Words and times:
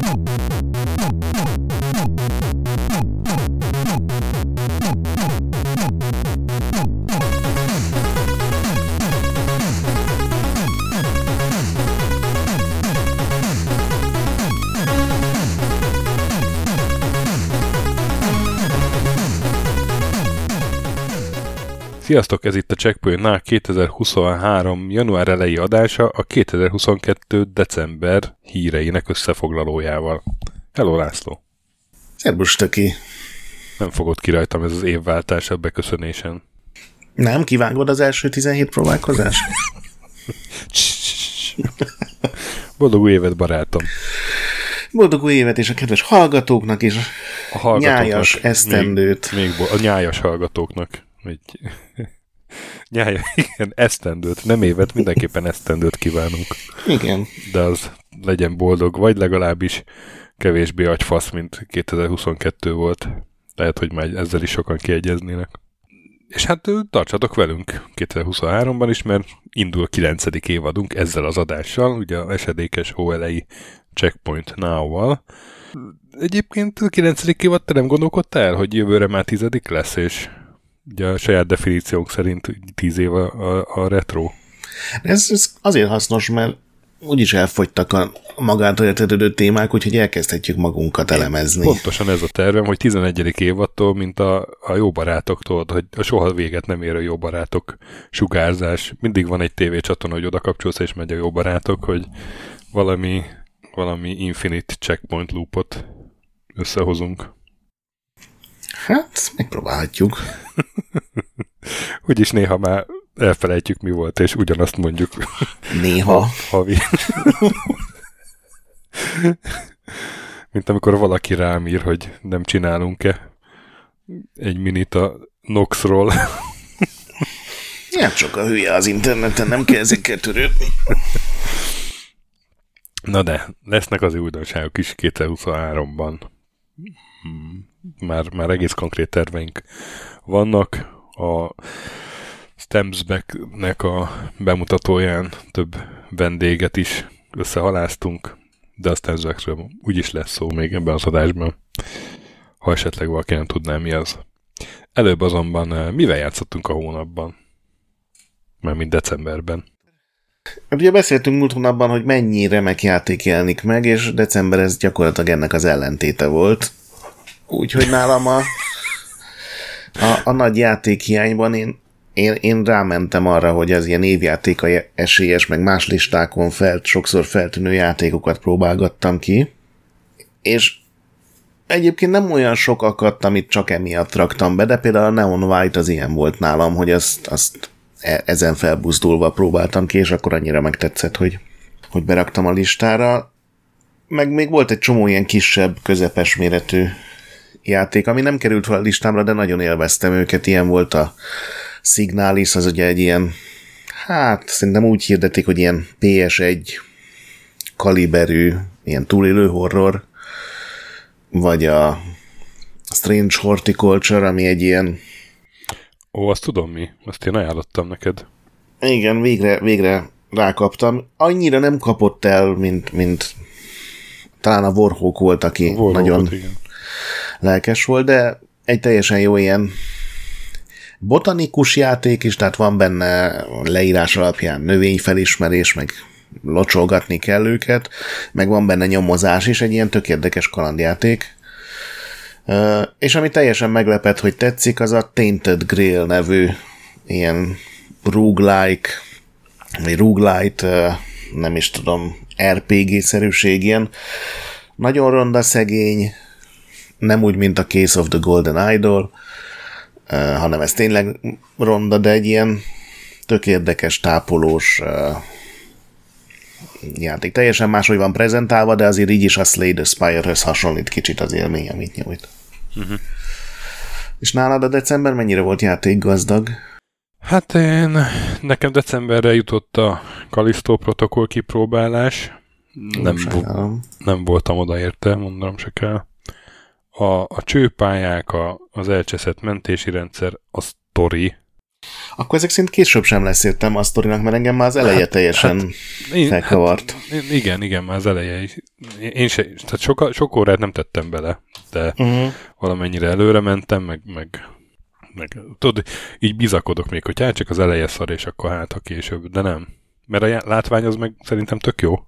Thank 0.00 0.28
you. 6.26 6.27
Sziasztok, 22.08 22.44
ez 22.44 22.56
itt 22.56 22.72
a 22.72 22.74
Checkpoint 22.74 23.42
2023. 23.42 24.90
január 24.90 25.28
elejé 25.28 25.56
adása 25.56 26.08
a 26.08 26.22
2022. 26.22 27.44
december 27.52 28.36
híreinek 28.42 29.08
összefoglalójával. 29.08 30.22
Hello 30.72 30.96
László! 30.96 31.42
Szerbus 32.16 32.54
töki! 32.54 32.92
Nem 33.78 33.90
fogod 33.90 34.20
ki 34.20 34.30
rajtam 34.30 34.62
ez 34.62 34.72
az 34.72 34.82
évváltás 34.82 35.50
a 35.50 35.56
beköszönésen. 35.56 36.42
Nem? 37.14 37.44
Kivágod 37.44 37.88
az 37.88 38.00
első 38.00 38.28
17 38.28 38.68
próbálkozást? 38.68 39.44
Boldog 42.78 43.02
új 43.02 43.12
évet, 43.12 43.36
barátom! 43.36 43.82
Boldog 44.92 45.22
új 45.22 45.34
évet 45.34 45.58
és 45.58 45.70
a 45.70 45.74
kedves 45.74 46.00
hallgatóknak 46.00 46.82
is 46.82 46.94
a 47.52 47.58
hallgatóknak 47.58 48.02
nyájas 48.02 48.34
esztendőt. 48.34 49.32
Még, 49.32 49.50
még 49.58 49.68
a 49.72 49.80
nyájas 49.80 50.18
hallgatóknak. 50.18 51.06
Egy 51.28 51.60
nyája, 52.90 53.20
igen, 53.34 53.72
esztendőt, 53.74 54.44
nem 54.44 54.62
évet, 54.62 54.94
mindenképpen 54.94 55.46
esztendőt 55.46 55.96
kívánunk. 55.96 56.46
Igen. 56.86 57.26
De 57.52 57.60
az 57.60 57.92
legyen 58.22 58.56
boldog, 58.56 58.96
vagy 58.96 59.16
legalábbis 59.16 59.84
kevésbé 60.36 60.84
agyfasz, 60.84 61.30
mint 61.30 61.66
2022 61.68 62.72
volt. 62.72 63.08
Lehet, 63.54 63.78
hogy 63.78 63.92
már 63.92 64.14
ezzel 64.14 64.42
is 64.42 64.50
sokan 64.50 64.76
kiegyeznének. 64.76 65.50
És 66.28 66.44
hát 66.44 66.70
tartsatok 66.90 67.34
velünk 67.34 67.84
2023-ban 67.96 68.86
is, 68.88 69.02
mert 69.02 69.28
indul 69.50 69.82
a 69.82 69.86
9. 69.86 70.24
évadunk 70.46 70.94
ezzel 70.94 71.24
az 71.24 71.38
adással, 71.38 71.98
ugye 71.98 72.16
a 72.16 72.32
esedékes 72.32 72.92
OLEI 72.94 73.46
Checkpoint 73.94 74.54
Now-val. 74.56 75.24
Egyébként 76.10 76.78
a 76.78 76.88
9. 76.88 77.42
évad 77.42 77.64
te 77.64 77.72
nem 77.72 77.86
gondolkodtál, 77.86 78.54
hogy 78.54 78.74
jövőre 78.74 79.06
már 79.06 79.24
tizedik 79.24 79.68
lesz, 79.68 79.96
és 79.96 80.28
ugye 80.90 81.06
a 81.06 81.16
saját 81.16 81.46
definíciónk 81.46 82.10
szerint 82.10 82.48
10 82.74 82.98
év 82.98 83.14
a, 83.14 83.64
a, 83.74 83.88
retro. 83.88 84.30
Ez, 85.02 85.28
ez 85.30 85.54
azért 85.60 85.88
hasznos, 85.88 86.28
mert 86.30 86.56
úgyis 87.00 87.32
elfogytak 87.32 87.92
a 87.92 88.12
magától 88.36 88.86
értetődő 88.86 89.34
témák, 89.34 89.74
úgyhogy 89.74 89.96
elkezdhetjük 89.96 90.56
magunkat 90.56 91.10
elemezni. 91.10 91.64
Pontosan 91.64 92.10
ez 92.10 92.22
a 92.22 92.28
tervem, 92.28 92.64
hogy 92.64 92.76
11. 92.76 93.40
évattól, 93.40 93.94
mint 93.94 94.20
a, 94.20 94.48
a 94.60 94.74
jó 94.74 94.90
barátoktól, 94.90 95.64
hogy 95.68 95.84
a 95.96 96.02
soha 96.02 96.32
véget 96.32 96.66
nem 96.66 96.82
ér 96.82 96.94
a 96.94 97.00
jó 97.00 97.16
barátok 97.16 97.76
sugárzás. 98.10 98.94
Mindig 99.00 99.26
van 99.26 99.40
egy 99.40 99.54
tévécsatorna, 99.54 100.16
hogy 100.16 100.26
oda 100.26 100.40
kapcsolsz 100.40 100.78
és 100.78 100.94
megy 100.94 101.12
a 101.12 101.16
jó 101.16 101.30
barátok, 101.30 101.84
hogy 101.84 102.04
valami, 102.72 103.22
valami 103.74 104.10
infinite 104.10 104.74
checkpoint 104.74 105.32
loopot 105.32 105.84
összehozunk. 106.54 107.36
Hát, 108.86 109.32
megpróbálhatjuk. 109.36 110.18
Úgyis 112.06 112.30
néha 112.30 112.58
már 112.58 112.86
elfelejtjük, 113.14 113.80
mi 113.80 113.90
volt, 113.90 114.18
és 114.18 114.34
ugyanazt 114.34 114.76
mondjuk. 114.76 115.10
Néha. 115.82 116.26
Havi. 116.50 116.76
Mint 120.52 120.68
amikor 120.68 120.98
valaki 120.98 121.34
rám 121.34 121.66
ír, 121.66 121.82
hogy 121.82 122.18
nem 122.22 122.42
csinálunk-e 122.42 123.36
egy 124.34 124.58
minit 124.58 124.94
a 124.94 125.16
Noxról. 125.40 126.12
Nem 127.90 128.12
csak 128.14 128.36
a 128.36 128.46
hülye 128.46 128.74
az 128.74 128.86
interneten, 128.86 129.48
nem 129.48 129.64
kell 129.64 129.78
ezekkel 129.78 130.20
törődni. 130.20 130.66
Na 133.02 133.22
de, 133.22 133.48
lesznek 133.64 134.02
az 134.02 134.14
újdonságok 134.14 134.78
is 134.78 134.94
2023-ban. 134.96 136.20
Hmm 137.22 137.76
már, 138.00 138.34
már 138.34 138.50
egész 138.50 138.72
konkrét 138.72 139.08
terveink 139.08 139.62
vannak. 140.24 140.96
A 141.10 141.54
Stemsback-nek 142.56 143.82
a 143.82 144.10
bemutatóján 144.38 145.32
több 145.50 145.76
vendéget 146.10 146.76
is 146.76 147.06
összehaláztunk, 147.30 148.36
de 148.74 148.90
a 148.90 148.94
Stemsbackről 148.94 149.70
úgyis 149.82 150.10
lesz 150.10 150.30
szó 150.30 150.50
még 150.50 150.72
ebben 150.72 150.94
az 150.94 151.04
adásban, 151.04 151.54
ha 152.58 152.72
esetleg 152.72 153.08
valaki 153.08 153.34
nem 153.34 153.46
tudná, 153.46 153.76
mi 153.76 153.92
az. 153.92 154.18
Előbb 154.92 155.20
azonban 155.20 155.74
eh, 155.74 155.92
mivel 155.92 156.16
játszottunk 156.16 156.68
a 156.68 156.72
hónapban? 156.72 157.36
Már 158.60 158.74
mint 158.74 158.90
decemberben. 158.90 159.64
Hát 160.68 160.80
ugye 160.80 160.90
beszéltünk 160.90 161.38
múlt 161.38 161.52
hónapban, 161.52 161.90
hogy 161.90 162.04
mennyi 162.04 162.46
remek 162.46 162.82
játék 162.82 163.24
jelenik 163.24 163.62
meg, 163.62 163.84
és 163.84 164.14
december 164.14 164.58
ez 164.58 164.76
gyakorlatilag 164.76 165.28
ennek 165.28 165.52
az 165.52 165.64
ellentéte 165.64 166.26
volt. 166.26 166.72
Úgyhogy 167.48 167.90
nálam 167.90 168.26
a, 168.26 168.38
a, 169.92 170.20
a 170.24 170.32
nagy 170.32 170.56
játékhiányban 170.56 171.54
én, 171.54 171.78
én, 172.12 172.32
én 172.32 172.64
rámentem 172.64 173.26
arra, 173.26 173.52
hogy 173.52 173.72
az 173.72 173.86
ilyen 173.86 174.02
évjáték 174.02 174.60
esélyes, 174.94 175.46
meg 175.46 175.60
más 175.60 175.86
listákon 175.86 176.50
felt, 176.50 176.84
sokszor 176.84 177.24
feltűnő 177.24 177.72
játékokat 177.72 178.38
próbálgattam 178.38 179.18
ki, 179.18 179.52
és 180.42 180.76
egyébként 181.66 182.12
nem 182.12 182.30
olyan 182.30 182.54
sok 182.54 182.82
akadt, 182.82 183.24
amit 183.24 183.50
csak 183.50 183.70
emiatt 183.70 184.14
raktam 184.14 184.56
be, 184.56 184.64
de 184.64 184.76
például 184.76 185.04
a 185.04 185.10
Neon 185.10 185.42
White 185.42 185.78
az 185.78 185.88
ilyen 185.88 186.14
volt 186.14 186.38
nálam, 186.38 186.74
hogy 186.74 186.90
azt, 186.90 187.26
azt 187.26 187.70
e, 188.00 188.22
ezen 188.24 188.54
felbuzdulva 188.54 189.30
próbáltam 189.30 189.86
ki, 189.86 189.98
és 189.98 190.10
akkor 190.10 190.32
annyira 190.32 190.60
megtetszett, 190.60 191.16
hogy, 191.16 191.38
hogy 191.90 192.04
beraktam 192.04 192.46
a 192.46 192.52
listára. 192.52 193.32
Meg 194.08 194.30
még 194.30 194.50
volt 194.50 194.70
egy 194.70 194.78
csomó 194.78 195.06
ilyen 195.06 195.26
kisebb, 195.26 195.76
közepes 195.82 196.36
méretű 196.36 196.84
játék, 197.68 198.06
ami 198.06 198.20
nem 198.20 198.38
került 198.38 198.66
fel 198.66 198.76
a 198.76 198.80
listámra, 198.80 199.22
de 199.22 199.32
nagyon 199.32 199.60
élveztem 199.60 200.12
őket. 200.12 200.46
Ilyen 200.46 200.68
volt 200.68 200.94
a 200.94 201.14
Signalis, 201.82 202.54
az 202.54 202.66
ugye 202.66 202.86
egy 202.86 202.98
ilyen, 202.98 203.32
hát 204.06 204.48
szerintem 204.48 204.84
úgy 204.84 205.04
hirdetik, 205.04 205.44
hogy 205.44 205.58
ilyen 205.58 205.86
PS1 206.00 206.68
kaliberű, 207.76 208.54
ilyen 208.84 209.06
túlélő 209.06 209.48
horror, 209.48 210.04
vagy 211.30 211.64
a 211.66 212.00
Strange 212.94 213.34
Horticulture, 213.40 214.26
ami 214.26 214.46
egy 214.46 214.62
ilyen... 214.62 214.98
Ó, 216.12 216.28
azt 216.28 216.42
tudom 216.42 216.70
mi, 216.70 216.88
azt 217.04 217.26
én 217.26 217.34
ajánlottam 217.34 217.88
neked. 217.88 218.26
Igen, 218.80 219.20
végre, 219.20 219.60
végre 219.60 220.08
rákaptam. 220.30 221.06
Annyira 221.16 221.58
nem 221.58 221.78
kapott 221.78 222.24
el, 222.24 222.46
mint, 222.46 222.92
mint 222.92 223.34
talán 224.40 224.64
a 224.64 224.70
Warhawk 224.70 225.18
volt, 225.18 225.44
aki 225.44 225.68
Warhawk 225.68 225.92
nagyon 225.92 226.18
volt, 226.18 226.32
igen 226.32 226.56
lelkes 227.40 227.84
volt, 227.84 228.04
de 228.04 228.40
egy 228.64 228.80
teljesen 228.80 229.20
jó 229.20 229.36
ilyen 229.36 229.70
botanikus 230.98 231.76
játék 231.76 232.24
is, 232.24 232.36
tehát 232.36 232.56
van 232.56 232.76
benne 232.76 233.44
leírás 233.62 234.16
alapján 234.16 234.60
növényfelismerés, 234.60 235.74
meg 235.74 235.90
locsolgatni 236.42 237.18
kell 237.18 237.46
őket, 237.46 237.90
meg 238.32 238.48
van 238.48 238.66
benne 238.66 238.86
nyomozás 238.86 239.46
is, 239.46 239.60
egy 239.60 239.72
ilyen 239.72 239.88
tök 239.88 240.08
érdekes 240.08 240.48
kalandjáték. 240.48 241.36
És 242.98 243.14
ami 243.14 243.28
teljesen 243.28 243.70
meglepett, 243.70 244.20
hogy 244.20 244.36
tetszik, 244.36 244.80
az 244.80 244.92
a 244.92 245.10
Tainted 245.14 245.62
Grail 245.62 246.06
nevű 246.06 246.48
ilyen 247.06 247.56
roguelike, 248.04 248.90
vagy 249.82 249.96
roguelite, 249.96 250.98
nem 251.34 251.56
is 251.56 251.70
tudom, 251.70 252.16
RPG-szerűség 252.42 253.64
ilyen. 253.64 253.88
Nagyon 254.76 255.10
ronda 255.10 255.42
szegény, 255.42 256.12
nem 256.98 257.22
úgy, 257.22 257.36
mint 257.36 257.58
a 257.58 257.66
Case 257.66 258.00
of 258.00 258.08
the 258.08 258.18
Golden 258.18 258.72
Idol, 258.72 259.10
hanem 260.36 260.60
ez 260.60 260.72
tényleg 260.72 261.20
ronda, 261.58 261.98
de 261.98 262.10
egy 262.10 262.24
ilyen 262.24 262.60
tök 263.26 263.46
érdekes, 263.46 264.00
tápolós 264.00 264.82
játék. 266.94 267.32
Teljesen 267.32 267.70
máshogy 267.70 267.96
van 267.96 268.12
prezentálva, 268.12 268.74
de 268.74 268.86
azért 268.86 269.10
így 269.10 269.22
is 269.22 269.36
a 269.36 269.44
Slay 269.44 269.72
the 269.72 269.84
Spire-höz 269.84 270.42
hasonlít 270.42 270.88
kicsit 270.88 271.20
az 271.20 271.32
élmény, 271.32 271.68
amit 271.68 271.94
nyújt. 271.94 272.28
Uh-huh. 272.76 272.98
És 274.18 274.32
nálad 274.32 274.62
a 274.62 274.68
december 274.68 275.12
mennyire 275.12 275.40
volt 275.40 275.62
játék 275.62 275.98
gazdag? 275.98 276.48
Hát 277.20 277.54
én, 277.54 277.98
nekem 278.40 278.72
decemberre 278.72 279.34
jutott 279.34 279.76
a 279.76 280.00
Kalisztó 280.30 280.76
protokoll 280.76 281.26
kipróbálás. 281.26 282.32
Nem, 283.02 283.16
nem, 283.30 283.80
nem 283.98 284.24
voltam 284.24 284.58
oda 284.58 284.78
érte, 284.78 285.14
mondom 285.14 285.58
se 285.58 285.70
kell 285.72 286.06
a, 286.98 287.20
a 287.20 287.42
csőpályák, 287.44 288.32
a, 288.32 288.60
az 288.70 288.88
elcseszett 288.88 289.40
mentési 289.40 289.90
rendszer, 289.90 290.32
a 290.50 290.60
story. 290.60 291.36
Akkor 292.16 292.38
ezek 292.38 292.50
szerint 292.50 292.70
később 292.70 293.04
sem 293.04 293.24
lesz 293.24 293.44
értem 293.44 293.76
a 293.76 293.82
sztorinak, 293.82 294.22
mert 294.22 294.34
engem 294.34 294.54
már 294.54 294.66
az 294.66 294.76
eleje 294.76 294.98
hát, 294.98 295.10
teljesen 295.10 295.60
hát, 295.60 296.14
én, 296.14 296.28
felkavart. 296.28 296.90
Hát, 297.10 297.30
igen, 297.30 297.62
igen, 297.62 297.84
már 297.84 297.96
az 297.96 298.06
eleje 298.06 298.42
is. 298.42 298.56
Én 299.12 299.28
se, 299.28 299.42
tehát 299.42 299.80
sok, 299.80 300.08
sok 300.12 300.36
órát 300.36 300.58
nem 300.58 300.72
tettem 300.72 301.10
bele, 301.10 301.42
de 301.70 301.94
uh-huh. 301.96 302.32
valamennyire 302.58 303.06
előre 303.06 303.40
mentem, 303.40 303.82
meg, 303.82 304.00
meg, 304.04 304.48
meg 305.14 305.38
tudod, 305.58 305.84
így 306.18 306.36
bizakodok 306.36 306.90
még, 306.90 307.04
hogy 307.04 307.20
hát 307.20 307.34
csak 307.34 307.50
az 307.50 307.58
eleje 307.58 307.86
szar, 307.86 308.10
és 308.10 308.26
akkor 308.26 308.50
hát 308.50 308.72
a 308.72 308.80
később, 308.80 309.26
de 309.26 309.40
nem. 309.40 309.68
Mert 310.06 310.22
a 310.22 310.48
látvány 310.48 310.84
az 310.84 310.96
meg 310.96 311.12
szerintem 311.20 311.58
tök 311.58 311.80
jó. 311.80 312.06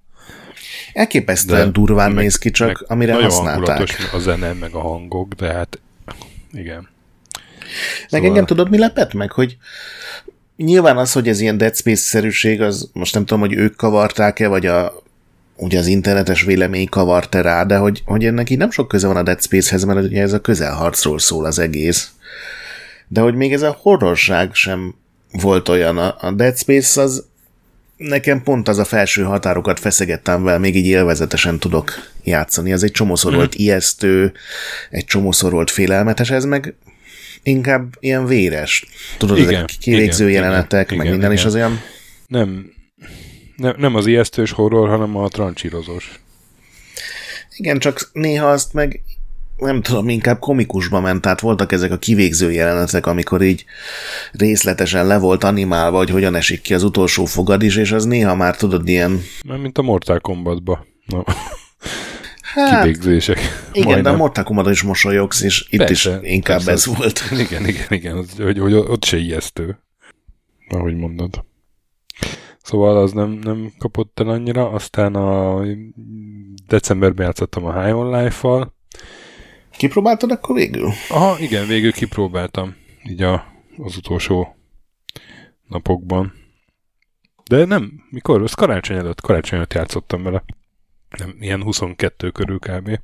Elképesztően 0.93 1.65
de 1.65 1.71
durván 1.71 2.13
meg, 2.13 2.25
néz 2.25 2.39
ki, 2.39 2.51
csak 2.51 2.67
meg 2.67 2.85
amire 2.87 3.13
nagyon 3.13 3.31
használták. 3.31 4.11
a 4.13 4.19
zene, 4.19 4.53
meg 4.53 4.75
a 4.75 4.81
hangok, 4.81 5.33
de 5.33 5.53
hát 5.53 5.81
igen. 6.53 6.89
Meg 8.01 8.09
szóval... 8.09 8.27
engem 8.27 8.47
tudod, 8.47 8.71
mi 8.71 8.79
lepett 8.79 9.13
meg, 9.13 9.33
hogy 9.33 9.57
nyilván 10.57 10.97
az, 10.97 11.13
hogy 11.13 11.29
ez 11.29 11.41
ilyen 11.41 11.57
Dead 11.57 11.77
Space-szerűség, 11.77 12.61
az 12.61 12.91
most 12.93 13.15
nem 13.15 13.25
tudom, 13.25 13.41
hogy 13.41 13.53
ők 13.53 13.77
kavarták-e, 13.77 14.49
vagy 14.49 14.67
a, 14.67 15.03
ugye 15.57 15.79
az 15.79 15.87
internetes 15.87 16.43
vélemény 16.43 16.89
kavart-e 16.89 17.41
rá, 17.41 17.65
de 17.65 17.77
hogy, 17.77 18.03
hogy 18.05 18.25
ennek 18.25 18.51
így 18.51 18.59
nem 18.59 18.71
sok 18.71 18.89
köze 18.89 19.07
van 19.07 19.17
a 19.17 19.23
Dead 19.23 19.43
Space-hez, 19.43 19.85
mert 19.85 20.05
ugye 20.05 20.23
ez 20.23 20.33
a 20.33 20.41
közelharcról 20.41 21.19
szól 21.19 21.45
az 21.45 21.59
egész. 21.59 22.11
De 23.09 23.21
hogy 23.21 23.35
még 23.35 23.53
ez 23.53 23.63
a 23.63 23.77
horrorság 23.81 24.55
sem 24.55 24.95
volt 25.33 25.69
olyan. 25.69 25.99
A 25.99 26.33
Dead 26.33 26.59
Space 26.59 27.01
az 27.01 27.25
nekem 28.01 28.43
pont 28.43 28.69
az 28.69 28.79
a 28.79 28.85
felső 28.85 29.23
határokat 29.23 29.81
feszegettem 29.81 30.43
vel, 30.43 30.59
még 30.59 30.77
így 30.77 30.87
élvezetesen 30.87 31.59
tudok 31.59 31.93
játszani. 32.25 32.73
Ez 32.73 32.83
egy 32.83 32.91
csomószor 32.91 33.33
mm. 33.33 33.37
volt 33.37 33.55
ijesztő, 33.55 34.33
egy 34.91 35.05
csomószor 35.05 35.53
volt 35.53 35.71
félelmetes, 35.71 36.31
ez 36.31 36.45
meg 36.45 36.75
inkább 37.43 37.97
ilyen 38.01 38.27
véres. 38.27 38.87
Tudod, 39.19 39.39
igen, 39.39 39.55
ezek 39.55 39.71
kivégző 39.81 40.29
igen, 40.29 40.43
jelenetek, 40.43 40.85
igen, 40.85 40.97
meg 40.97 41.07
igen, 41.07 41.19
minden 41.19 41.33
igen. 41.33 41.43
is 41.43 41.45
az 41.45 41.55
olyan... 41.55 41.81
Nem, 42.27 42.73
nem, 43.57 43.75
nem 43.79 43.95
az 43.95 44.07
ijesztős 44.07 44.51
horror, 44.51 44.89
hanem 44.89 45.17
a 45.17 45.29
trancsírozós. 45.29 46.21
Igen, 47.57 47.79
csak 47.79 48.11
néha 48.13 48.51
azt 48.51 48.73
meg 48.73 49.01
nem 49.61 49.83
tudom, 49.83 50.09
inkább 50.09 50.39
komikusba 50.39 51.01
ment, 51.01 51.21
tehát 51.21 51.41
voltak 51.41 51.73
ezek 51.73 51.93
a 51.93 51.99
kivégző 51.99 52.53
jelenetek, 52.53 53.07
amikor 53.07 53.43
így 53.43 53.65
részletesen 54.33 55.07
le 55.07 55.19
volt 55.19 55.45
animálva, 55.45 55.97
hogy 55.97 56.11
hogyan 56.11 56.35
esik 56.35 56.61
ki 56.61 56.75
az 56.75 56.83
utolsó 56.83 57.25
fogad 57.25 57.63
is, 57.63 57.77
és 57.77 57.93
az 57.93 58.05
néha 58.05 58.35
már 58.35 58.57
tudod 58.57 58.89
ilyen... 58.89 59.21
Mert 59.47 59.61
mint 59.61 59.79
a 59.79 59.83
Mortal 59.83 60.21
Kombatba. 60.21 60.87
No. 61.07 61.23
Hát, 62.55 62.83
kivégzések. 62.83 63.39
Igen, 63.73 63.85
majdnem. 63.85 64.03
de 64.03 64.11
a 64.11 64.17
Mortal 64.17 64.45
Kombat 64.45 64.71
is 64.71 64.83
mosolyogsz, 64.83 65.41
és 65.41 65.67
itt 65.71 65.79
persze, 65.79 66.19
is 66.23 66.31
inkább 66.31 66.63
persze, 66.65 66.73
ez 66.73 66.97
volt. 66.97 67.23
Igen, 67.49 67.67
igen, 67.67 67.87
igen, 67.89 68.17
az, 68.17 68.29
hogy, 68.37 68.59
hogy 68.59 68.75
ott 68.75 69.05
se 69.05 69.17
ijesztő. 69.17 69.79
Ahogy 70.69 70.97
mondod. 70.97 71.45
Szóval 72.63 72.97
az 72.97 73.13
nem, 73.13 73.31
nem 73.31 73.73
kapott 73.79 74.21
el 74.21 74.29
annyira, 74.29 74.71
aztán 74.71 75.15
a 75.15 75.63
decemberben 76.67 77.27
játszottam 77.27 77.65
a 77.65 77.83
High 77.83 77.97
on 77.97 78.23
Life-val, 78.23 78.75
Kipróbáltad 79.81 80.31
akkor 80.31 80.55
végül? 80.55 80.93
Aha, 81.09 81.39
igen, 81.39 81.67
végül 81.67 81.93
kipróbáltam. 81.93 82.77
Így 83.03 83.23
a, 83.23 83.47
az 83.77 83.97
utolsó 83.97 84.57
napokban. 85.69 86.33
De 87.45 87.65
nem, 87.65 87.93
mikor? 88.11 88.43
Az 88.43 88.53
karácsony 88.53 88.97
előtt, 88.97 89.21
karácsony 89.21 89.59
előtt 89.59 89.75
játszottam 89.75 90.23
vele. 90.23 90.45
Nem, 91.19 91.37
ilyen 91.39 91.63
22 91.63 92.31
körül 92.31 92.59
kb. 92.59 93.01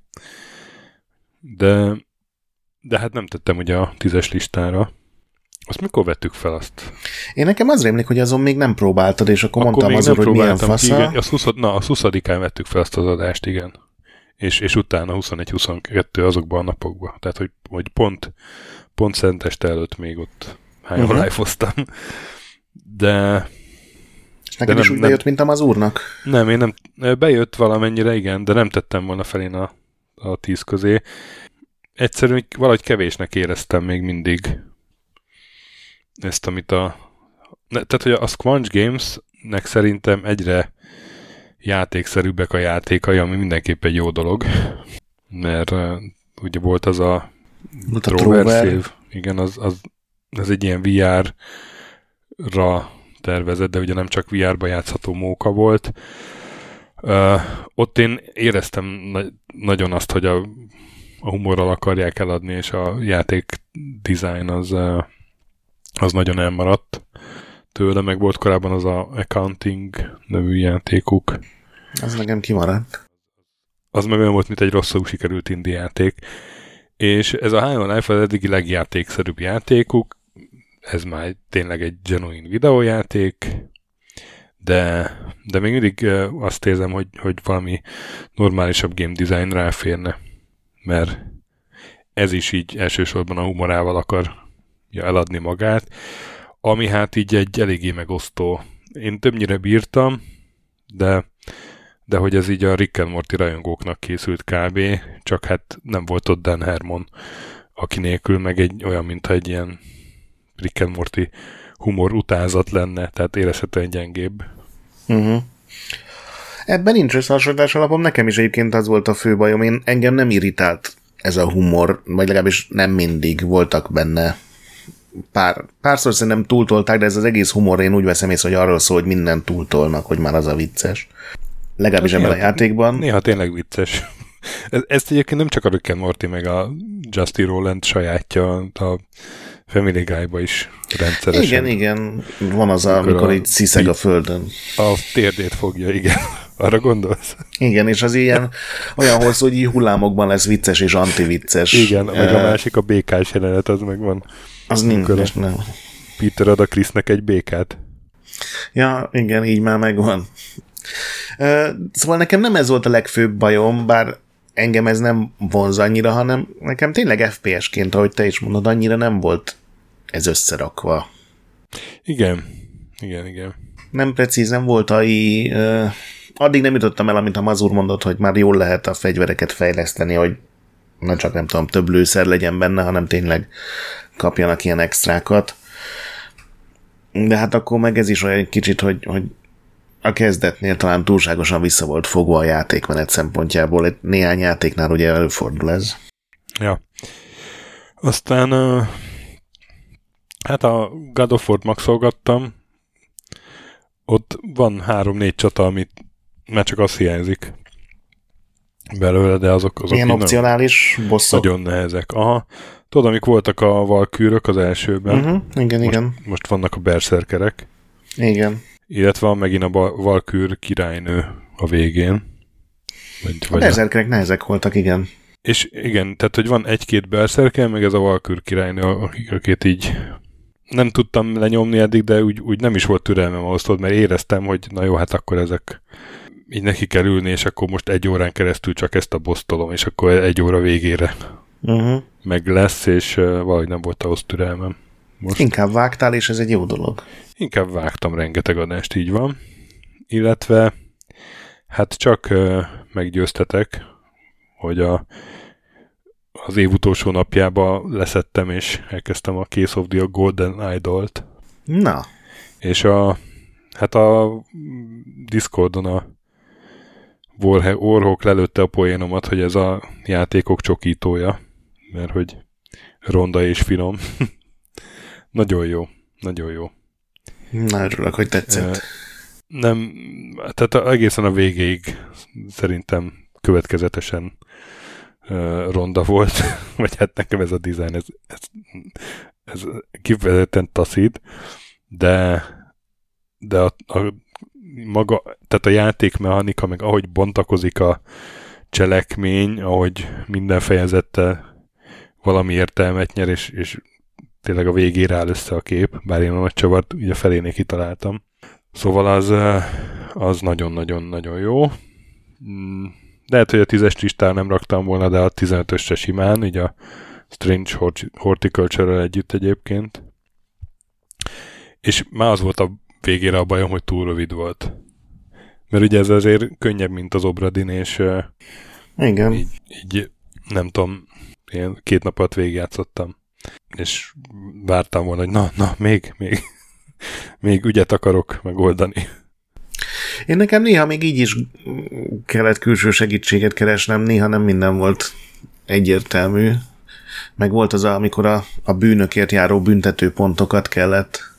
De, 1.40 1.96
de 2.80 2.98
hát 2.98 3.12
nem 3.12 3.26
tettem 3.26 3.56
ugye 3.56 3.76
a 3.76 3.94
tízes 3.98 4.32
listára. 4.32 4.90
Azt 5.66 5.80
mikor 5.80 6.04
vettük 6.04 6.32
fel 6.32 6.54
azt? 6.54 6.92
Én 7.34 7.44
nekem 7.44 7.68
az 7.68 7.82
rémlik, 7.82 8.06
hogy 8.06 8.18
azon 8.18 8.40
még 8.40 8.56
nem 8.56 8.74
próbáltad, 8.74 9.28
és 9.28 9.44
akkor, 9.44 9.66
akkor 9.66 9.72
mondtam 9.72 9.98
azon, 9.98 10.16
hogy 10.16 10.26
milyen 10.26 10.56
fasz. 10.56 10.82
Igen, 10.82 11.16
az 11.16 11.28
20, 11.28 11.44
na, 11.54 11.74
a 11.74 11.80
20-án 11.80 12.36
vettük 12.38 12.66
fel 12.66 12.80
azt 12.80 12.96
az 12.96 13.06
adást, 13.06 13.46
igen 13.46 13.84
és, 14.36 14.60
és 14.60 14.76
utána 14.76 15.16
21-22 15.16 16.26
azokban 16.26 16.60
a 16.60 16.62
napokban. 16.62 17.14
Tehát, 17.18 17.36
hogy, 17.36 17.50
hogy 17.68 17.88
pont, 17.88 18.32
pont 18.94 19.14
szenteste 19.14 19.68
előtt 19.68 19.96
még 19.96 20.18
ott 20.18 20.58
hány 20.82 21.00
uh-huh. 21.00 21.16
live 21.16 21.74
De 22.96 23.48
és 24.56 24.56
neked 24.56 24.74
de 24.74 24.80
is 24.80 24.86
nem, 24.86 24.96
úgy 24.96 25.02
bejött, 25.02 25.24
nem, 25.24 25.34
mint 25.34 25.50
az 25.50 25.60
úrnak? 25.60 26.00
Nem, 26.24 26.48
én 26.48 26.58
nem, 26.58 27.18
bejött 27.18 27.56
valamennyire, 27.56 28.14
igen, 28.14 28.44
de 28.44 28.52
nem 28.52 28.68
tettem 28.68 29.06
volna 29.06 29.24
felén 29.24 29.54
a, 29.54 29.72
a 30.14 30.36
tíz 30.36 30.62
közé. 30.62 31.02
Egyszerűen 31.92 32.46
valahogy 32.56 32.82
kevésnek 32.82 33.34
éreztem 33.34 33.84
még 33.84 34.02
mindig 34.02 34.60
ezt, 36.14 36.46
amit 36.46 36.72
a... 36.72 36.96
Tehát, 37.68 38.02
hogy 38.02 38.12
a 38.12 38.26
Squanch 38.26 38.74
Games-nek 38.74 39.66
szerintem 39.66 40.24
egyre 40.24 40.72
játékszerűbbek 41.58 42.52
a 42.52 42.58
játékai, 42.58 43.18
ami 43.18 43.36
mindenképp 43.36 43.84
egy 43.84 43.94
jó 43.94 44.10
dolog, 44.10 44.44
mert 45.28 45.70
uh, 45.70 46.02
ugye 46.42 46.60
volt 46.60 46.86
az 46.86 46.98
a, 46.98 47.30
a 47.92 48.00
Trover. 48.00 48.82
igen, 49.10 49.38
az, 49.38 49.56
az, 49.60 49.80
az 50.30 50.50
egy 50.50 50.64
ilyen 50.64 50.82
VR-ra 50.82 52.90
tervezett, 53.20 53.70
de 53.70 53.78
ugye 53.78 53.94
nem 53.94 54.06
csak 54.06 54.30
VR-ba 54.30 54.66
játszható 54.66 55.12
móka 55.12 55.50
volt. 55.50 55.92
Uh, 57.02 57.40
ott 57.74 57.98
én 57.98 58.20
éreztem 58.32 58.84
na- 58.84 59.32
nagyon 59.46 59.92
azt, 59.92 60.12
hogy 60.12 60.24
a, 60.24 60.36
a 61.20 61.30
humorral 61.30 61.70
akarják 61.70 62.18
eladni, 62.18 62.52
és 62.52 62.72
a 62.72 62.96
játék 63.00 63.62
design 64.02 64.48
az, 64.48 64.72
uh, 64.72 65.04
az 66.00 66.12
nagyon 66.12 66.38
elmaradt 66.38 67.05
tőle, 67.76 68.00
meg 68.00 68.18
volt 68.18 68.38
korábban 68.38 68.72
az 68.72 68.84
a 68.84 69.08
Accounting 69.08 69.96
nevű 70.26 70.56
játékuk, 70.56 71.38
az 72.02 72.14
nekem 72.14 72.40
kimaradt. 72.40 73.04
Az 73.90 74.04
meg 74.04 74.18
olyan 74.18 74.32
volt, 74.32 74.48
mint 74.48 74.60
egy 74.60 74.70
rosszul 74.70 75.04
sikerült 75.04 75.48
indi 75.48 75.70
játék. 75.70 76.18
És 76.96 77.32
ez 77.32 77.52
a 77.52 77.66
High 77.66 77.80
on 77.80 77.94
Life 77.94 78.14
az 78.14 78.20
eddigi 78.20 78.48
legjátékszerűbb 78.48 79.40
játékuk, 79.40 80.18
ez 80.80 81.04
már 81.04 81.34
tényleg 81.50 81.82
egy 81.82 81.94
genuine 82.02 82.48
videójáték, 82.48 83.56
de, 84.56 85.10
de 85.44 85.58
még 85.58 85.72
mindig 85.72 86.06
azt 86.40 86.66
érzem, 86.66 86.90
hogy, 86.90 87.06
hogy 87.16 87.38
valami 87.44 87.80
normálisabb 88.34 88.94
game 88.94 89.12
design 89.12 89.50
ráférne, 89.50 90.18
mert 90.82 91.18
ez 92.14 92.32
is 92.32 92.52
így 92.52 92.76
elsősorban 92.76 93.36
a 93.38 93.44
humorával 93.44 93.96
akar 93.96 94.30
eladni 94.92 95.38
magát, 95.38 95.88
ami 96.66 96.88
hát 96.88 97.16
így 97.16 97.34
egy 97.34 97.60
eléggé 97.60 97.90
megosztó. 97.90 98.60
Én 98.92 99.18
többnyire 99.18 99.56
bírtam, 99.56 100.22
de 100.94 101.24
de 102.04 102.16
hogy 102.16 102.36
ez 102.36 102.48
így 102.48 102.64
a 102.64 102.74
Rick 102.74 102.98
and 102.98 103.10
Morty 103.10 103.36
rajongóknak 103.36 104.00
készült 104.00 104.44
kb. 104.44 104.80
Csak 105.22 105.44
hát 105.44 105.78
nem 105.82 106.04
volt 106.04 106.28
ott 106.28 106.42
Dan 106.42 106.62
Hermon, 106.62 107.08
aki 107.74 108.00
nélkül 108.00 108.38
meg 108.38 108.60
egy 108.60 108.84
olyan, 108.84 109.04
mintha 109.04 109.32
egy 109.32 109.48
ilyen 109.48 109.78
Rick 110.56 110.80
and 110.80 110.96
Morty 110.96 111.20
humor 111.74 112.12
utázat 112.12 112.70
lenne, 112.70 113.08
tehát 113.08 113.36
érezhetően 113.36 113.90
gyengébb. 113.90 114.44
Uh-huh. 115.08 115.42
Ebben 116.64 116.92
nincs 116.92 117.14
összehasonlítás 117.14 117.74
alapom, 117.74 118.00
nekem 118.00 118.28
is 118.28 118.38
egyébként 118.38 118.74
az 118.74 118.86
volt 118.86 119.08
a 119.08 119.14
fő 119.14 119.36
bajom, 119.36 119.62
én 119.62 119.82
engem 119.84 120.14
nem 120.14 120.30
irritált 120.30 120.94
ez 121.16 121.36
a 121.36 121.50
humor, 121.50 122.02
vagy 122.04 122.26
legalábbis 122.26 122.68
nem 122.70 122.90
mindig 122.90 123.40
voltak 123.40 123.92
benne 123.92 124.36
pár, 125.32 125.64
párszor 125.80 126.14
szerintem 126.14 126.44
túltolták, 126.44 126.98
de 126.98 127.04
ez 127.04 127.16
az 127.16 127.24
egész 127.24 127.50
humor 127.50 127.80
én 127.80 127.94
úgy 127.94 128.04
veszem 128.04 128.30
észre, 128.30 128.48
hogy 128.48 128.58
arról 128.58 128.78
szól, 128.78 128.98
hogy 128.98 129.08
minden 129.08 129.44
túltolnak, 129.44 130.06
hogy 130.06 130.18
már 130.18 130.34
az 130.34 130.46
a 130.46 130.54
vicces. 130.54 131.08
Legalábbis 131.76 132.12
ebben 132.12 132.30
a 132.30 132.36
játékban. 132.36 132.94
Néha 132.94 133.20
tényleg 133.20 133.52
vicces. 133.52 134.04
Ezt 134.86 135.10
egyébként 135.10 135.40
nem 135.40 135.48
csak 135.48 135.64
a 135.64 135.68
Rick 135.68 135.88
and 135.88 136.00
Morty, 136.00 136.26
meg 136.26 136.46
a 136.46 136.72
Justy 137.10 137.42
Roland 137.42 137.84
sajátja 137.84 138.56
a 138.56 138.98
Family 139.66 140.02
Guy-ba 140.02 140.40
is 140.40 140.70
rendszeresen. 140.98 141.44
Igen, 141.44 141.66
igen. 141.66 142.24
Van 142.38 142.70
az, 142.70 142.86
amikor, 142.86 143.10
amikor 143.10 143.32
így 143.32 143.46
sziszeg 143.46 143.88
a 143.88 143.94
földön. 143.94 144.46
A 144.76 144.92
térdét 145.12 145.54
fogja, 145.54 145.90
igen. 145.90 146.16
Arra 146.56 146.80
gondolsz? 146.80 147.36
Igen, 147.58 147.88
és 147.88 148.02
az 148.02 148.14
ilyen 148.14 148.50
olyan 148.96 149.22
hosszú, 149.22 149.46
hogy 149.46 149.56
így 149.56 149.66
hullámokban 149.66 150.28
lesz 150.28 150.46
vicces 150.46 150.80
és 150.80 150.94
antivicces. 150.94 151.72
Igen, 151.72 152.04
meg 152.04 152.34
a 152.34 152.42
másik 152.42 152.76
a 152.76 152.80
békás 152.80 153.32
jelenet, 153.32 153.68
az 153.68 153.80
meg 153.80 153.98
van. 153.98 154.24
Az 154.68 154.82
nincs, 154.82 155.34
nem. 155.34 155.54
Peter 156.18 156.48
ad 156.48 156.60
a 156.60 156.66
Krisznek 156.66 157.08
egy 157.08 157.22
békát. 157.22 157.78
Ja, 158.72 159.08
igen, 159.12 159.44
így 159.44 159.60
már 159.60 159.78
megvan. 159.78 160.26
Szóval 161.92 162.16
nekem 162.16 162.40
nem 162.40 162.56
ez 162.56 162.68
volt 162.68 162.86
a 162.86 162.90
legfőbb 162.90 163.32
bajom, 163.32 163.86
bár 163.86 164.16
engem 164.54 164.86
ez 164.86 164.98
nem 164.98 165.32
vonz 165.38 165.78
annyira, 165.78 166.10
hanem 166.10 166.48
nekem 166.60 166.92
tényleg 166.92 167.32
FPS-ként, 167.32 167.94
ahogy 167.94 168.10
te 168.10 168.26
is 168.26 168.40
mondod, 168.40 168.66
annyira 168.66 168.96
nem 168.96 169.20
volt 169.20 169.56
ez 170.06 170.26
összerakva. 170.26 171.10
Igen, 172.04 172.44
igen, 173.00 173.26
igen. 173.26 173.54
Nem 173.90 174.12
precíz, 174.14 174.50
nem 174.50 174.64
volt 174.64 174.90
AI, 174.90 175.52
addig 176.34 176.62
nem 176.62 176.72
jutottam 176.72 177.08
el, 177.08 177.16
amit 177.16 177.36
a 177.36 177.40
Mazur 177.40 177.70
mondott, 177.70 178.02
hogy 178.02 178.18
már 178.18 178.36
jól 178.36 178.56
lehet 178.56 178.86
a 178.86 178.94
fegyvereket 178.94 179.52
fejleszteni, 179.52 180.14
hogy 180.14 180.36
nem 180.98 181.16
csak 181.16 181.32
nem 181.32 181.46
tudom, 181.46 181.66
több 181.66 181.88
lőszer 181.88 182.26
legyen 182.26 182.58
benne, 182.58 182.82
hanem 182.82 183.06
tényleg 183.06 183.48
kapjanak 184.16 184.64
ilyen 184.64 184.78
extrákat. 184.78 185.54
De 187.12 187.36
hát 187.36 187.54
akkor 187.54 187.78
meg 187.78 187.98
ez 187.98 188.08
is 188.08 188.22
olyan 188.22 188.48
kicsit, 188.48 188.80
hogy, 188.80 189.04
hogy 189.04 189.22
a 190.00 190.12
kezdetnél 190.12 190.76
talán 190.76 191.04
túlságosan 191.04 191.60
vissza 191.60 191.86
volt 191.86 192.06
fogva 192.06 192.38
a 192.38 192.44
játékmenet 192.44 193.10
szempontjából. 193.10 193.96
Néhány 194.00 194.38
játéknál 194.38 194.90
ugye 194.90 195.08
előfordul 195.08 195.70
ez. 195.70 195.96
Ja. 196.60 196.82
Aztán 197.94 198.50
hát 200.44 200.64
a 200.64 200.90
God 201.12 201.32
of 201.32 201.48
War-t 201.48 201.64
maxolgattam. 201.64 202.54
Ott 204.04 204.38
van 204.54 204.80
három-négy 204.80 205.34
csata, 205.34 205.66
amit 205.66 205.90
már 206.46 206.64
csak 206.64 206.78
azt 206.78 206.96
hiányzik 206.96 207.52
belőle, 208.98 209.36
de 209.36 209.50
azok, 209.50 209.82
azok 209.82 209.96
Ilyen 209.96 210.10
opcionális 210.10 210.98
bosszok. 211.08 211.44
Nagyon 211.44 211.60
nehezek. 211.60 212.12
Aha. 212.12 212.46
Tudod, 212.88 213.06
amik 213.06 213.24
voltak 213.24 213.60
a 213.60 213.84
valkűrök 213.84 214.46
az 214.46 214.56
elsőben. 214.56 215.18
Uh-huh. 215.18 215.42
Igen, 215.54 215.80
most, 215.80 215.92
igen. 215.92 216.14
Most 216.24 216.46
vannak 216.46 216.74
a 216.74 216.80
berserkerek. 216.80 217.66
Igen. 218.16 218.62
Illetve 218.86 219.26
van 219.26 219.38
megint 219.38 219.62
a 219.62 219.68
Valkűr 219.96 220.58
királynő 220.58 221.24
a 221.56 221.66
végén. 221.66 222.34
Vagy, 223.22 223.36
a 223.50 223.58
berserkerek 223.58 224.08
nehezek 224.08 224.44
voltak, 224.44 224.74
igen. 224.74 225.08
És 225.42 225.68
igen, 225.70 226.16
tehát, 226.16 226.34
hogy 226.34 226.46
van 226.46 226.66
egy-két 226.66 227.08
berserker, 227.08 227.68
meg 227.68 227.84
ez 227.84 227.92
a 227.92 227.98
Valkűr 227.98 228.42
királynő, 228.42 228.82
akit 229.30 229.64
így 229.64 229.92
nem 230.68 230.90
tudtam 230.90 231.38
lenyomni 231.38 231.78
eddig, 231.78 232.04
de 232.04 232.22
úgy, 232.22 232.40
úgy 232.40 232.60
nem 232.60 232.74
is 232.74 232.84
volt 232.84 233.02
türelmem 233.02 233.44
ahhoz, 233.44 233.66
mert 233.66 233.94
éreztem, 233.94 234.44
hogy 234.44 234.66
na 234.70 234.84
jó, 234.84 234.94
hát 234.94 235.12
akkor 235.12 235.38
ezek 235.38 235.82
így 236.48 236.62
neki 236.62 236.86
kell 236.86 237.04
ülni, 237.04 237.30
és 237.30 237.44
akkor 237.44 237.68
most 237.68 237.88
egy 237.88 238.08
órán 238.08 238.32
keresztül 238.32 238.72
csak 238.72 238.94
ezt 238.94 239.14
a 239.14 239.18
bosztolom, 239.18 239.72
és 239.72 239.84
akkor 239.86 240.10
egy 240.10 240.42
óra 240.42 240.60
végére 240.60 241.16
uh-huh. 241.60 242.02
meg 242.22 242.46
lesz, 242.46 242.86
és 242.86 243.16
uh, 243.16 243.24
valahogy 243.24 243.68
nem 243.68 243.80
volt 243.80 244.02
ahhoz 244.02 244.22
türelmem. 244.26 244.76
Most. 245.18 245.40
Inkább 245.40 245.72
vágtál, 245.72 246.14
és 246.14 246.28
ez 246.28 246.38
egy 246.38 246.50
jó 246.50 246.64
dolog. 246.64 247.02
Inkább 247.36 247.72
vágtam 247.72 248.14
rengeteg 248.14 248.58
adást, 248.58 248.94
így 248.94 249.10
van. 249.10 249.38
Illetve, 250.06 250.74
hát 251.66 251.94
csak 251.94 252.26
uh, 252.30 252.64
meggyőztetek, 252.92 253.84
hogy 254.58 254.80
a, 254.80 255.06
az 256.32 256.56
év 256.56 256.72
utolsó 256.72 257.10
napjába 257.10 257.82
leszettem, 257.88 258.50
és 258.50 258.82
elkezdtem 258.90 259.36
a 259.36 259.44
Case 259.44 259.80
of 259.80 259.86
the 259.88 260.06
Golden 260.10 260.74
Idol-t. 260.74 261.24
Na. 261.64 262.04
És 262.58 262.84
a, 262.84 263.18
hát 263.76 263.94
a 263.94 264.30
Discordon 265.26 265.86
a 265.86 266.15
Warhawk 267.38 268.22
lelőtte 268.22 268.62
a 268.62 268.66
poénomat, 268.66 269.26
hogy 269.26 269.40
ez 269.40 269.54
a 269.54 269.82
játékok 270.04 270.60
csokítója, 270.60 271.40
mert 271.92 272.10
hogy 272.10 272.36
ronda 273.00 273.44
és 273.44 273.60
finom. 273.60 273.96
nagyon 275.30 275.66
jó, 275.66 275.88
nagyon 276.20 276.52
jó. 276.52 276.70
Na, 277.50 277.84
örülök, 277.84 278.14
hogy 278.14 278.28
tetszett. 278.28 278.80
Nem, 279.46 279.92
tehát 280.54 280.88
egészen 280.88 281.24
a 281.24 281.32
végéig 281.32 281.80
szerintem 282.48 283.12
következetesen 283.40 284.38
ronda 285.70 286.02
volt, 286.02 286.32
vagy 286.76 286.96
hát 286.96 287.14
nekem 287.14 287.40
ez 287.40 287.52
a 287.52 287.58
dizájn, 287.58 287.94
ez, 287.94 288.04
ez, 288.26 288.40
ez 289.44 289.62
kifejezetten 290.02 290.68
taszít, 290.72 291.20
de 291.88 292.44
de 293.38 293.58
a, 293.58 293.74
a 293.86 294.14
maga, 294.84 295.22
tehát 295.22 295.66
a 295.66 295.70
játékmechanika, 295.70 296.66
meg 296.66 296.82
ahogy 296.82 297.08
bontakozik 297.08 297.80
a 297.80 298.00
cselekmény, 298.70 299.60
ahogy 299.60 300.08
minden 300.26 300.60
fejezette 300.60 301.54
valami 302.22 302.54
értelmet 302.54 303.12
nyer, 303.12 303.28
és, 303.28 303.48
és 303.48 303.80
tényleg 304.40 304.66
a 304.66 304.72
végére 304.72 305.14
áll 305.14 305.28
össze 305.28 305.54
a 305.54 305.60
kép, 305.60 306.00
bár 306.04 306.22
én 306.22 306.30
a 306.30 306.40
nagy 306.40 306.52
csavart 306.52 306.92
ugye 306.92 307.14
felénél 307.14 307.52
kitaláltam. 307.52 308.22
Szóval 308.72 309.06
az, 309.06 309.32
az 310.12 310.40
nagyon-nagyon-nagyon 310.40 311.38
jó. 311.38 311.70
Mm, 312.48 312.84
lehet, 313.26 313.50
hogy 313.50 313.60
a 313.60 313.64
tízes 313.64 314.00
listán 314.00 314.34
nem 314.34 314.48
raktam 314.48 314.84
volna, 314.84 315.08
de 315.08 315.18
a 315.18 315.30
15-ösre 315.30 315.96
simán, 315.96 316.44
így 316.44 316.56
a 316.56 316.74
Strange 317.28 317.72
Horticulture-rel 318.12 319.00
együtt 319.00 319.32
egyébként. 319.32 320.02
És 321.80 322.04
már 322.10 322.30
az 322.30 322.40
volt 322.40 322.60
a 322.60 322.72
végére 323.06 323.38
a 323.38 323.44
bajom, 323.44 323.70
hogy 323.70 323.84
túl 323.84 324.04
rövid 324.04 324.32
volt. 324.32 324.72
Mert 325.68 325.84
ugye 325.84 325.98
ez 325.98 326.08
azért 326.08 326.58
könnyebb, 326.58 326.90
mint 326.90 327.14
az 327.14 327.24
Obradin, 327.24 327.68
és 327.68 328.02
Igen. 328.96 329.32
Így, 329.32 329.48
így 329.68 330.10
nem 330.48 330.68
tudom, 330.68 331.06
én 331.52 331.80
két 331.82 332.02
napot 332.02 332.34
végigjátszottam, 332.34 333.16
és 333.76 334.12
vártam 334.64 335.04
volna, 335.04 335.22
hogy 335.22 335.32
na, 335.32 335.50
na, 335.56 335.74
még, 335.78 336.14
még, 336.18 336.38
még 337.40 337.64
ügyet 337.64 337.92
akarok 337.92 338.40
megoldani. 338.42 339.06
Én 340.26 340.36
nekem 340.36 340.62
néha 340.62 340.86
még 340.86 341.02
így 341.02 341.18
is 341.18 341.36
kellett 342.26 342.58
külső 342.58 342.90
segítséget 342.90 343.52
keresnem, 343.52 344.00
néha 344.00 344.26
nem 344.26 344.42
minden 344.42 344.76
volt 344.76 345.12
egyértelmű. 345.64 346.52
Meg 347.34 347.50
volt 347.50 347.72
az, 347.72 347.84
amikor 347.84 348.26
a, 348.26 348.44
a 348.62 348.72
bűnökért 348.72 349.32
járó 349.32 349.60
büntető 349.60 350.12
pontokat 350.12 350.68
kellett 350.68 351.35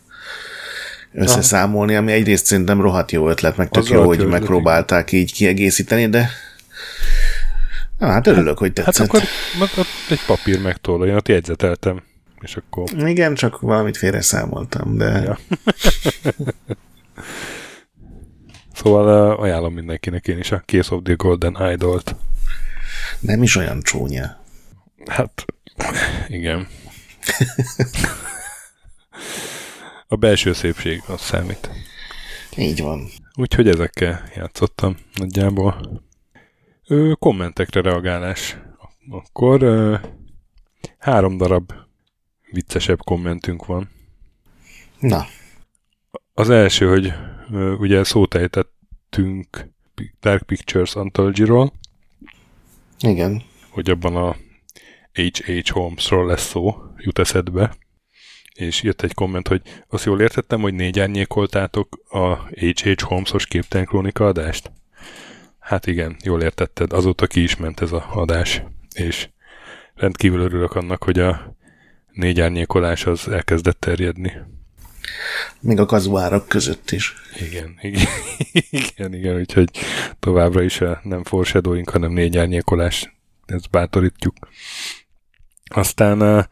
összeszámolni, 1.18 1.96
ami 1.96 2.12
egyrészt 2.12 2.46
szerintem 2.46 2.82
rohadt 2.82 3.12
jó 3.12 3.30
ötlet, 3.30 3.58
meg 3.58 3.70
tök 3.70 3.88
jó, 3.88 4.06
hogy 4.06 4.28
megpróbálták 4.28 5.12
így 5.12 5.34
kiegészíteni, 5.34 6.08
de 6.08 6.30
Na, 7.98 8.08
hát 8.08 8.28
örülök, 8.28 8.58
hogy 8.58 8.74
tetszett. 8.74 8.96
Hát 8.96 9.08
akkor 9.08 9.22
egy 10.10 10.26
papír 10.28 10.62
megtól, 10.62 11.08
én 11.08 11.16
ott 11.16 11.28
jegyzeteltem, 11.28 12.04
és 12.42 12.56
akkor... 12.56 13.08
Igen, 13.08 13.36
csak 13.36 13.60
valamit 13.60 13.98
félre 13.98 14.22
számoltam, 14.22 14.98
de... 14.98 15.06
Ja. 15.06 15.40
szóval 18.82 19.34
uh, 19.34 19.42
ajánlom 19.42 19.74
mindenkinek 19.74 20.28
én 20.28 20.38
is 20.38 20.52
a 20.52 20.64
Case 20.66 20.96
of 20.96 21.02
the 21.04 21.14
Golden 21.14 21.72
Idol-t. 21.72 22.16
Nem 23.20 23.44
is 23.44 23.56
olyan 23.56 23.82
csúnya. 23.82 24.40
Hát, 25.06 25.46
igen. 26.28 26.68
a 30.08 30.16
belső 30.16 30.54
szépség 30.54 31.02
az 31.08 31.22
számít. 31.22 31.70
Így 32.58 32.82
van. 32.82 33.08
Úgyhogy 33.36 33.68
ezekkel 33.68 34.30
játszottam 34.36 34.98
nagyjából. 35.16 36.02
Ö, 36.88 37.14
kommentekre 37.20 37.82
reagálás. 37.82 38.58
Akkor 39.10 39.62
ö, 39.62 39.96
három 40.98 41.38
darab 41.38 41.74
viccesebb 42.52 43.00
kommentünk 43.04 43.66
van. 43.66 43.90
Na. 45.00 45.26
Az 46.34 46.50
első, 46.50 46.88
hogy 46.88 47.14
ö, 47.52 47.74
ugye 47.74 48.04
szót 48.04 48.34
ejtettünk 48.34 49.70
Dark 50.22 50.46
Pictures 50.46 50.96
Anthology-ról. 50.96 51.74
Igen. 53.00 53.44
Hogy 53.70 53.90
abban 53.90 54.16
a 54.16 54.36
H.H. 55.14 55.70
Holmesról 55.70 56.26
lesz 56.26 56.48
szó, 56.50 56.76
jut 56.98 57.20
eszedbe 57.20 57.76
és 58.58 58.82
jött 58.82 59.02
egy 59.02 59.14
komment, 59.14 59.48
hogy 59.48 59.62
azt 59.88 60.06
jól 60.06 60.22
értettem, 60.22 60.62
hogy 60.62 60.74
négy 60.74 61.00
árnyékoltátok 61.00 62.00
a 62.10 62.36
H.H. 62.36 63.02
Holmesos 63.02 63.46
képtelen 63.46 63.86
krónika 63.86 64.26
adást? 64.26 64.72
Hát 65.60 65.88
igen, 65.88 66.16
jól 66.24 66.42
értetted, 66.42 66.94
azóta 66.94 67.28
ki 67.28 67.44
is 67.44 67.56
ment 67.56 67.82
ez 67.82 67.92
a 67.92 68.08
adás, 68.14 68.62
és 68.96 69.30
rendkívül 69.96 70.40
örülök 70.40 70.76
annak, 70.76 71.04
hogy 71.04 71.20
a 71.20 71.56
négy 72.12 72.40
árnyékolás 72.40 73.06
az 73.06 73.28
elkezdett 73.28 73.80
terjedni. 73.80 74.34
Még 75.60 75.80
a 75.80 75.86
kazuárok 75.86 76.48
között 76.48 76.92
is. 76.92 77.14
Igen, 77.50 77.78
igen, 77.82 78.08
igen, 78.70 79.14
igen, 79.14 79.36
úgyhogy 79.36 79.70
továbbra 80.20 80.62
is 80.62 80.82
nem 81.04 81.24
foreshadowing, 81.24 81.90
hanem 81.90 82.12
négy 82.12 82.38
árnyékolás, 82.38 83.16
ezt 83.46 83.70
bátorítjuk. 83.70 84.36
Aztán 85.66 86.48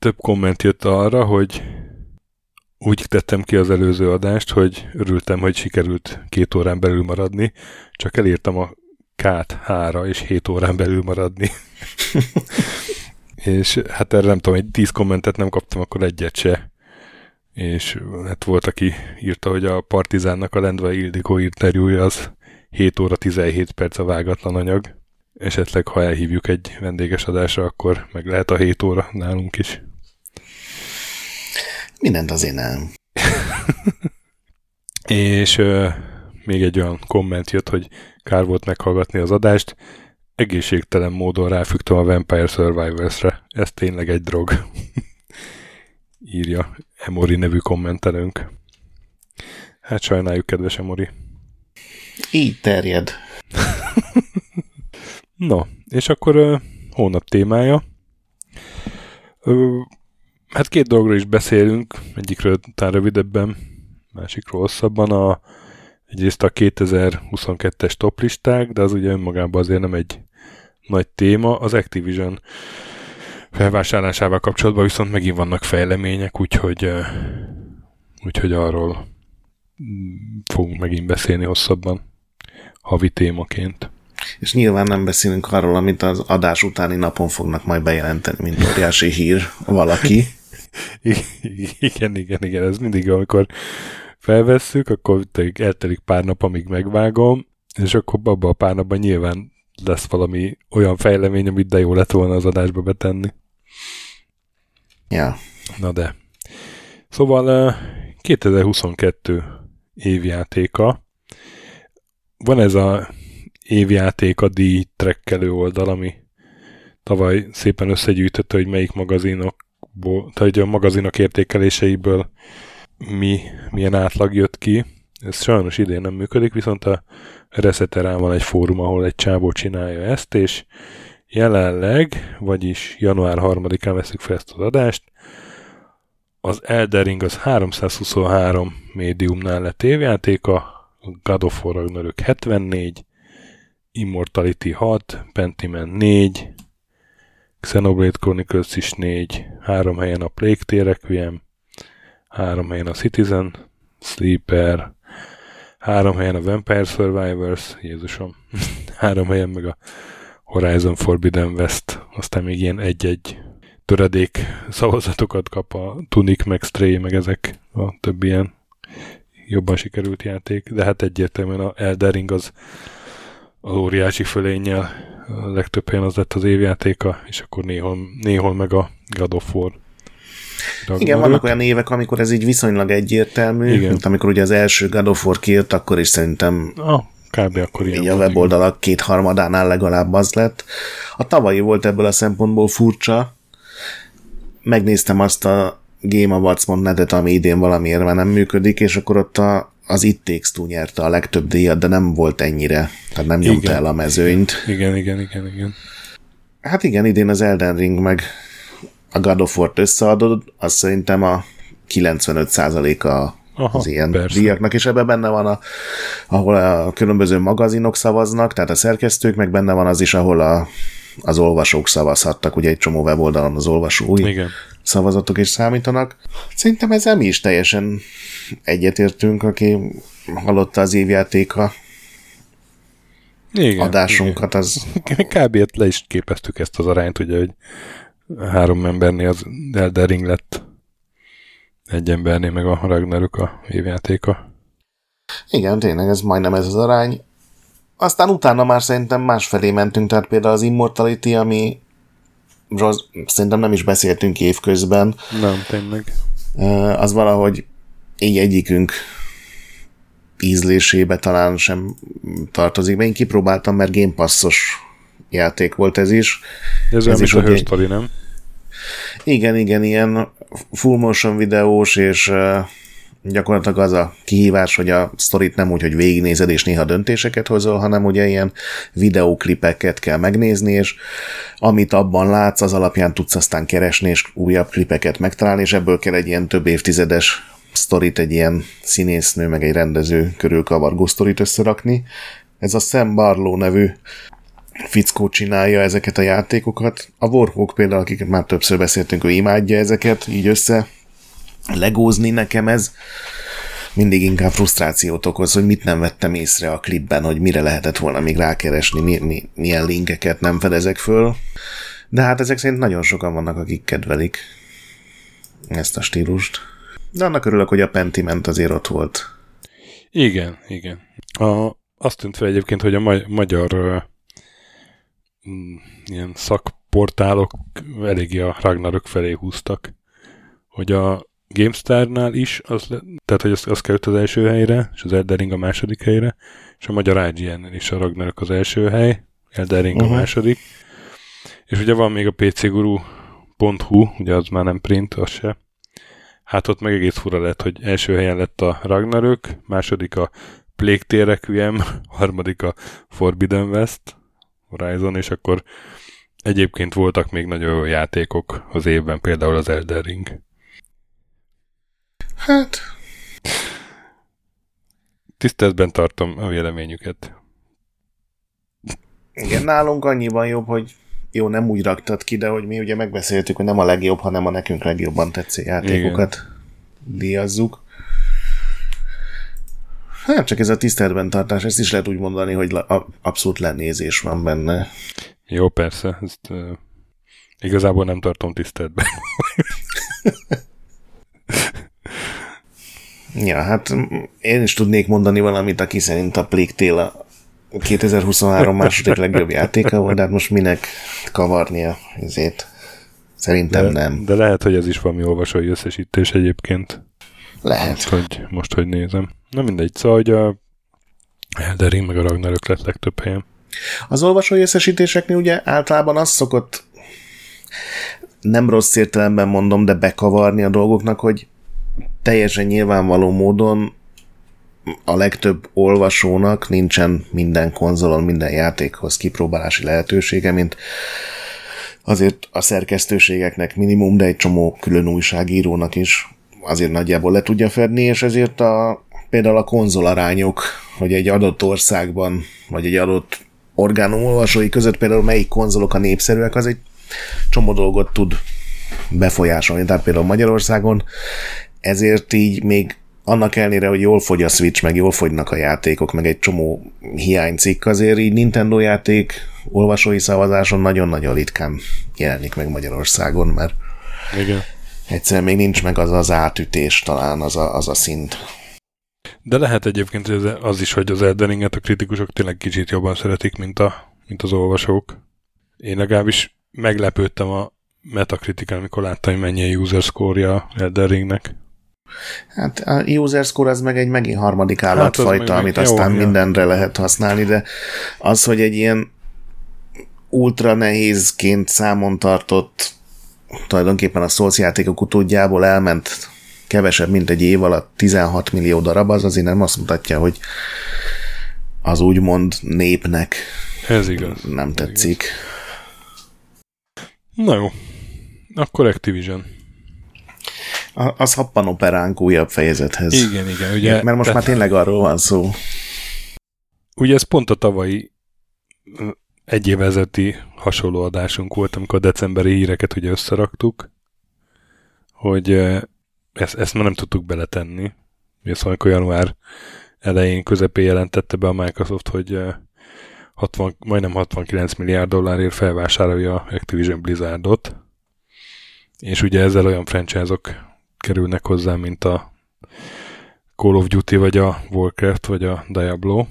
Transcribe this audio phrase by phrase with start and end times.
[0.00, 1.62] több komment jött arra, hogy
[2.78, 7.52] úgy tettem ki az előző adást, hogy örültem, hogy sikerült két órán belül maradni,
[7.92, 8.70] csak elírtam a
[9.62, 11.50] hára, és hét órán belül maradni.
[13.44, 16.70] és hát erre nem tudom, egy tíz kommentet nem kaptam, akkor egyet se.
[17.54, 22.30] És hát volt, aki írta, hogy a Partizánnak a Lendvai Ildikó interjúja az
[22.70, 24.98] 7 óra 17 perc a vágatlan anyag.
[25.34, 29.82] Esetleg, ha elhívjuk egy vendéges adásra, akkor meg lehet a 7 óra nálunk is.
[32.00, 32.90] Mindent azért nem.
[35.08, 35.88] és ö,
[36.44, 37.88] még egy olyan komment jött, hogy
[38.22, 39.76] kár volt meghallgatni az adást,
[40.34, 43.46] egészségtelen módon ráfügtem a Vampire Survivors-re.
[43.48, 44.50] Ez tényleg egy drog.
[46.24, 48.50] írja Emori nevű kommentelőnk.
[49.80, 51.08] Hát sajnáljuk, kedves Emori.
[52.30, 53.10] Így terjed.
[55.36, 57.82] no, és akkor uh, hónap témája.
[59.44, 59.86] Uh,
[60.50, 63.56] hát két dologról is beszélünk, egyikről talán rövidebben,
[64.12, 65.10] másikról hosszabban.
[65.10, 65.40] A,
[66.06, 70.20] egyrészt a 2022-es toplisták, de az ugye önmagában azért nem egy
[70.86, 71.58] nagy téma.
[71.58, 72.40] Az Activision
[73.50, 76.90] felvásárlásával kapcsolatban viszont megint vannak fejlemények, úgyhogy,
[78.24, 79.06] úgyhogy arról
[80.52, 82.00] fogunk megint beszélni hosszabban
[82.80, 83.90] havi témaként.
[84.38, 89.10] És nyilván nem beszélünk arról, amit az adás utáni napon fognak majd bejelenteni, mint óriási
[89.10, 90.24] hír valaki.
[91.80, 93.46] igen, igen, igen, ez mindig, amikor
[94.18, 97.46] felvesszük, akkor eltelik pár nap, amíg megvágom,
[97.82, 99.52] és akkor abban a pár napban nyilván
[99.84, 103.28] lesz valami olyan fejlemény, amit de jó lett volna az adásba betenni.
[105.08, 105.36] Ja.
[105.78, 106.16] Na de.
[107.08, 107.74] Szóval
[108.20, 109.44] 2022
[109.94, 111.04] évjátéka.
[112.36, 113.08] Van ez a
[113.64, 116.14] évjáték a díj trekkelő oldal, ami
[117.02, 118.92] tavaly szépen összegyűjtötte, hogy melyik
[119.92, 122.30] magazinokból, tehát a magazinok értékeléseiből
[122.98, 124.84] mi, milyen átlag jött ki.
[125.20, 127.02] Ez sajnos idén nem működik, viszont a
[127.48, 130.64] Reseterán van egy fórum, ahol egy csávó csinálja ezt, és
[131.28, 135.02] jelenleg, vagyis január 3-án veszük fel ezt az adást,
[136.40, 140.64] az Eldering az 323 médiumnál lett évjátéka,
[141.22, 143.04] God of War Ragnarök 74,
[143.92, 146.48] Immortality 6, Pentiment 4,
[147.60, 151.42] Xenoblade Chronicles is 4, három helyen a Plague Tale Requiem,
[152.28, 153.54] három helyen a Citizen,
[154.00, 154.92] Sleeper,
[155.78, 158.36] három helyen a Vampire Survivors, Jézusom,
[158.96, 159.76] három helyen meg a
[160.44, 163.38] Horizon Forbidden West, aztán még ilyen egy-egy
[163.84, 164.38] töredék
[164.68, 168.54] szavazatokat kap a Tunic, meg Stray, meg ezek a több ilyen
[169.46, 172.52] jobban sikerült játék, de hát egyértelműen a Eldering az
[173.60, 174.90] az óriási fölénnyel
[175.42, 179.54] a legtöbb helyen az lett az évjátéka, és akkor néhol, néhol meg a God of
[179.54, 179.72] War.
[180.80, 181.08] Ragnarök.
[181.08, 183.88] Igen, vannak olyan évek, amikor ez így viszonylag egyértelmű, Igen.
[183.88, 187.56] mint amikor ugye az első God of War kijött, akkor is szerintem ah, kb.
[187.56, 190.64] akkor ilyen így a weboldalak kétharmadánál legalább az lett.
[191.16, 193.34] A tavalyi volt ebből a szempontból furcsa,
[194.62, 200.02] megnéztem azt a GameAwards.net-et, ami idén valamiért már nem működik, és akkor ott a, az
[200.02, 203.74] It Takes Two nyerte a legtöbb díjat, de nem volt ennyire, tehát nem nyomta igen,
[203.74, 204.52] el a mezőnyt.
[204.66, 205.74] Igen, igen, igen, igen.
[206.60, 208.22] Hát igen, idén az Elden Ring meg
[209.12, 211.44] a God of War-t összeadod, az szerintem a
[211.88, 213.08] 95%-a
[213.62, 214.38] Aha, az ilyen persze.
[214.38, 215.58] díjaknak, és ebben benne van, a,
[216.26, 220.68] ahol a különböző magazinok szavaznak, tehát a szerkesztők, meg benne van az is, ahol a,
[221.20, 224.48] az olvasók szavazhattak, ugye egy csomó weboldalon az olvasói Igen.
[224.82, 226.16] szavazatok is számítanak.
[226.54, 228.00] Szerintem ezzel mi is teljesen
[228.62, 229.78] egyetértünk, aki
[230.34, 231.72] hallotta az évjátéka
[233.52, 234.86] igen, adásunkat, az...
[235.34, 235.56] Kb.
[235.74, 237.50] le is képeztük ezt az arányt, ugye, hogy
[238.38, 240.62] három embernél az Elden Ring lett
[241.84, 244.52] egy embernél meg a Ragnarök a évjátéka.
[245.50, 247.20] Igen, tényleg ez majdnem ez az arány.
[247.96, 251.80] Aztán utána már szerintem másfelé mentünk, tehát például az Immortality, ami
[253.26, 255.14] szerintem nem is beszéltünk évközben.
[255.40, 256.12] Nem, tényleg.
[256.96, 257.64] Az valahogy
[258.20, 258.92] így egyikünk
[260.40, 261.96] ízlésébe talán sem
[262.52, 263.00] tartozik.
[263.00, 264.78] Én kipróbáltam, mert Game Passos
[265.30, 266.40] játék volt ez is.
[266.90, 268.08] Ez, ez is a hősztori, nem?
[269.24, 270.28] Igen, igen, ilyen
[270.72, 272.32] full motion videós, és
[273.22, 277.78] gyakorlatilag az a kihívás, hogy a sztorit nem úgy, hogy végignézed és néha döntéseket hozol,
[277.78, 278.52] hanem ugye ilyen
[278.92, 280.94] videóklipeket kell megnézni, és
[281.56, 286.14] amit abban látsz, az alapján tudsz aztán keresni, és újabb klipeket megtalálni, és ebből kell
[286.14, 292.02] egy ilyen több évtizedes sztorit, egy ilyen színésznő, meg egy rendező körül kavargó sztorit összerakni.
[292.58, 293.90] Ez a Sam Barlow nevű
[294.88, 297.08] fickó csinálja ezeket a játékokat.
[297.18, 300.86] A Warhawk például, akiket már többször beszéltünk, ő imádja ezeket így össze
[301.74, 302.92] legózni nekem ez
[303.92, 308.20] mindig inkább frusztrációt okoz, hogy mit nem vettem észre a klipben, hogy mire lehetett volna
[308.20, 311.36] még rákeresni, mi, mi, milyen linkeket nem fedezek föl.
[312.08, 314.38] De hát ezek szerint nagyon sokan vannak, akik kedvelik
[315.68, 316.58] ezt a stílust.
[317.10, 319.24] De annak örülök, hogy a Pentiment azért ott volt.
[320.10, 321.00] Igen, igen.
[321.32, 324.02] A, azt tűnt fel egyébként, hogy a ma- magyar uh,
[326.04, 327.50] ilyen szakportálok
[328.02, 329.94] eléggé a Ragnarök felé húztak,
[330.68, 332.86] hogy a GameStar-nál is, az,
[333.24, 336.36] tehát hogy az, az került az első helyre, és az Eldering a második helyre,
[336.78, 340.12] és a magyar ign is a Ragnarök az első hely, Eldering uh-huh.
[340.12, 340.58] a második,
[341.66, 345.56] és ugye van még a pcguru.hu, ugye az már nem print, az se,
[346.50, 350.30] Hát ott meg egész fura lett, hogy első helyen lett a Ragnarök, második a
[350.76, 351.82] Plague Tale Requiem,
[352.18, 352.74] harmadik a
[353.08, 354.16] Forbidden West,
[354.68, 355.62] Horizon, és akkor
[356.42, 360.40] egyébként voltak még nagyon jó játékok az évben, például az Elden Ring.
[362.36, 362.78] Hát...
[365.38, 367.34] Tiszteletben tartom a véleményüket.
[369.32, 370.94] Igen, nálunk annyiban jobb, hogy
[371.32, 374.46] jó, nem úgy raktad ki, de hogy mi ugye megbeszéltük, hogy nem a legjobb, hanem
[374.46, 377.18] a nekünk legjobban tetsző játékokat Igen.
[377.18, 377.82] díjazzuk.
[380.24, 382.76] Hát csak ez a tiszteletben tartás, ezt is lehet úgy mondani, hogy
[383.22, 384.88] abszolút lenézés van benne.
[385.46, 386.68] Jó, persze, ezt uh,
[387.58, 389.04] igazából nem tartom tiszteletben.
[393.50, 393.94] ja, hát
[394.40, 397.12] én is tudnék mondani valamit, aki szerint a Tale
[397.78, 400.86] 2023 második legjobb játéka volt, de hát most minek
[401.32, 402.66] kavarnia ezért?
[403.34, 404.24] Szerintem de, nem.
[404.24, 407.02] De lehet, hogy ez is valami olvasói összesítés egyébként.
[407.62, 407.88] Lehet.
[407.88, 409.30] Most, hogy, most, hogy nézem.
[409.50, 410.56] Na mindegy, szóval, hogy a
[411.58, 413.44] Elden Ring meg a Ragnarök lett legtöbb helyen.
[414.08, 416.84] Az olvasói összesítéseknél ugye általában az szokott
[418.40, 421.46] nem rossz értelemben mondom, de bekavarni a dolgoknak, hogy
[422.22, 423.94] teljesen nyilvánvaló módon
[425.04, 430.76] a legtöbb olvasónak nincsen minden konzolon, minden játékhoz kipróbálási lehetősége, mint
[432.04, 436.28] azért a szerkesztőségeknek minimum, de egy csomó külön újságírónak is
[436.62, 440.62] azért nagyjából le tudja fedni, és ezért a, például a konzolarányok,
[440.98, 443.38] hogy egy adott országban, vagy egy adott
[443.74, 446.78] orgánum olvasói között például melyik konzolok a népszerűek, az egy
[447.50, 448.34] csomó dolgot tud
[449.10, 449.84] befolyásolni.
[449.84, 451.04] Tehát például Magyarországon
[451.80, 452.96] ezért így még
[453.30, 456.92] annak ellenére, hogy jól fogy a Switch, meg jól fogynak a játékok, meg egy csomó
[457.14, 459.32] hiánycikk, azért így Nintendo játék
[459.64, 461.80] olvasói szavazáson nagyon-nagyon ritkán
[462.16, 463.74] jelenik meg Magyarországon, mert
[464.40, 464.62] Igen.
[465.08, 468.36] egyszerűen még nincs meg az az átütés talán, az a, az a szint.
[469.42, 470.28] De lehet egyébként
[470.62, 474.52] az is, hogy az Elden a kritikusok tényleg kicsit jobban szeretik, mint, a, mint az
[474.52, 475.18] olvasók.
[475.76, 481.54] Én legalábbis meglepődtem a Metacritic, amikor láttam, hogy mennyi a user score-ja Elden Ringnek.
[482.48, 486.12] Hát a user score az meg egy megint harmadik hát állatfajta, hát amit meg, aztán
[486.12, 487.64] jó, mindenre lehet használni, de
[488.18, 489.10] az, hogy egy ilyen
[490.28, 492.92] ultra nehézként számon tartott
[493.66, 496.28] tulajdonképpen a Souls játékok utódjából elment
[496.66, 500.38] kevesebb, mint egy év alatt 16 millió darab, az azért nem azt mutatja, hogy
[501.82, 503.34] az úgymond népnek
[503.88, 504.42] Ez igaz.
[504.42, 505.22] nem Ez tetszik.
[505.22, 505.48] Igaz.
[507.46, 507.72] Na jó,
[508.54, 509.44] akkor Activision.
[511.16, 513.12] Az happanoperánk újabb fejezethez.
[513.12, 513.74] Igen, igen.
[513.74, 515.50] Ugye, Mert most tehát, már tényleg arról van szó.
[516.96, 518.12] Ugye ez pont a tavalyi
[519.44, 523.90] egy évezeti hasonló adásunk volt, amikor a decemberi híreket ugye összeraktuk,
[525.12, 525.50] hogy
[526.32, 527.92] ezt, ezt már nem tudtuk beletenni.
[528.44, 529.36] Ugye szóval amikor január
[529.98, 532.38] elején, közepén jelentette be a Microsoft, hogy
[533.34, 537.76] 60, majdnem 69 milliárd dollárért felvásárolja Activision Blizzardot,
[538.98, 540.68] és ugye ezzel olyan franchise-ok
[541.00, 542.32] kerülnek hozzá, mint a
[543.56, 546.26] Call of Duty, vagy a Warcraft, vagy a Diablo.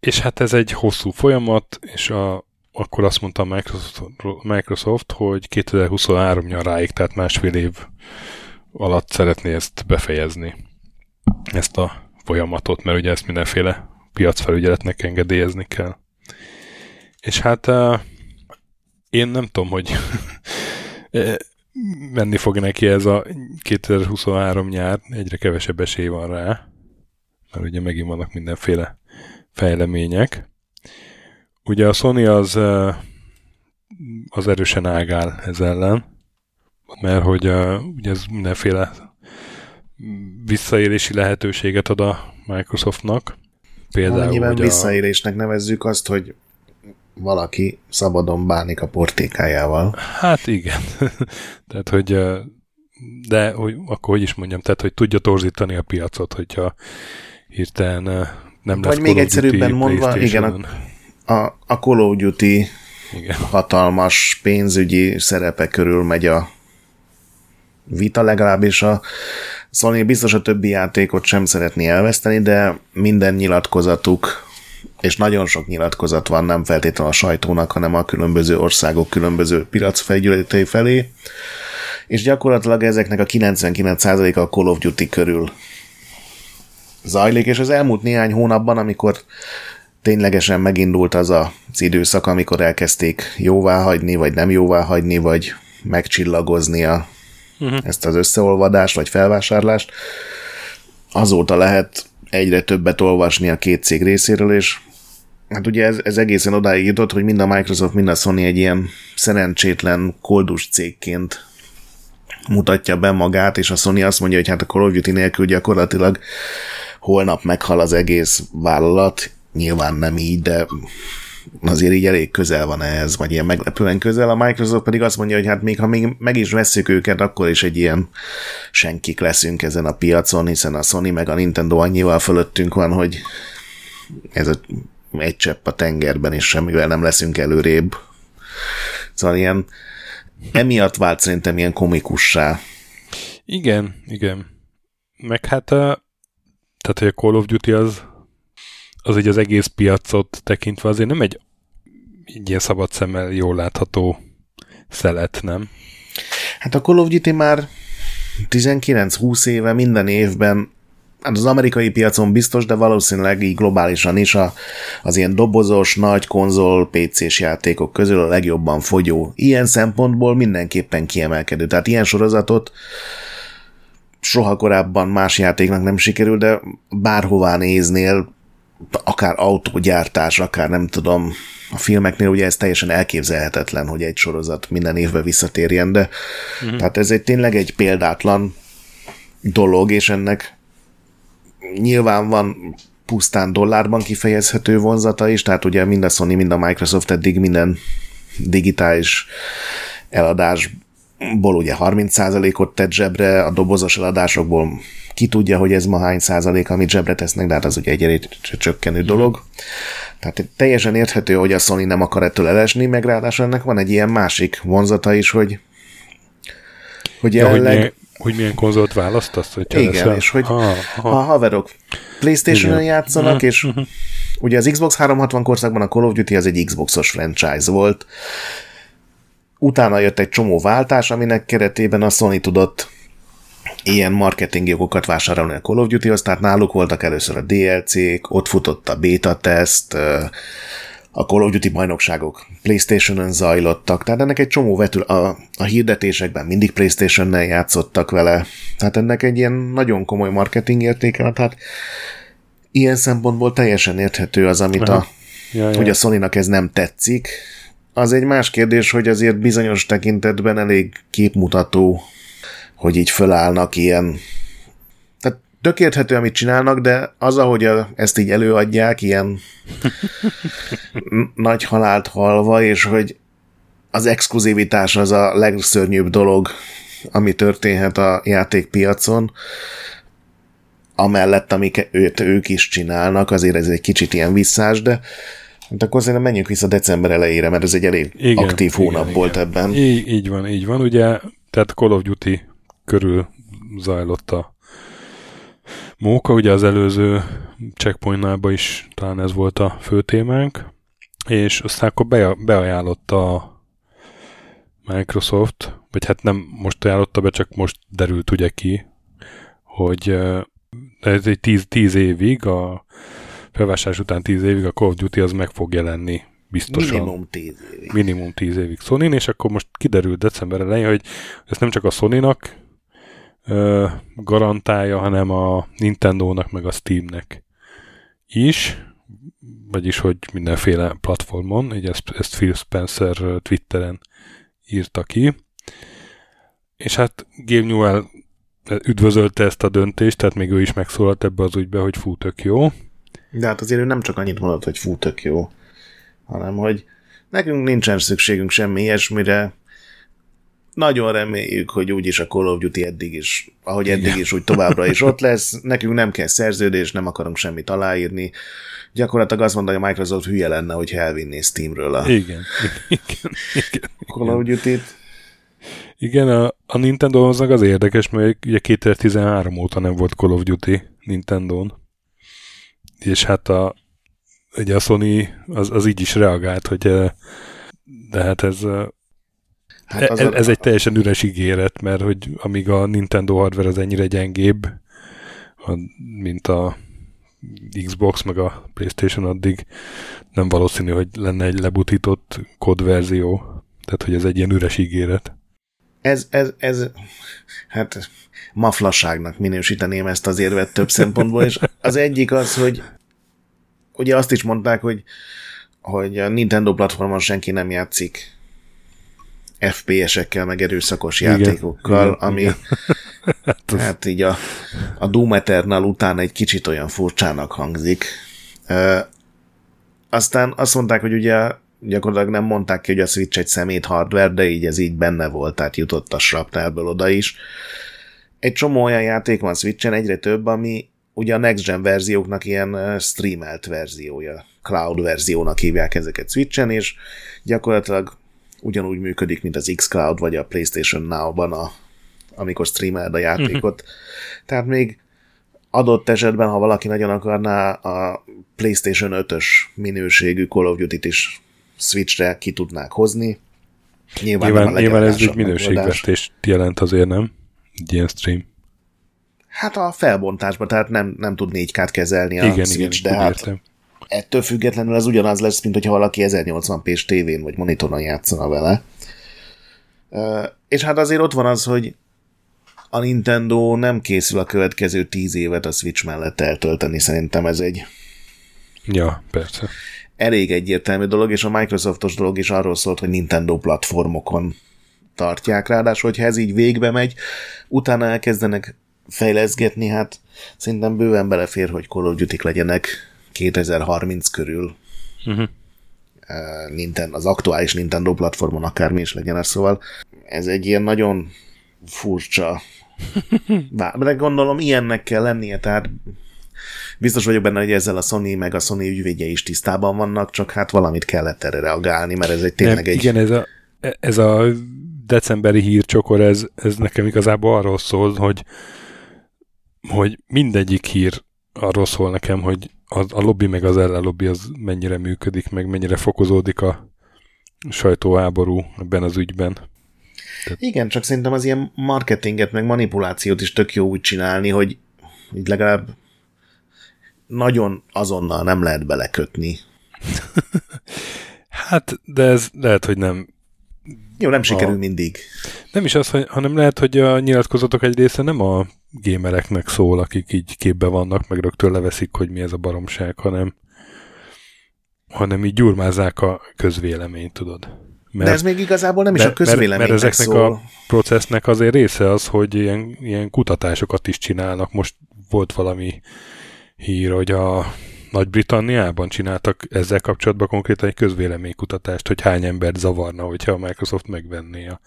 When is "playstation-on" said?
222.20-222.82, 242.62-243.32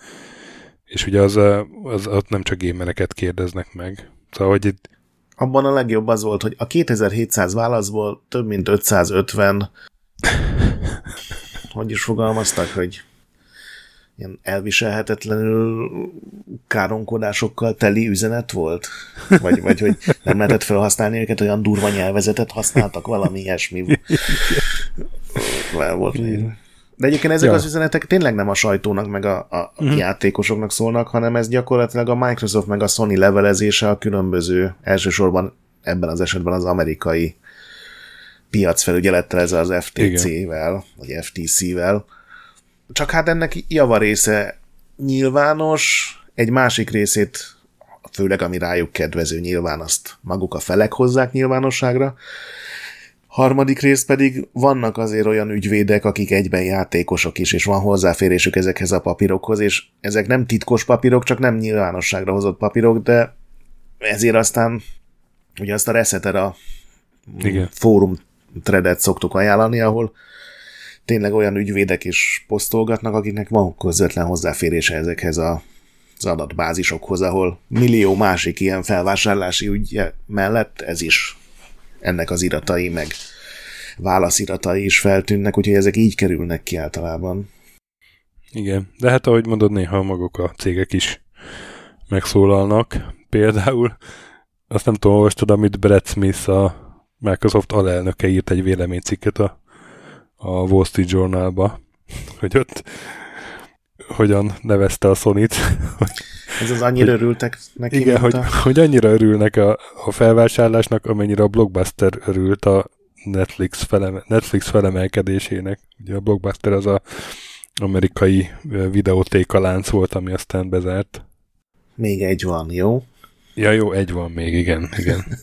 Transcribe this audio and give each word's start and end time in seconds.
És 0.88 1.06
ugye 1.08 1.22
az, 1.22 1.36
az, 1.84 2.08
ott 2.08 2.30
nem 2.30 2.44
csak 2.44 2.58
gémereket 2.58 3.14
kérdeznek 3.14 3.74
meg. 3.74 4.10
Szóval, 4.32 4.54
hogy 4.54 4.66
itt... 4.66 4.90
Abban 5.36 5.66
a 5.66 5.72
legjobb 5.72 6.08
az 6.08 6.24
volt, 6.24 6.42
hogy 6.42 6.56
a 6.58 6.68
2700 6.68 7.54
válaszból 7.54 8.24
több 8.30 8.48
mint 8.48 8.68
550 8.68 9.70
hogy 11.72 11.92
is 11.92 12.04
fogalmaztak, 12.04 12.68
hogy 12.68 13.02
ilyen 14.18 14.40
elviselhetetlenül 14.42 15.90
káronkodásokkal 16.68 17.76
teli 17.76 18.08
üzenet 18.08 18.52
volt? 18.52 18.88
Vagy, 19.30 19.62
vagy 19.62 19.80
hogy 19.80 19.98
nem 20.24 20.38
lehetett 20.38 20.64
felhasználni 20.64 21.20
őket, 21.20 21.42
olyan 21.42 21.62
durva 21.62 21.90
nyelvezetet 21.90 22.52
használtak, 22.52 23.08
valami 23.08 23.40
ilyesmi 23.40 23.82
volt. 25.74 26.20
De 26.98 27.08
egyébként 27.08 27.34
ezek 27.34 27.50
ja. 27.50 27.56
az 27.56 27.66
üzenetek 27.66 28.06
tényleg 28.06 28.36
nem 28.36 28.50
a 28.50 28.54
sajtónak, 28.54 29.08
meg 29.08 29.26
a, 29.26 29.48
a 29.50 29.72
uh-huh. 29.78 29.98
játékosoknak 29.98 30.72
szólnak, 30.72 31.08
hanem 31.08 31.36
ez 31.36 31.48
gyakorlatilag 31.48 32.10
a 32.10 32.16
Microsoft 32.16 32.68
meg 32.68 32.84
a 32.84 32.88
Sony 32.88 33.18
levelezése 33.18 33.90
a 33.90 33.98
különböző, 33.98 34.76
elsősorban 34.82 35.58
ebben 35.82 36.10
az 36.10 36.22
esetben 36.22 36.54
az 36.54 36.66
amerikai 36.66 37.36
piacfelügyelettel, 38.50 39.40
ez 39.40 39.52
az 39.52 39.74
FTC-vel, 39.80 40.84
vagy 40.96 41.16
FTC-vel, 41.22 42.06
csak 42.92 43.12
hát 43.12 43.28
ennek 43.28 43.56
javarésze 43.68 44.60
nyilvános, 44.98 46.12
egy 46.36 46.50
másik 46.50 46.90
részét, 46.90 47.56
főleg 48.12 48.42
ami 48.42 48.58
rájuk 48.58 48.92
kedvező 48.92 49.40
nyilván, 49.40 49.80
azt 49.80 50.18
maguk 50.22 50.54
a 50.54 50.60
felek 50.60 50.94
hozzák 50.94 51.32
nyilvánosságra. 51.32 52.16
Harmadik 53.38 53.80
rész 53.80 54.06
pedig 54.06 54.48
vannak 54.52 54.98
azért 54.98 55.26
olyan 55.26 55.50
ügyvédek, 55.50 56.06
akik 56.06 56.32
egyben 56.32 56.64
játékosok 56.64 57.38
is, 57.38 57.54
és 57.54 57.64
van 57.64 57.80
hozzáférésük 57.80 58.56
ezekhez 58.56 58.92
a 58.92 59.02
papírokhoz, 59.02 59.60
és 59.60 59.84
ezek 60.02 60.28
nem 60.28 60.46
titkos 60.46 60.86
papírok, 60.86 61.24
csak 61.24 61.40
nem 61.40 61.56
nyilvánosságra 61.56 62.32
hozott 62.32 62.58
papírok, 62.58 63.04
de 63.04 63.36
ezért 63.98 64.36
aztán 64.36 64.82
ugye 65.60 65.74
azt 65.74 65.88
a 65.88 65.92
Resetera 65.92 66.56
Igen. 67.40 67.70
fórum 67.72 68.18
tredet 68.64 69.00
szoktuk 69.00 69.34
ajánlani, 69.34 69.82
ahol 69.82 70.12
tényleg 71.06 71.34
olyan 71.34 71.56
ügyvédek 71.56 72.04
is 72.04 72.46
posztolgatnak, 72.48 73.14
akiknek 73.14 73.50
van 73.50 73.78
közvetlen 73.78 74.26
hozzáférése 74.26 74.96
ezekhez 74.96 75.38
a, 75.38 75.62
az 76.18 76.26
adatbázisokhoz, 76.26 77.22
ahol 77.22 77.60
millió 77.68 78.16
másik 78.16 78.60
ilyen 78.60 78.84
felvásárlási 78.84 79.68
ügy 79.68 80.02
mellett 80.26 80.82
ez 80.82 81.02
is 81.02 81.37
ennek 82.00 82.30
az 82.30 82.42
iratai, 82.42 82.90
meg 82.90 83.08
válasziratai 83.98 84.84
is 84.84 85.00
feltűnnek, 85.00 85.58
úgyhogy 85.58 85.76
ezek 85.76 85.96
így 85.96 86.16
kerülnek 86.16 86.64
ki 86.64 86.76
általában. 86.76 87.50
Igen, 88.52 88.90
de 89.00 89.10
hát 89.10 89.28
ahogy 89.28 89.48
mondod, 89.48 89.72
néha 89.72 90.04
maguk 90.04 90.38
a 90.38 90.54
cégek 90.58 90.94
is 90.94 91.22
megszólalnak. 92.10 93.14
Például 93.30 93.98
azt 94.68 94.86
nem 94.86 94.94
tudom, 94.94 95.18
olvastad, 95.18 95.52
amit 95.52 95.80
Brett 95.80 96.08
Smith, 96.08 96.50
a 96.50 96.86
Microsoft 97.18 97.72
alelnöke 97.72 98.28
írt 98.28 98.50
egy 98.50 98.64
véleménycikket 98.64 99.38
a 99.38 99.66
a 100.38 100.50
Wall 100.50 100.84
Street 100.84 101.10
Journalba, 101.10 101.80
hogy 102.40 102.58
ott 102.58 102.84
hogyan 104.08 104.56
nevezte 104.62 105.10
a 105.10 105.14
Sony-t. 105.14 105.56
Ez 106.62 106.72
az 106.72 106.82
annyira 106.82 107.12
hogy, 107.12 107.22
örültek 107.22 107.58
neki. 107.74 108.00
Igen, 108.00 108.20
hogy, 108.20 108.36
a... 108.36 108.46
hogy 108.64 108.80
annyira 108.80 109.10
örülnek 109.10 109.56
a, 109.56 109.80
a 110.06 110.12
felvásárlásnak, 110.12 111.06
amennyire 111.06 111.44
a 111.44 111.48
Blockbuster 111.48 112.14
örült 112.26 112.66
a 112.66 112.90
Netflix, 113.24 113.84
feleme, 113.84 114.24
Netflix 114.28 114.70
felemelkedésének. 114.70 115.80
Ugye 116.02 116.16
a 116.16 116.20
Blockbuster 116.20 116.72
az 116.72 116.86
a 116.86 117.02
amerikai 117.82 118.50
videótéka 118.92 119.60
lánc 119.60 119.90
volt, 119.90 120.14
ami 120.14 120.32
aztán 120.32 120.70
bezárt. 120.70 121.26
Még 121.96 122.22
egy 122.22 122.44
van, 122.44 122.72
jó? 122.72 123.04
Ja, 123.54 123.72
jó, 123.72 123.92
egy 123.92 124.12
van 124.12 124.32
még, 124.32 124.54
igen, 124.54 124.90
igen. 124.98 125.26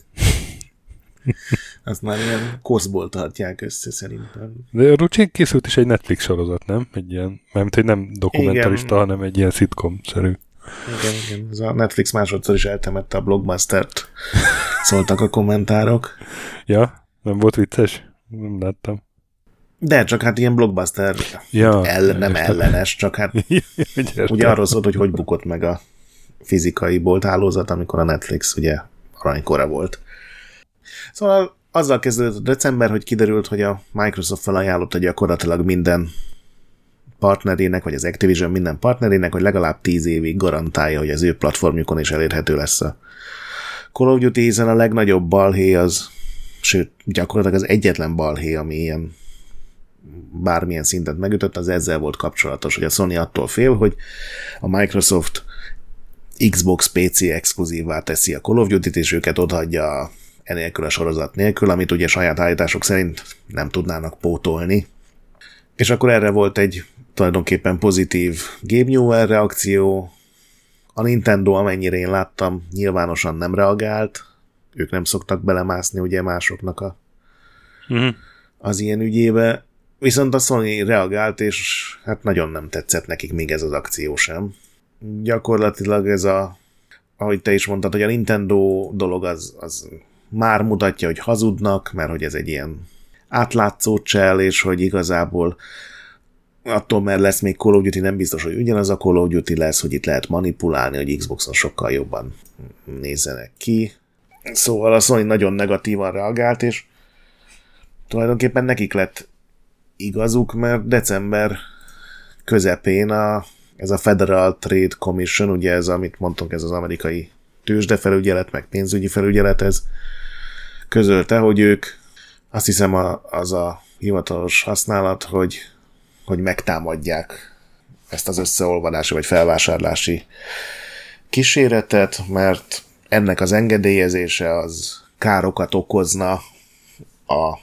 Azt 1.87 2.01
már 2.01 2.17
ilyen 2.17 2.59
koszból 2.61 3.09
tartják 3.09 3.61
össze 3.61 3.91
szerintem. 3.91 4.53
De 4.71 4.95
Rucsén 4.95 5.31
készült 5.31 5.67
is 5.67 5.77
egy 5.77 5.85
Netflix 5.85 6.23
sorozat, 6.23 6.65
nem? 6.65 6.87
Egy 6.93 7.11
ilyen, 7.11 7.41
mert 7.53 7.75
hogy 7.75 7.85
nem 7.85 8.09
dokumentarista, 8.13 8.95
igen. 8.95 8.97
hanem 8.97 9.21
egy 9.21 9.37
ilyen 9.37 9.51
szitkom-szerű. 9.51 10.31
Igen, 10.87 11.13
igen. 11.27 11.47
Ez 11.51 11.59
a 11.59 11.73
Netflix 11.73 12.11
másodszor 12.11 12.55
is 12.55 12.65
eltemette 12.65 13.17
a 13.17 13.21
blockbustert. 13.21 14.11
Szóltak 14.83 15.21
a 15.21 15.29
kommentárok. 15.29 16.09
Ja? 16.65 17.07
Nem 17.21 17.39
volt 17.39 17.55
vicces? 17.55 18.03
Nem 18.27 18.61
láttam. 18.61 19.03
De 19.79 20.03
csak 20.03 20.21
hát 20.21 20.37
ilyen 20.37 20.55
blockbuster 20.55 21.15
ja, 21.51 21.87
el, 21.87 22.17
nem 22.17 22.35
ellenes, 22.35 22.95
csak 22.95 23.15
hát 23.15 23.33
ugye 24.27 24.47
arról 24.47 24.65
szólt, 24.65 24.83
hogy 24.83 24.95
hogy 24.95 25.11
bukott 25.11 25.43
meg 25.43 25.63
a 25.63 25.81
fizikai 26.41 26.97
bolthálózat, 26.97 27.69
amikor 27.69 27.99
a 27.99 28.03
Netflix 28.03 28.55
ugye 28.55 28.77
aranykora 29.13 29.67
volt. 29.67 29.99
Szóval 31.13 31.55
azzal 31.75 31.99
kezdődött 31.99 32.37
a 32.37 32.39
december, 32.39 32.89
hogy 32.89 33.03
kiderült, 33.03 33.47
hogy 33.47 33.61
a 33.61 33.81
Microsoft 33.91 34.41
felajánlotta 34.41 34.97
gyakorlatilag 34.97 35.65
minden 35.65 36.09
partnerének, 37.19 37.83
vagy 37.83 37.93
az 37.93 38.05
Activision 38.05 38.51
minden 38.51 38.79
partnerének, 38.79 39.31
hogy 39.31 39.41
legalább 39.41 39.81
10 39.81 40.05
évig 40.05 40.37
garantálja, 40.37 40.99
hogy 40.99 41.09
az 41.09 41.23
ő 41.23 41.37
platformjukon 41.37 41.99
is 41.99 42.11
elérhető 42.11 42.55
lesz 42.55 42.81
a 42.81 42.97
Call 43.91 44.07
of 44.07 44.19
Duty, 44.19 44.49
a 44.49 44.73
legnagyobb 44.73 45.27
balhé 45.27 45.73
az, 45.73 46.09
sőt, 46.61 46.91
gyakorlatilag 47.05 47.61
az 47.61 47.67
egyetlen 47.67 48.15
balhé, 48.15 48.55
ami 48.55 48.75
ilyen 48.75 49.15
bármilyen 50.31 50.83
szintet 50.83 51.17
megütött, 51.17 51.57
az 51.57 51.67
ezzel 51.67 51.97
volt 51.97 52.15
kapcsolatos, 52.15 52.75
hogy 52.75 52.83
a 52.83 52.89
Sony 52.89 53.17
attól 53.17 53.47
fél, 53.47 53.75
hogy 53.75 53.95
a 54.59 54.67
Microsoft 54.67 55.43
Xbox 56.49 56.87
PC 56.87 57.21
exkluzívvá 57.21 57.99
teszi 57.99 58.33
a 58.33 58.41
Call 58.41 58.57
of 58.57 58.67
Duty-t, 58.67 58.95
és 58.95 59.11
őket 59.11 59.37
odaadja 59.37 60.11
enélkül 60.45 60.85
a 60.85 60.89
sorozat 60.89 61.35
nélkül, 61.35 61.69
amit 61.69 61.91
ugye 61.91 62.07
saját 62.07 62.39
állítások 62.39 62.83
szerint 62.83 63.23
nem 63.47 63.69
tudnának 63.69 64.19
pótolni. 64.19 64.87
És 65.75 65.89
akkor 65.89 66.09
erre 66.09 66.29
volt 66.29 66.57
egy 66.57 66.83
tulajdonképpen 67.13 67.79
pozitív 67.79 68.41
Game 68.61 68.89
Newell 68.89 69.25
reakció. 69.25 70.11
A 70.93 71.01
Nintendo, 71.01 71.53
amennyire 71.53 71.97
én 71.97 72.09
láttam, 72.09 72.67
nyilvánosan 72.71 73.35
nem 73.35 73.55
reagált. 73.55 74.23
Ők 74.73 74.91
nem 74.91 75.03
szoktak 75.03 75.43
belemászni 75.43 75.99
ugye 75.99 76.21
másoknak 76.21 76.79
a, 76.79 76.97
uh-huh. 77.89 78.15
az 78.57 78.79
ilyen 78.79 79.01
ügyébe. 79.01 79.65
Viszont 79.99 80.33
a 80.33 80.39
Sony 80.39 80.85
reagált, 80.85 81.39
és 81.39 81.85
hát 82.03 82.23
nagyon 82.23 82.49
nem 82.49 82.69
tetszett 82.69 83.07
nekik 83.07 83.33
még 83.33 83.51
ez 83.51 83.61
az 83.61 83.71
akció 83.71 84.15
sem. 84.15 84.53
Gyakorlatilag 85.21 86.07
ez 86.07 86.23
a, 86.23 86.57
ahogy 87.17 87.41
te 87.41 87.53
is 87.53 87.65
mondtad, 87.65 87.91
hogy 87.91 88.01
a 88.01 88.07
Nintendo 88.07 88.91
dolog 88.93 89.25
az, 89.25 89.55
az 89.59 89.89
már 90.35 90.61
mutatja, 90.61 91.07
hogy 91.07 91.19
hazudnak, 91.19 91.91
mert 91.93 92.09
hogy 92.09 92.23
ez 92.23 92.33
egy 92.33 92.47
ilyen 92.47 92.87
átlátszó 93.27 93.99
csel, 93.99 94.39
és 94.39 94.61
hogy 94.61 94.81
igazából 94.81 95.57
attól, 96.63 97.01
mert 97.01 97.19
lesz 97.19 97.39
még 97.39 97.57
Call 97.57 97.73
of 97.73 97.83
Duty, 97.83 97.99
nem 97.99 98.17
biztos, 98.17 98.43
hogy 98.43 98.55
ugyanaz 98.55 98.89
a 98.89 98.97
Call 98.97 99.17
of 99.17 99.29
Duty 99.29 99.55
lesz, 99.55 99.81
hogy 99.81 99.93
itt 99.93 100.05
lehet 100.05 100.27
manipulálni, 100.27 100.97
hogy 100.97 101.17
Xboxon 101.17 101.53
sokkal 101.53 101.91
jobban 101.91 102.35
nézzenek 103.01 103.51
ki. 103.57 103.91
Szóval 104.53 104.93
a 104.93 104.99
Sony 104.99 105.25
nagyon 105.25 105.53
negatívan 105.53 106.11
reagált, 106.11 106.63
és 106.63 106.83
tulajdonképpen 108.07 108.65
nekik 108.65 108.93
lett 108.93 109.27
igazuk, 109.95 110.53
mert 110.53 110.87
december 110.87 111.57
közepén 112.43 113.09
a, 113.09 113.45
ez 113.75 113.91
a 113.91 113.97
Federal 113.97 114.57
Trade 114.59 114.95
Commission, 114.99 115.49
ugye 115.49 115.71
ez, 115.71 115.87
amit 115.87 116.19
mondtunk, 116.19 116.51
ez 116.51 116.63
az 116.63 116.71
amerikai 116.71 117.29
tőzsdefelügyelet, 117.63 118.51
meg 118.51 118.67
pénzügyi 118.69 119.07
felügyelet, 119.07 119.61
ez 119.61 119.83
közölte, 120.89 121.37
hogy 121.37 121.59
ők 121.59 121.85
azt 122.49 122.65
hiszem 122.65 122.93
a, 122.93 123.21
az 123.29 123.53
a 123.53 123.81
hivatalos 123.97 124.63
használat, 124.63 125.23
hogy, 125.23 125.57
hogy 126.25 126.39
megtámadják 126.39 127.55
ezt 128.09 128.27
az 128.27 128.37
összeolvadási 128.37 129.13
vagy 129.13 129.25
felvásárlási 129.25 130.25
kíséretet, 131.29 132.23
mert 132.27 132.83
ennek 133.09 133.41
az 133.41 133.51
engedélyezése 133.51 134.57
az 134.57 135.03
károkat 135.17 135.75
okozna 135.75 136.31
a 137.27 137.57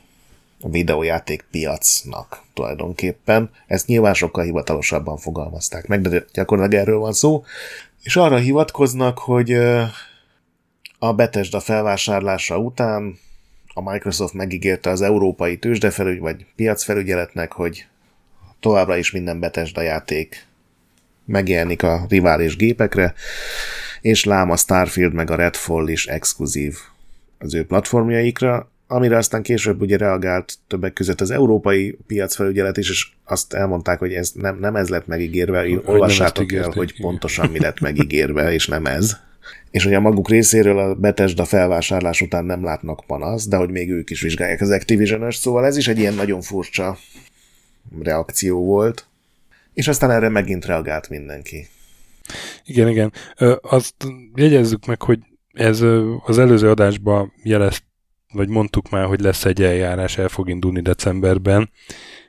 videójáték 0.69 1.45
piacnak 1.51 2.43
tulajdonképpen. 2.55 3.51
Ezt 3.67 3.87
nyilván 3.87 4.15
sokkal 4.15 4.45
hivatalosabban 4.45 5.17
fogalmazták 5.17 5.87
meg, 5.87 6.01
de 6.01 6.25
gyakorlatilag 6.33 6.83
erről 6.83 6.99
van 6.99 7.13
szó. 7.13 7.45
És 8.03 8.17
arra 8.17 8.37
hivatkoznak, 8.37 9.19
hogy 9.19 9.59
a 11.05 11.13
Bethesda 11.13 11.61
felvásárlása 11.61 12.59
után 12.59 13.19
a 13.75 13.91
Microsoft 13.91 14.35
megígérte 14.35 14.91
az 14.91 15.01
európai 15.01 15.59
tőzsdefelügy 15.59 16.19
vagy 16.19 16.47
piacfelügyeletnek, 16.57 17.53
hogy 17.53 17.87
továbbra 18.61 18.97
is 18.97 19.11
minden 19.11 19.41
Bethesda 19.41 19.81
játék 19.81 20.47
megjelenik 21.25 21.83
a 21.83 22.07
rivális 22.09 22.57
gépekre, 22.57 23.15
és 24.01 24.25
lám 24.25 24.51
a 24.51 24.57
Starfield 24.57 25.13
meg 25.13 25.31
a 25.31 25.35
Redfall 25.35 25.89
is 25.89 26.07
exkluzív 26.07 26.77
az 27.39 27.55
ő 27.55 27.67
platformjaikra, 27.67 28.71
amire 28.87 29.17
aztán 29.17 29.43
később 29.43 29.81
ugye 29.81 29.97
reagált 29.97 30.55
többek 30.67 30.93
között 30.93 31.21
az 31.21 31.31
európai 31.31 31.99
piacfelügyelet 32.07 32.77
is, 32.77 32.91
és 32.91 33.09
azt 33.25 33.53
elmondták, 33.53 33.99
hogy 33.99 34.13
ez 34.13 34.31
nem, 34.35 34.59
nem 34.59 34.77
ez 34.77 34.89
lett 34.89 35.07
megígérve, 35.07 35.61
hogy 35.61 35.83
olvassátok 35.85 36.53
el, 36.53 36.71
hogy 36.71 37.01
pontosan 37.01 37.51
mi 37.51 37.59
lett 37.59 37.81
megígérve, 37.81 38.53
és 38.53 38.67
nem 38.67 38.87
ez. 38.87 39.17
És 39.71 39.85
hogy 39.85 39.95
a 39.95 40.01
maguk 40.01 40.29
részéről 40.29 40.79
a 40.79 40.95
Bethesda 40.95 41.45
felvásárlás 41.45 42.21
után 42.21 42.45
nem 42.45 42.65
látnak 42.65 43.05
panaszt, 43.07 43.49
de 43.49 43.57
hogy 43.57 43.71
még 43.71 43.91
ők 43.91 44.11
is 44.11 44.21
vizsgálják 44.21 44.61
az 44.61 44.71
activision 44.71 45.31
szóval 45.31 45.67
ez 45.67 45.77
is 45.77 45.89
egy 45.89 45.99
ilyen 45.99 46.15
nagyon 46.15 46.41
furcsa 46.41 46.99
reakció 48.03 48.65
volt. 48.65 49.07
És 49.75 49.89
aztán 49.89 50.11
erre 50.11 50.29
megint 50.29 50.65
reagált 50.65 51.09
mindenki. 51.09 51.69
Igen, 52.65 52.89
igen. 52.89 53.13
Azt 53.61 53.95
jegyezzük 54.35 54.87
meg, 54.87 55.03
hogy 55.03 55.19
ez 55.53 55.81
az 56.25 56.39
előző 56.39 56.71
adásban 56.71 57.33
jelezt, 57.43 57.83
vagy 58.33 58.49
mondtuk 58.49 58.91
már, 58.91 59.05
hogy 59.05 59.21
lesz 59.21 59.45
egy 59.45 59.63
eljárás, 59.63 60.19
el 60.19 60.29
fog 60.29 60.49
indulni 60.49 60.81
decemberben, 60.81 61.71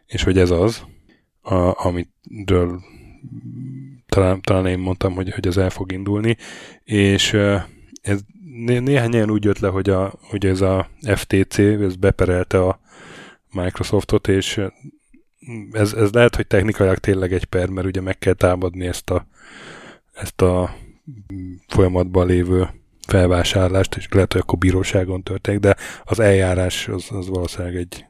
és 0.05 0.23
hogy 0.23 0.37
ez 0.37 0.49
az, 0.49 0.83
a, 1.41 1.85
amitől 1.87 2.81
talán, 4.13 4.41
talán 4.41 4.65
én 4.65 4.79
mondtam, 4.79 5.13
hogy, 5.13 5.33
hogy 5.33 5.47
ez 5.47 5.57
el 5.57 5.69
fog 5.69 5.91
indulni, 5.91 6.37
és 6.83 7.33
ez 8.01 8.19
né, 8.65 8.79
néhány 8.79 9.13
ilyen 9.13 9.29
úgy 9.29 9.43
jött 9.43 9.59
le, 9.59 9.67
hogy, 9.67 9.89
a, 9.89 10.13
hogy 10.21 10.45
ez 10.45 10.61
a 10.61 10.89
FTC, 11.15 11.57
ez 11.57 11.95
beperelte 11.95 12.65
a 12.65 12.79
Microsoftot, 13.51 14.27
és 14.27 14.61
ez, 15.71 15.93
ez 15.93 16.11
lehet, 16.11 16.35
hogy 16.35 16.47
technikailag 16.47 16.97
tényleg 16.97 17.33
egy 17.33 17.45
per, 17.45 17.69
mert 17.69 17.87
ugye 17.87 18.01
meg 18.01 18.17
kell 18.17 18.33
támadni 18.33 18.87
ezt 18.87 19.09
a, 19.09 19.27
ezt 20.13 20.41
a 20.41 20.75
folyamatban 21.67 22.27
lévő 22.27 22.69
felvásárlást, 23.07 23.95
és 23.95 24.07
lehet, 24.09 24.33
hogy 24.33 24.41
akkor 24.41 24.57
bíróságon 24.57 25.23
történik, 25.23 25.59
de 25.59 25.75
az 26.03 26.19
eljárás 26.19 26.87
az, 26.87 27.07
az 27.09 27.27
valószínűleg 27.27 27.75
egy 27.75 28.05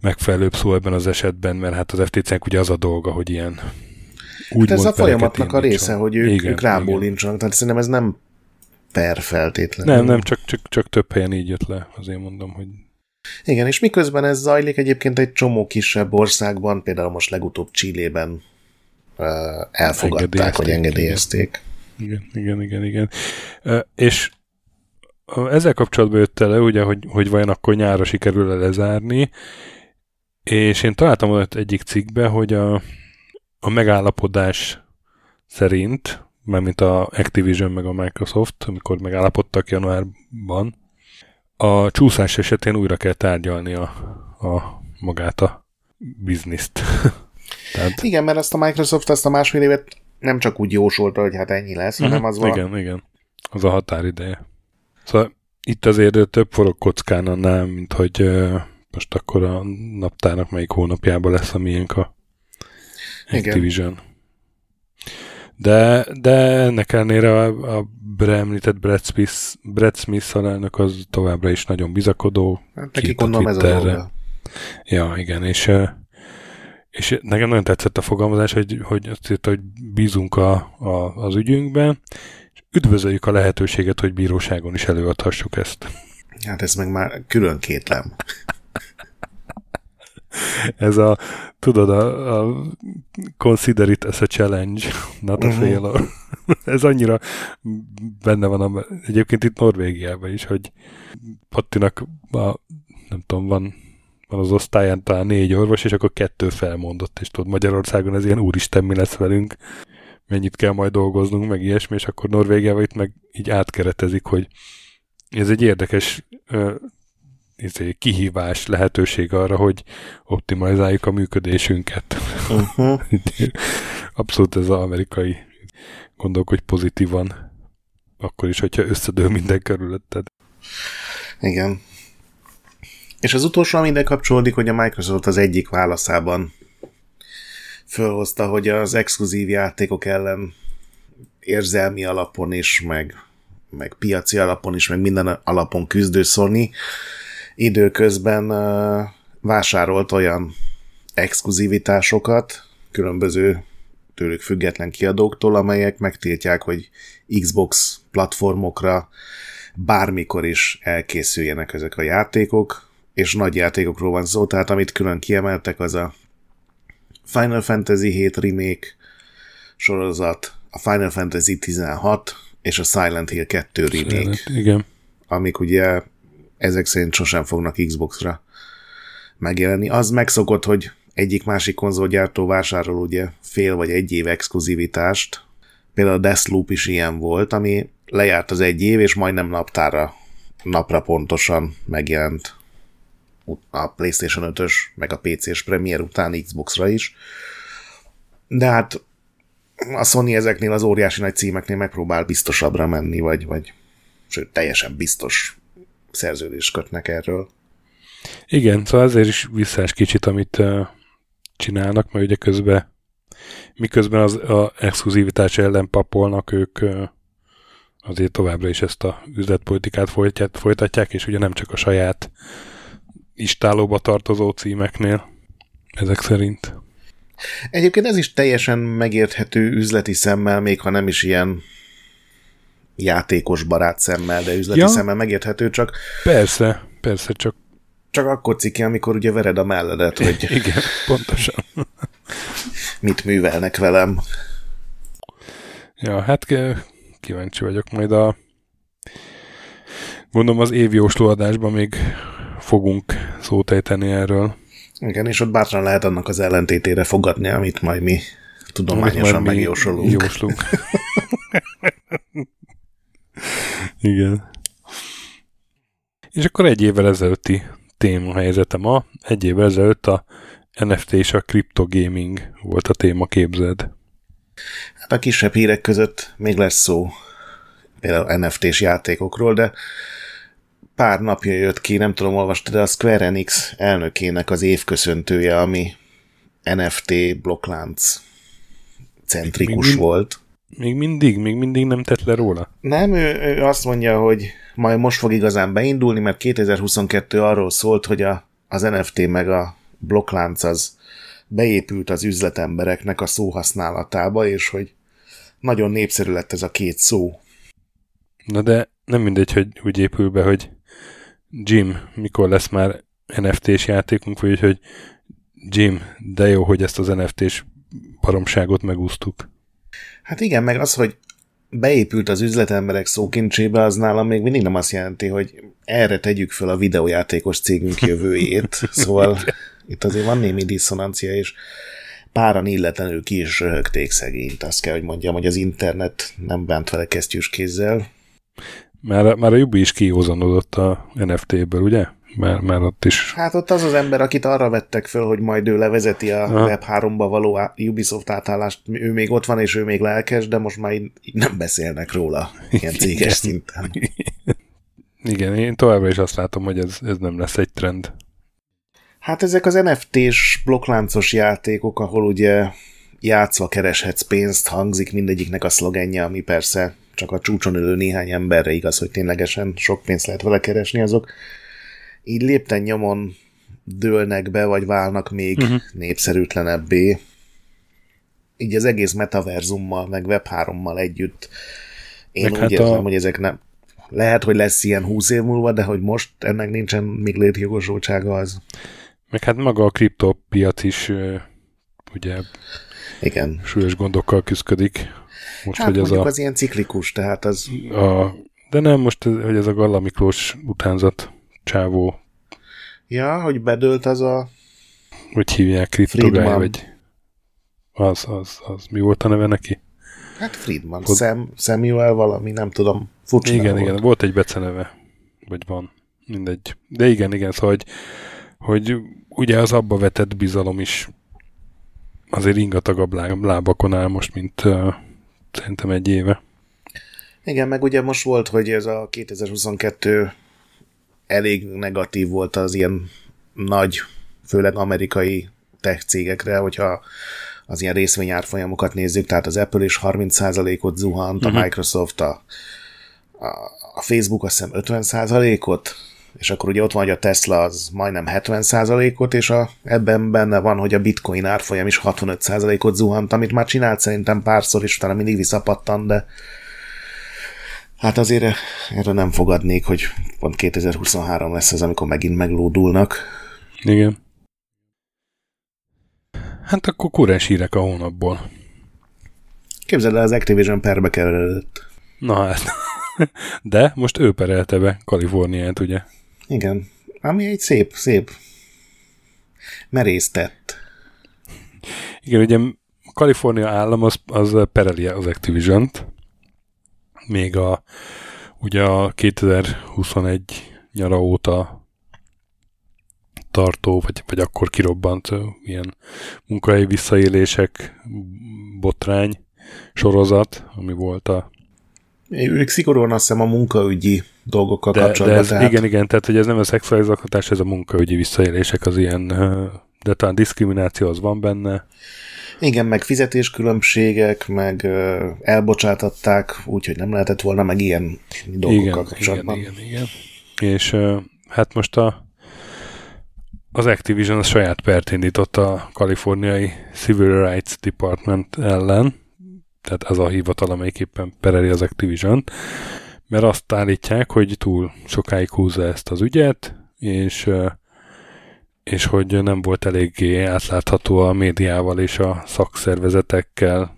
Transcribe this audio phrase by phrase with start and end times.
[0.00, 3.60] megfelelőbb szó ebben az esetben, mert hát az FTC-nek ugye az a dolga, hogy ilyen
[4.50, 7.86] úgy hát ez a folyamatnak a része, hogy ők, igen, ők rábólincsanak, tehát szerintem ez
[7.86, 8.16] nem
[8.92, 9.94] per feltétlenül.
[9.94, 12.66] Nem, nem, csak, csak, csak több helyen így jött le, azért mondom, hogy
[13.44, 18.42] igen, és miközben ez zajlik, egyébként egy csomó kisebb országban, például most legutóbb Csillében
[19.70, 21.60] elfogadták, hogy engedélyezték.
[21.98, 23.10] Igen, igen, igen, igen.
[23.64, 24.30] Uh, és
[25.50, 29.30] ezzel kapcsolatban jött le, ugye, hogy, hogy vajon akkor nyára sikerül-e lezárni,
[30.42, 32.82] és én találtam ott egyik cikkbe, hogy a,
[33.60, 34.82] a megállapodás
[35.46, 40.74] szerint, mint a Activision meg a Microsoft, amikor megállapodtak januárban,
[41.56, 43.82] a csúszás esetén újra kell tárgyalni a,
[44.40, 45.66] a magát a
[46.24, 46.80] bizniszt.
[47.72, 48.02] Tehát...
[48.02, 51.50] Igen, mert ezt a Microsoft azt a másfél évet nem csak úgy jósolta, hogy hát
[51.50, 52.50] ennyi lesz, hanem az van.
[52.50, 53.02] Igen, igen.
[53.50, 54.46] Az a határideje.
[55.04, 55.32] Szóval
[55.66, 58.30] itt azért több forog kockán annál, mint hogy
[58.90, 59.62] most akkor a
[59.98, 62.16] naptárnak melyik hónapjában lesz a miénk a
[63.30, 63.98] Activision.
[65.56, 67.88] De, de ennek ellenére a, a
[68.26, 72.60] említett Brad Smith, Brad Smith alelnök az továbbra is nagyon bizakodó.
[72.74, 74.10] Hát neki gondolom ez a dolga.
[74.84, 75.70] Ja, igen, és,
[76.90, 79.60] és nekem nagyon tetszett a fogalmazás, hogy, hogy azt írta, hogy
[79.94, 82.00] bízunk a, a, az ügyünkben,
[82.52, 85.86] és üdvözöljük a lehetőséget, hogy bíróságon is előadhassuk ezt.
[86.46, 88.14] Hát ez meg már külön kétlem.
[90.76, 91.18] ez a,
[91.58, 92.64] tudod, a, a
[93.36, 94.88] consider it as a challenge,
[95.20, 95.62] not a uh-huh.
[95.62, 96.04] failure.
[96.64, 97.18] ez annyira
[98.22, 100.72] benne van a, egyébként itt Norvégiában is, hogy
[101.48, 102.54] Pattinak a,
[103.08, 103.74] nem tudom, van
[104.28, 108.38] van az osztályán talán négy orvos, és akkor kettő felmondott, és tudod, Magyarországon ez ilyen
[108.38, 109.56] úristen, mi lesz velünk,
[110.26, 114.48] mennyit kell majd dolgoznunk, meg ilyesmi, és akkor Norvégiában itt meg így átkeretezik, hogy
[115.28, 116.26] ez egy érdekes
[117.62, 119.84] izé, kihívás, lehetőség arra, hogy
[120.24, 122.16] optimalizáljuk a működésünket.
[122.50, 123.00] Uh-huh.
[124.14, 125.36] Abszolút ez az amerikai
[126.16, 127.52] gondolkodj pozitívan,
[128.18, 130.26] akkor is, hogyha összedől minden körülötted.
[131.40, 131.80] Igen.
[133.20, 136.52] És az utolsó, ami ide kapcsolódik, hogy a Microsoft az egyik válaszában
[137.86, 140.54] fölhozta, hogy az exkluzív játékok ellen
[141.40, 143.14] érzelmi alapon is, meg,
[143.70, 146.70] meg piaci alapon is, meg minden alapon küzdő Sony
[147.58, 148.48] időközben
[149.40, 150.54] vásárolt olyan
[151.14, 153.64] exkluzivitásokat különböző
[154.14, 156.90] tőlük független kiadóktól, amelyek megtiltják, hogy
[157.40, 159.08] Xbox platformokra
[159.74, 165.80] bármikor is elkészüljenek ezek a játékok, és nagy játékokról van szó, tehát amit külön kiemeltek,
[165.80, 166.14] az a
[167.24, 168.86] Final Fantasy 7 remake
[169.76, 174.18] sorozat, a Final Fantasy 16 és a Silent Hill 2 remake.
[174.18, 174.84] Silent, igen.
[175.26, 176.02] Amik ugye
[176.58, 178.42] ezek szerint sosem fognak Xbox-ra
[179.38, 179.88] megjelenni.
[179.88, 185.42] Az megszokott, hogy egyik-másik konzolgyártó vásárol ugye fél vagy egy év exkluzivitást.
[185.94, 190.14] Például a Deathloop is ilyen volt, ami lejárt az egy év, és majdnem naptára,
[190.62, 192.56] napra pontosan megjelent
[193.70, 197.14] a PlayStation 5-ös, meg a PC-s Premier után Xbox-ra is.
[198.48, 199.02] De hát
[199.94, 203.72] a Sony ezeknél az óriási nagy címeknél megpróbál biztosabbra menni, vagy, vagy
[204.26, 205.58] sőt, teljesen biztos
[206.10, 207.48] szerződést kötnek erről.
[208.46, 210.86] Igen, szóval azért is visszás kicsit, amit uh,
[211.56, 212.92] csinálnak, mert ugye közben
[213.74, 217.08] miközben az a exkluzivitás ellen papolnak, ők uh,
[218.00, 220.10] azért továbbra is ezt a üzletpolitikát
[220.52, 222.30] folytatják, és ugye nem csak a saját
[223.34, 225.28] istálóba tartozó címeknél,
[225.96, 226.74] ezek szerint.
[227.70, 231.62] Egyébként ez is teljesen megérthető üzleti szemmel, még ha nem is ilyen
[232.98, 234.86] játékos barát szemmel, de üzleti ja.
[234.86, 235.92] szemmel megérthető, csak...
[236.22, 237.54] Persze, persze, csak...
[238.10, 240.46] Csak akkor cikki, amikor ugye vered a melledet, hogy...
[240.48, 241.64] Igen, pontosan.
[243.00, 244.20] mit művelnek velem.
[245.96, 246.46] Ja, hát
[247.20, 248.36] kíváncsi vagyok majd a...
[250.32, 251.94] Gondolom az évjósló adásban még
[252.58, 254.54] fogunk szót ejteni erről.
[254.98, 258.20] Igen, és ott bátran lehet annak az ellentétére fogadni, amit majd mi
[258.72, 260.10] tudományosan megjósolunk.
[260.10, 260.62] Jóslunk.
[264.00, 264.50] Igen.
[266.30, 267.62] És akkor egy évvel ezelőtti
[267.96, 270.24] témahelyzete ma, egy évvel ezelőtt a
[270.72, 273.90] NFT és a gaming volt a téma, képzeld.
[274.94, 277.10] Hát a kisebb hírek között még lesz szó
[278.00, 279.72] például NFT-s játékokról, de
[280.94, 285.92] pár napja jött ki, nem tudom, olvastad, de a Square Enix elnökének az évköszöntője, ami
[286.62, 288.20] NFT blokklánc
[289.26, 290.40] centrikus még volt.
[290.76, 292.70] Még mindig, még mindig nem tett le róla?
[292.80, 298.06] Nem, ő, ő azt mondja, hogy majd most fog igazán beindulni, mert 2022 arról szólt,
[298.06, 300.96] hogy a, az NFT meg a blokklánc az
[301.46, 304.94] beépült az üzletembereknek a szóhasználatába, és hogy
[305.60, 307.40] nagyon népszerű lett ez a két szó.
[308.44, 310.70] Na de nem mindegy, hogy úgy épül be, hogy
[311.50, 314.78] Jim, mikor lesz már NFT-s játékunk, vagy hogy
[315.54, 316.02] Jim,
[316.34, 317.64] de jó, hogy ezt az NFT-s
[318.20, 319.48] baromságot megúsztuk.
[320.28, 321.16] Hát igen, meg az, hogy
[321.70, 325.54] beépült az üzletemberek szókincsébe, az nálam még mindig nem azt jelenti, hogy
[325.84, 328.80] erre tegyük föl a videójátékos cégünk jövőjét.
[328.90, 329.38] Szóval
[329.86, 331.54] itt azért van némi diszonancia, és
[332.32, 334.62] páran illetlenül ki is röhögték szegényt.
[334.62, 338.08] Azt kell, hogy mondjam, hogy az internet nem bánt vele kesztyűs kézzel.
[339.00, 342.06] Már, már a Jubi is kihozanodott a NFT-ből, ugye?
[342.38, 343.34] Már, már ott is.
[343.34, 346.68] Hát ott az az ember, akit arra vettek föl, hogy majd ő levezeti a ha.
[346.68, 350.92] Web3-ba való Ubisoft átállást, ő még ott van, és ő még lelkes, de most már
[350.92, 353.30] így nem beszélnek róla ilyen céges Igen.
[353.30, 353.90] szinten.
[355.22, 358.12] Igen, én továbbra is azt látom, hogy ez, ez nem lesz egy trend.
[359.18, 362.66] Hát ezek az NFT-s blokkláncos játékok, ahol ugye
[363.20, 368.72] játszva kereshetsz pénzt, hangzik mindegyiknek a szlogenje, ami persze csak a csúcson ülő néhány emberre
[368.72, 371.32] igaz, hogy ténylegesen sok pénzt lehet vele keresni, azok
[372.24, 373.34] így lépten nyomon
[373.84, 375.80] dőlnek be, vagy válnak még uh-huh.
[375.92, 377.18] népszerűtlenebbé.
[378.56, 381.48] Így az egész metaverzummal, meg Web3-mal együtt.
[382.32, 383.00] Én meg úgy hát érzem, a...
[383.00, 383.60] hogy ezek nem...
[384.08, 388.58] Lehet, hogy lesz ilyen húsz év múlva, de hogy most ennek nincsen még létjogosultsága az.
[389.30, 391.12] Meg hát maga a kriptopiac is
[392.14, 392.36] ugye
[393.20, 393.60] igen.
[393.64, 395.06] súlyos gondokkal küzdik.
[395.64, 397.68] Most, hát hogy ez a, az ilyen ciklikus, tehát az...
[397.90, 398.34] A,
[398.70, 401.32] de nem, most, hogy ez a Galla Miklós utánzat
[401.68, 402.20] csávó.
[403.08, 404.48] Ja, hogy bedőlt az a...
[405.32, 406.86] Hogy hívják kriptogály, vagy...
[407.92, 409.78] Az, az, az, mi volt a neve neki?
[410.38, 411.16] Hát Friedman, Pod...
[411.16, 413.80] Sam, Samuel valami, nem tudom, furcsa Igen, volt.
[413.80, 414.98] igen, volt egy beceneve,
[415.48, 415.90] vagy van,
[416.26, 416.76] mindegy.
[416.88, 417.84] De igen, igen, szóval, hogy,
[418.58, 418.96] hogy
[419.28, 421.08] ugye az abba vetett bizalom is
[422.30, 423.12] azért ingatagabb
[423.42, 424.94] lábakon áll most, mint uh,
[425.52, 426.42] szerintem egy éve.
[427.44, 430.32] Igen, meg ugye most volt, hogy ez a 2022
[431.28, 433.10] elég negatív volt az ilyen
[433.52, 434.00] nagy,
[434.46, 435.48] főleg amerikai
[435.80, 437.00] tech cégekre, hogyha
[437.66, 441.58] az ilyen részvényárfolyamokat nézzük, tehát az Apple is 30%-ot zuhant, a mhm.
[441.58, 442.42] Microsoft, a,
[443.94, 445.94] a Facebook azt hiszem 50%-ot,
[446.38, 450.58] és akkor ugye ott van, hogy a Tesla az majdnem 70%-ot, és a, ebben benne
[450.58, 455.14] van, hogy a bitcoin árfolyam is 65%-ot zuhant, amit már csinált szerintem párszor, és utána
[455.14, 456.26] mindig visszapattan, de
[457.98, 458.54] hát azért
[458.90, 460.02] erre nem fogadnék, hogy
[460.38, 463.16] pont 2023 lesz az, amikor megint meglódulnak.
[463.82, 464.18] Igen.
[466.64, 468.50] Hát akkor kurás hírek a hónapból.
[469.86, 471.86] Képzeld el, az Activision perbe kerülött.
[472.18, 472.60] Na hát.
[473.62, 476.02] De most ő perelte be Kaliforniát, ugye?
[476.46, 476.88] Igen.
[477.20, 478.30] Ami egy szép, szép
[479.90, 480.76] merésztett.
[482.20, 482.58] Igen, ugye
[483.12, 486.06] Kalifornia állam az, az pereli az Activision-t.
[487.28, 487.82] Még a
[488.60, 490.42] ugye a 2021
[490.92, 491.86] nyara óta
[493.50, 495.28] tartó, vagy, vagy akkor kirobbant
[495.64, 495.96] ilyen
[496.46, 498.00] munkahelyi visszaélések
[498.80, 499.44] botrány
[499.92, 501.50] sorozat, ami volt a
[502.30, 505.42] ők szigorúan azt hiszem a munkaügyi dolgokkal de, kapcsolatban.
[505.42, 505.70] De ez, tehát...
[505.70, 509.32] Igen, igen, tehát hogy ez nem a szexuális zaklatás, ez a munkaügyi visszaélések, az ilyen,
[510.02, 511.86] de talán diszkrimináció az van benne.
[512.60, 514.88] Igen, meg fizetéskülönbségek, meg
[515.40, 519.56] elbocsátatták, úgyhogy nem lehetett volna, meg ilyen dolgokkal igen, kapcsolatban.
[519.56, 520.06] Igen, igen, igen.
[520.60, 520.96] És
[521.48, 522.26] hát most a
[523.72, 529.14] az Activision a saját pert indított a kaliforniai Civil Rights Department ellen,
[529.82, 532.44] tehát az a hivatal, amelyik éppen pereli az activision
[533.28, 537.50] mert azt állítják, hogy túl sokáig húzza ezt az ügyet, és,
[538.90, 543.96] és hogy nem volt eléggé átlátható a médiával és a szakszervezetekkel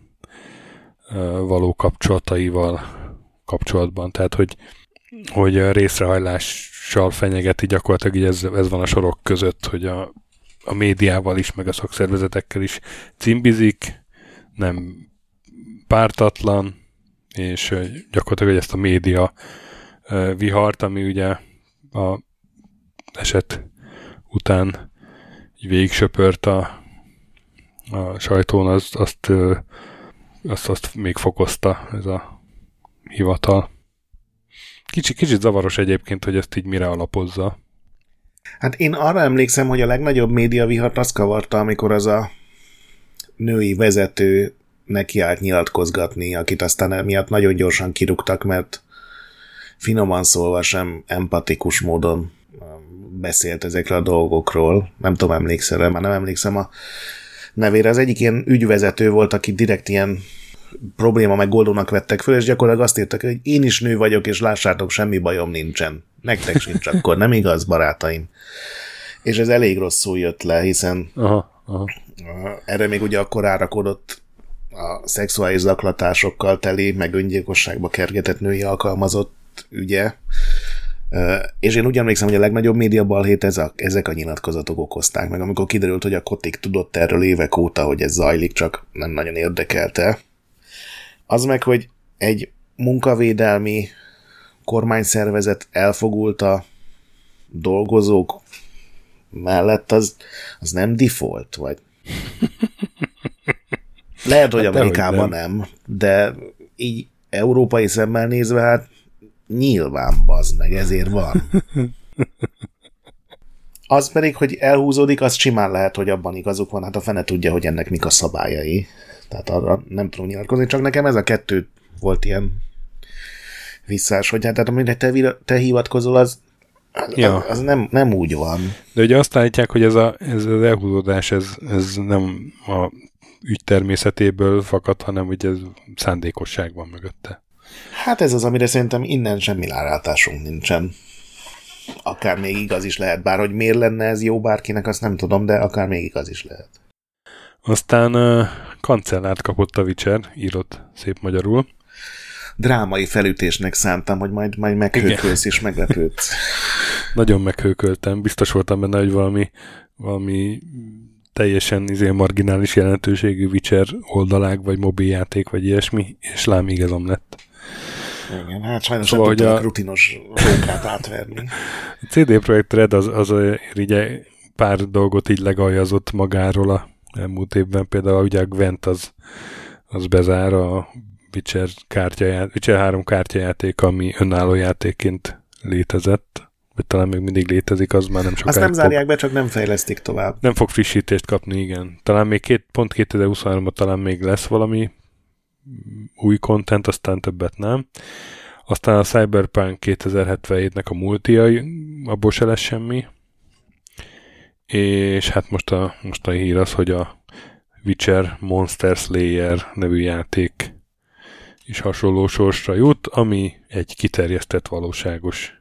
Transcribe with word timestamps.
való 1.46 1.74
kapcsolataival 1.74 2.80
kapcsolatban. 3.44 4.10
Tehát, 4.10 4.34
hogy, 4.34 4.56
hogy 5.32 5.70
részrehajlással 5.70 7.10
fenyegeti 7.10 7.66
gyakorlatilag, 7.66 8.16
így 8.16 8.24
ez, 8.24 8.44
ez 8.44 8.68
van 8.68 8.80
a 8.80 8.86
sorok 8.86 9.18
között, 9.22 9.66
hogy 9.66 9.86
a, 9.86 10.12
a 10.64 10.74
médiával 10.74 11.38
is, 11.38 11.54
meg 11.54 11.68
a 11.68 11.72
szakszervezetekkel 11.72 12.62
is 12.62 12.80
cimbizik, 13.16 14.02
nem 14.54 14.94
pártatlan, 15.86 16.74
és 17.34 17.74
gyakorlatilag 18.10 18.56
ezt 18.56 18.72
a 18.72 18.76
média 18.76 19.32
vihart, 20.36 20.82
ami 20.82 21.04
ugye 21.04 21.36
a 21.92 22.20
eset 23.12 23.69
után 24.30 24.90
így 25.60 25.70
végig 25.70 25.92
söpört 25.92 26.46
a, 26.46 26.82
a 27.90 28.18
sajtón, 28.18 28.66
azt, 28.66 28.94
azt, 28.94 29.32
azt, 30.48 30.68
azt 30.68 30.94
még 30.94 31.16
fokozta 31.16 31.88
ez 31.92 32.06
a 32.06 32.40
hivatal. 33.08 33.70
Kicsit, 34.86 35.16
kicsit 35.16 35.40
zavaros 35.40 35.78
egyébként, 35.78 36.24
hogy 36.24 36.36
ezt 36.36 36.56
így 36.56 36.64
mire 36.64 36.88
alapozza. 36.88 37.58
Hát 38.58 38.74
én 38.74 38.92
arra 38.92 39.20
emlékszem, 39.20 39.68
hogy 39.68 39.80
a 39.80 39.86
legnagyobb 39.86 40.30
média 40.30 40.66
vihart 40.66 40.98
azt 40.98 41.12
kavarta, 41.12 41.58
amikor 41.58 41.92
az 41.92 42.06
a 42.06 42.30
női 43.36 43.74
vezető 43.74 44.54
neki 44.84 45.20
állt 45.20 45.40
nyilatkozgatni, 45.40 46.34
akit 46.34 46.62
aztán 46.62 46.92
emiatt 46.92 47.28
nagyon 47.28 47.54
gyorsan 47.54 47.92
kirúgtak, 47.92 48.44
mert 48.44 48.82
finoman 49.76 50.24
szólva 50.24 50.62
sem 50.62 51.02
empatikus 51.06 51.80
módon 51.80 52.32
beszélt 53.12 53.64
ezekre 53.64 53.96
a 53.96 54.00
dolgokról. 54.00 54.90
Nem 54.96 55.14
tudom, 55.14 55.34
emlékszel 55.34 55.90
már 55.90 56.02
nem 56.02 56.12
emlékszem 56.12 56.56
a 56.56 56.70
nevére. 57.54 57.88
Az 57.88 57.98
egyik 57.98 58.20
ilyen 58.20 58.44
ügyvezető 58.46 59.10
volt, 59.10 59.32
aki 59.32 59.52
direkt 59.52 59.88
ilyen 59.88 60.18
probléma 60.96 61.34
megoldónak 61.34 61.90
vettek 61.90 62.20
föl, 62.20 62.36
és 62.36 62.44
gyakorlatilag 62.44 62.86
azt 62.86 62.98
írtak, 62.98 63.20
hogy 63.20 63.38
én 63.42 63.62
is 63.62 63.80
nő 63.80 63.96
vagyok, 63.96 64.26
és 64.26 64.40
lássátok, 64.40 64.90
semmi 64.90 65.18
bajom 65.18 65.50
nincsen. 65.50 66.04
Nektek 66.20 66.60
sincs 66.60 66.86
akkor, 66.86 67.16
nem 67.16 67.32
igaz, 67.32 67.64
barátaim? 67.64 68.28
És 69.22 69.38
ez 69.38 69.48
elég 69.48 69.78
rosszul 69.78 70.18
jött 70.18 70.42
le, 70.42 70.60
hiszen 70.60 71.10
aha, 71.14 71.62
aha. 71.64 71.84
erre 72.64 72.86
még 72.86 73.02
ugye 73.02 73.18
akkor 73.18 73.44
árakodott 73.44 74.22
a 74.70 75.08
szexuális 75.08 75.60
zaklatásokkal 75.60 76.58
teli, 76.58 76.92
meg 76.92 77.14
öngyilkosságba 77.14 77.88
kergetett 77.88 78.40
női 78.40 78.62
alkalmazott 78.62 79.66
ügye. 79.70 80.12
És 81.60 81.74
én 81.76 81.86
úgy 81.86 81.98
emlékszem, 81.98 82.28
hogy 82.28 82.36
a 82.36 82.40
legnagyobb 82.40 82.76
média 82.76 83.04
balhét 83.04 83.44
ez 83.44 83.58
a, 83.58 83.72
ezek 83.76 84.08
a 84.08 84.12
nyilatkozatok 84.12 84.78
okozták 84.78 85.28
meg, 85.28 85.40
amikor 85.40 85.66
kiderült, 85.66 86.02
hogy 86.02 86.14
a 86.14 86.22
Kotik 86.22 86.56
tudott 86.56 86.96
erről 86.96 87.22
évek 87.22 87.56
óta, 87.56 87.84
hogy 87.84 88.02
ez 88.02 88.12
zajlik, 88.12 88.52
csak 88.52 88.86
nem 88.92 89.10
nagyon 89.10 89.34
érdekelte. 89.34 90.18
Az 91.26 91.44
meg, 91.44 91.62
hogy 91.62 91.88
egy 92.18 92.50
munkavédelmi 92.76 93.88
kormányszervezet 94.64 95.68
elfogult 95.70 96.42
a 96.42 96.64
dolgozók 97.46 98.40
mellett, 99.30 99.92
az, 99.92 100.16
az 100.60 100.70
nem 100.70 100.96
default, 100.96 101.56
vagy 101.56 101.78
Lehet, 104.24 104.52
hogy 104.52 104.64
hát 104.64 104.74
Amerikában 104.74 105.28
nem. 105.28 105.56
nem, 105.56 105.66
de 105.86 106.34
így 106.76 107.06
európai 107.30 107.86
szemmel 107.86 108.26
nézve, 108.26 108.60
hát 108.60 108.88
nyilván 109.58 110.14
bazd 110.26 110.58
meg, 110.58 110.72
ezért 110.72 111.08
van. 111.08 111.50
Az 113.86 114.12
pedig, 114.12 114.36
hogy 114.36 114.54
elhúzódik, 114.54 115.20
az 115.20 115.34
simán 115.34 115.70
lehet, 115.70 115.96
hogy 115.96 116.08
abban 116.08 116.36
igazuk 116.36 116.70
van, 116.70 116.82
hát 116.82 116.96
a 116.96 117.00
fene 117.00 117.24
tudja, 117.24 117.52
hogy 117.52 117.66
ennek 117.66 117.90
mik 117.90 118.04
a 118.04 118.10
szabályai. 118.10 118.86
Tehát 119.28 119.50
arra 119.50 119.82
nem 119.88 120.10
tudom 120.10 120.26
nyilatkozni, 120.26 120.66
csak 120.66 120.80
nekem 120.80 121.06
ez 121.06 121.14
a 121.14 121.22
kettő 121.22 121.68
volt 122.00 122.24
ilyen 122.24 122.62
visszás, 123.86 124.30
hogy 124.30 124.44
hát 124.44 124.68
amire 124.68 124.96
te, 124.96 125.36
te 125.44 125.56
hivatkozol, 125.56 126.16
az, 126.16 126.38
az, 126.92 127.16
ja. 127.16 127.36
az 127.36 127.58
nem, 127.58 127.88
nem 127.90 128.14
úgy 128.14 128.34
van. 128.34 128.60
De 128.92 129.02
ugye 129.02 129.18
azt 129.18 129.36
állítják, 129.36 129.70
hogy 129.70 129.82
ez, 129.82 129.94
a, 129.94 130.16
ez 130.18 130.44
az 130.44 130.62
elhúzódás, 130.62 131.32
ez, 131.32 131.56
ez 131.68 131.94
nem 131.94 132.52
a 132.66 132.92
ügy 133.42 133.64
természetéből 133.64 134.62
fakad, 134.62 135.02
hanem 135.02 135.26
hogy 135.26 135.46
ez 135.46 135.58
szándékosság 135.96 136.74
van 136.74 136.88
mögötte. 136.88 137.42
Hát 138.04 138.20
ez 138.20 138.32
az, 138.32 138.44
amire 138.44 138.66
szerintem 138.66 139.02
innen 139.02 139.38
semmi 139.38 139.66
rálátásunk 139.66 140.42
nincsen. 140.42 140.92
Akár 142.02 142.38
még 142.38 142.56
igaz 142.56 142.84
is 142.84 142.98
lehet, 142.98 143.22
bár 143.22 143.38
hogy 143.38 143.52
miért 143.52 143.76
lenne 143.76 144.04
ez 144.04 144.22
jó 144.22 144.40
bárkinek, 144.40 144.86
azt 144.86 145.00
nem 145.00 145.16
tudom, 145.16 145.46
de 145.46 145.54
akár 145.54 145.88
még 145.88 146.04
igaz 146.04 146.28
is 146.28 146.44
lehet. 146.44 146.68
Aztán 147.62 148.14
uh, 148.14 148.46
kancellárt 148.80 149.42
kapott 149.42 149.76
a 149.76 149.82
Witcher, 149.82 150.20
írott 150.34 150.80
szép 150.94 151.16
magyarul. 151.20 151.66
Drámai 152.56 153.06
felütésnek 153.06 153.74
szántam, 153.74 154.18
hogy 154.18 154.30
majd, 154.30 154.58
majd 154.58 154.76
meghőkölsz 154.76 155.44
és 155.44 155.60
meglepődsz. 155.60 156.32
Nagyon 157.14 157.40
meghőköltem, 157.40 158.22
biztos 158.22 158.50
voltam 158.50 158.80
benne, 158.80 158.98
hogy 158.98 159.12
valami, 159.12 159.50
valami 159.96 160.60
teljesen 161.32 161.88
izé 161.88 162.10
marginális 162.10 162.76
jelentőségű 162.76 163.46
Witcher 163.46 163.86
oldalág, 164.00 164.64
vagy 164.64 164.78
mobiljáték, 164.78 165.48
vagy 165.48 165.64
ilyesmi, 165.64 166.16
és 166.20 166.44
lám 166.44 166.68
igazam 166.68 167.06
lett. 167.06 167.48
Igen, 168.32 168.62
hát 168.62 168.82
sajnos 168.82 169.08
szóval, 169.08 169.26
nem 169.26 169.36
tudtam 169.36 169.56
a 169.56 169.60
rutinos 169.60 170.18
rókát 170.26 170.84
átverni. 170.84 171.44
A 172.00 172.06
CD 172.10 172.38
Projekt 172.38 172.72
Red 172.72 172.92
az, 172.92 173.06
az 173.06 173.34
ugye 173.76 174.22
pár 174.56 174.78
dolgot 174.78 175.28
így 175.28 175.38
legaljazott 175.38 176.12
magáról 176.12 176.70
a 176.70 176.88
elmúlt 177.18 177.54
évben, 177.54 177.88
például 177.88 178.22
ugye 178.22 178.40
a 178.40 178.46
Gwent 178.46 178.86
az, 178.86 179.12
az 179.86 180.06
bezár 180.06 180.52
a 180.52 180.88
Witcher, 181.34 181.68
kártyaját, 181.88 182.50
Witcher 182.54 182.78
3 182.78 183.04
kártyajáték, 183.04 183.82
ami 183.82 184.14
önálló 184.18 184.54
játékként 184.54 185.42
létezett, 185.62 186.50
vagy 186.74 186.86
talán 186.86 187.08
még 187.08 187.20
mindig 187.20 187.50
létezik, 187.50 187.92
az 187.92 188.06
már 188.06 188.22
nem 188.22 188.34
sokáig 188.34 188.56
Azt 188.56 188.64
nem 188.64 188.72
zárják 188.72 189.00
fog, 189.00 189.08
be, 189.08 189.16
csak 189.16 189.32
nem 189.32 189.46
fejlesztik 189.46 189.98
tovább. 189.98 190.36
Nem 190.40 190.54
fog 190.54 190.68
frissítést 190.68 191.26
kapni, 191.26 191.60
igen. 191.60 191.98
Talán 192.02 192.26
még 192.26 192.40
két, 192.40 192.64
pont 192.72 192.94
2023-ban 192.96 193.72
talán 193.72 193.98
még 193.98 194.22
lesz 194.22 194.46
valami 194.46 194.90
új 196.16 196.38
content, 196.38 196.86
aztán 196.86 197.20
többet 197.20 197.58
nem. 197.58 197.88
Aztán 198.66 198.98
a 198.98 199.04
Cyberpunk 199.04 199.78
2077-nek 199.86 200.84
a 200.84 200.94
multia, 200.94 201.62
abból 202.04 202.30
se 202.30 202.44
lesz 202.44 202.60
semmi. 202.60 203.06
És 204.66 205.28
hát 205.28 205.50
most 205.50 205.70
a, 205.70 205.94
most 206.02 206.26
a 206.26 206.30
hír 206.30 206.56
az, 206.56 206.72
hogy 206.72 206.90
a 206.90 207.22
Witcher 207.84 208.36
Monster 208.40 208.96
Slayer 208.96 209.66
nevű 209.74 210.00
játék 210.00 210.74
is 211.70 211.80
hasonló 211.80 212.26
sorsra 212.26 212.74
jut, 212.74 213.06
ami 213.06 213.52
egy 213.68 213.94
kiterjesztett 213.96 214.68
valóságos 214.68 215.60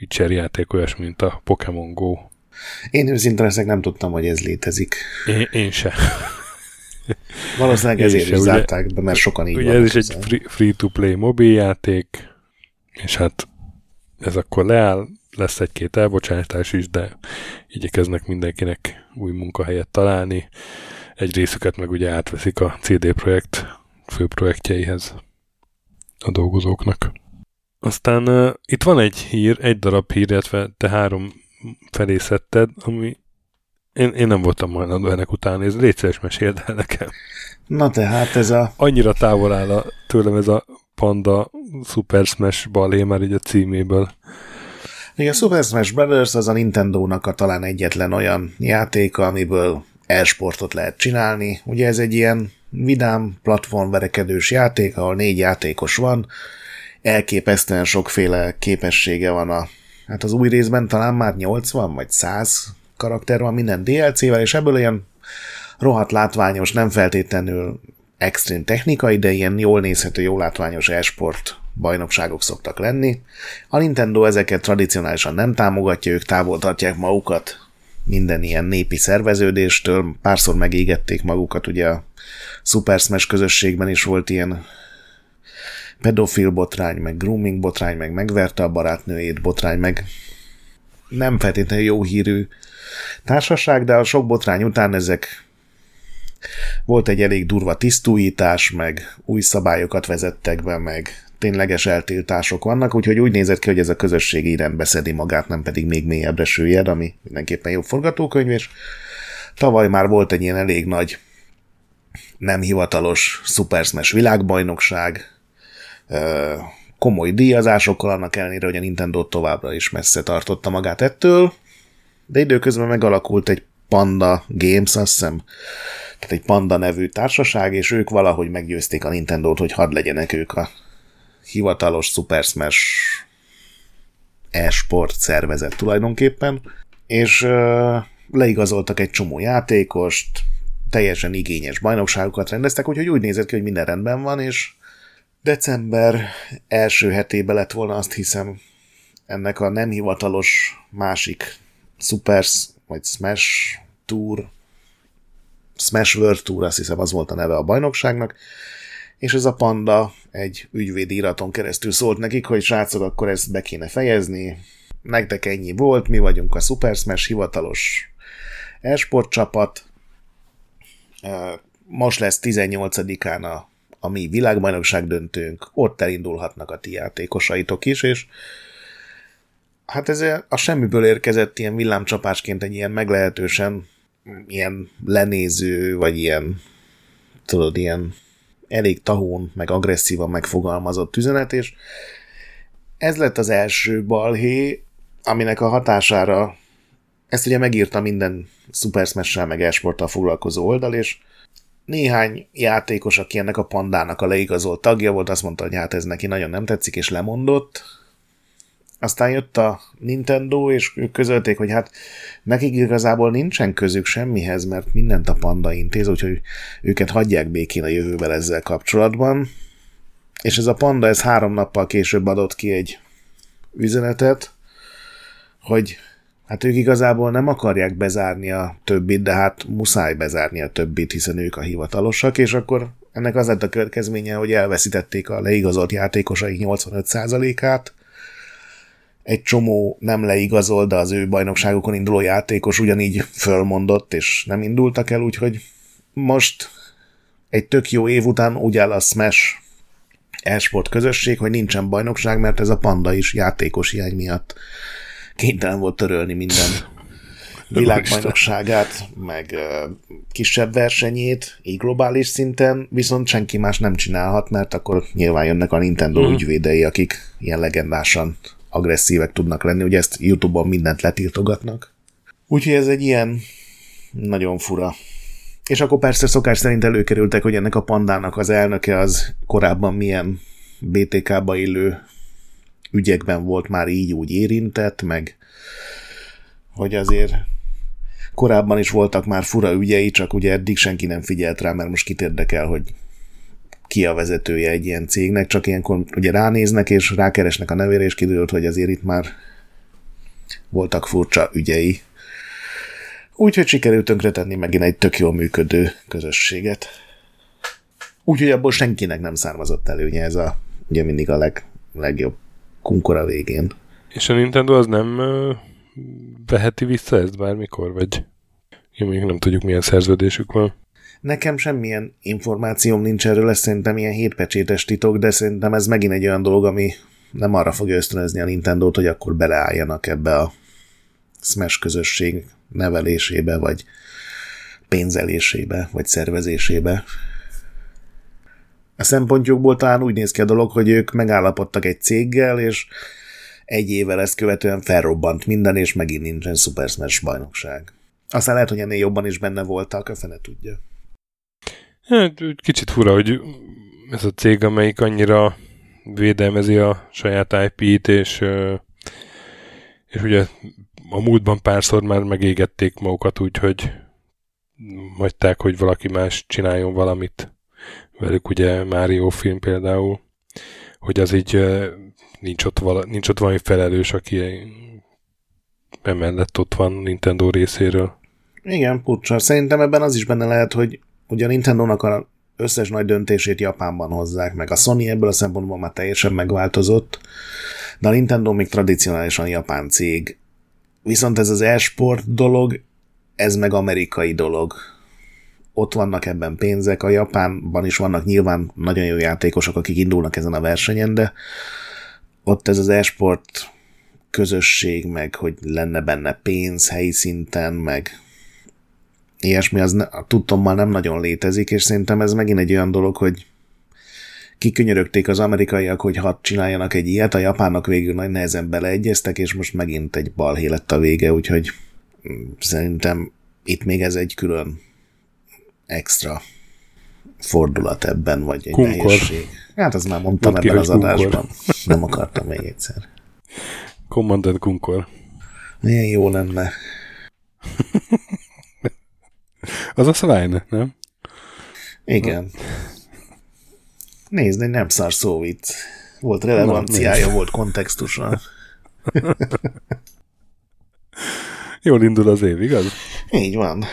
Witcher 0.00 0.30
játék, 0.30 0.72
olyas, 0.72 0.96
mint 0.96 1.22
a 1.22 1.40
Pokémon 1.44 1.94
Go. 1.94 2.16
Én 2.90 3.08
őszintén 3.08 3.64
nem 3.64 3.80
tudtam, 3.80 4.12
hogy 4.12 4.26
ez 4.26 4.40
létezik. 4.44 4.94
Én, 5.26 5.48
én 5.52 5.70
se. 5.70 5.94
Valószínűleg 7.58 8.00
ezért 8.00 8.28
is 8.28 8.36
zárták 8.36 8.94
be, 8.94 9.00
mert 9.00 9.18
sokan 9.18 9.46
így 9.46 9.56
Ugye 9.56 9.72
ez 9.72 9.84
is 9.84 9.94
egy 9.94 10.16
free, 10.20 10.42
free-to-play 10.44 11.14
mobiljáték, 11.14 12.28
és 12.92 13.16
hát 13.16 13.48
ez 14.18 14.36
akkor 14.36 14.64
leáll, 14.66 15.06
lesz 15.36 15.60
egy-két 15.60 15.96
elbocsátás 15.96 16.72
is, 16.72 16.90
de 16.90 17.18
igyekeznek 17.68 18.26
mindenkinek 18.26 19.06
új 19.14 19.32
munkahelyet 19.32 19.88
találni. 19.88 20.48
Egy 21.14 21.34
részüket 21.34 21.76
meg 21.76 21.90
ugye 21.90 22.10
átveszik 22.10 22.60
a 22.60 22.78
CD 22.80 23.12
Projekt 23.12 23.66
főprojektjeihez 24.06 25.14
a 26.18 26.30
dolgozóknak. 26.30 27.12
Aztán 27.78 28.28
uh, 28.28 28.54
itt 28.64 28.82
van 28.82 28.98
egy 28.98 29.16
hír, 29.16 29.58
egy 29.60 29.78
darab 29.78 30.12
hír, 30.12 30.30
illetve 30.30 30.70
te 30.76 30.88
három 30.88 31.32
felé 31.90 32.18
szedted, 32.18 32.70
ami 32.76 33.16
én, 33.92 34.12
én 34.12 34.26
nem 34.26 34.42
voltam 34.42 34.72
hajlandó 34.72 35.10
ennek 35.10 35.32
után 35.32 35.58
nézni. 35.58 35.80
Légy 35.80 35.96
szíves, 35.96 36.20
meséld 36.20 36.62
el 36.66 36.74
nekem. 36.74 37.08
Na 37.66 37.90
tehát 37.90 38.36
ez 38.36 38.50
a... 38.50 38.72
Annyira 38.76 39.12
távol 39.12 39.52
áll 39.52 39.70
a, 39.70 39.84
tőlem 40.06 40.36
ez 40.36 40.48
a 40.48 40.64
Panda 40.94 41.50
Super 41.84 42.26
Smash 42.26 42.68
balé 42.68 43.02
már 43.02 43.22
így 43.22 43.32
a 43.32 43.38
címéből. 43.38 44.10
Igen, 45.16 45.32
Super 45.32 45.64
Smash 45.64 45.94
Brothers 45.94 46.34
az 46.34 46.48
a 46.48 46.52
Nintendo-nak 46.52 47.26
a 47.26 47.32
talán 47.32 47.64
egyetlen 47.64 48.12
olyan 48.12 48.54
játéka, 48.58 49.26
amiből 49.26 49.84
e-sportot 50.06 50.74
lehet 50.74 50.96
csinálni. 50.96 51.60
Ugye 51.64 51.86
ez 51.86 51.98
egy 51.98 52.14
ilyen 52.14 52.52
vidám, 52.68 53.36
platformverekedős 53.42 54.50
játék, 54.50 54.96
ahol 54.96 55.14
négy 55.14 55.38
játékos 55.38 55.96
van, 55.96 56.26
elképesztően 57.02 57.84
sokféle 57.84 58.56
képessége 58.58 59.30
van 59.30 59.50
a 59.50 59.68
Hát 60.10 60.24
az 60.24 60.32
új 60.32 60.48
részben 60.48 60.88
talán 60.88 61.14
már 61.14 61.36
80 61.36 61.94
vagy 61.94 62.10
100 62.10 62.74
karakter 63.00 63.40
van 63.40 63.54
minden 63.54 63.84
DLC-vel, 63.84 64.40
és 64.40 64.54
ebből 64.54 64.74
olyan 64.74 65.06
rohadt 65.78 66.12
látványos, 66.12 66.72
nem 66.72 66.90
feltétlenül 66.90 67.80
extrém 68.18 68.64
technikai, 68.64 69.18
de 69.18 69.30
ilyen 69.30 69.58
jól 69.58 69.80
nézhető, 69.80 70.22
jól 70.22 70.38
látványos 70.38 70.88
esport 70.88 71.56
bajnokságok 71.74 72.42
szoktak 72.42 72.78
lenni. 72.78 73.20
A 73.68 73.78
Nintendo 73.78 74.24
ezeket 74.24 74.62
tradicionálisan 74.62 75.34
nem 75.34 75.54
támogatja, 75.54 76.12
ők 76.12 76.22
távol 76.22 76.58
tartják 76.58 76.96
magukat 76.96 77.56
minden 78.04 78.42
ilyen 78.42 78.64
népi 78.64 78.96
szerveződéstől, 78.96 80.14
párszor 80.22 80.54
megégették 80.54 81.22
magukat, 81.22 81.66
ugye 81.66 81.86
a 81.86 82.04
Super 82.62 83.00
Smash 83.00 83.28
közösségben 83.28 83.88
is 83.88 84.02
volt 84.02 84.30
ilyen 84.30 84.64
pedofil 86.00 86.50
botrány, 86.50 86.96
meg 86.96 87.16
grooming 87.16 87.60
botrány, 87.60 87.96
meg 87.96 88.12
megverte 88.12 88.62
a 88.62 88.68
barátnőjét 88.68 89.40
botrány, 89.40 89.78
meg 89.78 90.04
nem 91.08 91.38
feltétlenül 91.38 91.84
jó 91.84 92.02
hírű 92.02 92.48
társaság, 93.24 93.84
de 93.84 93.94
a 93.94 94.04
sok 94.04 94.26
botrány 94.26 94.62
után 94.62 94.94
ezek 94.94 95.44
volt 96.84 97.08
egy 97.08 97.22
elég 97.22 97.46
durva 97.46 97.74
tisztújítás, 97.74 98.70
meg 98.70 99.14
új 99.24 99.40
szabályokat 99.40 100.06
vezettek 100.06 100.62
be, 100.62 100.78
meg 100.78 101.08
tényleges 101.38 101.86
eltiltások 101.86 102.64
vannak, 102.64 102.94
úgyhogy 102.94 103.18
úgy 103.18 103.32
nézett 103.32 103.58
ki, 103.58 103.68
hogy 103.68 103.78
ez 103.78 103.88
a 103.88 103.96
közösség 103.96 104.46
így 104.46 104.58
rendbe 104.58 104.84
szedi 104.84 105.12
magát, 105.12 105.48
nem 105.48 105.62
pedig 105.62 105.86
még 105.86 106.06
mélyebbre 106.06 106.44
süllyed, 106.44 106.88
ami 106.88 107.14
mindenképpen 107.22 107.72
jó 107.72 107.80
forgatókönyv, 107.80 108.50
és 108.50 108.68
tavaly 109.56 109.88
már 109.88 110.08
volt 110.08 110.32
egy 110.32 110.42
ilyen 110.42 110.56
elég 110.56 110.86
nagy 110.86 111.18
nem 112.38 112.60
hivatalos 112.60 113.40
Super 113.44 113.84
Smash 113.84 114.14
világbajnokság, 114.14 115.30
komoly 116.98 117.30
díjazásokkal, 117.30 118.10
annak 118.10 118.36
ellenére, 118.36 118.66
hogy 118.66 118.76
a 118.76 118.80
Nintendo 118.80 119.24
továbbra 119.24 119.72
is 119.72 119.90
messze 119.90 120.22
tartotta 120.22 120.70
magát 120.70 121.00
ettől, 121.00 121.52
de 122.30 122.40
időközben 122.40 122.88
megalakult 122.88 123.48
egy 123.48 123.62
Panda 123.88 124.44
Games, 124.48 124.96
azt 124.96 125.12
hiszem, 125.12 125.42
tehát 126.18 126.36
egy 126.36 126.42
Panda 126.42 126.76
nevű 126.76 127.06
társaság, 127.06 127.74
és 127.74 127.90
ők 127.90 128.10
valahogy 128.10 128.50
meggyőzték 128.50 129.04
a 129.04 129.08
Nintendo-t, 129.08 129.58
hogy 129.58 129.72
hadd 129.72 129.92
legyenek 129.92 130.32
ők 130.32 130.52
a 130.52 130.68
hivatalos 131.44 132.06
Super 132.06 132.44
Smash 132.44 132.78
e-sport 134.50 135.18
szervezet 135.18 135.76
tulajdonképpen, 135.76 136.60
és 137.06 137.46
leigazoltak 138.30 139.00
egy 139.00 139.10
csomó 139.10 139.38
játékost, 139.38 140.40
teljesen 140.90 141.34
igényes 141.34 141.78
bajnokságokat 141.78 142.50
rendeztek, 142.50 142.88
úgyhogy 142.88 143.08
úgy 143.08 143.20
nézett 143.20 143.46
ki, 143.46 143.54
hogy 143.54 143.64
minden 143.64 143.84
rendben 143.84 144.22
van, 144.22 144.40
és 144.40 144.72
december 145.42 146.28
első 146.68 147.10
hetébe 147.10 147.52
lett 147.52 147.72
volna 147.72 147.94
azt 147.94 148.12
hiszem 148.12 148.60
ennek 149.26 149.60
a 149.60 149.68
nem 149.68 149.90
hivatalos 149.90 150.78
másik 150.90 151.58
Super 152.00 152.44
vagy 152.86 153.04
Smash 153.04 153.78
Tour, 154.04 154.48
Smash 155.76 156.18
World 156.18 156.42
Tour, 156.42 156.64
azt 156.64 156.76
hiszem 156.76 156.98
az 156.98 157.12
volt 157.12 157.30
a 157.30 157.34
neve 157.34 157.56
a 157.56 157.62
bajnokságnak, 157.62 158.34
és 159.18 159.34
ez 159.34 159.44
a 159.44 159.54
panda 159.54 160.12
egy 160.30 160.68
ügyvédi 160.72 161.14
iraton 161.14 161.50
keresztül 161.50 161.92
szólt 161.92 162.18
nekik, 162.18 162.46
hogy 162.46 162.62
srácok, 162.62 163.02
akkor 163.02 163.28
ezt 163.28 163.52
be 163.52 163.62
kéne 163.62 163.88
fejezni, 163.88 164.58
nektek 165.02 165.46
ennyi 165.46 165.72
volt, 165.72 166.08
mi 166.08 166.18
vagyunk 166.18 166.54
a 166.54 166.60
Super 166.60 166.96
Smash 166.96 167.26
hivatalos 167.26 168.12
esport 168.80 169.30
csapat, 169.30 169.84
most 171.86 172.18
lesz 172.18 172.38
18-án 172.42 173.42
a, 173.42 173.70
a 174.00 174.08
mi 174.08 174.26
világbajnokság 174.26 175.06
döntőnk, 175.06 175.70
ott 175.72 176.00
elindulhatnak 176.00 176.70
a 176.70 176.78
ti 176.78 176.92
játékosaitok 176.92 177.84
is, 177.84 178.02
és 178.02 178.26
hát 179.90 180.08
ez 180.08 180.24
a 180.48 180.56
semmiből 180.56 181.04
érkezett 181.04 181.58
ilyen 181.58 181.76
villámcsapásként 181.76 182.62
egy 182.62 182.74
ilyen 182.74 182.90
meglehetősen 182.90 183.86
ilyen 184.46 184.90
lenéző, 185.04 185.96
vagy 185.96 186.18
ilyen 186.18 186.60
tudod, 187.46 187.76
ilyen 187.76 188.14
elég 188.68 189.02
tahón, 189.02 189.52
meg 189.54 189.70
agresszívan 189.70 190.30
megfogalmazott 190.30 191.16
üzenet, 191.16 191.52
és 191.52 191.74
ez 192.98 193.16
lett 193.16 193.38
az 193.38 193.48
első 193.48 194.04
balhé, 194.04 194.84
aminek 195.22 195.60
a 195.60 195.68
hatására 195.68 196.56
ezt 197.28 197.46
ugye 197.46 197.58
megírta 197.58 198.00
minden 198.00 198.48
Super 198.72 199.06
Smash-sel 199.06 199.46
meg 199.46 199.62
esporttal 199.62 200.08
foglalkozó 200.08 200.66
oldal, 200.66 200.94
és 200.94 201.18
néhány 201.84 202.46
játékos, 202.52 203.18
aki 203.18 203.38
ennek 203.38 203.56
a 203.56 203.64
pandának 203.64 204.20
a 204.20 204.26
leigazolt 204.26 204.80
tagja 204.80 205.12
volt, 205.12 205.28
azt 205.28 205.42
mondta, 205.42 205.64
hogy 205.64 205.74
hát 205.74 205.94
ez 205.94 206.04
neki 206.04 206.26
nagyon 206.26 206.50
nem 206.50 206.64
tetszik, 206.64 206.96
és 206.96 207.08
lemondott. 207.08 207.99
Aztán 209.02 209.30
jött 209.30 209.56
a 209.56 209.80
Nintendo, 209.98 210.72
és 210.72 210.92
ők 210.96 211.12
közölték, 211.12 211.56
hogy 211.56 211.70
hát 211.70 211.90
nekik 212.42 212.74
igazából 212.74 213.30
nincsen 213.30 213.74
közük 213.74 214.06
semmihez, 214.06 214.64
mert 214.64 214.92
mindent 214.92 215.28
a 215.28 215.34
panda 215.34 215.72
intéz, 215.72 216.08
úgyhogy 216.08 216.40
őket 216.82 217.10
hagyják 217.10 217.48
békén 217.48 217.82
a 217.82 217.86
jövővel 217.86 218.32
ezzel 218.32 218.60
kapcsolatban. 218.60 219.48
És 220.42 220.56
ez 220.56 220.66
a 220.66 220.74
panda, 220.74 221.06
ez 221.06 221.20
három 221.20 221.52
nappal 221.52 221.86
később 221.86 222.26
adott 222.26 222.54
ki 222.54 222.72
egy 222.72 222.98
üzenetet, 223.76 224.50
hogy 225.60 225.96
hát 226.46 226.64
ők 226.64 226.74
igazából 226.74 227.30
nem 227.30 227.48
akarják 227.48 227.96
bezárni 227.96 228.50
a 228.50 228.76
többit, 228.84 229.22
de 229.22 229.32
hát 229.32 229.64
muszáj 229.68 230.14
bezárni 230.14 230.62
a 230.62 230.68
többit, 230.68 231.12
hiszen 231.12 231.38
ők 231.38 231.56
a 231.56 231.60
hivatalosak, 231.60 232.38
és 232.38 232.54
akkor 232.54 232.88
ennek 233.12 233.36
az 233.36 233.46
lett 233.46 233.62
a 233.62 233.68
következménye, 233.68 234.34
hogy 234.34 234.52
elveszítették 234.52 235.28
a 235.28 235.40
leigazolt 235.40 235.92
játékosaik 235.92 236.60
85%-át, 236.64 237.94
egy 239.22 239.42
csomó 239.42 239.96
nem 240.00 240.24
leigazol, 240.24 240.86
de 240.86 240.96
az 240.96 241.12
ő 241.12 241.28
bajnokságokon 241.28 241.94
induló 241.94 242.20
játékos 242.20 242.78
ugyanígy 242.78 243.24
fölmondott, 243.32 244.14
és 244.14 244.44
nem 244.44 244.62
indultak 244.62 245.10
el, 245.10 245.20
úgyhogy 245.20 245.60
most 246.12 246.68
egy 247.50 247.66
tök 247.66 247.90
jó 247.90 248.08
év 248.08 248.26
után 248.26 248.56
úgy 248.56 248.78
áll 248.78 248.92
a 248.92 249.00
Smash 249.00 249.38
esport 250.42 250.88
közösség, 250.88 251.38
hogy 251.38 251.50
nincsen 251.50 251.88
bajnokság, 251.88 252.38
mert 252.38 252.60
ez 252.60 252.68
a 252.68 252.78
panda 252.78 253.12
is 253.12 253.34
játékos 253.34 253.90
hiány 253.90 254.14
miatt 254.14 254.54
kénytelen 255.36 255.78
volt 255.78 255.96
törölni 255.96 256.34
minden 256.34 256.70
világbajnokságát, 257.68 259.08
meg 259.14 259.54
kisebb 260.32 260.72
versenyét, 260.72 261.58
így 261.62 261.78
globális 261.78 262.26
szinten, 262.26 262.88
viszont 262.90 263.26
senki 263.26 263.58
más 263.58 263.78
nem 263.78 263.94
csinálhat, 263.94 264.50
mert 264.50 264.74
akkor 264.74 265.04
nyilván 265.12 265.44
jönnek 265.44 265.72
a 265.72 265.78
Nintendo 265.78 266.28
mm. 266.28 266.32
ügyvédei, 266.32 266.84
akik 266.84 267.14
ilyen 267.38 267.58
legendásan 267.58 268.36
agresszívek 268.70 269.32
tudnak 269.32 269.64
lenni, 269.64 269.82
ugye 269.82 269.98
ezt 269.98 270.16
YouTube-on 270.20 270.68
mindent 270.68 271.02
letiltogatnak. 271.02 271.94
Úgyhogy 272.46 272.72
ez 272.72 272.88
egy 272.88 273.02
ilyen 273.02 273.40
nagyon 274.10 274.58
fura. 274.58 274.94
És 275.68 275.80
akkor 275.80 275.98
persze 275.98 276.26
szokás 276.26 276.58
szerint 276.58 276.84
előkerültek, 276.84 277.42
hogy 277.42 277.54
ennek 277.54 277.74
a 277.74 277.82
pandának 277.82 278.36
az 278.36 278.50
elnöke 278.50 278.98
az 278.98 279.34
korábban 279.46 279.94
milyen 279.94 280.40
BTK-ba 280.80 281.56
illő 281.56 281.98
ügyekben 282.90 283.44
volt 283.44 283.68
már 283.68 283.88
így 283.88 284.12
úgy 284.12 284.30
érintett, 284.30 285.02
meg 285.02 285.36
hogy 286.74 286.94
azért 286.94 287.34
korábban 288.34 288.78
is 288.78 288.90
voltak 288.90 289.26
már 289.26 289.44
fura 289.44 289.72
ügyei, 289.72 290.10
csak 290.10 290.32
ugye 290.32 290.52
eddig 290.52 290.76
senki 290.76 291.06
nem 291.06 291.22
figyelt 291.22 291.60
rá, 291.60 291.72
mert 291.72 291.88
most 291.88 292.04
kit 292.04 292.20
érdekel, 292.20 292.66
hogy 292.66 292.82
ki 293.90 294.06
a 294.06 294.14
vezetője 294.14 294.70
egy 294.70 294.86
ilyen 294.86 295.06
cégnek, 295.06 295.46
csak 295.46 295.66
ilyenkor 295.66 296.04
ugye 296.16 296.30
ránéznek, 296.30 296.90
és 296.90 297.10
rákeresnek 297.10 297.70
a 297.70 297.74
nevére, 297.74 298.04
és 298.04 298.14
kiderült, 298.14 298.50
hogy 298.50 298.66
azért 298.66 298.88
itt 298.88 299.02
már 299.02 299.26
voltak 300.68 301.06
furcsa 301.06 301.50
ügyei. 301.52 302.00
Úgyhogy 303.34 303.66
sikerült 303.66 304.04
tönkretenni 304.04 304.54
megint 304.54 304.82
egy 304.82 304.96
tök 304.96 305.18
jól 305.18 305.32
működő 305.32 305.90
közösséget. 306.08 306.86
Úgyhogy 308.24 308.50
abból 308.50 308.70
senkinek 308.70 309.20
nem 309.20 309.34
származott 309.34 309.88
előnye 309.88 310.22
ez 310.22 310.34
a, 310.34 310.58
ugye 310.88 311.02
mindig 311.02 311.30
a 311.30 311.36
leg, 311.36 311.64
legjobb 311.92 312.36
kunkora 312.82 313.24
végén. 313.24 313.70
És 314.08 314.28
a 314.28 314.34
Nintendo 314.34 314.74
az 314.74 314.86
nem 314.86 315.20
veheti 316.46 316.84
vissza 316.84 317.16
ezt 317.16 317.36
bármikor, 317.36 317.92
vagy 317.92 318.24
én 318.92 319.08
még 319.08 319.24
nem 319.24 319.38
tudjuk 319.38 319.62
milyen 319.62 319.80
szerződésük 319.80 320.52
van. 320.52 320.74
Nekem 321.20 321.56
semmilyen 321.56 322.14
információm 322.22 323.00
nincs 323.00 323.26
erről, 323.26 323.48
ez 323.48 323.58
szerintem 323.58 323.96
ilyen 323.96 324.12
hétpecsétes 324.12 324.84
titok, 324.84 325.16
de 325.16 325.30
szerintem 325.30 325.74
ez 325.74 325.86
megint 325.86 326.12
egy 326.12 326.26
olyan 326.26 326.42
dolog, 326.42 326.64
ami 326.64 326.92
nem 327.32 327.54
arra 327.54 327.72
fogja 327.72 327.96
ösztönözni 327.96 328.40
a 328.40 328.44
Nintendo-t, 328.44 328.96
hogy 328.96 329.06
akkor 329.06 329.34
beleálljanak 329.34 330.06
ebbe 330.06 330.36
a 330.36 330.52
Smash 331.40 331.80
közösség 331.80 332.44
nevelésébe, 332.68 333.58
vagy 333.58 333.84
pénzelésébe, 334.88 335.88
vagy 335.92 336.06
szervezésébe. 336.06 337.04
A 338.96 339.04
szempontjukból 339.04 339.76
talán 339.76 340.02
úgy 340.02 340.14
néz 340.14 340.30
ki 340.30 340.40
a 340.40 340.44
dolog, 340.44 340.70
hogy 340.70 340.88
ők 340.88 341.10
megállapodtak 341.10 341.84
egy 341.84 342.00
céggel, 342.00 342.58
és 342.60 342.86
egy 343.64 343.90
évvel 343.90 344.20
ezt 344.20 344.36
követően 344.36 344.80
felrobbant 344.80 345.46
minden, 345.46 345.76
és 345.76 345.92
megint 345.92 346.22
nincsen 346.22 346.54
Super 346.54 346.88
Smash 346.88 347.24
bajnokság. 347.24 347.92
Aztán 348.28 348.54
lehet, 348.54 348.68
hogy 348.68 348.78
ennél 348.78 348.98
jobban 348.98 349.26
is 349.26 349.38
benne 349.38 349.62
voltak, 349.62 350.08
a 350.08 350.14
fene 350.14 350.36
tudja. 350.42 350.80
Hát, 352.10 352.42
kicsit 352.56 352.90
fura, 352.90 353.12
hogy 353.12 353.40
ez 354.10 354.24
a 354.24 354.30
cég, 354.30 354.64
amelyik 354.64 355.00
annyira 355.00 355.56
védelmezi 356.14 356.76
a 356.76 357.08
saját 357.12 357.52
IP-t, 357.52 358.08
és, 358.08 358.44
és 360.06 360.22
ugye 360.22 360.46
a 361.10 361.20
múltban 361.20 361.62
párszor 361.62 362.02
már 362.02 362.22
megégették 362.22 362.98
magukat 362.98 363.40
úgy, 363.40 363.56
hogy 363.56 363.92
hagyták, 365.16 365.60
hogy 365.60 365.78
valaki 365.78 366.08
más 366.08 366.44
csináljon 366.48 366.92
valamit. 366.92 367.52
Velük 368.18 368.48
ugye 368.48 368.84
Mario 368.84 369.28
film 369.28 369.58
például, 369.58 370.20
hogy 370.98 371.20
az 371.20 371.32
így 371.32 371.64
nincs 372.40 372.64
ott, 372.64 372.78
vala, 372.78 373.04
nincs 373.04 373.28
ott 373.28 373.38
valami 373.38 373.58
felelős, 373.62 374.12
aki 374.12 374.40
emellett 376.02 376.58
ott 376.58 376.74
van 376.74 376.92
Nintendo 376.92 377.50
részéről. 377.50 378.18
Igen, 378.62 379.02
pucsa. 379.02 379.38
Szerintem 379.38 379.80
ebben 379.80 380.02
az 380.02 380.14
is 380.14 380.24
benne 380.24 380.46
lehet, 380.46 380.72
hogy 380.72 381.00
ugye 381.30 381.44
a 381.44 381.48
Nintendo-nak 381.48 382.02
a 382.02 382.28
összes 382.56 382.88
nagy 382.88 383.04
döntését 383.04 383.60
Japánban 383.60 384.10
hozzák 384.10 384.54
meg. 384.54 384.70
A 384.70 384.76
Sony 384.76 385.06
ebből 385.06 385.28
a 385.28 385.32
szempontból 385.32 385.78
már 385.78 385.92
teljesen 385.92 386.32
megváltozott, 386.32 387.20
de 387.98 388.08
a 388.08 388.12
Nintendo 388.12 388.52
még 388.52 388.68
tradicionálisan 388.68 389.48
japán 389.48 389.88
cég. 389.88 390.38
Viszont 391.02 391.38
ez 391.38 391.48
az 391.48 391.60
e-sport 391.60 392.34
dolog, 392.34 392.80
ez 393.36 393.56
meg 393.56 393.72
amerikai 393.72 394.34
dolog. 394.34 394.74
Ott 395.72 395.94
vannak 395.94 396.26
ebben 396.26 396.56
pénzek, 396.56 397.02
a 397.02 397.08
Japánban 397.08 397.86
is 397.86 397.96
vannak 397.96 398.24
nyilván 398.24 398.70
nagyon 398.74 399.04
jó 399.04 399.16
játékosok, 399.16 399.76
akik 399.76 399.96
indulnak 399.96 400.36
ezen 400.36 400.52
a 400.52 400.60
versenyen, 400.60 401.14
de 401.14 401.32
ott 402.44 402.68
ez 402.68 402.78
az 402.78 402.88
e-sport 402.88 403.70
közösség, 404.30 405.06
meg 405.06 405.34
hogy 405.34 405.54
lenne 405.62 406.00
benne 406.00 406.40
pénz 406.42 406.88
helyi 406.88 407.12
szinten, 407.12 407.72
meg 407.72 408.10
ilyesmi, 409.40 409.80
az 409.80 409.92
ne, 409.92 410.06
tudtommal 410.26 410.74
nem 410.74 410.88
nagyon 410.90 411.20
létezik, 411.20 411.70
és 411.70 411.82
szerintem 411.82 412.20
ez 412.20 412.32
megint 412.32 412.58
egy 412.58 412.70
olyan 412.70 412.90
dolog, 412.90 413.16
hogy 413.16 413.46
kikönyörögték 414.58 415.28
az 415.28 415.38
amerikaiak, 415.38 416.00
hogy 416.00 416.16
hadd 416.16 416.36
csináljanak 416.40 416.94
egy 416.94 417.06
ilyet, 417.06 417.34
a 417.34 417.38
japánok 417.38 417.86
végül 417.86 418.14
nagy 418.14 418.30
nehezen 418.30 418.68
beleegyeztek, 418.70 419.38
és 419.38 419.54
most 419.54 419.74
megint 419.74 420.16
egy 420.16 420.32
balhé 420.32 420.66
lett 420.66 420.92
a 420.92 420.98
vége, 420.98 421.32
úgyhogy 421.32 421.70
mm, 422.32 422.50
szerintem 422.58 423.32
itt 423.64 423.84
még 423.84 424.02
ez 424.02 424.14
egy 424.14 424.34
külön 424.34 424.80
extra 425.86 426.42
fordulat 427.38 428.04
ebben, 428.04 428.44
vagy 428.44 428.66
egy 428.66 428.72
kunkor. 428.72 429.04
nehézség. 429.04 429.48
Hát 429.76 429.94
az 429.94 430.04
már 430.04 430.22
mondtam 430.22 430.52
Mondd 430.52 430.66
ebben 430.66 430.78
az 430.78 430.88
kunkor. 430.88 431.08
adásban. 431.08 431.48
Nem 431.84 432.02
akartam 432.02 432.46
még 432.46 432.64
egyszer. 432.64 433.08
Commandant 434.08 434.58
Kunkor. 434.58 435.06
Milyen 435.80 436.04
jó 436.04 436.28
lenne. 436.28 436.70
Az 439.94 440.06
a 440.06 440.12
Swine, 440.12 440.66
nem? 440.68 440.94
Igen. 442.04 442.50
Nézd, 444.28 444.62
egy 444.62 444.70
nem 444.70 444.88
szar 444.88 445.12
szó 445.12 445.44
itt. 445.44 445.66
Volt 446.20 446.44
relevanciája, 446.44 447.26
Na, 447.26 447.32
volt 447.32 447.50
kontextusa. 447.50 448.40
Jól 451.82 452.02
indul 452.02 452.28
az 452.28 452.42
év, 452.42 452.62
igaz? 452.62 452.92
Így 453.30 453.54
van. 453.54 453.84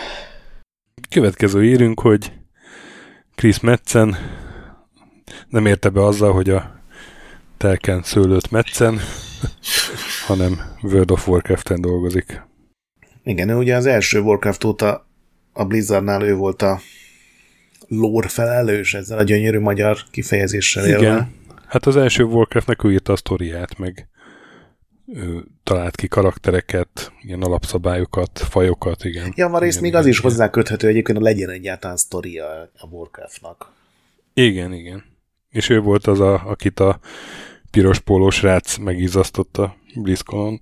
Következő 1.09 1.65
írünk, 1.65 1.99
hogy 1.99 2.32
Chris 3.36 3.59
Metzen 3.59 4.17
nem 5.49 5.65
érte 5.65 5.89
be 5.89 6.03
azzal, 6.03 6.34
hogy 6.34 6.49
a 6.49 6.82
telken 7.57 8.03
szőlőt 8.03 8.51
Metzen, 8.51 8.99
hanem 10.25 10.61
World 10.82 11.11
of 11.11 11.28
Warcraft-en 11.28 11.82
dolgozik. 11.82 12.41
Igen, 13.23 13.49
ő 13.49 13.55
ugye 13.55 13.75
az 13.75 13.86
első 13.86 14.19
Warcraft 14.19 14.63
óta 14.63 15.07
a 15.58 15.66
Blizzardnál 15.66 16.24
ő 16.24 16.36
volt 16.36 16.62
a 16.62 16.80
lore 17.88 18.28
felelős 18.28 18.93
ezzel 18.93 19.18
a 19.18 19.24
gyönyörű 19.24 19.60
magyar 19.60 19.97
kifejezéssel 20.12 20.86
Igen. 20.86 20.99
Élve. 20.99 21.30
Hát 21.68 21.86
az 21.86 21.95
első 21.95 22.24
Warcraftnek 22.24 22.84
ő 22.84 22.91
írta 22.91 23.14
a 23.14 23.16
sztoriát, 23.16 23.78
meg 23.78 24.08
ő 25.14 25.43
talált 25.64 25.95
ki 25.95 26.08
karaktereket, 26.08 27.12
ilyen 27.22 27.41
alapszabályokat, 27.41 28.39
fajokat, 28.39 29.03
igen. 29.03 29.34
Ja, 29.36 29.49
van 29.49 29.60
rész 29.60 29.80
még 29.80 29.95
az 29.95 30.05
is 30.05 30.20
hozzá 30.20 30.49
köthető 30.49 30.88
egyébként, 30.88 31.18
hogy 31.18 31.28
legyen 31.28 31.49
egyáltalán 31.49 31.97
sztoria 31.97 32.45
a 32.78 32.88
Warcraftnak. 32.89 33.72
Igen, 34.34 34.74
igen. 34.74 35.03
És 35.49 35.70
ő 35.70 35.80
volt 35.80 36.08
az, 36.08 36.20
a, 36.20 36.34
akit 36.45 36.80
a 36.80 36.99
piros 37.72 37.99
pólós 37.99 38.41
rác 38.41 38.78
megizasztotta 38.78 39.76
BlizzCon. 39.95 40.62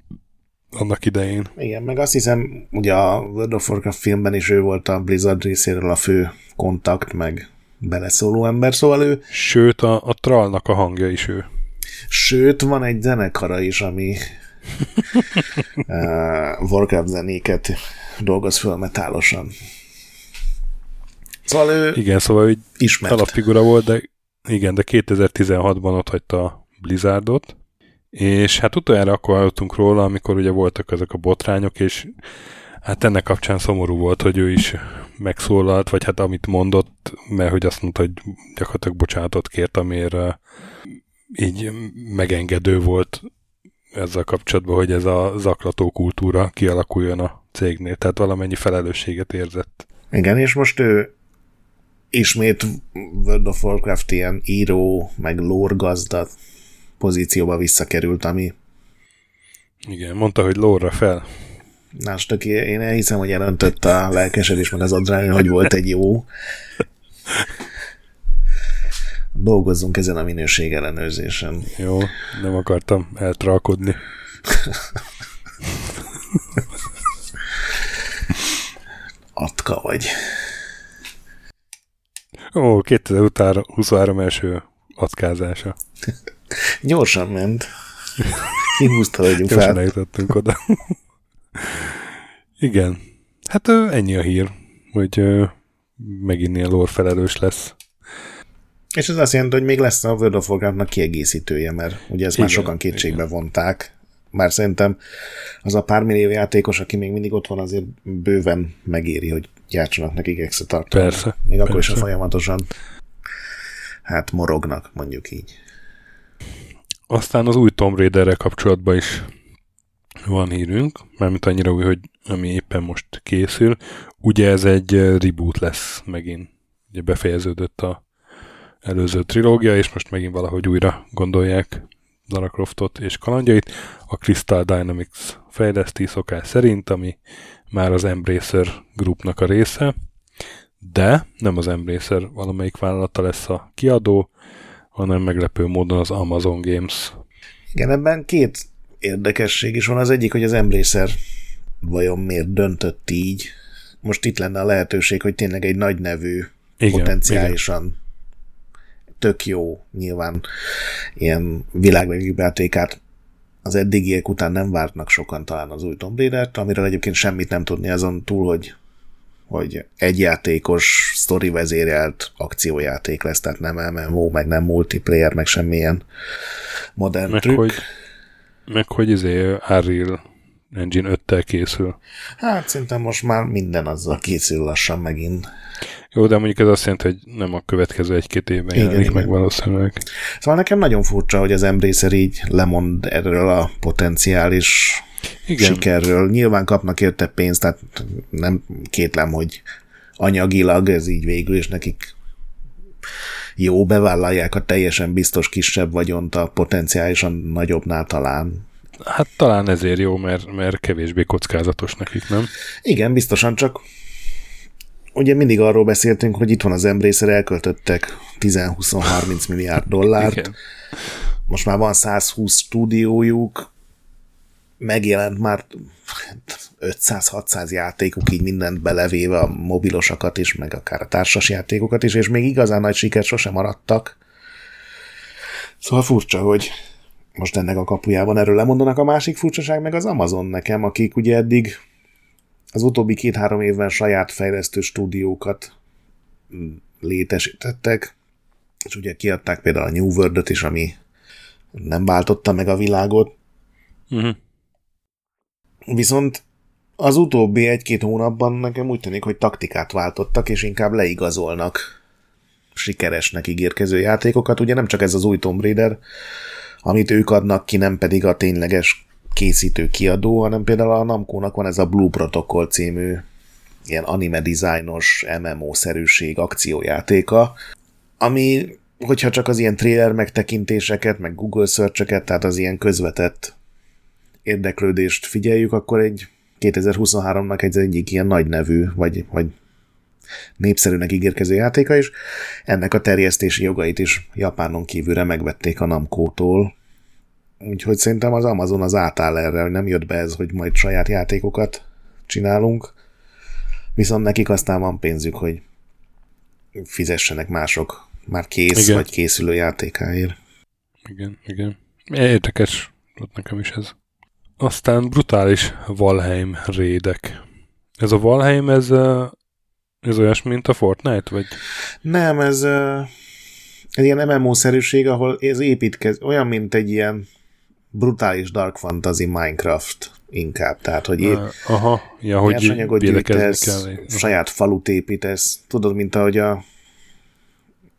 Annak 0.72 1.06
idején. 1.06 1.48
Igen, 1.58 1.84
meg 1.84 2.00
azt 2.00 2.14
hiszem, 2.14 2.68
ugye 2.72 2.94
a 2.94 3.20
World 3.20 3.54
of 3.54 3.70
Warcraft 3.70 4.00
filmben 4.00 4.34
is 4.34 4.50
ő 4.50 4.62
volt 4.62 4.88
a 4.88 5.00
Blizzard 5.00 5.44
részéről 5.44 5.90
a 5.90 5.96
fő 5.96 6.32
kontakt, 6.56 7.14
meg 7.14 7.50
beleszóló 7.78 8.46
ember, 8.46 8.76
szóval 8.76 9.02
ő... 9.02 9.22
Sőt, 9.32 9.82
a, 9.82 10.02
a 10.08 10.14
Trallnak 10.14 10.68
a 10.68 10.74
hangja 10.74 11.10
is 11.10 11.28
ő. 11.28 11.46
Sőt, 12.10 12.62
van 12.62 12.84
egy 12.84 13.02
zenekara 13.02 13.60
is, 13.60 13.82
ami 13.82 14.16
uh, 15.76 16.72
Warcraft 16.72 17.08
zenéket 17.08 17.72
dolgoz 18.20 18.58
föl 18.58 18.76
metálosan. 18.76 19.50
Szóval 21.44 21.70
ő 21.70 21.94
Igen, 21.96 22.20
szóval 22.20 22.50
ő 22.50 22.58
ismert. 22.78 23.14
alapfigura 23.14 23.62
volt, 23.62 23.86
de 23.86 24.02
igen, 24.48 24.76
de 24.76 24.84
2016-ban 24.92 25.98
ott 25.98 26.10
hagyta 26.10 26.44
a 26.44 26.68
Blizzardot, 26.82 27.56
és 28.18 28.60
hát 28.60 28.76
utoljára 28.76 29.12
akkor 29.12 29.36
hallottunk 29.36 29.76
róla, 29.76 30.04
amikor 30.04 30.36
ugye 30.36 30.50
voltak 30.50 30.92
ezek 30.92 31.12
a 31.12 31.18
botrányok, 31.18 31.80
és 31.80 32.08
hát 32.82 33.04
ennek 33.04 33.24
kapcsán 33.24 33.58
szomorú 33.58 33.98
volt, 33.98 34.22
hogy 34.22 34.38
ő 34.38 34.52
is 34.52 34.76
megszólalt, 35.18 35.90
vagy 35.90 36.04
hát 36.04 36.20
amit 36.20 36.48
mondott, 36.48 37.14
mert 37.30 37.52
hogy 37.52 37.66
azt 37.66 37.82
mondta, 37.82 38.02
hogy 38.02 38.12
gyakorlatilag 38.56 38.98
bocsánatot 38.98 39.48
kért, 39.48 39.78
amiért 39.78 40.16
így 41.34 41.72
megengedő 42.16 42.80
volt 42.80 43.22
ezzel 43.94 44.24
kapcsolatban, 44.24 44.76
hogy 44.76 44.92
ez 44.92 45.06
a 45.06 45.34
zaklató 45.38 45.92
kultúra 45.92 46.50
kialakuljon 46.54 47.20
a 47.20 47.44
cégnél, 47.52 47.96
tehát 47.96 48.18
valamennyi 48.18 48.56
felelősséget 48.56 49.34
érzett. 49.34 49.88
Igen, 50.12 50.38
és 50.38 50.54
most 50.54 50.80
ő 50.80 51.16
ismét 52.10 52.66
World 53.24 53.48
of 53.48 53.64
Warcraft 53.64 54.12
ilyen 54.12 54.42
író, 54.46 55.12
meg 55.16 55.40
lore 55.40 55.76
gazda 55.76 56.28
pozícióba 56.98 57.58
visszakerült, 57.58 58.26
ami 58.26 58.54
Igen, 59.88 60.16
mondta, 60.16 60.44
hogy 60.44 60.56
lóra 60.56 60.92
fel. 60.92 61.26
Na, 62.00 62.12
most 62.12 62.32
aki, 62.32 62.50
én 62.50 62.82
elhiszem, 62.82 63.18
hogy 63.18 63.32
elöntött 63.32 63.86
a 63.86 64.10
lelkesedés 64.10 64.70
meg 64.70 64.82
az 64.82 64.94
adrenalin, 64.94 65.32
hogy 65.32 65.50
volt 65.50 65.74
egy 65.74 65.90
jó. 65.90 66.26
Dolgozzunk 69.34 69.98
ezen 69.98 70.18
a 70.18 70.24
minőség 70.24 70.74
ellenőrzésen. 70.74 71.64
Jó, 71.78 72.00
nem 72.42 72.56
akartam 72.56 73.10
eltralkodni. 73.16 73.96
Atka 79.34 79.82
vagy. 79.82 80.06
Ó, 82.54 82.82
2023 82.82 84.20
első 84.20 84.64
atkázása. 84.96 85.76
Gyorsan 86.82 87.28
ment. 87.28 87.66
Kihúzta, 88.78 89.24
Gyorsan 89.24 89.48
fel. 89.48 89.78
eljutottunk 89.78 90.36
oda. 90.36 90.58
Igen. 92.60 92.98
Hát 93.50 93.68
ennyi 93.70 94.16
a 94.16 94.22
hír, 94.22 94.52
hogy 94.92 95.22
megint 96.22 96.56
ilyen 96.56 96.70
lore 96.70 96.92
felelős 96.92 97.38
lesz. 97.38 97.74
És 98.96 99.10
ez 99.10 99.18
azt 99.18 99.34
jelenti, 99.34 99.56
hogy 99.56 99.66
még 99.66 99.80
lesz 99.80 100.04
a 100.04 100.14
World 100.14 100.36
of 100.36 100.50
Warcraftnak 100.50 100.90
kiegészítője, 100.90 101.72
mert 101.72 101.96
ugye 102.10 102.26
ezt 102.26 102.38
már 102.38 102.50
Igen, 102.50 102.62
sokan 102.62 102.78
kétségbe 102.78 103.26
vonták. 103.28 103.94
Bár 104.32 104.52
szerintem 104.54 104.98
az 105.62 105.76
a 105.76 105.84
pár 105.84 106.04
millió 106.04 106.30
játékos, 106.30 106.80
aki 106.80 106.96
még 106.98 107.12
mindig 107.12 107.34
ott 107.34 107.48
van, 107.48 107.60
azért 107.60 107.86
bőven 108.04 108.76
megéri, 108.84 109.30
hogy 109.30 109.50
gyártsanak 109.70 110.14
nekik 110.14 110.40
extra 110.40 110.66
tartalmat. 110.66 111.12
Persze, 111.12 111.36
Még 111.44 111.60
akkor 111.60 111.80
is, 111.80 111.88
persze. 111.88 112.02
folyamatosan 112.02 112.60
hát 114.04 114.32
morognak, 114.32 114.90
mondjuk 114.94 115.32
így. 115.32 115.54
Aztán 117.08 117.48
az 117.48 117.56
új 117.56 117.70
Tomb 117.70 117.98
Raiderrel 117.98 118.36
kapcsolatban 118.36 118.96
is 118.96 119.24
van 120.26 120.50
hírünk, 120.50 121.00
mármint 121.18 121.46
annyira 121.46 121.72
új, 121.72 121.84
hogy 121.84 122.00
ami 122.24 122.48
éppen 122.48 122.84
most 122.84 123.22
készül. 123.24 123.76
Ugye 124.18 124.50
ez 124.50 124.66
egy 124.66 124.92
reboot 124.94 125.58
lesz 125.60 126.02
megint. 126.06 126.50
Ugye 126.92 127.02
befejeződött 127.02 127.82
a 127.82 128.04
előző 128.80 129.24
trilógia, 129.24 129.78
és 129.78 129.94
most 129.94 130.12
megint 130.12 130.34
valahogy 130.34 130.68
újra 130.68 131.06
gondolják 131.12 131.88
Lara 132.28 132.50
Croftot 132.50 133.00
és 133.00 133.18
kalandjait. 133.18 133.72
A 134.08 134.16
Crystal 134.16 134.64
Dynamics 134.64 135.38
fejleszti 135.50 136.06
szokás 136.06 136.48
szerint, 136.48 136.90
ami 136.90 137.18
már 137.72 137.92
az 137.92 138.04
Embracer 138.04 138.68
Groupnak 138.96 139.40
a 139.40 139.46
része, 139.46 139.96
de 140.80 141.28
nem 141.38 141.58
az 141.58 141.68
Embracer 141.68 142.30
valamelyik 142.34 142.78
vállalata 142.78 143.22
lesz 143.22 143.50
a 143.50 143.72
kiadó, 143.74 144.30
hanem 144.96 145.22
meglepő 145.22 145.66
módon 145.66 146.00
az 146.00 146.12
Amazon 146.12 146.62
Games. 146.62 147.14
Igen, 147.74 147.92
ebben 147.92 148.26
két 148.26 148.66
érdekesség 149.00 149.76
is 149.76 149.86
van. 149.86 149.98
Az 149.98 150.10
egyik, 150.10 150.32
hogy 150.32 150.44
az 150.44 150.54
Embracer 150.54 151.10
vajon 151.80 152.20
miért 152.20 152.54
döntött 152.54 153.10
így. 153.12 153.48
Most 154.00 154.26
itt 154.26 154.38
lenne 154.38 154.60
a 154.60 154.66
lehetőség, 154.66 155.22
hogy 155.22 155.36
tényleg 155.36 155.66
egy 155.66 155.76
nagy 155.76 156.00
nevű, 156.00 156.44
Igen, 156.78 157.00
potenciálisan 157.00 157.98
tök 159.20 159.46
jó, 159.46 159.84
nyilván 159.92 160.42
ilyen 161.14 161.66
világlegjobb 161.72 162.38
játékát 162.38 163.02
az 163.62 163.76
eddigiek 163.76 164.30
után 164.30 164.52
nem 164.52 164.72
várnak 164.72 165.10
sokan 165.10 165.46
talán 165.46 165.70
az 165.70 165.84
új 165.84 165.96
Tomb 165.96 166.18
Raider-t, 166.18 166.58
amiről 166.58 166.86
egyébként 166.86 167.16
semmit 167.16 167.50
nem 167.50 167.64
tudni 167.64 167.90
azon 167.90 168.24
túl, 168.24 168.46
hogy 168.46 168.76
hogy 169.48 169.86
egyjátékos, 169.98 171.12
sztori 171.16 171.50
vezérelt 171.50 172.32
akciójáték 172.38 173.24
lesz, 173.24 173.40
tehát 173.40 173.60
nem 173.60 173.76
MMO, 173.94 174.30
meg 174.30 174.48
nem 174.48 174.64
multiplayer, 174.64 175.34
meg 175.34 175.46
semmilyen 175.46 176.04
modern 176.94 177.32
Meg 177.32 177.42
trükk. 177.42 177.56
hogy, 177.58 177.74
meg 178.66 178.88
hogy 178.88 179.10
izé 179.10 179.56
Unreal 179.70 180.34
Engine 180.76 181.10
5-tel 181.28 181.44
készül. 181.46 181.98
Hát 182.38 182.70
szerintem 182.70 183.02
most 183.02 183.24
már 183.24 183.44
minden 183.44 183.86
azzal 183.86 184.20
készül 184.20 184.64
lassan 184.64 185.00
megint. 185.00 185.48
Jó, 186.12 186.28
de 186.28 186.38
mondjuk 186.38 186.60
ez 186.60 186.68
azt 186.68 186.84
jelenti, 186.84 187.08
hogy 187.08 187.36
nem 187.38 187.54
a 187.54 187.62
következő 187.66 188.16
egy-két 188.16 188.50
évben 188.50 188.76
Igen, 188.76 188.86
jelenik 188.86 189.10
igen. 189.10 189.14
meg 189.22 189.28
valószínűleg. 189.28 189.94
Szóval 190.40 190.56
nekem 190.56 190.80
nagyon 190.80 191.04
furcsa, 191.04 191.40
hogy 191.40 191.52
az 191.52 191.64
Embracer 191.64 192.14
így 192.14 192.42
lemond 192.48 193.06
erről 193.06 193.50
a 193.50 193.70
potenciális 193.80 195.00
Igen. 195.48 195.74
sikerről. 195.74 196.30
Nyilván 196.30 196.66
kapnak 196.66 197.02
érte 197.02 197.28
pénzt, 197.28 197.62
tehát 197.62 197.80
nem 198.30 198.64
kétlem, 198.90 199.32
hogy 199.32 199.62
anyagilag 200.16 200.90
ez 200.90 201.08
így 201.08 201.26
végül 201.26 201.56
is 201.56 201.68
nekik 201.68 202.16
jó, 203.56 203.86
bevállalják 203.86 204.56
a 204.56 204.66
teljesen 204.66 205.14
biztos 205.14 205.50
kisebb 205.50 205.92
vagyont 205.92 206.36
a 206.36 206.48
potenciálisan 206.48 207.32
nagyobbnál 207.32 208.06
talán. 208.06 208.68
Hát 209.06 209.28
talán 209.38 209.70
ezért 209.70 210.00
jó, 210.00 210.18
mert, 210.18 210.56
mert 210.56 210.80
kevésbé 210.80 211.24
kockázatos 211.24 211.96
nekik, 211.96 212.30
nem? 212.30 212.46
Igen, 212.82 213.14
biztosan 213.14 213.56
csak 213.56 213.80
ugye 215.14 215.34
mindig 215.34 215.60
arról 215.60 215.84
beszéltünk, 215.84 216.36
hogy 216.36 216.50
itt 216.50 216.62
van 216.62 216.72
az 216.72 216.86
Embracer, 216.86 217.30
elköltöttek 217.30 218.18
10-20-30 218.40 219.50
milliárd 219.50 219.88
dollárt, 219.88 220.38
Igen. 220.38 220.56
most 221.46 221.66
már 221.66 221.78
van 221.78 221.94
120 221.94 222.58
stúdiójuk, 222.58 223.74
megjelent 224.78 225.40
már 225.40 225.66
500-600 226.80 227.70
játékuk, 227.70 228.32
így 228.32 228.42
mindent 228.42 228.82
belevéve 228.82 229.40
a 229.40 229.48
mobilosakat 229.48 230.38
is, 230.38 230.56
meg 230.56 230.74
akár 230.74 231.02
a 231.02 231.08
társas 231.08 231.50
játékokat 231.50 232.04
is, 232.04 232.14
és 232.14 232.30
még 232.30 232.46
igazán 232.46 232.82
nagy 232.82 232.96
sikert 232.96 233.26
sosem 233.26 233.58
arattak. 233.58 234.18
Szóval 235.80 236.04
furcsa, 236.04 236.42
hogy 236.42 236.70
most 237.34 237.58
ennek 237.58 237.78
a 237.78 237.84
kapujában 237.84 238.38
erről 238.38 238.56
lemondanak. 238.56 238.98
A 238.98 239.04
másik 239.04 239.38
furcsaság 239.38 239.82
meg 239.82 239.94
az 239.94 240.06
Amazon 240.06 240.46
nekem, 240.46 240.84
akik 240.84 241.16
ugye 241.16 241.36
eddig 241.36 241.78
az 242.72 242.84
utóbbi 242.84 243.16
két-három 243.16 243.62
évben 243.62 243.90
saját 243.90 244.32
fejlesztő 244.32 244.82
stúdiókat 244.82 245.72
létesítettek, 247.00 248.16
és 248.86 248.96
ugye 248.96 249.14
kiadták 249.14 249.62
például 249.62 249.88
a 249.88 249.92
New 249.92 250.12
World-öt 250.12 250.50
is, 250.50 250.64
ami 250.64 250.94
nem 251.72 252.06
váltotta 252.06 252.52
meg 252.52 252.68
a 252.68 252.76
világot, 252.76 253.36
Uh-huh. 254.10 254.36
Viszont 255.86 256.44
az 256.96 257.16
utóbbi 257.16 257.68
egy-két 257.68 258.02
hónapban 258.02 258.54
nekem 258.54 258.90
úgy 258.90 259.00
tűnik, 259.00 259.24
hogy 259.24 259.38
taktikát 259.38 259.92
váltottak, 259.92 260.50
és 260.50 260.64
inkább 260.64 260.92
leigazolnak 260.92 261.80
sikeresnek 262.74 263.48
ígérkező 263.48 264.00
játékokat. 264.00 264.60
Ugye 264.60 264.74
nem 264.74 264.88
csak 264.88 265.02
ez 265.02 265.14
az 265.14 265.24
új 265.24 265.40
Tomb 265.40 265.62
Raider, 265.62 265.98
amit 266.80 267.12
ők 267.12 267.30
adnak 267.30 267.66
ki, 267.66 267.78
nem 267.78 267.98
pedig 267.98 268.26
a 268.26 268.38
tényleges 268.38 269.08
készítő 269.34 269.90
kiadó, 269.90 270.42
hanem 270.42 270.64
például 270.64 270.92
a 270.92 271.04
Namco-nak 271.04 271.56
van 271.56 271.66
ez 271.66 271.78
a 271.78 271.86
Blue 271.86 272.10
Protocol 272.10 272.68
című 272.68 273.16
ilyen 273.86 274.04
anime 274.04 274.42
dizájnos 274.42 275.26
MMO-szerűség 275.42 276.40
akciójátéka, 276.40 277.54
ami, 278.18 278.78
hogyha 279.00 279.30
csak 279.30 279.48
az 279.48 279.58
ilyen 279.58 279.76
trailer 279.76 280.12
megtekintéseket, 280.12 281.20
meg 281.20 281.36
Google 281.36 281.66
search 281.66 282.06
tehát 282.06 282.44
az 282.44 282.58
ilyen 282.58 282.78
közvetett 282.78 283.56
érdeklődést 284.46 285.26
figyeljük, 285.26 285.74
akkor 285.74 286.00
egy 286.00 286.28
2023-nak 286.60 287.62
egy 287.62 287.78
egyik 287.78 288.12
ilyen 288.12 288.28
nagy 288.28 288.48
nevű, 288.48 288.86
vagy, 288.96 289.26
vagy 289.32 289.46
népszerűnek 290.58 291.12
ígérkező 291.12 291.56
játéka 291.56 291.96
is. 291.96 292.12
Ennek 292.66 292.94
a 292.94 293.02
terjesztési 293.02 293.64
jogait 293.64 294.00
is 294.00 294.30
Japánon 294.34 294.86
kívülre 294.86 295.24
megvették 295.24 295.82
a 295.82 295.86
Namco-tól, 295.86 296.76
Úgyhogy 297.58 297.98
szerintem 297.98 298.34
az 298.34 298.46
Amazon 298.46 298.82
az 298.82 298.96
átáll 298.96 299.38
erre, 299.38 299.62
hogy 299.62 299.72
nem 299.72 299.88
jött 299.88 300.06
be 300.06 300.16
ez, 300.16 300.36
hogy 300.36 300.54
majd 300.54 300.76
saját 300.76 301.08
játékokat 301.08 301.86
csinálunk, 302.26 302.94
viszont 303.94 304.24
nekik 304.24 304.50
aztán 304.50 304.80
van 304.80 305.00
pénzük, 305.00 305.36
hogy 305.36 305.62
fizessenek 306.84 307.48
mások 307.48 308.10
már 308.26 308.48
kész 308.48 308.84
igen. 308.84 308.96
vagy 308.96 309.12
készülő 309.12 309.54
játékáért. 309.54 310.34
Igen, 311.10 311.38
igen. 311.46 311.78
Érdekes 312.12 312.94
ott 313.16 313.36
nekem 313.36 313.60
is 313.60 313.70
ez. 313.70 313.92
Aztán 314.58 315.10
brutális 315.10 315.74
Valheim 315.88 316.58
rédek. 316.66 317.42
Ez 317.98 318.12
a 318.12 318.20
Valheim, 318.20 318.70
ez, 318.70 318.92
ez 320.00 320.20
olyasmi, 320.20 320.52
mint 320.52 320.68
a 320.68 320.74
Fortnite, 320.74 321.30
vagy? 321.30 321.46
Nem, 322.02 322.40
ez 322.40 322.64
egy 323.92 324.04
ilyen 324.04 324.28
MMO-szerűség, 324.28 325.08
ahol 325.08 325.38
ez 325.40 325.60
építkez, 325.60 326.22
olyan, 326.22 326.48
mint 326.48 326.74
egy 326.74 326.90
ilyen 326.90 327.28
brutális 327.90 328.52
Dark 328.52 328.78
Fantasy 328.78 329.26
Minecraft 329.26 330.12
inkább, 330.30 330.82
tehát, 330.82 331.06
hogy 331.06 331.20
épp 331.20 331.40
Aha, 331.68 332.02
ja, 332.22 332.40
hogy 332.40 332.56
gyűjtesz, 332.98 333.84
kell. 333.84 333.94
saját 334.08 334.50
falut 334.50 334.88
építesz, 334.88 335.60
tudod, 335.68 335.96
mint 335.96 336.16
ahogy 336.16 336.38
a, 336.38 336.64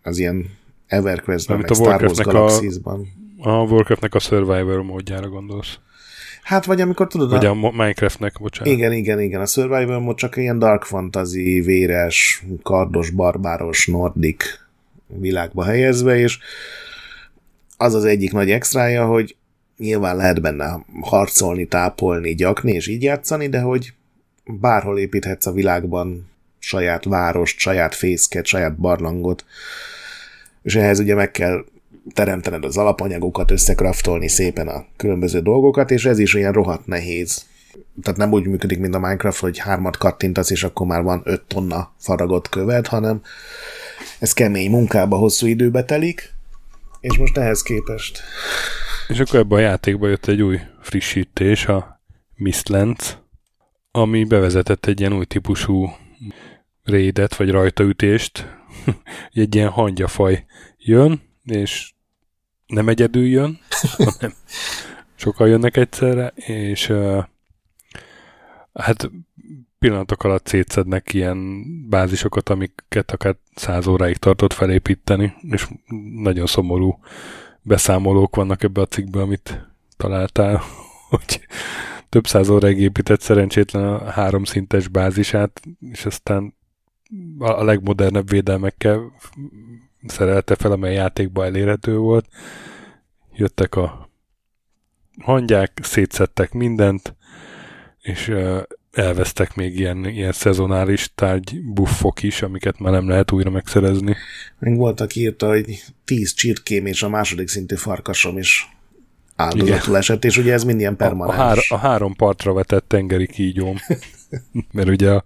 az 0.03 0.19
ilyen 0.19 0.59
EverQuest-ben, 0.87 1.57
meg 1.57 1.71
a 1.71 1.75
Star 1.75 2.03
Wars 2.03 2.19
Galaxies-ban. 2.19 3.09
A, 3.39 3.49
a 3.49 3.63
Warcraft-nek 3.63 4.15
a 4.15 4.19
Survivor 4.19 4.83
módjára 4.83 5.29
gondolsz. 5.29 5.79
Hát, 6.47 6.65
vagy 6.65 6.81
amikor 6.81 7.07
tudod... 7.07 7.31
Vagy 7.31 7.47
a, 7.47 7.51
a 7.51 7.55
Minecraftnek, 7.55 8.37
bocsánat. 8.41 8.73
Igen, 8.73 8.93
igen, 8.93 9.21
igen. 9.21 9.41
A 9.41 9.47
Survivor 9.47 9.99
mód 9.99 10.17
csak 10.17 10.37
ilyen 10.37 10.59
dark 10.59 10.85
fantasy, 10.85 11.61
véres, 11.61 12.45
kardos, 12.63 13.11
barbáros, 13.11 13.87
nordik 13.87 14.67
világba 15.07 15.65
helyezve, 15.65 16.19
és 16.19 16.39
az 17.77 17.95
az 17.95 18.05
egyik 18.05 18.33
nagy 18.33 18.51
extrája, 18.51 19.07
hogy 19.07 19.37
nyilván 19.77 20.17
lehet 20.17 20.41
benne 20.41 20.85
harcolni, 21.01 21.67
tápolni, 21.67 22.35
gyakni 22.35 22.73
és 22.73 22.87
így 22.87 23.03
játszani, 23.03 23.49
de 23.49 23.61
hogy 23.61 23.93
bárhol 24.45 24.99
építhetsz 24.99 25.47
a 25.47 25.53
világban 25.53 26.31
saját 26.59 27.05
várost, 27.05 27.59
saját 27.59 27.95
fészket, 27.95 28.47
saját 28.47 28.77
barlangot, 28.77 29.45
és 30.63 30.75
ehhez 30.75 30.99
ugye 30.99 31.15
meg 31.15 31.31
kell 31.31 31.65
teremtened 32.15 32.65
az 32.65 32.77
alapanyagokat, 32.77 33.51
összekraftolni 33.51 34.29
szépen 34.29 34.69
a 34.69 34.85
különböző 34.97 35.41
dolgokat, 35.41 35.91
és 35.91 36.05
ez 36.05 36.19
is 36.19 36.35
olyan 36.35 36.53
rohadt 36.53 36.87
nehéz. 36.87 37.47
Tehát 38.03 38.19
nem 38.19 38.33
úgy 38.33 38.47
működik, 38.47 38.79
mint 38.79 38.95
a 38.95 38.99
Minecraft, 38.99 39.41
hogy 39.41 39.59
hármat 39.59 39.97
kattintasz, 39.97 40.51
és 40.51 40.65
akkor 40.65 40.87
már 40.87 41.03
van 41.03 41.23
öt 41.25 41.43
tonna 41.43 41.93
faragott 41.99 42.49
követ, 42.49 42.87
hanem 42.87 43.21
ez 44.19 44.33
kemény 44.33 44.71
munkába, 44.71 45.17
hosszú 45.17 45.47
időbe 45.47 45.85
telik, 45.85 46.35
és 47.01 47.17
most 47.17 47.37
ehhez 47.37 47.63
képest. 47.63 48.21
És 49.09 49.21
akkor 49.21 49.39
ebben 49.39 49.59
a 49.59 49.61
játékban 49.61 50.09
jött 50.09 50.27
egy 50.27 50.43
új 50.43 50.59
frissítés, 50.81 51.67
a 51.67 52.01
Mistlands, 52.35 53.19
ami 53.91 54.25
bevezetett 54.25 54.87
egy 54.87 55.01
ilyen 55.01 55.13
új 55.13 55.25
típusú 55.25 55.91
rédet, 56.83 57.37
vagy 57.37 57.51
rajtaütést. 57.51 58.47
egy 59.33 59.55
ilyen 59.55 59.69
hangyafaj 59.69 60.45
jön, 60.79 61.23
és 61.45 61.93
nem 62.67 62.89
egyedül 62.89 63.27
jön, 63.27 63.59
hanem 63.97 64.33
sokan 65.15 65.49
jönnek 65.49 65.77
egyszerre, 65.77 66.33
és 66.37 66.93
hát 68.73 69.11
pillanatok 69.79 70.25
alatt 70.25 70.47
szétszednek 70.47 71.13
ilyen 71.13 71.65
bázisokat, 71.89 72.49
amiket 72.49 73.11
akár 73.11 73.37
száz 73.55 73.87
óráig 73.87 74.17
tartott 74.17 74.53
felépíteni, 74.53 75.35
és 75.51 75.69
nagyon 76.15 76.47
szomorú 76.47 76.99
beszámolók 77.63 78.37
vannak 78.37 78.63
ebbe 78.63 78.81
a 78.81 78.87
cikkben, 78.87 79.23
amit 79.23 79.69
találtál, 79.97 80.63
hogy 81.11 81.41
több 82.09 82.27
száz 82.27 82.49
óráig 82.49 82.81
épített 82.81 83.21
szerencsétlen 83.21 83.85
a 83.85 84.11
háromszintes 84.11 84.89
bázisát, 84.89 85.63
és 85.91 86.07
aztán 86.07 86.55
a 87.39 87.65
legmodernebb 87.65 88.29
védelmekkel 88.29 89.13
szerelte 90.09 90.55
fel, 90.55 90.73
amely 90.73 90.95
játékban 90.95 91.47
elérhető 91.47 91.97
volt. 91.97 92.27
Jöttek 93.35 93.75
a 93.75 94.09
hangyák, 95.23 95.79
szétszettek 95.83 96.53
mindent, 96.53 97.17
és 98.01 98.35
elvesztek 98.93 99.55
még 99.55 99.79
ilyen, 99.79 100.05
ilyen 100.05 100.33
szezonális 100.33 101.11
tárgy 101.15 101.61
buffok 101.63 102.23
is, 102.23 102.43
amiket 102.43 102.79
már 102.79 102.93
nem 102.93 103.09
lehet 103.09 103.33
újra 103.33 103.51
megszerezni. 103.51 104.17
Még 104.59 104.77
voltak 104.77 105.15
írta, 105.15 105.49
hogy 105.49 105.85
tíz 106.05 106.35
csirkém 106.35 106.87
és 106.87 107.03
a 107.03 107.09
második 107.09 107.49
szintű 107.49 107.75
farkasom 107.75 108.39
is 108.39 108.77
áldozatul 109.37 109.97
esett, 109.97 110.25
és 110.25 110.37
ugye 110.37 110.53
ez 110.53 110.65
mind 110.65 110.81
ilyen 110.81 110.97
permanens. 110.97 111.39
A, 111.39 111.43
a, 111.43 111.45
hár, 111.47 111.59
a 111.69 111.77
három 111.77 112.15
partra 112.15 112.53
vetett 112.53 112.89
tengeri 112.89 113.27
kígyóm, 113.27 113.77
mert 114.73 114.89
ugye 114.89 115.11
a, 115.11 115.25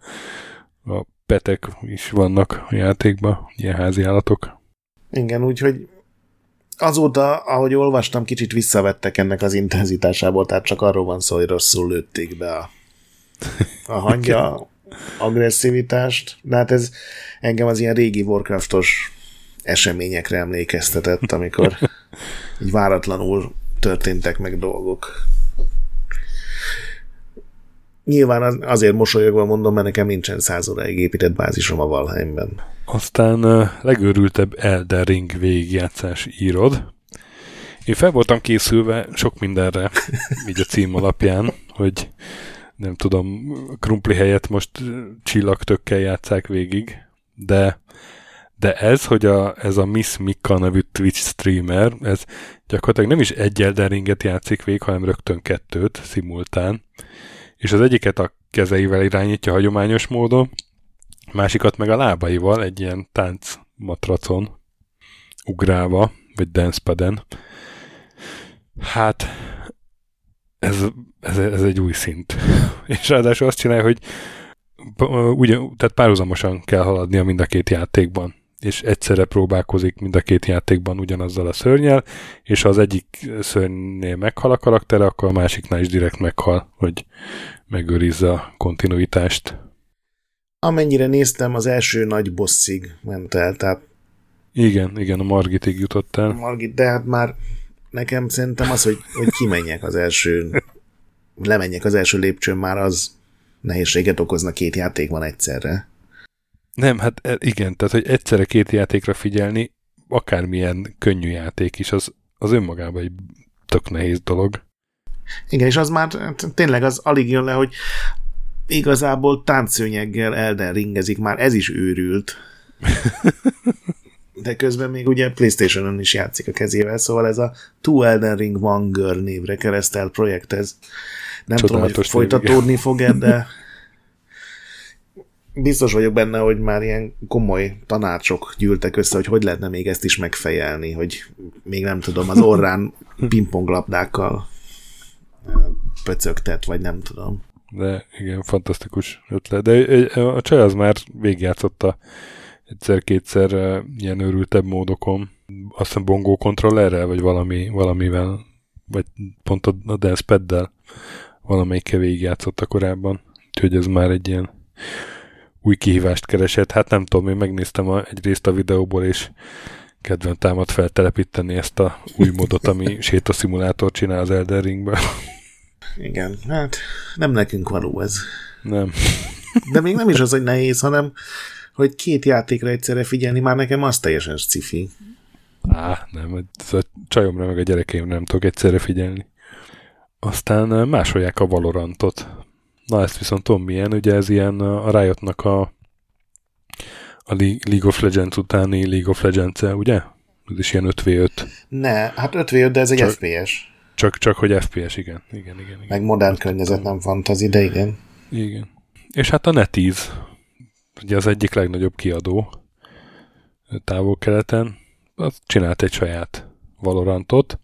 a 0.85 1.07
petek 1.27 1.69
is 1.83 2.11
vannak 2.11 2.67
a 2.69 2.75
játékban, 2.75 3.39
ilyen 3.57 3.75
házi 3.75 4.03
állatok. 4.03 4.60
Igen, 5.11 5.45
úgyhogy 5.45 5.89
azóta, 6.77 7.37
ahogy 7.37 7.75
olvastam, 7.75 8.25
kicsit 8.25 8.53
visszavettek 8.53 9.19
ennek 9.19 9.43
az 9.43 9.53
intenzitásából, 9.53 10.47
tehát 10.47 10.65
csak 10.65 10.83
arról 10.83 11.05
van 11.05 11.21
szó, 11.21 11.37
hogy 11.37 11.47
rosszul 11.47 11.89
lőtték 11.89 12.39
be 12.39 12.53
a, 12.53 12.71
a 13.87 13.99
hangja 13.99 14.69
agresszivitást, 15.19 16.37
de 16.43 16.57
hát 16.57 16.71
ez 16.71 16.91
engem 17.41 17.67
az 17.67 17.79
ilyen 17.79 17.95
régi 17.95 18.23
Warcraftos 18.23 19.13
eseményekre 19.63 20.39
emlékeztetett, 20.39 21.33
amikor 21.33 21.77
így 22.63 22.71
váratlanul 22.71 23.55
történtek 23.81 24.39
meg 24.39 24.59
dolgok. 24.59 25.13
Nyilván 28.05 28.63
azért 28.63 28.95
mosolyogva 28.95 29.45
mondom, 29.45 29.75
mert 29.75 29.87
nekem 29.87 30.07
nincsen 30.07 30.41
száz 30.41 30.73
épített 30.87 31.33
bázisom 31.33 31.81
a 31.81 31.87
Valheimben. 31.87 32.61
Aztán 32.85 33.71
legőrültebb 33.83 34.55
Elden 34.59 35.05
Ring 35.05 35.39
végigjátszás 35.39 36.29
írod. 36.39 36.93
Én 37.85 37.95
fel 37.95 38.11
voltam 38.11 38.41
készülve 38.41 39.09
sok 39.13 39.39
mindenre, 39.39 39.91
így 40.49 40.61
a 40.61 40.65
cím 40.65 40.95
alapján, 40.95 41.53
hogy 41.69 42.09
nem 42.77 42.95
tudom, 42.95 43.53
krumpli 43.81 44.15
helyett 44.15 44.49
most 44.49 44.71
csillagtökkel 45.23 45.99
játszák 45.99 46.47
végig, 46.47 46.97
de 47.35 47.81
de 48.61 48.75
ez, 48.75 49.05
hogy 49.05 49.27
a, 49.27 49.55
ez 49.59 49.77
a 49.77 49.85
Miss 49.85 50.17
Mika 50.17 50.59
nevű 50.59 50.81
Twitch 50.93 51.21
streamer, 51.21 51.93
ez 52.03 52.25
gyakorlatilag 52.67 53.11
nem 53.11 53.21
is 53.21 53.31
egy 53.31 53.63
Elden 53.63 53.89
Ringet 53.89 54.23
játszik 54.23 54.65
végig, 54.65 54.83
hanem 54.83 55.05
rögtön 55.05 55.43
kettőt, 55.43 56.01
szimultán 56.05 56.83
és 57.61 57.73
az 57.73 57.81
egyiket 57.81 58.19
a 58.19 58.33
kezeivel 58.51 59.03
irányítja 59.03 59.53
hagyományos 59.53 60.07
módon, 60.07 60.51
másikat 61.33 61.77
meg 61.77 61.89
a 61.89 61.97
lábaival 61.97 62.63
egy 62.63 62.81
ilyen 62.81 63.09
tánc 63.13 63.55
matracon 63.75 64.61
ugrálva, 65.45 66.13
vagy 66.35 66.51
dancepaden. 66.51 67.27
Hát 68.81 69.27
ez, 70.59 70.85
ez, 71.21 71.39
ez 71.39 71.63
egy 71.63 71.81
új 71.81 71.93
szint. 71.93 72.37
és 72.87 73.09
ráadásul 73.09 73.47
azt 73.47 73.59
csinálja, 73.59 73.83
hogy 73.83 73.99
ugyan, 75.35 75.77
tehát 75.77 75.95
párhuzamosan 75.95 76.61
kell 76.61 76.83
haladnia 76.83 77.25
mind 77.25 77.41
a 77.41 77.47
két 77.47 77.71
játékban 77.71 78.35
és 78.61 78.83
egyszerre 78.83 79.25
próbálkozik 79.25 79.99
mind 80.01 80.17
a 80.17 80.21
két 80.21 80.47
játékban 80.47 80.99
ugyanazzal 80.99 81.47
a 81.47 81.53
szörnyel, 81.53 82.05
és 82.43 82.63
ha 82.63 82.69
az 82.69 82.79
egyik 82.79 83.31
szörnynél 83.41 84.17
meghal 84.17 84.51
a 84.51 84.57
karakter, 84.57 85.01
akkor 85.01 85.29
a 85.29 85.33
másiknál 85.33 85.81
is 85.81 85.89
direkt 85.89 86.19
meghal, 86.19 86.73
hogy 86.77 87.07
megőrizze 87.69 88.31
a 88.31 88.55
kontinuitást. 88.57 89.57
Amennyire 90.59 91.07
néztem, 91.07 91.55
az 91.55 91.67
első 91.67 92.05
nagy 92.05 92.35
bosszig 92.35 92.95
ment 93.03 93.35
el, 93.35 93.57
tehát 93.57 93.81
igen, 94.53 94.99
igen, 94.99 95.21
a 95.21 95.23
Margitig 95.23 95.79
jutott 95.79 96.17
el. 96.17 96.33
Margit, 96.33 96.75
de 96.75 96.85
hát 96.85 97.05
már 97.05 97.35
nekem 97.91 98.29
szerintem 98.29 98.71
az, 98.71 98.83
hogy, 98.83 98.99
hogy 99.13 99.29
kimenjek 99.31 99.83
az 99.83 99.95
első, 99.95 100.63
lemenjek 101.37 101.85
az 101.85 101.95
első 101.95 102.19
lépcsőn, 102.19 102.57
már 102.57 102.77
az 102.77 103.11
nehézséget 103.61 104.21
okozna 104.21 104.51
két 104.51 104.77
játék 104.77 105.11
van 105.11 105.23
egyszerre. 105.23 105.90
Nem, 106.75 106.99
hát 106.99 107.21
e, 107.23 107.37
igen, 107.39 107.77
tehát 107.77 107.95
hogy 107.95 108.07
egyszerre 108.07 108.45
két 108.45 108.71
játékra 108.71 109.15
figyelni, 109.15 109.73
akármilyen 110.09 110.95
könnyű 110.99 111.29
játék 111.29 111.79
is, 111.79 111.93
az, 111.93 112.13
az 112.39 112.53
önmagában 112.53 113.03
egy 113.03 113.13
tök 113.67 113.91
nehéz 113.91 114.21
dolog. 114.21 114.63
Igen, 115.49 115.67
és 115.67 115.77
az 115.77 115.89
már 115.89 116.09
tényleg 116.55 116.83
az 116.83 116.99
alig 116.99 117.31
jön 117.31 117.45
le, 117.45 117.53
hogy 117.53 117.75
igazából 118.67 119.43
táncszőnyeggel 119.45 120.37
Elden 120.37 120.73
ringezik, 120.73 121.19
már 121.19 121.41
ez 121.41 121.55
is 121.55 121.71
őrült. 121.71 122.37
De 124.43 124.57
közben 124.57 124.91
még 124.91 125.09
ugye 125.09 125.31
Playstation-on 125.31 126.01
is 126.01 126.15
játszik 126.15 126.49
a 126.49 126.53
kezével, 126.53 126.99
szóval 126.99 127.27
ez 127.27 127.39
a 127.39 127.53
Two 127.81 128.03
Elden 128.03 128.37
Ring 128.37 128.63
One 128.63 128.89
Girl 128.91 129.21
névre 129.21 129.57
keresztel 129.57 130.09
projekt, 130.09 130.53
ez 130.53 130.77
nem 131.45 131.59
Csodálatos 131.59 132.09
tudom, 132.09 132.23
hogy 132.23 132.31
folytatódni 132.31 132.77
fog-e, 132.77 133.13
de 133.13 133.47
biztos 135.55 135.93
vagyok 135.93 136.13
benne, 136.13 136.39
hogy 136.39 136.59
már 136.59 136.83
ilyen 136.83 137.15
komoly 137.29 137.77
tanácsok 137.87 138.55
gyűltek 138.59 138.97
össze, 138.97 139.17
hogy 139.17 139.27
hogy 139.27 139.43
lehetne 139.43 139.69
még 139.69 139.87
ezt 139.87 140.05
is 140.05 140.17
megfejelni, 140.17 140.93
hogy 140.93 141.25
még 141.63 141.85
nem 141.85 142.01
tudom, 142.01 142.31
az 142.31 142.41
orrán 142.41 142.93
pingponglabdákkal 143.29 144.47
pöcögtet, 146.05 146.65
vagy 146.65 146.81
nem 146.81 147.01
tudom. 147.01 147.43
De 147.71 148.07
igen, 148.19 148.43
fantasztikus 148.43 149.25
ötlet. 149.29 149.63
De 149.63 150.05
a 150.21 150.41
csaj 150.41 150.61
az 150.61 150.75
már 150.75 150.95
végigjátszotta 151.21 151.99
egyszer-kétszer 152.65 153.83
ilyen 153.99 154.21
őrültebb 154.21 154.65
módokon. 154.65 155.31
Azt 155.69 155.87
hiszem 155.87 156.05
bongó 156.05 156.37
kontrollerrel, 156.37 157.07
vagy 157.07 157.21
valami, 157.21 157.69
valamivel, 157.69 158.41
vagy 158.85 159.05
pont 159.43 159.67
a 159.67 159.97
dance 159.97 160.23
paddel 160.27 160.73
valamelyikkel 161.43 161.99
végigjátszotta 161.99 162.67
korábban. 162.67 163.21
Úgyhogy 163.47 163.77
ez 163.77 163.87
már 163.87 164.11
egy 164.11 164.29
ilyen 164.29 164.51
új 165.63 165.77
kihívást 165.77 166.27
keresett. 166.27 166.71
Hát 166.71 166.89
nem 166.89 167.05
tudom, 167.05 167.29
én 167.29 167.37
megnéztem 167.37 167.89
a, 167.89 168.05
egy 168.11 168.25
részt 168.25 168.47
a 168.47 168.53
videóból, 168.53 169.05
és 169.05 169.31
kedven 170.01 170.39
támad 170.39 170.71
feltelepíteni 170.71 171.55
ezt 171.55 171.79
a 171.79 172.03
új 172.17 172.31
módot, 172.33 172.67
ami 172.67 172.97
sétaszimulátor 173.01 173.91
csinál 173.91 174.21
az 174.21 174.31
Elden 174.31 174.61
Ringben. 174.61 174.99
Igen, 175.97 176.39
hát 176.49 176.77
nem 177.15 177.31
nekünk 177.31 177.69
való 177.69 178.01
ez. 178.01 178.17
Nem. 178.63 178.93
De 179.73 179.81
még 179.81 179.95
nem 179.95 180.09
is 180.09 180.21
az, 180.21 180.31
hogy 180.31 180.43
nehéz, 180.43 180.81
hanem 180.81 181.13
hogy 181.75 181.95
két 181.95 182.25
játékra 182.25 182.69
egyszerre 182.69 183.05
figyelni, 183.05 183.41
már 183.41 183.57
nekem 183.57 183.83
az 183.83 183.99
teljesen 183.99 184.37
cifi. 184.37 184.89
Á, 185.69 186.07
nem, 186.11 186.45
ez 186.67 186.73
a 186.73 186.83
csajomra 187.09 187.47
meg 187.47 187.59
a 187.59 187.63
gyerekeim 187.63 188.07
nem 188.07 188.25
tudok 188.25 188.45
egyszerre 188.45 188.79
figyelni. 188.79 189.27
Aztán 190.19 190.89
másolják 190.89 191.39
a 191.39 191.47
Valorantot. 191.47 192.29
Na 192.91 193.03
ezt 193.03 193.19
viszont 193.19 193.43
tudom 193.43 193.63
milyen, 193.63 193.93
ugye 193.93 194.15
ez 194.15 194.29
ilyen 194.29 194.61
a 194.61 195.01
Riotnak 195.01 195.41
a, 195.45 195.61
a 197.19 197.35
League 197.39 197.87
of 197.89 198.01
Legends 198.01 198.37
utáni 198.37 198.87
League 198.87 199.11
of 199.11 199.23
legends 199.23 199.63
ugye? 199.63 200.01
Ez 200.51 200.59
is 200.59 200.73
ilyen 200.73 200.93
5v5. 200.97 201.29
Ne, 201.69 201.91
hát 201.91 202.35
5v5, 202.35 202.69
de 202.73 202.81
ez 202.81 202.91
egy 202.91 202.99
csak, 202.99 203.11
FPS. 203.11 203.73
Csak, 203.95 204.19
csak 204.19 204.37
hogy 204.37 204.65
FPS, 204.65 204.97
igen. 204.97 205.23
igen, 205.31 205.59
igen, 205.61 205.61
igen. 205.61 205.87
Meg 205.89 206.03
modern 206.03 206.37
környezet, 206.37 206.83
nem 206.83 207.01
fantazi, 207.01 207.49
de 207.49 207.63
igen. 207.63 207.99
Igen. 208.31 208.69
És 209.11 209.31
hát 209.31 209.47
a 209.47 209.53
NetEase, 209.53 210.27
ugye 211.03 211.17
az 211.17 211.27
egyik 211.27 211.55
legnagyobb 211.55 211.95
kiadó 211.95 212.53
távol-keleten, 213.85 214.77
az 215.15 215.39
csinált 215.47 215.83
egy 215.83 215.93
saját 215.93 216.49
Valorantot, 216.79 217.61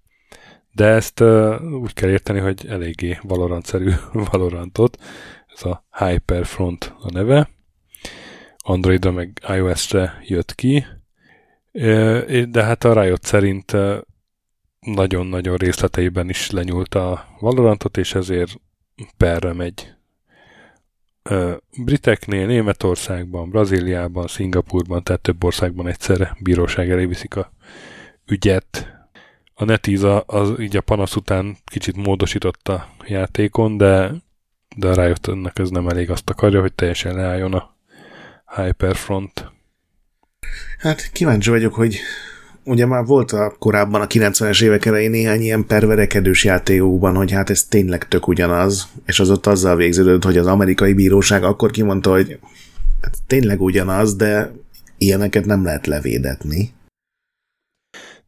de 0.77 0.87
ezt 0.87 1.21
uh, 1.21 1.63
úgy 1.63 1.93
kell 1.93 2.09
érteni, 2.09 2.39
hogy 2.39 2.67
eléggé 2.69 3.19
Valorant-szerű 3.23 3.91
Valorantot. 4.31 4.99
Ez 5.55 5.65
a 5.65 5.85
Hyperfront 5.99 6.95
a 7.01 7.13
neve. 7.13 7.51
Androidra 8.57 9.11
meg 9.11 9.41
iOS-re 9.49 10.19
jött 10.27 10.55
ki. 10.55 10.87
De 12.49 12.65
hát 12.65 12.85
a 12.85 13.03
Riot 13.03 13.25
szerint 13.25 13.77
nagyon-nagyon 14.81 15.57
részleteiben 15.57 16.29
is 16.29 16.51
lenyúlt 16.51 16.95
a 16.95 17.25
Valorantot, 17.41 17.97
és 17.97 18.15
ezért 18.15 18.61
perre 19.17 19.53
megy 19.53 19.95
Briteknél, 21.85 22.47
Németországban, 22.47 23.51
Brazíliában, 23.51 24.27
Szingapurban, 24.27 25.03
tehát 25.03 25.21
több 25.21 25.45
országban 25.45 25.87
egyszerre 25.87 26.37
bíróság 26.43 26.91
elé 26.91 27.05
viszik 27.05 27.37
a 27.37 27.53
ügyet. 28.27 28.96
A 29.59 29.65
NetEase 29.65 30.23
az 30.27 30.53
így 30.61 30.77
a 30.77 30.81
panasz 30.81 31.17
után 31.17 31.57
kicsit 31.65 31.97
módosította 31.97 32.73
a 32.73 33.05
játékon, 33.07 33.77
de, 33.77 34.13
de 34.77 34.95
rájött 34.95 35.27
ennek 35.27 35.59
ez 35.59 35.71
nem 35.71 35.89
elég 35.89 36.11
azt 36.11 36.31
akarja, 36.31 36.61
hogy 36.61 36.73
teljesen 36.73 37.15
leálljon 37.15 37.55
a 37.55 37.77
Hyperfront. 38.57 39.53
Hát 40.79 41.13
kíváncsi 41.13 41.51
vagyok, 41.51 41.75
hogy 41.75 41.99
ugye 42.65 42.87
már 42.87 43.05
volt 43.05 43.33
a 43.33 43.55
korábban 43.59 44.01
a 44.01 44.07
90-es 44.07 44.63
évek 44.63 44.85
elején 44.85 45.11
néhány 45.11 45.41
ilyen 45.41 45.67
perverekedős 45.67 46.45
játékokban, 46.45 47.15
hogy 47.15 47.31
hát 47.31 47.51
ez 47.51 47.65
tényleg 47.65 48.09
tök 48.09 48.29
ugyanaz, 48.29 48.89
és 49.07 49.21
az 49.21 49.31
ott 49.31 49.47
azzal 49.47 49.77
végződött, 49.77 50.25
hogy 50.25 50.37
az 50.37 50.47
amerikai 50.47 50.93
bíróság 50.93 51.45
akkor 51.45 51.71
kimondta, 51.71 52.11
hogy 52.11 52.39
hát 53.03 53.17
tényleg 53.27 53.61
ugyanaz, 53.61 54.17
de 54.17 54.53
ilyeneket 54.99 55.45
nem 55.45 55.65
lehet 55.65 55.87
levédetni. 55.87 56.75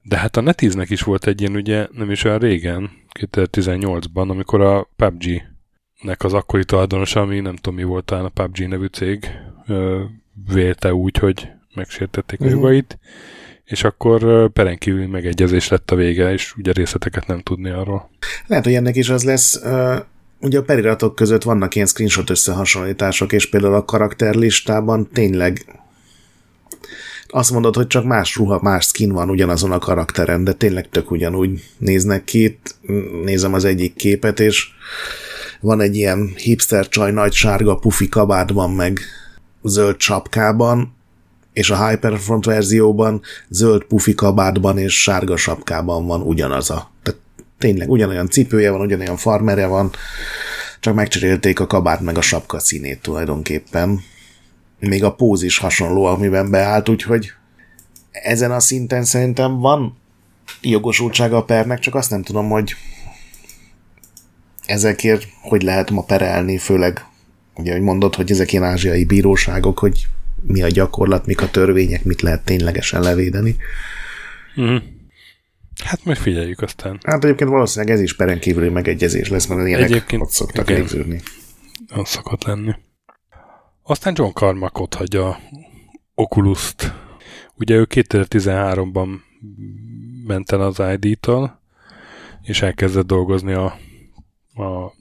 De 0.08 0.16
hát 0.16 0.36
a 0.36 0.40
NetEase-nek 0.40 0.90
is 0.90 1.02
volt 1.02 1.26
egy 1.26 1.40
ilyen, 1.40 1.54
ugye 1.54 1.86
nem 1.92 2.10
is 2.10 2.24
olyan 2.24 2.38
régen, 2.38 2.90
2018-ban, 3.20 4.28
amikor 4.28 4.60
a 4.60 4.88
PUBG-nek 4.96 6.24
az 6.24 6.32
akkori 6.32 6.64
tulajdonosa, 6.64 7.20
ami 7.20 7.40
nem 7.40 7.56
tudom 7.56 7.78
mi 7.78 7.84
volt 7.84 8.04
talán 8.04 8.24
a 8.24 8.28
PUBG 8.28 8.68
nevű 8.68 8.86
cég, 8.86 9.30
vélte 10.52 10.94
úgy, 10.94 11.18
hogy 11.18 11.48
megsértették 11.74 12.40
uh-huh. 12.40 12.54
a 12.54 12.56
mhm. 12.56 12.64
jogait, 12.64 12.98
és 13.64 13.84
akkor 13.84 14.50
peren 14.52 14.78
kívül 14.78 15.06
megegyezés 15.06 15.68
lett 15.68 15.90
a 15.90 15.96
vége, 15.96 16.32
és 16.32 16.54
ugye 16.56 16.72
részleteket 16.72 17.26
nem 17.26 17.40
tudni 17.40 17.70
arról. 17.70 18.10
Lehet, 18.46 18.64
hogy 18.64 18.74
ennek 18.74 18.96
is 18.96 19.08
az 19.08 19.24
lesz, 19.24 19.60
ugye 20.40 20.58
a 20.58 20.62
periratok 20.62 21.14
között 21.14 21.42
vannak 21.42 21.74
ilyen 21.74 21.86
screenshot 21.86 22.30
összehasonlítások, 22.30 23.32
és 23.32 23.48
például 23.48 23.74
a 23.74 23.84
karakterlistában 23.84 25.08
tényleg 25.12 25.64
azt 27.28 27.50
mondod, 27.50 27.76
hogy 27.76 27.86
csak 27.86 28.04
más 28.04 28.36
ruha, 28.36 28.58
más 28.62 28.84
skin 28.86 29.12
van 29.12 29.30
ugyanazon 29.30 29.72
a 29.72 29.78
karakteren, 29.78 30.44
de 30.44 30.52
tényleg 30.52 30.88
tök 30.88 31.10
ugyanúgy 31.10 31.64
néznek 31.78 32.24
ki. 32.24 32.42
Itt 32.42 32.74
nézem 33.24 33.54
az 33.54 33.64
egyik 33.64 33.94
képet, 33.94 34.40
és 34.40 34.66
van 35.60 35.80
egy 35.80 35.96
ilyen 35.96 36.32
hipster 36.36 36.88
csaj 36.88 37.12
nagy 37.12 37.32
sárga 37.32 37.76
pufi 37.76 38.08
kabátban, 38.08 38.70
meg 38.70 39.00
zöld 39.62 39.96
csapkában, 39.96 40.96
és 41.52 41.70
a 41.70 41.88
Hyperfront 41.88 42.44
verzióban 42.44 43.22
zöld 43.48 43.84
pufi 43.84 44.14
kabátban 44.14 44.78
és 44.78 45.02
sárga 45.02 45.36
sapkában 45.36 46.06
van 46.06 46.20
ugyanaz 46.22 46.70
a. 46.70 46.90
Tehát 47.02 47.20
tényleg 47.58 47.90
ugyanolyan 47.90 48.28
cipője 48.28 48.70
van, 48.70 48.80
ugyanolyan 48.80 49.16
farmere 49.16 49.66
van, 49.66 49.90
csak 50.80 50.94
megcserélték 50.94 51.60
a 51.60 51.66
kabát 51.66 52.00
meg 52.00 52.16
a 52.16 52.20
sapka 52.20 52.58
színét 52.58 53.02
tulajdonképpen. 53.02 54.00
Még 54.78 55.04
a 55.04 55.14
póz 55.14 55.42
is 55.42 55.58
hasonló, 55.58 56.04
amiben 56.04 56.50
beállt, 56.50 56.88
úgyhogy 56.88 57.32
ezen 58.10 58.50
a 58.50 58.60
szinten 58.60 59.04
szerintem 59.04 59.58
van 59.58 59.98
jogosultsága 60.60 61.36
a 61.36 61.44
pernek, 61.44 61.78
csak 61.78 61.94
azt 61.94 62.10
nem 62.10 62.22
tudom, 62.22 62.48
hogy 62.48 62.74
ezekért 64.66 65.26
hogy 65.40 65.62
lehet 65.62 65.90
ma 65.90 66.02
perelni, 66.02 66.58
főleg 66.58 67.06
ugye, 67.54 67.72
hogy 67.72 67.80
mondod, 67.80 68.14
hogy 68.14 68.30
ezek 68.30 68.52
ilyen 68.52 68.64
ázsiai 68.64 69.04
bíróságok, 69.04 69.78
hogy 69.78 70.06
mi 70.42 70.62
a 70.62 70.68
gyakorlat, 70.68 71.26
mik 71.26 71.40
a 71.40 71.50
törvények, 71.50 72.04
mit 72.04 72.22
lehet 72.22 72.44
ténylegesen 72.44 73.00
levédeni. 73.00 73.56
Mm. 74.60 74.76
Hát 75.84 76.04
megfigyeljük 76.04 76.60
aztán. 76.60 77.00
Hát 77.02 77.24
egyébként 77.24 77.50
valószínűleg 77.50 77.94
ez 77.94 78.00
is 78.00 78.16
peren 78.16 78.38
kívüli 78.38 78.68
megegyezés 78.68 79.28
lesz, 79.28 79.46
mert 79.46 79.66
ilyenek 79.66 79.90
egyébként, 79.90 80.22
ott 80.22 80.30
szoktak 80.30 80.68
igen, 80.68 80.80
végződni. 80.80 81.20
Az 81.88 82.08
szokott 82.08 82.44
lenni. 82.44 82.74
Aztán 83.88 84.12
John 84.16 84.32
Carmack 84.32 84.78
ott 84.78 84.94
hagyja 84.94 85.38
Oculus-t. 86.14 86.94
Ugye 87.54 87.74
ő 87.74 87.86
2013-ban 87.90 89.08
ment 90.26 90.52
el 90.52 90.60
az 90.60 90.82
ID-tól, 91.00 91.60
és 92.42 92.62
elkezdett 92.62 93.06
dolgozni 93.06 93.52
a, 93.52 93.64
a 94.54 94.92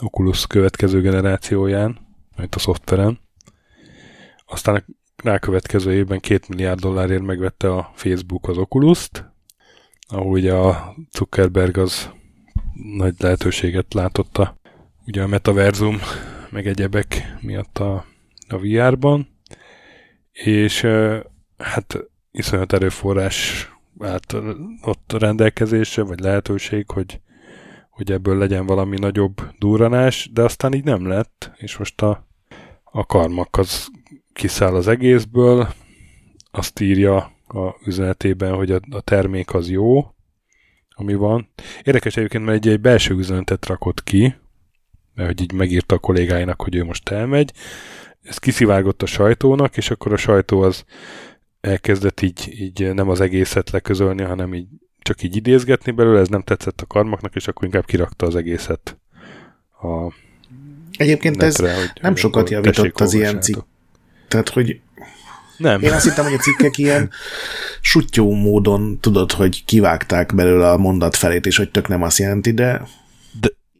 Oculus 0.00 0.46
következő 0.46 1.00
generációján, 1.00 1.98
majd 2.36 2.48
a 2.54 2.58
szoftveren. 2.58 3.20
Aztán 4.46 4.74
a 4.74 4.84
rákövetkező 5.16 5.92
évben 5.92 6.20
két 6.20 6.48
milliárd 6.48 6.80
dollárért 6.80 7.22
megvette 7.22 7.72
a 7.72 7.92
Facebook 7.94 8.48
az 8.48 8.58
Oculus-t, 8.58 9.30
ahol 10.08 10.32
ugye 10.32 10.54
a 10.54 10.94
Zuckerberg 11.12 11.76
az 11.76 12.10
nagy 12.96 13.14
lehetőséget 13.18 13.94
látotta 13.94 14.56
ugye 15.06 15.22
a 15.22 15.26
metaverzum 15.26 15.98
meg 16.50 16.66
egyebek 16.66 17.36
miatt 17.40 17.78
a, 17.78 18.10
a 18.52 18.58
VR-ban, 18.58 19.28
és 20.32 20.86
hát 21.58 21.98
iszonyat 22.30 22.72
erőforrás 22.72 23.70
állt 23.98 24.36
ott 24.82 25.12
rendelkezésre, 25.18 26.02
vagy 26.02 26.20
lehetőség, 26.20 26.90
hogy, 26.90 27.20
hogy 27.90 28.12
ebből 28.12 28.38
legyen 28.38 28.66
valami 28.66 28.98
nagyobb 28.98 29.42
durranás, 29.58 30.30
de 30.32 30.42
aztán 30.42 30.74
így 30.74 30.84
nem 30.84 31.06
lett, 31.06 31.50
és 31.56 31.76
most 31.76 32.02
a, 32.02 32.26
a 32.84 33.06
karmak 33.06 33.56
az 33.56 33.88
kiszáll 34.32 34.74
az 34.74 34.88
egészből, 34.88 35.68
azt 36.50 36.80
írja 36.80 37.16
a 37.46 37.74
üzenetében, 37.84 38.54
hogy 38.54 38.70
a, 38.70 38.80
a 38.90 39.00
termék 39.00 39.54
az 39.54 39.70
jó, 39.70 40.14
ami 40.90 41.14
van. 41.14 41.48
Érdekes 41.82 42.16
egyébként, 42.16 42.44
mert 42.44 42.64
egy, 42.64 42.72
egy 42.72 42.80
belső 42.80 43.14
üzenetet 43.14 43.66
rakott 43.66 44.02
ki, 44.02 44.34
mert 45.14 45.28
hogy 45.28 45.40
így 45.40 45.52
megírta 45.52 45.94
a 45.94 45.98
kollégáinak, 45.98 46.62
hogy 46.62 46.74
ő 46.74 46.84
most 46.84 47.08
elmegy. 47.08 47.52
Ez 48.22 48.38
kiszivárgott 48.38 49.02
a 49.02 49.06
sajtónak, 49.06 49.76
és 49.76 49.90
akkor 49.90 50.12
a 50.12 50.16
sajtó 50.16 50.60
az 50.60 50.84
elkezdett 51.60 52.20
így, 52.20 52.48
így 52.60 52.94
nem 52.94 53.08
az 53.08 53.20
egészet 53.20 53.70
leközölni, 53.70 54.22
hanem 54.22 54.54
így 54.54 54.68
csak 54.98 55.22
így 55.22 55.36
idézgetni 55.36 55.92
belőle, 55.92 56.20
ez 56.20 56.28
nem 56.28 56.42
tetszett 56.42 56.80
a 56.80 56.86
karmaknak, 56.86 57.34
és 57.34 57.48
akkor 57.48 57.64
inkább 57.64 57.84
kirakta 57.84 58.26
az 58.26 58.36
egészet 58.36 58.96
a 59.82 60.12
Egyébként 60.96 61.36
netre, 61.36 61.68
ez 61.68 61.78
hogy, 61.78 61.90
nem 62.00 62.16
sokat 62.16 62.50
javított 62.50 63.00
az 63.00 63.14
ilyen 63.14 63.40
cikk 63.40 63.58
Tehát, 64.28 64.48
hogy 64.48 64.80
Nem. 65.56 65.82
én 65.82 65.92
azt 65.92 66.04
hittem, 66.04 66.24
hogy 66.24 66.34
a 66.34 66.38
cikkek 66.38 66.78
ilyen 66.78 67.10
sutyó 67.80 68.34
módon 68.34 68.98
tudod, 69.00 69.32
hogy 69.32 69.64
kivágták 69.64 70.34
belőle 70.34 70.70
a 70.70 70.76
mondat 70.76 71.16
felét, 71.16 71.46
és 71.46 71.56
hogy 71.56 71.70
tök 71.70 71.88
nem 71.88 72.02
azt 72.02 72.18
jelenti, 72.18 72.52
de 72.52 72.82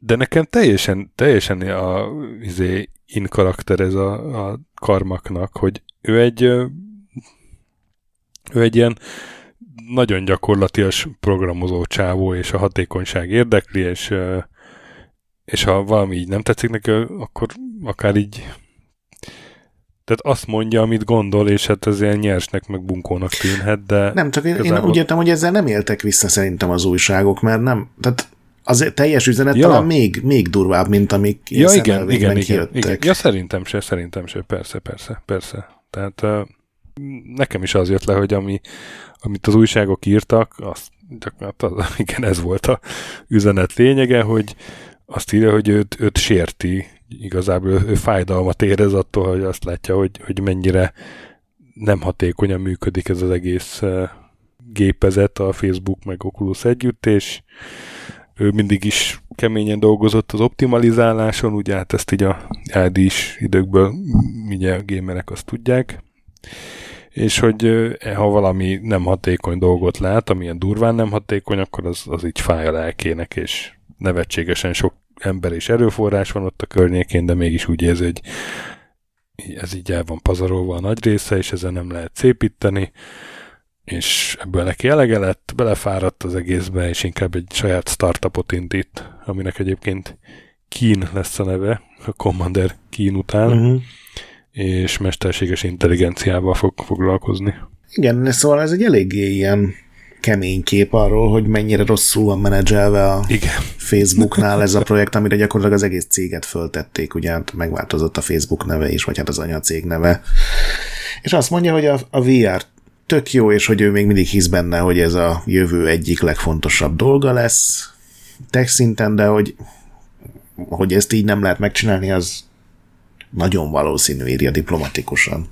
De, 0.04 0.16
nekem 0.16 0.44
teljesen, 0.44 1.12
teljesen 1.14 1.60
a 1.60 2.06
izé, 2.40 2.88
in 3.06 3.26
karakter 3.26 3.80
ez 3.80 3.94
a, 3.94 4.48
a 4.48 4.60
karmaknak, 4.74 5.56
hogy 5.56 5.82
ő 6.00 6.20
egy 6.20 6.42
ő 8.52 8.60
egy 8.62 8.76
ilyen 8.76 8.98
nagyon 9.88 10.24
gyakorlatias 10.24 11.08
programozó 11.20 11.84
csávó, 11.84 12.34
és 12.34 12.52
a 12.52 12.58
hatékonyság 12.58 13.30
érdekli, 13.30 13.80
és, 13.80 14.14
és 15.44 15.64
ha 15.64 15.84
valami 15.84 16.16
így 16.16 16.28
nem 16.28 16.42
tetszik 16.42 16.70
neki, 16.70 16.90
akkor 16.90 17.48
akár 17.82 18.16
így 18.16 18.48
tehát 20.04 20.36
azt 20.36 20.46
mondja, 20.46 20.82
amit 20.82 21.04
gondol, 21.04 21.48
és 21.48 21.66
hát 21.66 21.86
ez 21.86 22.00
ilyen 22.00 22.18
nyersnek, 22.18 22.66
meg 22.66 22.84
bunkónak 22.84 23.30
tűnhet, 23.30 23.86
de 23.86 24.12
nem, 24.12 24.30
csak 24.30 24.44
én, 24.44 24.54
én 24.54 24.64
igazából- 24.64 24.88
úgy 24.88 24.96
értem, 24.96 25.16
hogy 25.16 25.28
ezzel 25.30 25.50
nem 25.50 25.66
éltek 25.66 26.00
vissza 26.02 26.28
szerintem 26.28 26.70
az 26.70 26.84
újságok, 26.84 27.40
mert 27.40 27.62
nem, 27.62 27.90
tehát 28.00 28.28
az 28.64 28.92
teljes 28.94 29.26
üzenet 29.26 29.56
Ja. 29.56 29.66
talán 29.66 29.84
még, 29.84 30.20
még 30.22 30.48
durvább, 30.48 30.88
mint 30.88 31.12
amik 31.12 31.50
Ja, 31.50 31.72
igen, 31.72 32.10
igen, 32.10 32.36
igen, 32.36 32.68
igen. 32.72 32.98
Ja, 33.00 33.14
szerintem 33.14 33.64
se, 33.64 33.80
szerintem 33.80 34.26
se, 34.26 34.40
persze, 34.40 34.78
persze, 34.78 35.22
persze. 35.26 35.68
Tehát 35.90 36.22
uh, 36.22 36.40
nekem 37.34 37.62
is 37.62 37.74
az 37.74 37.90
jött 37.90 38.04
le, 38.04 38.14
hogy 38.14 38.34
ami, 38.34 38.60
amit 39.20 39.46
az 39.46 39.54
újságok 39.54 40.06
írtak, 40.06 40.54
azt, 40.56 40.88
hát 41.38 41.62
az, 41.62 41.86
igen, 41.98 42.24
ez 42.24 42.40
volt 42.40 42.66
a 42.66 42.80
üzenet 43.28 43.74
lényege, 43.74 44.22
hogy 44.22 44.56
azt 45.06 45.32
írja, 45.32 45.52
hogy 45.52 45.68
őt, 45.68 45.96
őt 46.00 46.18
sérti, 46.18 46.86
igazából 47.08 47.70
ő, 47.70 47.82
ő 47.86 47.94
fájdalmat 47.94 48.62
érez 48.62 48.92
attól, 48.92 49.28
hogy 49.28 49.42
azt 49.42 49.64
látja, 49.64 49.96
hogy, 49.96 50.20
hogy 50.24 50.40
mennyire 50.40 50.92
nem 51.74 52.00
hatékonyan 52.00 52.60
működik 52.60 53.08
ez 53.08 53.22
az 53.22 53.30
egész 53.30 53.82
uh, 53.82 54.08
gépezet, 54.72 55.38
a 55.38 55.52
Facebook 55.52 56.04
meg 56.04 56.24
Oculus 56.24 56.64
együtt, 56.64 57.06
és 57.06 57.42
ő 58.36 58.50
mindig 58.50 58.84
is 58.84 59.22
keményen 59.34 59.80
dolgozott 59.80 60.32
az 60.32 60.40
optimalizáláson, 60.40 61.52
ugye 61.52 61.74
hát 61.74 61.92
ezt 61.92 62.12
így 62.12 62.22
a 62.22 62.48
ID-s 62.86 63.36
időkből 63.40 63.92
ugye 64.48 64.74
a 64.74 64.82
gamerek 64.86 65.30
azt 65.30 65.46
tudják, 65.46 66.02
és 67.10 67.38
hogy 67.38 67.64
ö, 67.64 67.92
ha 68.14 68.28
valami 68.28 68.78
nem 68.82 69.02
hatékony 69.02 69.58
dolgot 69.58 69.98
lát, 69.98 70.30
amilyen 70.30 70.58
durván 70.58 70.94
nem 70.94 71.10
hatékony, 71.10 71.58
akkor 71.58 71.86
az, 71.86 72.04
az 72.06 72.24
így 72.24 72.40
fáj 72.40 72.66
a 72.66 72.72
lelkének, 72.72 73.36
és 73.36 73.72
nevetségesen 73.98 74.72
sok 74.72 74.94
ember 75.14 75.52
és 75.52 75.68
erőforrás 75.68 76.30
van 76.32 76.44
ott 76.44 76.62
a 76.62 76.66
környékén, 76.66 77.26
de 77.26 77.34
mégis 77.34 77.68
úgy 77.68 77.82
érzi, 77.82 78.04
hogy 78.04 78.20
ez 79.56 79.74
így 79.74 79.92
el 79.92 80.04
van 80.04 80.18
pazarolva 80.22 80.76
a 80.76 80.80
nagy 80.80 81.04
része, 81.04 81.36
és 81.36 81.52
ezzel 81.52 81.70
nem 81.70 81.90
lehet 81.90 82.10
szépíteni, 82.14 82.92
és 83.84 84.36
ebből 84.40 84.64
neki 84.64 84.88
elege 84.88 85.18
lett, 85.18 85.52
belefáradt 85.56 86.22
az 86.22 86.34
egészbe, 86.34 86.88
és 86.88 87.02
inkább 87.02 87.34
egy 87.34 87.46
saját 87.52 87.88
startupot 87.88 88.52
indít, 88.52 89.08
aminek 89.24 89.58
egyébként 89.58 90.18
Keen 90.68 91.08
lesz 91.12 91.38
a 91.38 91.44
neve, 91.44 91.82
a 92.06 92.12
Commander 92.12 92.76
Keen 92.90 93.14
után, 93.14 93.52
uh-huh. 93.52 93.82
És 94.52 94.98
mesterséges 94.98 95.62
intelligenciával 95.62 96.54
fog 96.54 96.74
foglalkozni. 96.84 97.54
Igen, 97.94 98.32
szóval 98.32 98.60
ez 98.60 98.70
egy 98.70 98.82
eléggé 98.82 99.30
ilyen 99.30 99.74
kemény 100.20 100.62
kép 100.62 100.92
arról, 100.92 101.30
hogy 101.30 101.46
mennyire 101.46 101.84
rosszul 101.84 102.24
van 102.24 102.38
menedzselve 102.38 103.12
a 103.12 103.24
Igen. 103.28 103.60
Facebooknál 103.76 104.62
ez 104.62 104.74
a 104.74 104.82
projekt, 104.82 105.14
amire 105.14 105.36
gyakorlatilag 105.36 105.78
az 105.78 105.84
egész 105.84 106.06
céget 106.06 106.44
föltették, 106.44 107.14
ugye 107.14 107.30
hát 107.30 107.52
megváltozott 107.52 108.16
a 108.16 108.20
Facebook 108.20 108.66
neve 108.66 108.90
is, 108.90 109.04
vagy 109.04 109.16
hát 109.16 109.28
az 109.28 109.38
anyacég 109.38 109.84
neve. 109.84 110.22
És 111.22 111.32
azt 111.32 111.50
mondja, 111.50 111.72
hogy 111.72 111.86
a, 111.86 112.00
a 112.10 112.22
VR 112.22 112.62
tök 113.12 113.32
jó, 113.32 113.52
és 113.52 113.66
hogy 113.66 113.80
ő 113.80 113.90
még 113.90 114.06
mindig 114.06 114.26
hisz 114.26 114.46
benne, 114.46 114.78
hogy 114.78 114.98
ez 114.98 115.14
a 115.14 115.42
jövő 115.46 115.88
egyik 115.88 116.20
legfontosabb 116.20 116.96
dolga 116.96 117.32
lesz 117.32 117.90
tech 118.50 118.68
szinten, 118.68 119.16
de 119.16 119.26
hogy, 119.26 119.54
hogy 120.54 120.92
ezt 120.92 121.12
így 121.12 121.24
nem 121.24 121.42
lehet 121.42 121.58
megcsinálni, 121.58 122.10
az 122.10 122.44
nagyon 123.30 123.70
valószínű, 123.70 124.26
írja 124.26 124.50
diplomatikusan. 124.50 125.48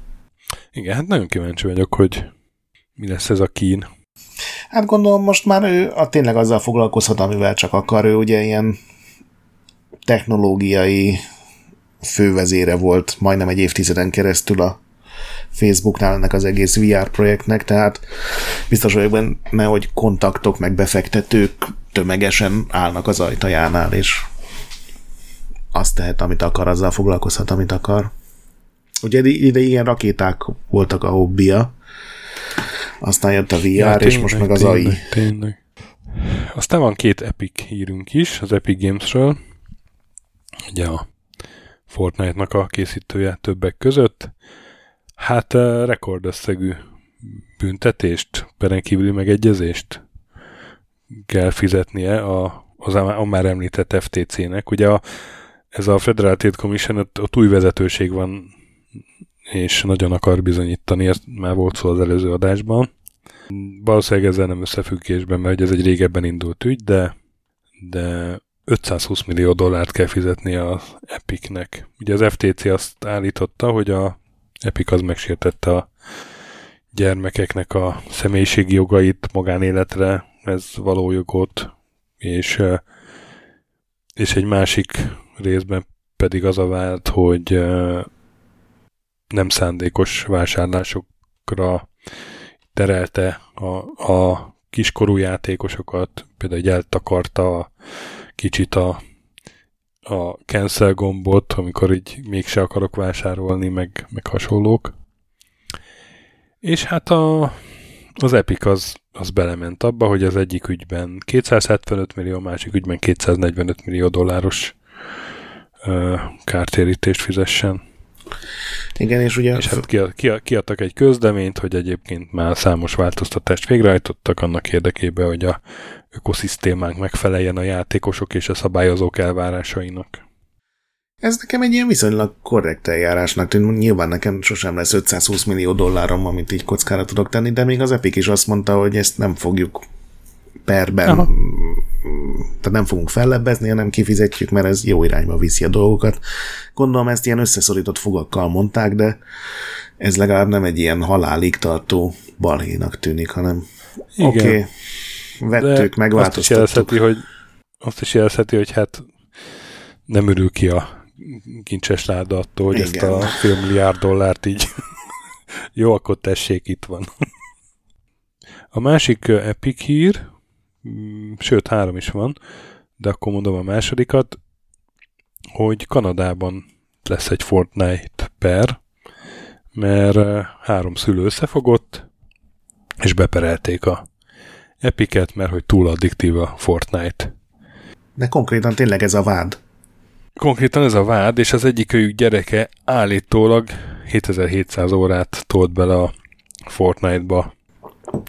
Igen, 0.73 0.95
hát 0.95 1.07
nagyon 1.07 1.27
kíváncsi 1.27 1.66
vagyok, 1.66 1.95
hogy 1.95 2.24
mi 2.95 3.09
lesz 3.09 3.31
ez 3.31 3.41
a 3.41 3.47
Keen. 3.47 3.87
Hát 4.69 4.87
gondolom 4.87 5.23
most 5.23 5.45
már 5.45 5.62
ő 5.62 5.91
a, 5.91 6.09
tényleg 6.09 6.37
azzal 6.37 6.59
foglalkozhat, 6.59 7.20
amivel 7.20 7.55
csak 7.55 7.73
akar. 7.73 8.05
Ő 8.05 8.15
ugye 8.15 8.43
ilyen 8.43 8.78
technológiai 10.05 11.19
fővezére 12.03 12.77
volt 12.77 13.16
majdnem 13.19 13.49
egy 13.49 13.59
évtizeden 13.59 14.11
keresztül 14.11 14.61
a 14.61 14.81
Facebooknál 15.51 16.14
ennek 16.14 16.32
az 16.32 16.44
egész 16.44 16.77
VR 16.77 17.09
projektnek, 17.09 17.64
tehát 17.64 18.01
biztos 18.68 18.93
vagyok 18.94 19.10
benne, 19.10 19.64
hogy 19.64 19.93
kontaktok 19.94 20.59
meg 20.59 20.74
befektetők 20.74 21.52
tömegesen 21.93 22.64
állnak 22.68 23.06
az 23.06 23.20
ajtajánál, 23.20 23.93
és 23.93 24.24
azt 25.72 25.94
tehet, 25.94 26.20
amit 26.20 26.43
akar, 26.43 26.68
azzal 26.68 26.90
foglalkozhat, 26.90 27.51
amit 27.51 27.72
akar. 27.72 28.10
Ugye 29.02 29.20
ide 29.22 29.60
ilyen 29.60 29.85
rakéták 29.85 30.43
voltak 30.68 31.05
a 31.05 31.09
hobbija, 31.09 31.72
aztán 33.01 33.32
jött 33.32 33.52
a 33.52 33.59
VR, 33.59 33.64
ja, 33.64 33.94
és 33.94 34.18
most 34.18 34.39
meg 34.39 34.51
az 34.51 34.62
AI. 34.62 34.82
tényleg, 34.82 35.09
Tényleg. 35.10 35.64
Aztán 36.55 36.81
van 36.81 36.94
két 36.94 37.20
Epic 37.20 37.60
hírünk 37.60 38.14
is, 38.14 38.40
az 38.40 38.52
Epic 38.52 38.81
Gamesről. 38.81 39.39
Ugye 40.70 40.86
a 40.86 41.09
Fortnite-nak 41.86 42.52
a 42.52 42.66
készítője 42.66 43.39
többek 43.40 43.77
között. 43.78 44.32
Hát 45.21 45.53
rekordösszegű 45.85 46.73
büntetést, 47.59 48.47
peren 48.59 48.81
kívüli 48.81 49.11
megegyezést 49.11 50.09
kell 51.27 51.51
fizetnie 51.51 52.21
a, 52.21 52.65
az 52.77 52.95
a 52.95 53.25
már 53.25 53.45
említett 53.45 53.97
FTC-nek. 54.03 54.71
Ugye 54.71 54.89
a, 54.89 55.01
ez 55.69 55.89
a 55.89 55.99
Federal 55.99 56.37
Trade 56.37 56.57
Commission, 56.57 56.97
ott, 56.97 57.21
ott 57.21 57.37
új 57.37 57.49
vezetőség 57.49 58.11
van, 58.11 58.45
és 59.53 59.83
nagyon 59.83 60.13
akar 60.13 60.43
bizonyítani, 60.43 61.07
ezt 61.07 61.23
már 61.27 61.55
volt 61.55 61.77
szó 61.77 61.91
az 61.91 62.01
előző 62.01 62.33
adásban. 62.33 62.91
Valószínűleg 63.85 64.31
ezzel 64.31 64.47
nem 64.47 64.61
összefüggésben, 64.61 65.41
mert 65.41 65.61
ez 65.61 65.71
egy 65.71 65.85
régebben 65.85 66.25
indult 66.25 66.65
ügy, 66.65 66.85
de, 66.85 67.17
de 67.91 68.39
520 68.65 69.25
millió 69.25 69.53
dollárt 69.53 69.91
kell 69.91 70.07
fizetni 70.07 70.55
az 70.55 70.97
Epicnek. 71.01 71.89
Ugye 71.99 72.13
az 72.13 72.33
FTC 72.33 72.65
azt 72.65 73.05
állította, 73.05 73.71
hogy 73.71 73.91
a 73.91 74.20
Epic 74.61 74.93
az 74.93 75.01
megsértette 75.01 75.77
a 75.77 75.91
gyermekeknek 76.91 77.74
a 77.74 78.03
személyiségi 78.11 78.74
jogait, 78.74 79.32
magánéletre, 79.32 80.24
ez 80.45 80.70
való 80.77 81.11
jogot, 81.11 81.70
és, 82.16 82.62
és 84.15 84.37
egy 84.37 84.45
másik 84.45 84.93
részben 85.37 85.87
pedig 86.16 86.45
az 86.45 86.59
a 86.59 86.66
vált, 86.66 87.09
hogy 87.09 87.53
nem 89.27 89.49
szándékos 89.49 90.23
vásárlásokra 90.24 91.89
terelte 92.74 93.41
a, 93.55 94.03
a 94.12 94.55
kiskorú 94.70 95.16
játékosokat, 95.16 96.27
például 96.37 96.70
eltakarta 96.70 97.73
kicsit 98.35 98.74
a, 98.74 99.01
a 100.01 100.31
cancel 100.31 100.94
gombot, 100.94 101.52
amikor 101.52 101.93
így 101.93 102.20
mégse 102.28 102.60
akarok 102.60 102.97
vásárolni, 102.97 103.68
meg, 103.68 104.06
meg 104.09 104.27
hasonlók. 104.27 104.94
És 106.60 106.85
hát 106.85 107.10
a, 107.10 107.52
az 108.14 108.32
Epic 108.32 108.66
az, 108.66 108.94
az 109.12 109.31
belement 109.31 109.82
abba, 109.82 110.06
hogy 110.06 110.24
az 110.24 110.36
egyik 110.36 110.68
ügyben 110.68 111.18
275 111.24 112.16
millió, 112.16 112.36
a 112.36 112.40
másik 112.40 112.74
ügyben 112.74 112.98
245 112.98 113.86
millió 113.86 114.09
dolláros 114.09 114.74
ö, 115.85 116.16
kártérítést 116.44 117.20
fizessen. 117.20 117.82
Igen, 118.98 119.20
és 119.20 119.36
ugye 119.36 119.56
És 119.56 119.66
hát 119.66 119.86
ki, 119.86 119.98
ki, 120.14 120.31
kiadtak 120.43 120.81
egy 120.81 120.93
közleményt, 120.93 121.59
hogy 121.59 121.74
egyébként 121.74 122.32
már 122.32 122.56
számos 122.56 122.94
változtatást 122.94 123.68
végrehajtottak 123.68 124.40
annak 124.40 124.72
érdekében, 124.72 125.27
hogy 125.27 125.44
a 125.44 125.60
ökoszisztémánk 126.16 126.99
megfeleljen 126.99 127.57
a 127.57 127.62
játékosok 127.62 128.35
és 128.35 128.49
a 128.49 128.55
szabályozók 128.55 129.19
elvárásainak. 129.19 130.07
ez 131.23 131.37
nekem 131.41 131.62
egy 131.62 131.73
ilyen 131.73 131.87
viszonylag 131.87 132.35
korrekt 132.43 132.89
eljárásnak 132.89 133.49
tűnt. 133.49 133.78
Nyilván 133.78 134.09
nekem 134.09 134.43
sosem 134.43 134.77
lesz 134.77 134.93
520 134.93 135.45
millió 135.45 135.73
dollárom, 135.73 136.27
amit 136.27 136.53
így 136.53 136.65
kockára 136.65 137.05
tudok 137.05 137.28
tenni, 137.28 137.51
de 137.51 137.65
még 137.65 137.81
az 137.81 137.93
Epic 137.93 138.16
is 138.16 138.28
azt 138.28 138.47
mondta, 138.47 138.78
hogy 138.78 138.97
ezt 138.97 139.19
nem 139.19 139.35
fogjuk 139.35 139.81
perben, 140.65 141.09
Aha. 141.09 141.28
tehát 142.43 142.70
nem 142.70 142.85
fogunk 142.85 143.09
fellebbezni, 143.09 143.69
hanem 143.69 143.91
kifizetjük, 143.91 144.51
mert 144.51 144.66
ez 144.66 144.85
jó 144.85 145.05
irányba 145.05 145.37
viszi 145.37 145.65
a 145.65 145.69
dolgokat. 145.69 146.19
Gondolom 146.74 147.09
ezt 147.09 147.27
ilyen 147.27 147.39
összeszorított 147.39 147.99
fogakkal 147.99 148.49
mondták, 148.49 148.95
de 148.95 149.19
ez 149.97 150.16
legalább 150.16 150.49
nem 150.49 150.65
egy 150.65 150.78
ilyen 150.78 151.03
halálig 151.03 151.57
tartó 151.57 152.15
balhénak 152.39 152.99
tűnik, 152.99 153.31
hanem 153.31 153.66
oké, 154.16 154.39
okay, 154.39 154.65
De 155.41 155.49
vettük, 155.49 155.79
azt 155.79 155.91
is 155.91 155.97
megváltoztattuk. 155.97 156.51
jelezheti, 156.51 156.99
hogy, 156.99 157.17
azt 157.79 158.01
is 158.01 158.15
jelezheti, 158.15 158.57
hogy 158.57 158.71
hát 158.71 159.03
nem 160.05 160.29
örül 160.29 160.51
ki 160.51 160.69
a 160.69 161.05
kincses 161.62 162.05
láda 162.05 162.39
attól, 162.39 162.67
hogy 162.67 162.75
Igen. 162.75 162.87
ezt 162.87 163.03
a 163.03 163.21
fél 163.21 163.61
milliárd 163.61 163.99
dollárt 163.99 164.47
így 164.47 164.69
jó, 165.73 165.95
akkor 165.95 166.17
tessék, 166.17 166.69
itt 166.69 166.85
van. 166.85 167.05
A 168.69 168.81
másik 168.81 169.29
Epic 169.29 169.81
hír, 169.81 170.27
mm, 170.89 171.33
sőt 171.39 171.69
három 171.69 171.97
is 171.97 172.09
van, 172.09 172.39
de 172.97 173.09
akkor 173.09 173.33
mondom 173.33 173.55
a 173.55 173.62
másodikat, 173.62 174.39
hogy 175.53 175.87
Kanadában 175.87 176.65
lesz 177.03 177.31
egy 177.31 177.43
Fortnite 177.43 178.31
per, 178.39 178.81
mert 179.73 180.47
három 180.61 180.95
szülő 180.95 181.25
összefogott, 181.25 182.09
és 182.97 183.12
beperelték 183.12 183.87
a 183.87 184.10
Epicet, 184.81 185.35
mert 185.35 185.51
hogy 185.51 185.65
túl 185.65 185.89
addiktív 185.89 186.36
a 186.36 186.55
Fortnite. 186.57 187.35
De 188.15 188.27
konkrétan 188.27 188.74
tényleg 188.74 189.02
ez 189.02 189.15
a 189.15 189.23
vád. 189.23 189.59
Konkrétan 190.35 190.82
ez 190.82 190.94
a 190.94 191.05
vád, 191.05 191.39
és 191.39 191.52
az 191.52 191.65
egyik 191.65 191.93
őjük 191.93 192.16
gyereke 192.16 192.69
állítólag 192.85 193.69
7700 194.07 194.93
órát 194.93 195.44
tolt 195.47 195.73
bele 195.73 195.94
a 195.94 196.12
Fortnite-ba 196.66 197.55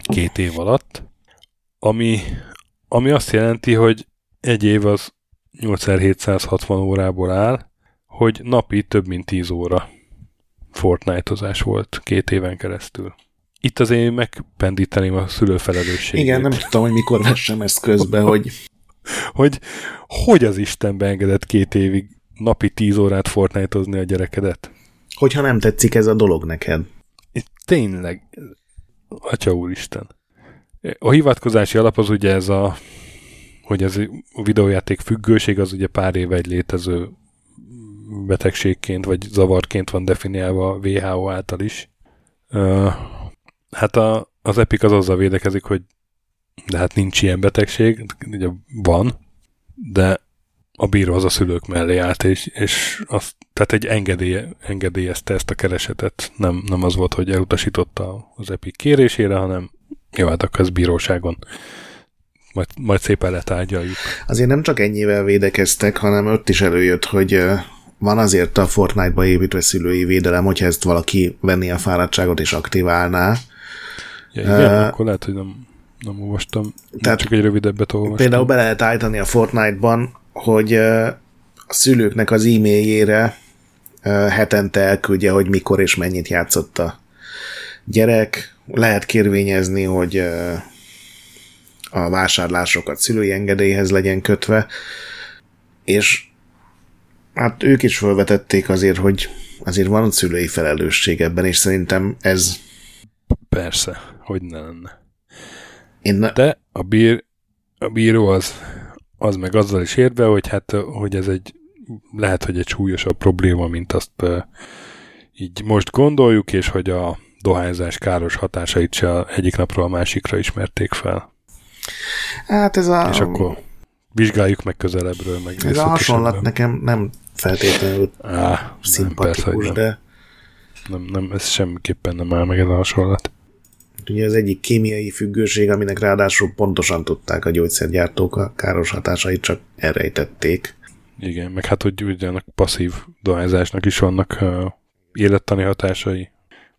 két 0.01 0.37
év 0.37 0.59
alatt, 0.59 1.03
ami, 1.79 2.19
ami 2.87 3.09
azt 3.09 3.31
jelenti, 3.31 3.73
hogy 3.73 4.05
egy 4.39 4.63
év 4.63 4.85
az 4.85 5.13
8760 5.59 6.79
órából 6.79 7.31
áll, 7.31 7.69
hogy 8.05 8.41
napi 8.43 8.83
több 8.83 9.07
mint 9.07 9.25
10 9.25 9.49
óra 9.49 9.89
Fortnite-ozás 10.71 11.61
volt 11.61 11.99
két 12.03 12.31
éven 12.31 12.57
keresztül. 12.57 13.15
Itt 13.61 13.79
azért 13.79 14.13
megpendíteném 14.13 15.15
a 15.15 15.27
szülő 15.27 15.57
felelősségét. 15.57 16.25
Igen, 16.25 16.41
nem 16.41 16.51
tudtam, 16.51 16.81
hogy 16.81 16.91
mikor 16.91 17.21
vessem 17.21 17.61
ezt 17.61 17.81
közbe, 17.81 18.19
hogy 18.19 18.51
hogy 19.33 19.59
hogy 20.07 20.43
az 20.43 20.57
Istenbe 20.57 21.05
engedett 21.05 21.45
két 21.45 21.75
évig 21.75 22.07
napi 22.33 22.69
10 22.69 22.97
órát 22.97 23.27
Fortnite-ozni 23.27 23.97
a 23.99 24.03
gyerekedet? 24.03 24.71
hogyha 25.21 25.41
nem 25.41 25.59
tetszik 25.59 25.95
ez 25.95 26.07
a 26.07 26.13
dolog 26.13 26.45
neked. 26.45 26.81
Itt 27.31 27.51
tényleg, 27.65 28.21
atya 29.07 29.51
úristen. 29.51 30.09
A 30.99 31.11
hivatkozási 31.11 31.77
alap 31.77 31.97
az 31.97 32.09
ugye 32.09 32.33
ez 32.33 32.49
a, 32.49 32.77
hogy 33.63 33.83
ez 33.83 33.97
a 34.33 34.43
videójáték 34.43 34.99
függőség 34.99 35.59
az 35.59 35.73
ugye 35.73 35.87
pár 35.87 36.15
éve 36.15 36.35
egy 36.35 36.45
létező 36.45 37.09
betegségként 38.27 39.05
vagy 39.05 39.21
zavarként 39.21 39.89
van 39.89 40.05
definiálva 40.05 40.69
a 40.69 40.77
WHO 40.77 41.29
által 41.29 41.59
is. 41.59 41.89
Ö, 42.49 42.89
Hát 43.71 43.95
a, 43.95 44.31
az 44.41 44.57
Epic 44.57 44.83
az 44.83 44.91
azzal 44.91 45.17
védekezik, 45.17 45.63
hogy 45.63 45.81
de 46.67 46.77
hát 46.77 46.95
nincs 46.95 47.21
ilyen 47.21 47.39
betegség, 47.39 48.05
ugye 48.27 48.47
van, 48.83 49.19
de 49.75 50.21
a 50.73 50.87
bíró 50.87 51.13
az 51.13 51.23
a 51.23 51.29
szülők 51.29 51.67
mellé 51.67 51.97
állt, 51.97 52.23
és, 52.23 52.45
és 52.45 53.03
azt, 53.07 53.35
tehát 53.53 53.73
egy 53.73 53.85
engedélye, 53.85 54.49
engedélyezte 54.59 55.33
ezt 55.33 55.49
a 55.49 55.55
keresetet. 55.55 56.31
Nem, 56.37 56.63
nem 56.65 56.83
az 56.83 56.95
volt, 56.95 57.13
hogy 57.13 57.31
elutasította 57.31 58.31
az 58.35 58.51
Epic 58.51 58.75
kérésére, 58.75 59.35
hanem 59.35 59.71
jó, 60.11 60.27
hát 60.27 60.43
akkor 60.43 60.59
ez 60.59 60.69
bíróságon. 60.69 61.37
Majd, 62.53 62.67
majd 62.79 62.99
szépen 62.99 63.31
letárgyaljuk. 63.31 63.95
Azért 64.27 64.49
nem 64.49 64.61
csak 64.61 64.79
ennyivel 64.79 65.23
védekeztek, 65.23 65.97
hanem 65.97 66.25
ott 66.25 66.49
is 66.49 66.61
előjött, 66.61 67.05
hogy 67.05 67.43
van 67.97 68.17
azért 68.17 68.57
a 68.57 68.65
Fortnite-ba 68.65 69.25
építve 69.25 69.61
szülői 69.61 70.05
védelem, 70.05 70.45
hogyha 70.45 70.65
ezt 70.65 70.83
valaki 70.83 71.37
venné 71.41 71.69
a 71.69 71.77
fáradtságot 71.77 72.39
és 72.39 72.53
aktiválná. 72.53 73.35
Ja, 74.33 74.41
igen, 74.41 74.59
Ö, 74.59 74.85
akkor 74.85 75.05
lehet, 75.05 75.23
hogy 75.23 75.33
nem, 75.33 75.67
nem 75.99 76.21
olvastam. 76.21 76.73
Tehát 76.99 77.19
csak 77.19 77.31
egy 77.31 77.41
rövidebbet 77.41 77.93
olvastam. 77.93 78.17
Például 78.17 78.45
be 78.45 78.55
lehet 78.55 78.81
állítani 78.81 79.19
a 79.19 79.25
Fortnite-ban, 79.25 80.17
hogy 80.33 80.73
a 80.73 81.19
szülőknek 81.67 82.31
az 82.31 82.45
e-mailjére 82.45 83.37
hetente 84.29 84.79
elküldje, 84.79 85.31
hogy 85.31 85.49
mikor 85.49 85.79
és 85.79 85.95
mennyit 85.95 86.27
játszott 86.27 86.79
a 86.79 86.99
gyerek. 87.83 88.55
Lehet 88.67 89.05
kérvényezni, 89.05 89.83
hogy 89.83 90.17
a 91.91 92.09
vásárlásokat 92.09 92.99
szülői 92.99 93.31
engedélyhez 93.31 93.91
legyen 93.91 94.21
kötve, 94.21 94.67
és 95.83 96.23
hát 97.33 97.63
ők 97.63 97.83
is 97.83 97.97
felvetették 97.97 98.69
azért, 98.69 98.97
hogy 98.97 99.29
azért 99.63 99.87
van 99.87 100.11
szülői 100.11 100.47
felelősség 100.47 101.21
ebben, 101.21 101.45
és 101.45 101.57
szerintem 101.57 102.15
ez 102.21 102.55
Persze, 103.49 103.99
hogy 104.31 104.41
ne 104.41 104.59
lenne. 104.59 105.01
én 106.01 106.15
ne, 106.15 106.31
De 106.31 106.59
a, 106.71 106.81
bír, 106.81 107.23
a 107.77 107.87
bíró 107.87 108.27
az, 108.27 108.53
az 109.17 109.35
meg 109.35 109.55
azzal 109.55 109.81
is 109.81 109.95
érve, 109.95 110.25
hogy 110.25 110.47
hát, 110.47 110.71
hogy 110.71 111.15
ez 111.15 111.27
egy 111.27 111.53
lehet, 112.17 112.43
hogy 112.43 112.59
egy 112.59 112.67
súlyosabb 112.67 113.17
probléma, 113.17 113.67
mint 113.67 113.93
azt 113.93 114.11
uh, 114.21 114.43
így 115.33 115.63
most 115.63 115.91
gondoljuk, 115.91 116.53
és 116.53 116.67
hogy 116.67 116.89
a 116.89 117.17
dohányzás 117.41 117.97
káros 117.97 118.35
hatásait 118.35 118.93
se 118.93 119.25
egyik 119.25 119.57
napról 119.57 119.85
a 119.85 119.87
másikra 119.87 120.37
ismerték 120.37 120.93
fel. 120.93 121.33
hát 122.47 122.77
ez 122.77 122.87
a, 122.87 123.09
És 123.11 123.19
akkor 123.19 123.57
vizsgáljuk 124.11 124.63
meg 124.63 124.77
közelebbről, 124.77 125.39
meg 125.45 125.55
ez 125.65 125.77
a 125.77 125.87
hasonlat 125.87 126.41
nekem 126.41 126.79
nem 126.83 127.09
feltétlenül 127.33 128.11
Á, 128.21 128.31
nem, 128.31 128.49
persze, 128.49 128.91
szimpatikus, 128.91 129.65
nem. 129.65 129.73
de 129.73 129.99
Nem, 130.89 131.01
nem, 131.11 131.31
ez 131.31 131.47
semmiképpen 131.47 132.15
nem 132.15 132.33
áll 132.33 132.45
meg 132.45 132.59
ez 132.59 132.67
a 132.67 132.75
hasonlat. 132.75 133.31
Ugye 134.11 134.25
az 134.25 134.33
egyik 134.33 134.59
kémiai 134.59 135.09
függőség, 135.09 135.69
aminek 135.69 135.99
ráadásul 135.99 136.53
pontosan 136.55 137.03
tudták 137.03 137.45
a 137.45 137.49
gyógyszergyártók 137.49 138.35
a 138.35 138.53
káros 138.55 138.89
hatásait, 138.89 139.41
csak 139.41 139.59
elrejtették. 139.75 140.75
Igen, 141.19 141.51
meg 141.51 141.65
hát, 141.65 141.83
hogy 141.83 142.03
ugyanak 142.03 142.45
passzív 142.55 142.93
dohányzásnak 143.21 143.85
is 143.85 143.99
vannak 143.99 144.37
uh, 144.41 144.65
élettani 145.13 145.63
hatásai, 145.63 146.29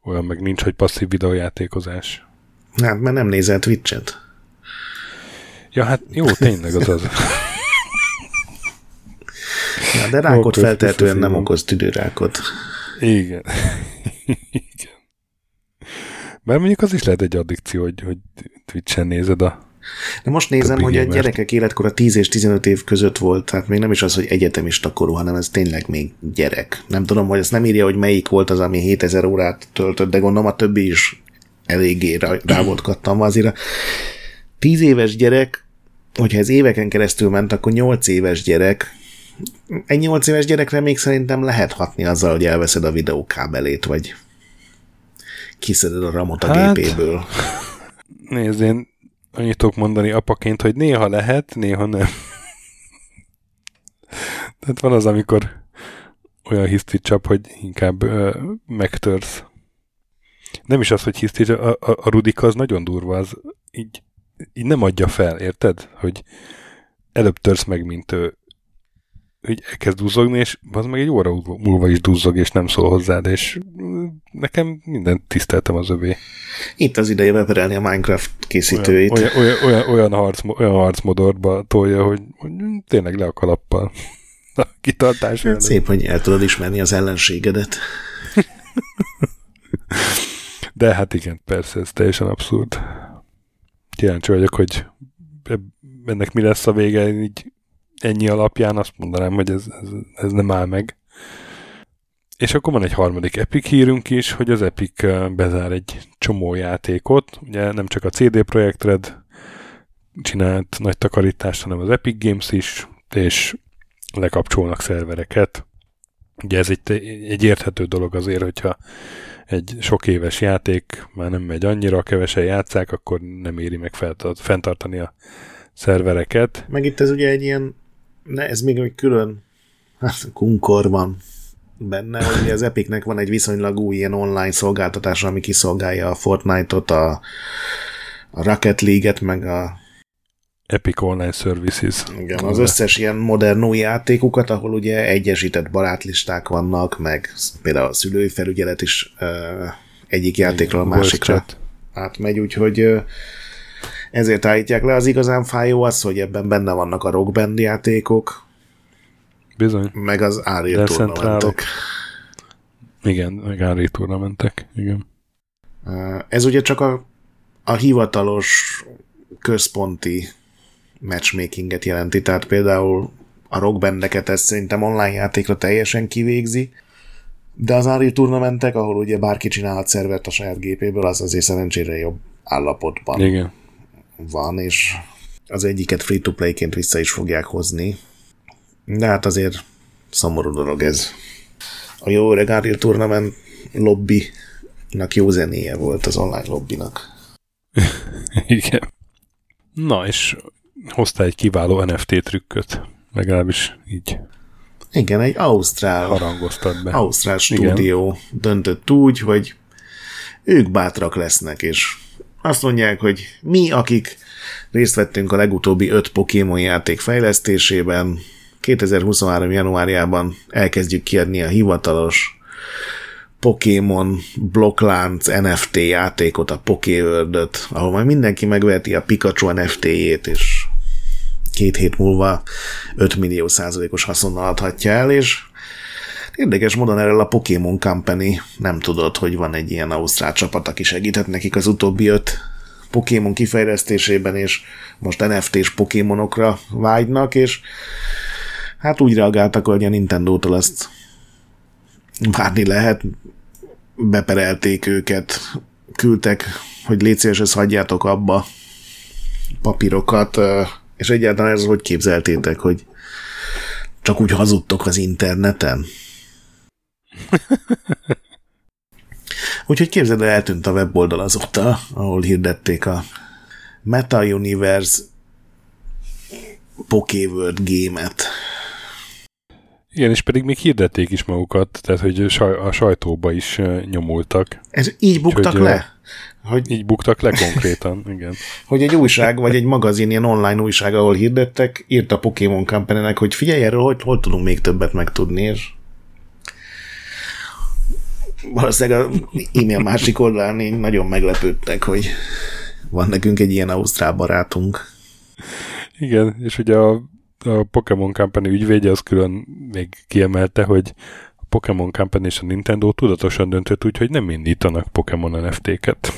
olyan 0.05 0.25
meg 0.25 0.41
nincs, 0.41 0.63
hogy 0.63 0.73
passzív 0.73 1.09
videójátékozás. 1.09 2.27
Hát, 2.83 3.01
mert 3.01 3.17
nem 3.17 3.27
nézel 3.27 3.59
Twitch-et. 3.59 4.21
Ja, 5.73 5.85
hát 5.85 6.03
jó, 6.11 6.25
tényleg 6.27 6.75
az 6.75 6.89
az. 6.89 7.03
Ja, 9.95 10.11
de 10.11 10.21
rákot 10.21 10.57
feltehetően 10.57 11.17
nem 11.17 11.35
okoz 11.35 11.65
tüdőrákot. 11.65 12.39
Igen. 13.01 13.43
Bár 16.44 16.59
mondjuk 16.59 16.81
az 16.81 16.93
is 16.93 17.02
lehet 17.02 17.23
egy 17.23 17.36
addikció, 17.36 17.82
hogy, 17.82 18.01
hogy 18.05 18.16
Twitch-en 18.64 19.06
nézed 19.06 19.43
a... 19.43 19.70
De 20.24 20.31
most 20.31 20.51
nézem, 20.51 20.81
hogy 20.81 20.97
a 20.97 21.02
gyerekek 21.02 21.52
életkora 21.52 21.93
10 21.93 22.16
és 22.16 22.28
15 22.28 22.66
év 22.66 22.85
között 22.85 23.19
volt, 23.19 23.51
tehát 23.51 23.69
még 23.69 23.78
nem 23.78 23.90
is 23.90 24.02
az, 24.02 24.14
hogy 24.14 24.27
egyetemista 24.27 24.93
korú, 24.93 25.12
hanem 25.12 25.35
ez 25.35 25.48
tényleg 25.48 25.89
még 25.89 26.12
gyerek. 26.35 26.82
Nem 26.89 27.05
tudom, 27.05 27.27
hogy 27.27 27.39
ezt 27.39 27.51
nem 27.51 27.64
írja, 27.64 27.85
hogy 27.85 27.97
melyik 27.97 28.28
volt 28.28 28.51
az, 28.51 28.60
ami 28.60 28.78
7000 28.78 29.24
órát 29.24 29.69
töltött, 29.73 30.10
de 30.10 30.19
gondolom 30.19 30.48
a 30.48 30.56
többi 30.56 30.86
is 30.86 31.23
eléggé 31.66 32.14
rá, 32.14 32.36
rá 32.44 32.62
volt 32.62 32.81
kattanva. 32.81 33.24
Azért 33.24 33.47
a 33.47 33.55
10 34.59 34.81
éves 34.81 35.16
gyerek, 35.16 35.64
hogyha 36.14 36.39
ez 36.39 36.48
éveken 36.48 36.89
keresztül 36.89 37.31
ment, 37.31 37.52
akkor 37.52 37.73
8 37.73 38.09
éves 38.09 38.43
gyerek, 38.43 38.94
egy 39.86 39.98
8 39.98 40.27
éves 40.27 40.44
gyerekre 40.44 40.81
még 40.81 40.98
szerintem 40.98 41.43
lehet 41.43 41.73
hatni 41.73 42.05
azzal, 42.05 42.31
hogy 42.31 42.44
elveszed 42.44 42.85
a 42.85 42.93
videókábelét, 42.93 43.85
vagy 43.85 44.14
kiszeded 45.63 46.05
a 46.05 46.11
ramot 46.11 46.45
a 46.45 46.55
Hát, 46.55 46.75
gépéből. 46.75 47.25
Nézd, 48.29 48.61
én 48.61 48.89
annyit 49.33 49.57
tudok 49.57 49.77
mondani 49.77 50.11
apaként, 50.11 50.63
hogy 50.63 50.75
néha 50.75 51.09
lehet, 51.09 51.55
néha 51.55 51.87
nem. 51.87 52.07
Tehát 54.59 54.81
van 54.81 54.93
az, 54.93 55.07
amikor 55.07 55.63
olyan 56.51 56.67
hisztit 56.67 57.03
csap, 57.03 57.27
hogy 57.27 57.41
inkább 57.61 58.03
ö, 58.03 58.41
megtörsz. 58.67 59.45
Nem 60.65 60.81
is 60.81 60.91
az, 60.91 61.03
hogy 61.03 61.17
hiszti, 61.17 61.53
a, 61.53 61.71
a, 61.71 61.77
a 61.81 62.11
Rudika 62.11 62.47
az 62.47 62.55
nagyon 62.55 62.85
durva, 62.85 63.17
az 63.17 63.41
így, 63.71 64.03
így 64.53 64.67
nem 64.67 64.83
adja 64.83 65.09
fel, 65.09 65.39
érted? 65.39 65.89
Hogy 65.95 66.23
előbb 67.13 67.39
törsz 67.39 67.65
meg, 67.65 67.85
mint 67.85 68.13
ő. 68.13 68.37
Úgy 69.48 69.62
elkezd 69.70 69.97
duzzogni, 69.97 70.39
és 70.39 70.59
az 70.73 70.86
meg 70.86 71.01
egy 71.01 71.09
óra 71.09 71.32
múlva 71.44 71.89
is 71.89 72.01
duzzog, 72.01 72.36
és 72.36 72.51
nem 72.51 72.66
szól 72.66 72.89
hozzád, 72.89 73.27
és 73.27 73.59
mm, 73.82 74.06
nekem 74.31 74.81
mindent 74.85 75.23
tiszteltem 75.23 75.74
az 75.74 75.90
övé. 75.90 76.16
Itt 76.77 76.97
az 76.97 77.09
ideje 77.09 77.32
beperelni 77.32 77.74
a 77.74 77.81
Minecraft 77.81 78.31
készítőit. 78.47 79.10
Olyan, 79.10 79.31
olyan, 79.36 79.56
olyan, 79.64 79.89
olyan, 79.89 80.12
harc, 80.12 80.40
olyan 80.59 80.73
harcmodorba 80.73 81.64
tolja, 81.69 82.05
hogy, 82.05 82.20
hogy 82.36 82.51
tényleg 82.86 83.19
le 83.19 83.27
a 83.27 83.32
kalappal. 83.32 83.93
A 84.55 84.66
kitartás 84.81 85.44
ellen. 85.44 85.60
szép, 85.60 85.86
hogy 85.86 86.05
el 86.05 86.20
tudod 86.20 86.43
ismerni 86.43 86.81
az 86.81 86.93
ellenségedet. 86.93 87.77
De 90.73 90.94
hát 90.94 91.14
igen, 91.14 91.40
persze, 91.44 91.81
ez 91.81 91.93
teljesen 91.93 92.27
abszurd. 92.27 92.81
Kíváncsi 93.97 94.32
vagyok, 94.32 94.55
hogy 94.55 94.85
ennek 96.05 96.32
mi 96.32 96.43
lesz 96.43 96.66
a 96.66 96.73
vége, 96.73 97.09
így 97.09 97.52
ennyi 98.03 98.29
alapján 98.29 98.77
azt 98.77 98.93
mondanám, 98.97 99.33
hogy 99.33 99.51
ez, 99.51 99.65
ez, 99.83 99.89
ez 100.15 100.33
nem 100.33 100.51
áll 100.51 100.66
meg. 100.66 100.97
És 102.39 102.55
akkor 102.55 102.73
van 102.73 102.83
egy 102.83 102.93
harmadik 102.93 103.37
Epic 103.37 103.66
hírünk 103.66 104.11
is, 104.11 104.33
hogy 104.33 104.51
az 104.51 104.62
Epic 104.62 105.03
bezár 105.37 105.73
egy 105.73 106.09
csomó 106.19 106.55
játékot. 106.55 107.39
Ugye 107.43 107.73
nem 107.73 107.87
csak 107.87 108.05
a 108.05 108.11
CD 108.11 108.43
Projekt 108.43 108.85
Red 108.85 109.16
csinált 110.23 110.77
nagy 110.79 110.99
takarítást, 110.99 111.62
hanem 111.62 111.79
az 111.79 111.91
Epic 111.91 112.24
Games 112.24 112.53
is, 112.53 112.89
és 113.15 113.57
lekapcsolnak 114.15 114.81
szervereket. 114.81 115.66
Ugye 116.45 116.59
ez 116.59 116.70
egy, 116.70 116.81
egy 117.29 117.43
érthető 117.43 117.85
dolog 117.85 118.15
azért, 118.15 118.43
hogyha 118.43 118.77
egy 119.47 119.77
sok 119.81 120.07
éves 120.07 120.41
játék 120.41 121.09
már 121.15 121.31
nem 121.31 121.43
megy 121.43 121.65
annyira, 121.65 122.03
kevesen 122.03 122.45
játszák, 122.45 122.93
akkor 122.93 123.20
nem 123.20 123.59
éri 123.59 123.77
meg 123.77 123.95
fenntartani 124.35 124.99
a 124.99 125.15
szervereket. 125.73 126.65
Meg 126.69 126.85
itt 126.85 127.01
ez 127.01 127.11
ugye 127.11 127.29
egy 127.29 127.43
ilyen, 127.43 127.74
ne, 128.24 128.49
ez 128.49 128.61
még 128.61 128.78
egy 128.78 128.94
külön 128.94 129.43
hát, 129.99 130.28
kunkor 130.32 130.89
van 130.89 131.16
benne, 131.77 132.24
hogy 132.24 132.51
az 132.51 132.62
Epicnek 132.62 133.05
van 133.05 133.19
egy 133.19 133.28
viszonylag 133.28 133.78
új 133.78 133.97
ilyen 133.97 134.12
online 134.12 134.51
szolgáltatás, 134.51 135.24
ami 135.24 135.40
kiszolgálja 135.40 136.09
a 136.11 136.15
Fortnite-ot, 136.15 136.90
a, 136.90 137.20
a 138.31 138.43
Rocket 138.43 138.81
League-et, 138.81 139.20
meg 139.20 139.47
a 139.47 139.81
Epic 140.66 141.03
Online 141.03 141.32
Services. 141.32 142.05
Igen, 142.19 142.44
az 142.44 142.59
összes 142.59 142.97
ilyen 142.97 143.16
modern 143.16 143.65
új 143.65 143.78
játékukat, 143.78 144.51
ahol 144.51 144.73
ugye 144.73 145.07
egyesített 145.07 145.70
barátlisták 145.70 146.49
vannak, 146.49 146.99
meg 146.99 147.32
például 147.62 147.89
a 147.89 147.93
szülői 147.93 148.28
felügyelet 148.28 148.82
is 148.82 149.15
uh, 149.20 149.28
egyik 150.07 150.36
játékról 150.36 150.81
a 150.81 150.85
másikra 150.85 151.44
átmegy, 151.93 152.39
úgyhogy 152.39 152.81
uh, 152.81 153.03
ezért 154.13 154.45
állítják 154.45 154.83
le. 154.83 154.95
Az 154.95 155.07
igazán 155.07 155.45
fájó 155.45 155.83
az, 155.83 156.01
hogy 156.01 156.19
ebben 156.19 156.49
benne 156.49 156.73
vannak 156.73 157.05
a 157.05 157.11
Rock 157.11 157.33
Band 157.33 157.59
játékok, 157.59 158.47
Bizony. 159.57 159.91
meg 159.93 160.23
az 160.23 160.37
Unreal 160.37 160.87
turnamentek. 160.87 161.63
Igen, 163.03 163.33
meg 163.33 163.61
Unreal 163.61 163.89
turnamentek, 163.89 164.67
igen. 164.75 165.07
Ez 166.29 166.45
ugye 166.45 166.61
csak 166.61 166.81
a, 166.81 167.05
a 167.65 167.73
hivatalos 167.73 168.85
központi 169.39 170.29
matchmakinget 170.99 171.85
jelenti, 171.85 172.23
tehát 172.23 172.45
például 172.45 173.11
a 173.49 173.59
rockbandeket 173.59 174.29
ez 174.29 174.41
szerintem 174.41 174.83
online 174.83 175.13
játékra 175.13 175.57
teljesen 175.57 176.09
kivégzi, 176.09 176.71
de 177.55 177.75
az 177.75 177.87
Unreal 177.87 178.13
turnamentek, 178.13 178.75
ahol 178.75 178.97
ugye 178.97 179.19
bárki 179.19 179.49
csinálhat 179.49 179.87
szervert 179.87 180.27
a 180.27 180.31
saját 180.31 180.59
gépéből, 180.59 181.07
az 181.07 181.21
azért 181.21 181.45
szerencsére 181.45 181.97
jobb 181.97 182.19
állapotban 182.45 183.21
Igen. 183.21 183.53
Van, 184.31 184.59
és 184.59 184.94
az 185.47 185.65
egyiket 185.65 186.03
free-to-play-ként 186.03 186.74
vissza 186.74 186.99
is 186.99 187.11
fogják 187.11 187.44
hozni. 187.44 187.97
De 188.85 189.07
hát 189.07 189.27
azért 189.27 189.65
szomorú 190.11 190.53
dolog 190.53 190.82
ez. 190.82 191.09
A 191.99 192.11
jó 192.11 192.32
öreg 192.32 192.49
Unreal 192.49 192.77
Tournament 192.77 193.35
lobbynak 193.73 195.15
jó 195.15 195.31
zenéje 195.31 195.77
volt 195.77 196.07
az 196.07 196.16
online 196.16 196.47
lobbynak. 196.47 197.11
Igen. 198.47 198.93
Na, 199.74 200.07
és 200.07 200.36
hozta 200.89 201.24
egy 201.24 201.35
kiváló 201.35 201.85
NFT 201.85 202.23
trükköt, 202.23 202.81
legalábbis 203.12 203.78
így. 203.89 204.19
Igen, 204.93 205.20
egy 205.20 205.36
Ausztrál, 205.36 206.07
harangoztat 206.07 206.82
be. 206.82 206.90
Ausztrál 206.90 207.39
stúdió 207.39 208.07
Igen. 208.07 208.40
döntött 208.40 208.90
úgy, 208.90 209.19
hogy 209.19 209.55
ők 210.44 210.70
bátrak 210.70 211.15
lesznek, 211.15 211.62
és 211.62 211.97
azt 212.43 212.62
mondják, 212.62 213.01
hogy 213.01 213.27
mi, 213.40 213.70
akik 213.70 214.16
részt 214.70 214.94
vettünk 214.94 215.32
a 215.32 215.36
legutóbbi 215.36 215.89
öt 215.89 216.09
Pokémon 216.09 216.60
játék 216.60 217.01
fejlesztésében, 217.01 218.19
2023. 218.60 219.51
januárjában 219.51 220.36
elkezdjük 220.48 221.02
kiadni 221.02 221.43
a 221.43 221.48
hivatalos 221.48 222.39
Pokémon 223.40 224.19
blokklánc 224.36 225.27
NFT 225.27 225.77
játékot, 225.77 226.51
a 226.51 226.59
pokéworld 226.59 227.48
ahol 227.70 227.90
majd 227.90 228.06
mindenki 228.06 228.47
megveheti 228.47 228.94
a 228.94 229.02
Pikachu 229.02 229.51
NFT-jét, 229.51 230.27
és 230.27 230.64
két 231.52 231.77
hét 231.77 231.98
múlva 231.98 232.43
5 232.97 233.16
millió 233.16 233.48
százalékos 233.48 234.05
haszonnal 234.05 234.48
adhatja 234.48 234.90
el, 234.90 235.10
és 235.10 235.39
érdekes 236.35 236.77
módon 236.77 236.99
erről 236.99 237.21
a 237.21 237.27
Pokémon 237.27 237.79
Company 237.79 238.41
nem 238.59 238.79
tudott, 238.79 239.17
hogy 239.19 239.37
van 239.37 239.55
egy 239.55 239.71
ilyen 239.71 239.91
ausztrál 239.91 240.33
csapat, 240.33 240.69
aki 240.69 240.83
segített 240.83 241.27
nekik 241.27 241.57
az 241.57 241.67
utóbbi 241.67 242.07
öt 242.07 242.39
Pokémon 242.91 243.35
kifejlesztésében, 243.35 244.37
és 244.37 244.61
most 244.99 245.27
NFT-s 245.27 245.71
Pokémonokra 245.71 246.59
vágynak, 246.71 247.35
és 247.35 247.61
hát 248.79 249.01
úgy 249.01 249.15
reagáltak, 249.15 249.67
hogy 249.67 249.85
a 249.85 249.89
Nintendo-tól 249.89 250.57
ezt 250.57 250.89
várni 252.31 252.67
lehet, 252.67 253.03
beperelték 253.95 254.87
őket, 254.87 255.41
küldtek, 255.97 256.45
hogy 256.85 257.03
légy 257.03 257.19
szíves, 257.19 257.41
ezt 257.41 257.55
hagyjátok 257.55 258.05
abba 258.05 258.47
papírokat, 259.63 260.39
és 260.97 261.11
egyáltalán 261.11 261.53
ez 261.53 261.65
hogy 261.65 261.83
képzeltétek, 261.83 262.59
hogy 262.59 262.85
csak 264.03 264.21
úgy 264.21 264.31
hazudtok 264.31 264.87
az 264.87 264.97
interneten? 264.97 265.85
Úgyhogy 269.67 269.89
képzeld 269.89 270.23
el, 270.23 270.29
eltűnt 270.29 270.67
a 270.67 270.73
weboldal 270.73 271.21
azóta, 271.21 271.79
ahol 271.95 272.23
hirdették 272.23 272.87
a 272.87 273.03
Meta 273.83 274.25
Universe 274.25 275.03
Pokéworld 276.89 277.59
game-et. 277.65 278.23
Igen, 279.95 280.11
és 280.11 280.21
pedig 280.21 280.43
még 280.43 280.57
hirdették 280.57 281.11
is 281.11 281.25
magukat, 281.25 281.79
tehát 281.83 282.01
hogy 282.01 282.27
a 282.65 282.73
sajtóba 282.73 283.33
is 283.33 283.61
nyomultak. 283.91 284.61
Ez 284.71 284.91
így 284.99 285.21
buktak 285.21 285.53
Úgyhogy, 285.53 285.61
le? 285.61 285.97
Hogy, 286.45 286.71
így 286.71 286.85
buktak 286.85 287.21
le 287.21 287.31
konkrétan, 287.31 288.05
igen. 288.15 288.35
hogy 288.67 288.83
egy 288.83 288.95
újság, 288.95 289.39
vagy 289.39 289.55
egy 289.55 289.65
magazin, 289.65 290.11
ilyen 290.11 290.25
online 290.25 290.63
újság, 290.63 290.95
ahol 290.95 291.15
hirdettek, 291.15 291.85
írt 291.89 292.13
a 292.13 292.19
Pokémon 292.19 292.67
company 292.67 293.15
hogy 293.15 293.35
figyelj 293.35 293.65
erről, 293.65 293.83
hogy 293.83 294.03
hol 294.03 294.21
tudunk 294.21 294.45
még 294.45 294.61
többet 294.61 294.93
megtudni, 294.93 295.43
és 295.43 295.71
valószínűleg 298.52 299.01
a 299.01 299.10
e-mail 299.52 299.78
másik 299.78 300.19
oldalán 300.19 300.56
nagyon 300.74 301.06
meglepődtek, 301.06 301.82
hogy 301.82 302.09
van 302.90 303.09
nekünk 303.09 303.40
egy 303.40 303.52
ilyen 303.52 303.69
ausztrál 303.69 304.12
barátunk. 304.12 304.81
Igen, 305.98 306.36
és 306.39 306.59
ugye 306.59 306.77
a, 306.77 307.02
a 307.44 307.62
Pokémon 307.70 308.12
Company 308.12 308.47
ügyvédje 308.47 308.90
az 308.90 309.01
külön 309.01 309.47
még 309.73 309.89
kiemelte, 310.09 310.62
hogy 310.62 310.94
a 311.36 311.43
Pokémon 311.48 311.90
Company 311.90 312.24
és 312.24 312.40
a 312.40 312.47
Nintendo 312.47 312.93
tudatosan 312.93 313.48
döntött 313.48 313.85
úgy, 313.85 313.98
hogy 313.98 314.10
nem 314.10 314.31
indítanak 314.31 314.89
Pokémon 314.89 315.44
NFT-ket. 315.44 316.12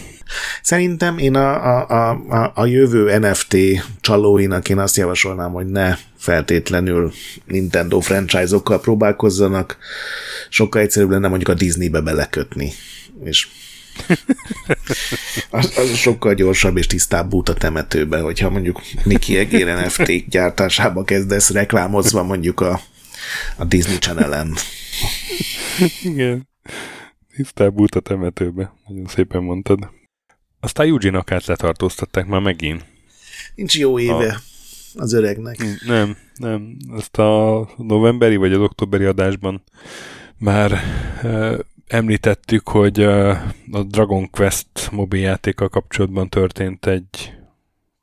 Szerintem 0.62 1.18
én 1.18 1.34
a, 1.34 1.88
a, 1.90 2.10
a, 2.28 2.52
a 2.54 2.66
jövő 2.66 3.18
NFT 3.18 3.56
csalóinak 4.00 4.68
én 4.68 4.78
azt 4.78 4.96
javasolnám, 4.96 5.52
hogy 5.52 5.66
ne 5.66 5.96
feltétlenül 6.16 7.12
Nintendo 7.46 8.00
franchise-okkal 8.00 8.80
próbálkozzanak, 8.80 9.78
sokkal 10.48 10.80
egyszerűbb 10.80 11.10
lenne 11.10 11.28
mondjuk 11.28 11.50
a 11.50 11.54
Disneybe 11.54 12.00
belekötni, 12.00 12.72
és 13.24 13.48
az, 15.50 15.72
az 15.76 15.96
sokkal 15.96 16.34
gyorsabb 16.34 16.76
és 16.76 16.86
tisztább 16.86 17.32
út 17.32 17.48
a 17.48 17.54
temetőbe, 17.54 18.20
hogyha 18.20 18.50
mondjuk 18.50 18.80
Mickey 19.04 19.36
Egér 19.36 19.66
NFT 19.66 20.28
gyártásába 20.28 21.04
kezdesz 21.04 21.50
reklámozva 21.50 22.22
mondjuk 22.22 22.60
a, 22.60 22.80
a 23.56 23.64
Disney 23.64 23.98
Channel-en. 23.98 24.54
Igen. 26.02 26.48
Tisztább 27.36 27.80
út 27.80 27.94
a 27.94 28.00
temetőbe. 28.00 28.74
Nagyon 28.86 29.06
szépen 29.06 29.42
mondtad. 29.42 29.88
Aztán 30.64 30.86
Eugene 30.86 31.18
akát 31.18 31.46
letartóztatták 31.46 32.26
már 32.26 32.40
megint. 32.40 32.84
Nincs 33.54 33.78
jó 33.78 33.98
éve 33.98 34.32
a... 34.32 34.40
az 35.00 35.12
öregnek. 35.12 35.56
Nem, 35.86 36.16
nem. 36.34 36.76
Ezt 36.96 37.18
a 37.18 37.68
novemberi 37.76 38.36
vagy 38.36 38.52
az 38.52 38.60
októberi 38.60 39.04
adásban 39.04 39.62
már 40.38 40.72
e, 41.22 41.58
említettük, 41.86 42.68
hogy 42.68 43.00
e, 43.00 43.30
a 43.70 43.82
Dragon 43.82 44.30
Quest 44.30 44.90
mobiljátékkal 44.90 45.68
kapcsolatban 45.68 46.28
történt 46.28 46.86
egy 46.86 47.34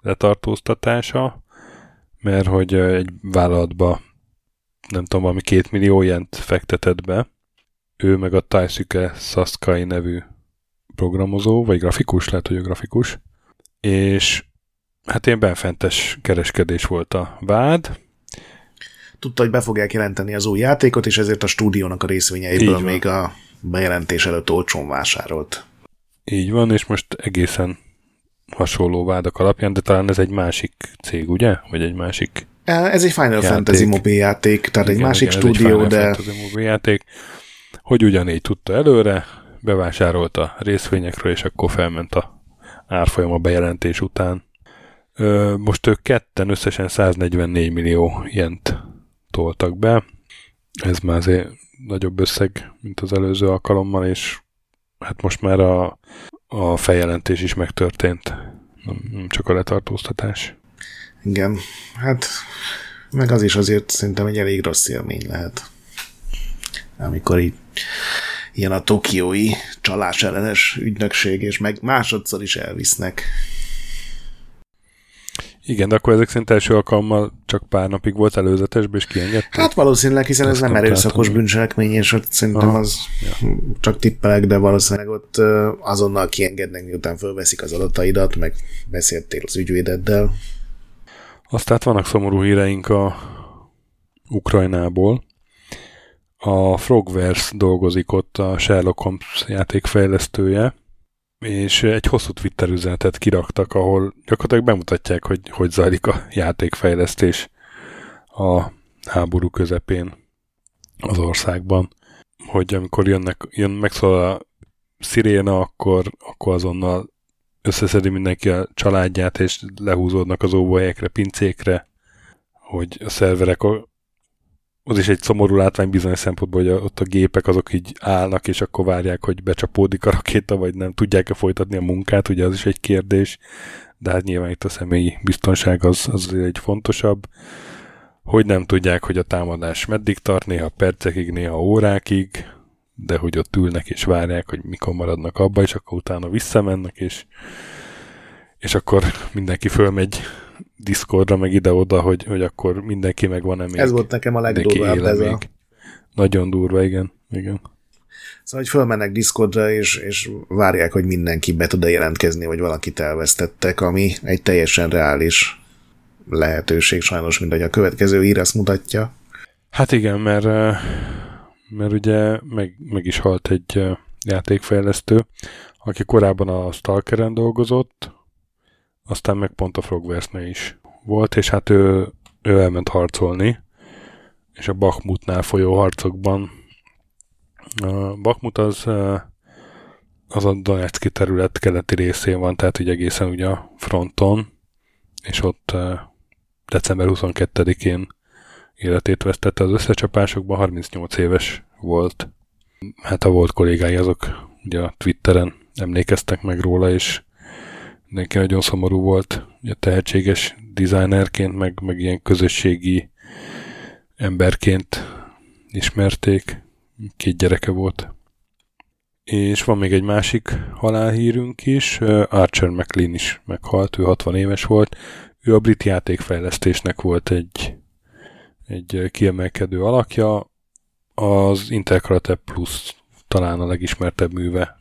letartóztatása, 0.01 1.43
mert 2.19 2.47
hogy 2.47 2.73
egy 2.73 3.09
vállalatba 3.21 4.01
nem 4.89 5.05
tudom, 5.05 5.21
valami 5.21 5.41
két 5.41 5.71
millió 5.71 6.01
jent 6.01 6.35
fektetett 6.35 7.01
be. 7.01 7.29
Ő 7.97 8.17
meg 8.17 8.33
a 8.33 8.41
Taisuke 8.41 9.13
Saskai 9.15 9.83
nevű 9.83 10.19
programozó, 11.01 11.65
vagy 11.65 11.79
grafikus, 11.79 12.29
lehet, 12.29 12.47
hogy 12.47 12.57
a 12.57 12.61
grafikus, 12.61 13.19
és 13.79 14.43
hát 15.05 15.25
ilyen 15.25 15.39
benfentes 15.39 16.19
kereskedés 16.21 16.85
volt 16.85 17.13
a 17.13 17.37
vád. 17.39 17.99
Tudta, 19.19 19.41
hogy 19.41 19.51
be 19.51 19.61
fogják 19.61 19.93
jelenteni 19.93 20.33
az 20.35 20.45
új 20.45 20.59
játékot, 20.59 21.05
és 21.05 21.17
ezért 21.17 21.43
a 21.43 21.47
stúdiónak 21.47 22.03
a 22.03 22.07
részvényeiből 22.07 22.79
még 22.79 23.05
a 23.05 23.33
bejelentés 23.59 24.25
előtt 24.25 24.51
olcsón 24.51 24.87
vásárolt. 24.87 25.65
Így 26.23 26.51
van, 26.51 26.71
és 26.71 26.85
most 26.85 27.13
egészen 27.13 27.77
hasonló 28.55 29.05
vádak 29.05 29.37
alapján, 29.37 29.73
de 29.73 29.81
talán 29.81 30.09
ez 30.09 30.19
egy 30.19 30.29
másik 30.29 30.73
cég, 31.03 31.29
ugye? 31.29 31.55
Vagy 31.69 31.81
egy 31.81 31.93
másik 31.93 32.47
Ez 32.63 33.03
egy 33.03 33.11
Final 33.11 33.31
játék. 33.31 33.49
Fantasy 33.49 33.85
mobil 33.85 34.13
játék, 34.13 34.67
tehát 34.67 34.89
igen, 34.89 34.99
egy 34.99 35.07
másik 35.07 35.27
igen, 35.27 35.39
stúdió, 35.39 35.67
egy 35.67 35.73
Final 35.73 35.87
de... 35.87 36.13
Fantasy 36.13 36.41
mobil 36.41 36.63
játék, 36.63 37.03
hogy 37.81 38.03
ugyanígy 38.03 38.41
tudta 38.41 38.73
előre, 38.73 39.25
bevásárolta 39.61 40.55
részvényekről, 40.59 41.31
és 41.31 41.43
akkor 41.43 41.71
felment 41.71 42.15
a 42.15 42.43
árfolyam 42.87 43.31
a 43.31 43.37
bejelentés 43.37 44.01
után. 44.01 44.43
Most 45.57 45.87
ők 45.87 46.01
ketten 46.01 46.49
összesen 46.49 46.87
144 46.87 47.71
millió 47.71 48.25
jent 48.29 48.77
toltak 49.31 49.77
be. 49.77 50.03
Ez 50.83 50.99
már 50.99 51.17
azért 51.17 51.49
nagyobb 51.87 52.19
összeg, 52.19 52.71
mint 52.81 52.99
az 52.99 53.13
előző 53.13 53.47
alkalommal, 53.47 54.05
és 54.05 54.39
hát 54.99 55.21
most 55.21 55.41
már 55.41 55.59
a, 55.59 55.99
a 56.47 56.77
feljelentés 56.77 57.41
is 57.41 57.53
megtörtént, 57.53 58.35
nem 59.11 59.27
csak 59.27 59.47
a 59.47 59.53
letartóztatás. 59.53 60.55
Igen, 61.23 61.57
hát 61.95 62.25
meg 63.11 63.31
az 63.31 63.43
is 63.43 63.55
azért 63.55 63.89
szerintem 63.89 64.25
egy 64.25 64.37
elég 64.37 64.63
rossz 64.65 64.87
élmény 64.87 65.27
lehet. 65.27 65.69
Amikor 66.97 67.39
így 67.39 67.53
ilyen 68.53 68.71
a 68.71 68.83
tokiói 68.83 69.49
csalás 69.81 70.23
ellenes 70.23 70.77
ügynökség, 70.81 71.41
és 71.41 71.57
meg 71.57 71.77
másodszor 71.81 72.41
is 72.41 72.55
elvisznek. 72.55 73.23
Igen, 75.63 75.89
de 75.89 75.95
akkor 75.95 76.13
ezek 76.13 76.27
szerint 76.27 76.49
első 76.49 76.75
alkalommal 76.75 77.33
csak 77.45 77.63
pár 77.69 77.89
napig 77.89 78.15
volt 78.15 78.37
előzetesben, 78.37 78.99
és 78.99 79.05
kiengedték? 79.05 79.55
Hát 79.55 79.73
valószínűleg, 79.73 80.25
hiszen 80.25 80.47
ez 80.47 80.59
nem 80.59 80.75
erőszakos 80.75 81.29
bűncselekmény, 81.29 81.91
és 81.91 82.13
ott 82.13 82.31
szerintem 82.31 82.69
Aha. 82.69 82.79
az 82.79 82.95
ja. 83.21 83.47
csak 83.79 83.99
tippelek, 83.99 84.45
de 84.45 84.57
valószínűleg 84.57 85.09
ott 85.09 85.37
azonnal 85.79 86.29
kiengednek, 86.29 86.85
miután 86.85 87.17
fölveszik 87.17 87.61
az 87.61 87.73
adataidat, 87.73 88.35
meg 88.35 88.53
beszéltél 88.87 89.41
az 89.45 89.57
ügyvédeddel. 89.57 90.33
Aztán 91.49 91.79
vannak 91.83 92.07
szomorú 92.07 92.43
híreink 92.43 92.87
a 92.87 93.15
Ukrajnából. 94.29 95.23
A 96.43 96.77
Frogverse 96.77 97.57
dolgozik 97.57 98.11
ott 98.11 98.37
a 98.37 98.57
Sherlock 98.57 98.99
Holmes 98.99 99.45
játékfejlesztője, 99.47 100.73
és 101.39 101.83
egy 101.83 102.05
hosszú 102.05 102.31
Twitter 102.31 102.69
üzenetet 102.69 103.17
kiraktak, 103.17 103.73
ahol 103.73 104.13
gyakorlatilag 104.25 104.63
bemutatják, 104.63 105.25
hogy 105.25 105.49
hogy 105.49 105.71
zajlik 105.71 106.07
a 106.07 106.25
játékfejlesztés 106.29 107.49
a 108.25 108.71
háború 109.09 109.49
közepén 109.49 110.13
az 110.99 111.17
országban. 111.17 111.89
Hogy 112.47 112.73
amikor 112.73 113.07
jönnek, 113.07 113.47
jön 113.49 113.71
megszól 113.71 114.23
a 114.23 114.39
sziréna, 114.99 115.59
akkor, 115.59 116.11
akkor 116.19 116.53
azonnal 116.53 117.09
összeszedi 117.61 118.09
mindenki 118.09 118.49
a 118.49 118.67
családját, 118.73 119.39
és 119.39 119.63
lehúzódnak 119.75 120.43
az 120.43 120.53
óvóhelyekre, 120.53 121.07
pincékre, 121.07 121.87
hogy 122.51 122.97
a 123.05 123.09
szerverek 123.09 123.63
az 124.91 124.97
is 124.97 125.07
egy 125.07 125.21
szomorú 125.21 125.55
látvány 125.55 125.89
bizonyos 125.89 126.19
szempontból, 126.19 126.61
hogy 126.61 126.71
ott 126.71 126.99
a 126.99 127.03
gépek 127.03 127.47
azok 127.47 127.73
így 127.73 127.95
állnak, 127.99 128.47
és 128.47 128.61
akkor 128.61 128.85
várják, 128.85 129.25
hogy 129.25 129.43
becsapódik 129.43 130.05
a 130.05 130.11
rakéta, 130.11 130.57
vagy 130.57 130.75
nem 130.75 130.93
tudják-e 130.93 131.33
folytatni 131.33 131.77
a 131.77 131.81
munkát, 131.81 132.29
ugye 132.29 132.45
az 132.45 132.53
is 132.53 132.65
egy 132.65 132.79
kérdés, 132.79 133.37
de 133.97 134.11
hát 134.11 134.23
nyilván 134.23 134.49
itt 134.49 134.63
a 134.63 134.69
személyi 134.69 135.17
biztonság 135.23 135.85
az, 135.85 136.07
az 136.11 136.33
egy 136.33 136.57
fontosabb, 136.57 137.27
hogy 138.23 138.45
nem 138.45 138.65
tudják, 138.65 139.03
hogy 139.03 139.17
a 139.17 139.23
támadás 139.23 139.85
meddig 139.85 140.17
tart, 140.17 140.45
néha 140.45 140.69
percekig, 140.69 141.31
néha 141.31 141.61
órákig, 141.61 142.29
de 142.95 143.17
hogy 143.17 143.37
ott 143.37 143.55
ülnek 143.55 143.89
és 143.89 144.03
várják, 144.03 144.49
hogy 144.49 144.63
mikor 144.63 144.93
maradnak 144.93 145.37
abba, 145.37 145.61
és 145.61 145.75
akkor 145.75 145.97
utána 145.97 146.29
visszamennek, 146.29 146.97
és, 146.97 147.25
és 148.57 148.75
akkor 148.75 149.03
mindenki 149.33 149.67
fölmegy 149.67 150.19
Discordra, 150.77 151.37
meg 151.37 151.53
ide-oda, 151.53 152.01
hogy, 152.01 152.23
hogy 152.23 152.41
akkor 152.41 152.81
mindenki 152.81 153.27
meg 153.27 153.43
van-e 153.43 153.65
még. 153.65 153.75
Ez 153.77 153.91
volt 153.91 154.11
nekem 154.11 154.35
a 154.35 154.41
legdurvább 154.41 154.97
ez 154.97 155.19
a... 155.19 155.39
Nagyon 156.15 156.49
durva, 156.49 156.83
igen. 156.83 157.11
igen. 157.29 157.61
Szóval, 158.43 158.65
hogy 158.65 158.69
fölmennek 158.69 159.11
Discordra, 159.11 159.71
és, 159.71 159.95
és 159.95 160.29
várják, 160.47 160.91
hogy 160.91 161.05
mindenki 161.05 161.53
be 161.53 161.67
tud 161.67 161.83
jelentkezni, 161.83 162.45
hogy 162.45 162.59
valakit 162.59 162.99
elvesztettek, 162.99 163.81
ami 163.81 164.11
egy 164.23 164.41
teljesen 164.41 164.89
reális 164.89 165.61
lehetőség, 166.29 167.01
sajnos, 167.01 167.39
mint 167.39 167.51
hogy 167.51 167.61
a 167.61 167.69
következő 167.69 168.23
ír 168.23 168.39
azt 168.39 168.53
mutatja. 168.53 169.13
Hát 169.69 169.91
igen, 169.91 170.19
mert, 170.19 170.43
mert 171.69 171.91
ugye 171.91 172.39
meg, 172.49 172.75
meg 172.77 173.05
is 173.05 173.19
halt 173.19 173.51
egy 173.51 173.83
játékfejlesztő, 174.25 175.25
aki 175.83 176.03
korábban 176.03 176.47
a 176.47 176.71
Stalkeren 176.71 177.33
dolgozott, 177.33 178.11
aztán 179.11 179.37
meg 179.37 179.51
pont 179.51 179.77
a 179.77 179.81
frogverse 179.81 180.47
is 180.47 180.77
volt, 181.03 181.35
és 181.35 181.49
hát 181.49 181.69
ő, 181.69 182.07
ő 182.41 182.59
elment 182.59 182.89
harcolni, 182.89 183.59
és 184.53 184.67
a 184.67 184.73
Bakhmutnál 184.73 185.41
folyó 185.41 185.75
harcokban 185.75 186.49
a 187.81 188.15
Bakhmut 188.21 188.57
az 188.57 188.87
az 190.27 190.45
a 190.45 190.53
Donetszki 190.53 191.09
terület 191.09 191.59
keleti 191.59 191.95
részén 191.95 192.39
van, 192.39 192.55
tehát 192.55 192.79
ugye 192.79 192.91
egészen 192.91 193.29
ugye 193.29 193.47
a 193.47 193.71
fronton, 193.77 194.47
és 195.23 195.43
ott 195.43 195.75
december 196.65 197.07
22-én 197.09 198.07
életét 198.75 199.23
vesztette 199.23 199.63
az 199.63 199.71
összecsapásokban, 199.71 200.57
38 200.57 201.17
éves 201.17 201.63
volt. 201.79 202.29
Hát 203.01 203.23
a 203.23 203.29
volt 203.29 203.51
kollégái 203.51 203.95
azok 203.95 204.49
ugye 204.65 204.81
a 204.81 204.93
Twitteren 204.97 205.53
emlékeztek 205.75 206.41
meg 206.41 206.59
róla, 206.59 206.89
és 206.89 207.21
neki 208.11 208.37
nagyon 208.37 208.61
szomorú 208.61 209.01
volt, 209.01 209.45
ugye 209.61 209.73
tehetséges 209.73 210.55
designerként, 210.73 211.55
meg, 211.55 211.79
meg 211.81 211.99
ilyen 211.99 212.21
közösségi 212.21 213.09
emberként 214.15 215.05
ismerték, 215.67 216.61
két 217.17 217.37
gyereke 217.37 217.71
volt. 217.71 218.13
És 219.23 219.63
van 219.63 219.77
még 219.77 219.93
egy 219.93 220.03
másik 220.03 220.57
halálhírünk 220.73 221.65
is, 221.65 221.99
Archer 222.29 222.69
McLean 222.69 223.13
is 223.13 223.41
meghalt, 223.45 223.97
ő 223.97 224.03
60 224.03 224.35
éves 224.35 224.63
volt, 224.63 224.97
ő 225.41 225.55
a 225.55 225.59
brit 225.59 225.83
játékfejlesztésnek 225.83 227.01
volt 227.01 227.31
egy, 227.31 227.75
egy 228.67 229.09
kiemelkedő 229.11 229.83
alakja, 229.83 230.51
az 231.13 231.71
Interkarate 231.71 232.35
Plus 232.35 232.95
talán 233.27 233.59
a 233.59 233.65
legismertebb 233.65 234.33
műve 234.33 234.80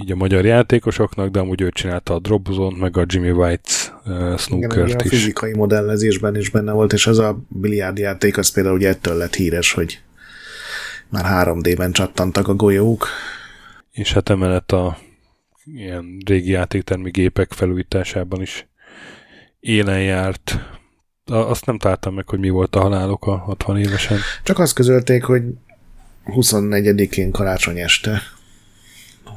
így 0.00 0.12
a 0.12 0.16
magyar 0.16 0.44
játékosoknak, 0.44 1.30
de 1.30 1.38
amúgy 1.38 1.60
ő 1.60 1.70
csinálta 1.70 2.14
a 2.14 2.18
Dropzone, 2.18 2.78
meg 2.78 2.96
a 2.96 3.04
Jimmy 3.06 3.30
White 3.30 3.70
uh, 4.04 4.38
snookert 4.38 4.74
Igen, 4.74 4.86
is. 4.86 4.94
a 4.94 5.08
fizikai 5.08 5.54
modellezésben 5.54 6.36
is 6.36 6.50
benne 6.50 6.72
volt, 6.72 6.92
és 6.92 7.06
az 7.06 7.18
a 7.18 7.38
játék 7.94 8.38
az 8.38 8.50
például 8.50 8.74
ugye 8.74 8.88
ettől 8.88 9.16
lett 9.16 9.34
híres, 9.34 9.72
hogy 9.72 10.00
már 11.08 11.46
3D-ben 11.46 11.92
csattantak 11.92 12.48
a 12.48 12.54
golyók. 12.54 13.06
És 13.92 14.12
hát 14.12 14.28
emellett 14.28 14.72
a 14.72 14.98
ilyen 15.64 16.18
régi 16.26 16.50
játéktermi 16.50 17.10
gépek 17.10 17.52
felújításában 17.52 18.40
is 18.40 18.66
élen 19.60 20.02
járt. 20.02 20.58
Azt 21.24 21.66
nem 21.66 21.78
találtam 21.78 22.14
meg, 22.14 22.28
hogy 22.28 22.38
mi 22.38 22.48
volt 22.48 22.76
a 22.76 22.80
halálok 22.80 23.26
a 23.26 23.36
60 23.36 23.78
évesen. 23.78 24.18
Csak 24.42 24.58
azt 24.58 24.74
közölték, 24.74 25.24
hogy 25.24 25.42
24-én 26.26 27.30
karácsony 27.30 27.78
este 27.78 28.22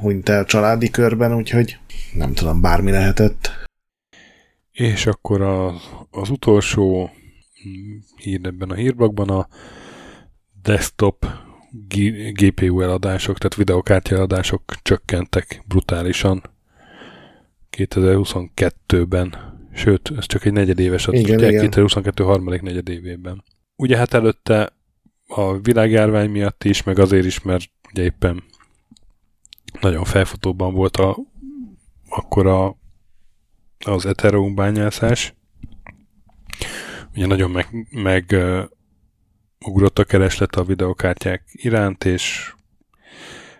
hunyt 0.00 0.28
el 0.28 0.44
családi 0.44 0.90
körben, 0.90 1.34
úgyhogy 1.34 1.78
nem 2.14 2.32
tudom, 2.32 2.60
bármi 2.60 2.90
lehetett. 2.90 3.50
És 4.70 5.06
akkor 5.06 5.42
a, 5.42 5.74
az 6.10 6.30
utolsó 6.30 7.10
hír 8.16 8.40
ebben 8.42 8.70
a 8.70 8.74
hírblogban 8.74 9.28
a 9.28 9.48
desktop 10.62 11.26
GPU 12.32 12.80
eladások, 12.80 13.38
tehát 13.38 13.54
videokártya 13.54 14.14
eladások 14.14 14.62
csökkentek 14.82 15.62
brutálisan 15.66 16.42
2022-ben, 17.76 19.58
sőt, 19.74 20.12
ez 20.16 20.26
csak 20.26 20.44
egy 20.44 20.52
negyedéves 20.52 21.06
adat, 21.06 21.20
igen. 21.20 21.38
2022 21.38 22.24
harmadik 22.24 22.62
negyedévében. 22.62 23.44
Ugye 23.76 23.96
hát 23.96 24.14
előtte 24.14 24.72
a 25.26 25.58
világjárvány 25.58 26.30
miatt 26.30 26.64
is, 26.64 26.82
meg 26.82 26.98
azért 26.98 27.24
is, 27.24 27.42
mert 27.42 27.64
ugye 27.92 28.02
éppen 28.02 28.42
nagyon 29.82 30.04
felfutóban 30.04 30.74
volt 30.74 30.96
a, 30.96 31.18
akkor 32.08 32.46
a, 32.46 32.76
az 33.84 34.06
Ethereum 34.06 34.54
bányászás. 34.54 35.34
Ugye 37.14 37.26
nagyon 37.26 37.50
meg, 37.50 37.88
meg 37.90 38.26
uh, 38.30 38.62
ugrott 39.64 39.98
a 39.98 40.04
kereslet 40.04 40.56
a 40.56 40.64
videokártyák 40.64 41.42
iránt, 41.52 42.04
és, 42.04 42.54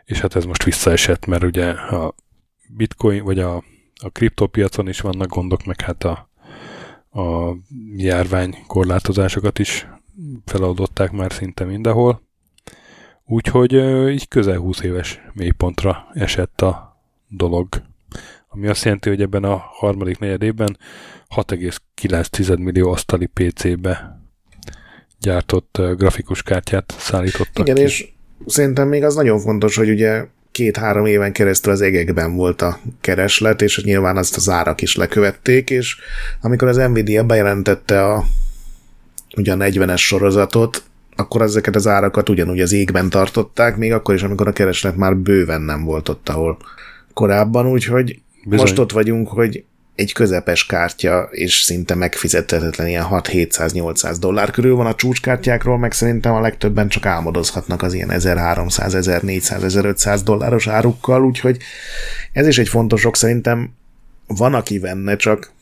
és 0.04 0.20
hát 0.20 0.36
ez 0.36 0.44
most 0.44 0.64
visszaesett, 0.64 1.26
mert 1.26 1.42
ugye 1.42 1.70
a 1.70 2.14
bitcoin, 2.68 3.24
vagy 3.24 3.38
a, 3.38 3.56
a 4.02 4.10
kriptopiacon 4.12 4.88
is 4.88 5.00
vannak 5.00 5.28
gondok, 5.28 5.64
meg 5.64 5.80
hát 5.80 6.04
a, 6.04 6.30
a 7.20 7.56
járvány 7.96 8.56
korlátozásokat 8.66 9.58
is 9.58 9.86
feladották 10.44 11.12
már 11.12 11.32
szinte 11.32 11.64
mindenhol. 11.64 12.22
Úgyhogy 13.32 13.72
így 14.10 14.28
közel 14.28 14.56
20 14.56 14.80
éves 14.80 15.20
mélypontra 15.32 16.06
esett 16.14 16.60
a 16.60 17.02
dolog. 17.28 17.68
Ami 18.48 18.66
azt 18.66 18.84
jelenti, 18.84 19.08
hogy 19.08 19.20
ebben 19.20 19.44
a 19.44 19.56
harmadik 19.56 20.18
negyed 20.18 20.42
évben 20.42 20.78
6,9 21.36 22.58
millió 22.58 22.90
asztali 22.90 23.26
PC-be 23.26 24.20
gyártott 25.20 25.78
grafikus 25.96 26.42
kártyát 26.42 26.94
szállítottak 26.98 27.68
Igen, 27.68 27.74
ki. 27.74 27.82
és 27.82 28.08
szerintem 28.46 28.88
még 28.88 29.04
az 29.04 29.14
nagyon 29.14 29.38
fontos, 29.38 29.76
hogy 29.76 29.90
ugye 29.90 30.24
két-három 30.50 31.06
éven 31.06 31.32
keresztül 31.32 31.72
az 31.72 31.80
egekben 31.80 32.36
volt 32.36 32.62
a 32.62 32.80
kereslet, 33.00 33.62
és 33.62 33.82
nyilván 33.82 34.16
azt 34.16 34.36
az 34.36 34.48
árak 34.48 34.82
is 34.82 34.96
lekövették, 34.96 35.70
és 35.70 35.96
amikor 36.40 36.68
az 36.68 36.76
Nvidia 36.76 37.24
bejelentette 37.24 38.04
a 38.04 38.24
ugye 39.36 39.52
a 39.52 39.56
40-es 39.56 39.98
sorozatot, 39.98 40.82
akkor 41.22 41.42
ezeket 41.42 41.74
az 41.74 41.86
árakat 41.86 42.28
ugyanúgy 42.28 42.60
az 42.60 42.72
égben 42.72 43.10
tartották, 43.10 43.76
még 43.76 43.92
akkor 43.92 44.14
is, 44.14 44.22
amikor 44.22 44.48
a 44.48 44.52
kereslet 44.52 44.96
már 44.96 45.16
bőven 45.16 45.60
nem 45.60 45.84
volt 45.84 46.08
ott, 46.08 46.28
ahol 46.28 46.58
korábban, 47.14 47.66
úgyhogy 47.66 48.20
Bizony. 48.44 48.60
most 48.60 48.78
ott 48.78 48.92
vagyunk, 48.92 49.28
hogy 49.28 49.64
egy 49.94 50.12
közepes 50.12 50.66
kártya, 50.66 51.28
és 51.30 51.54
szinte 51.54 51.94
megfizethetetlen 51.94 52.88
ilyen 52.88 53.06
6-700-800 53.10 54.16
dollár 54.20 54.50
körül 54.50 54.74
van 54.74 54.86
a 54.86 54.94
csúcskártyákról, 54.94 55.78
meg 55.78 55.92
szerintem 55.92 56.34
a 56.34 56.40
legtöbben 56.40 56.88
csak 56.88 57.06
álmodozhatnak 57.06 57.82
az 57.82 57.94
ilyen 57.94 58.10
1300, 58.10 58.94
1400, 58.94 59.62
1500 59.62 60.22
dolláros 60.22 60.66
árukkal, 60.66 61.24
úgyhogy 61.24 61.58
ez 62.32 62.46
is 62.46 62.58
egy 62.58 62.68
fontos 62.68 63.04
ok, 63.04 63.16
szerintem 63.16 63.70
van, 64.26 64.54
aki 64.54 64.78
venne, 64.78 65.16
csak 65.16 65.52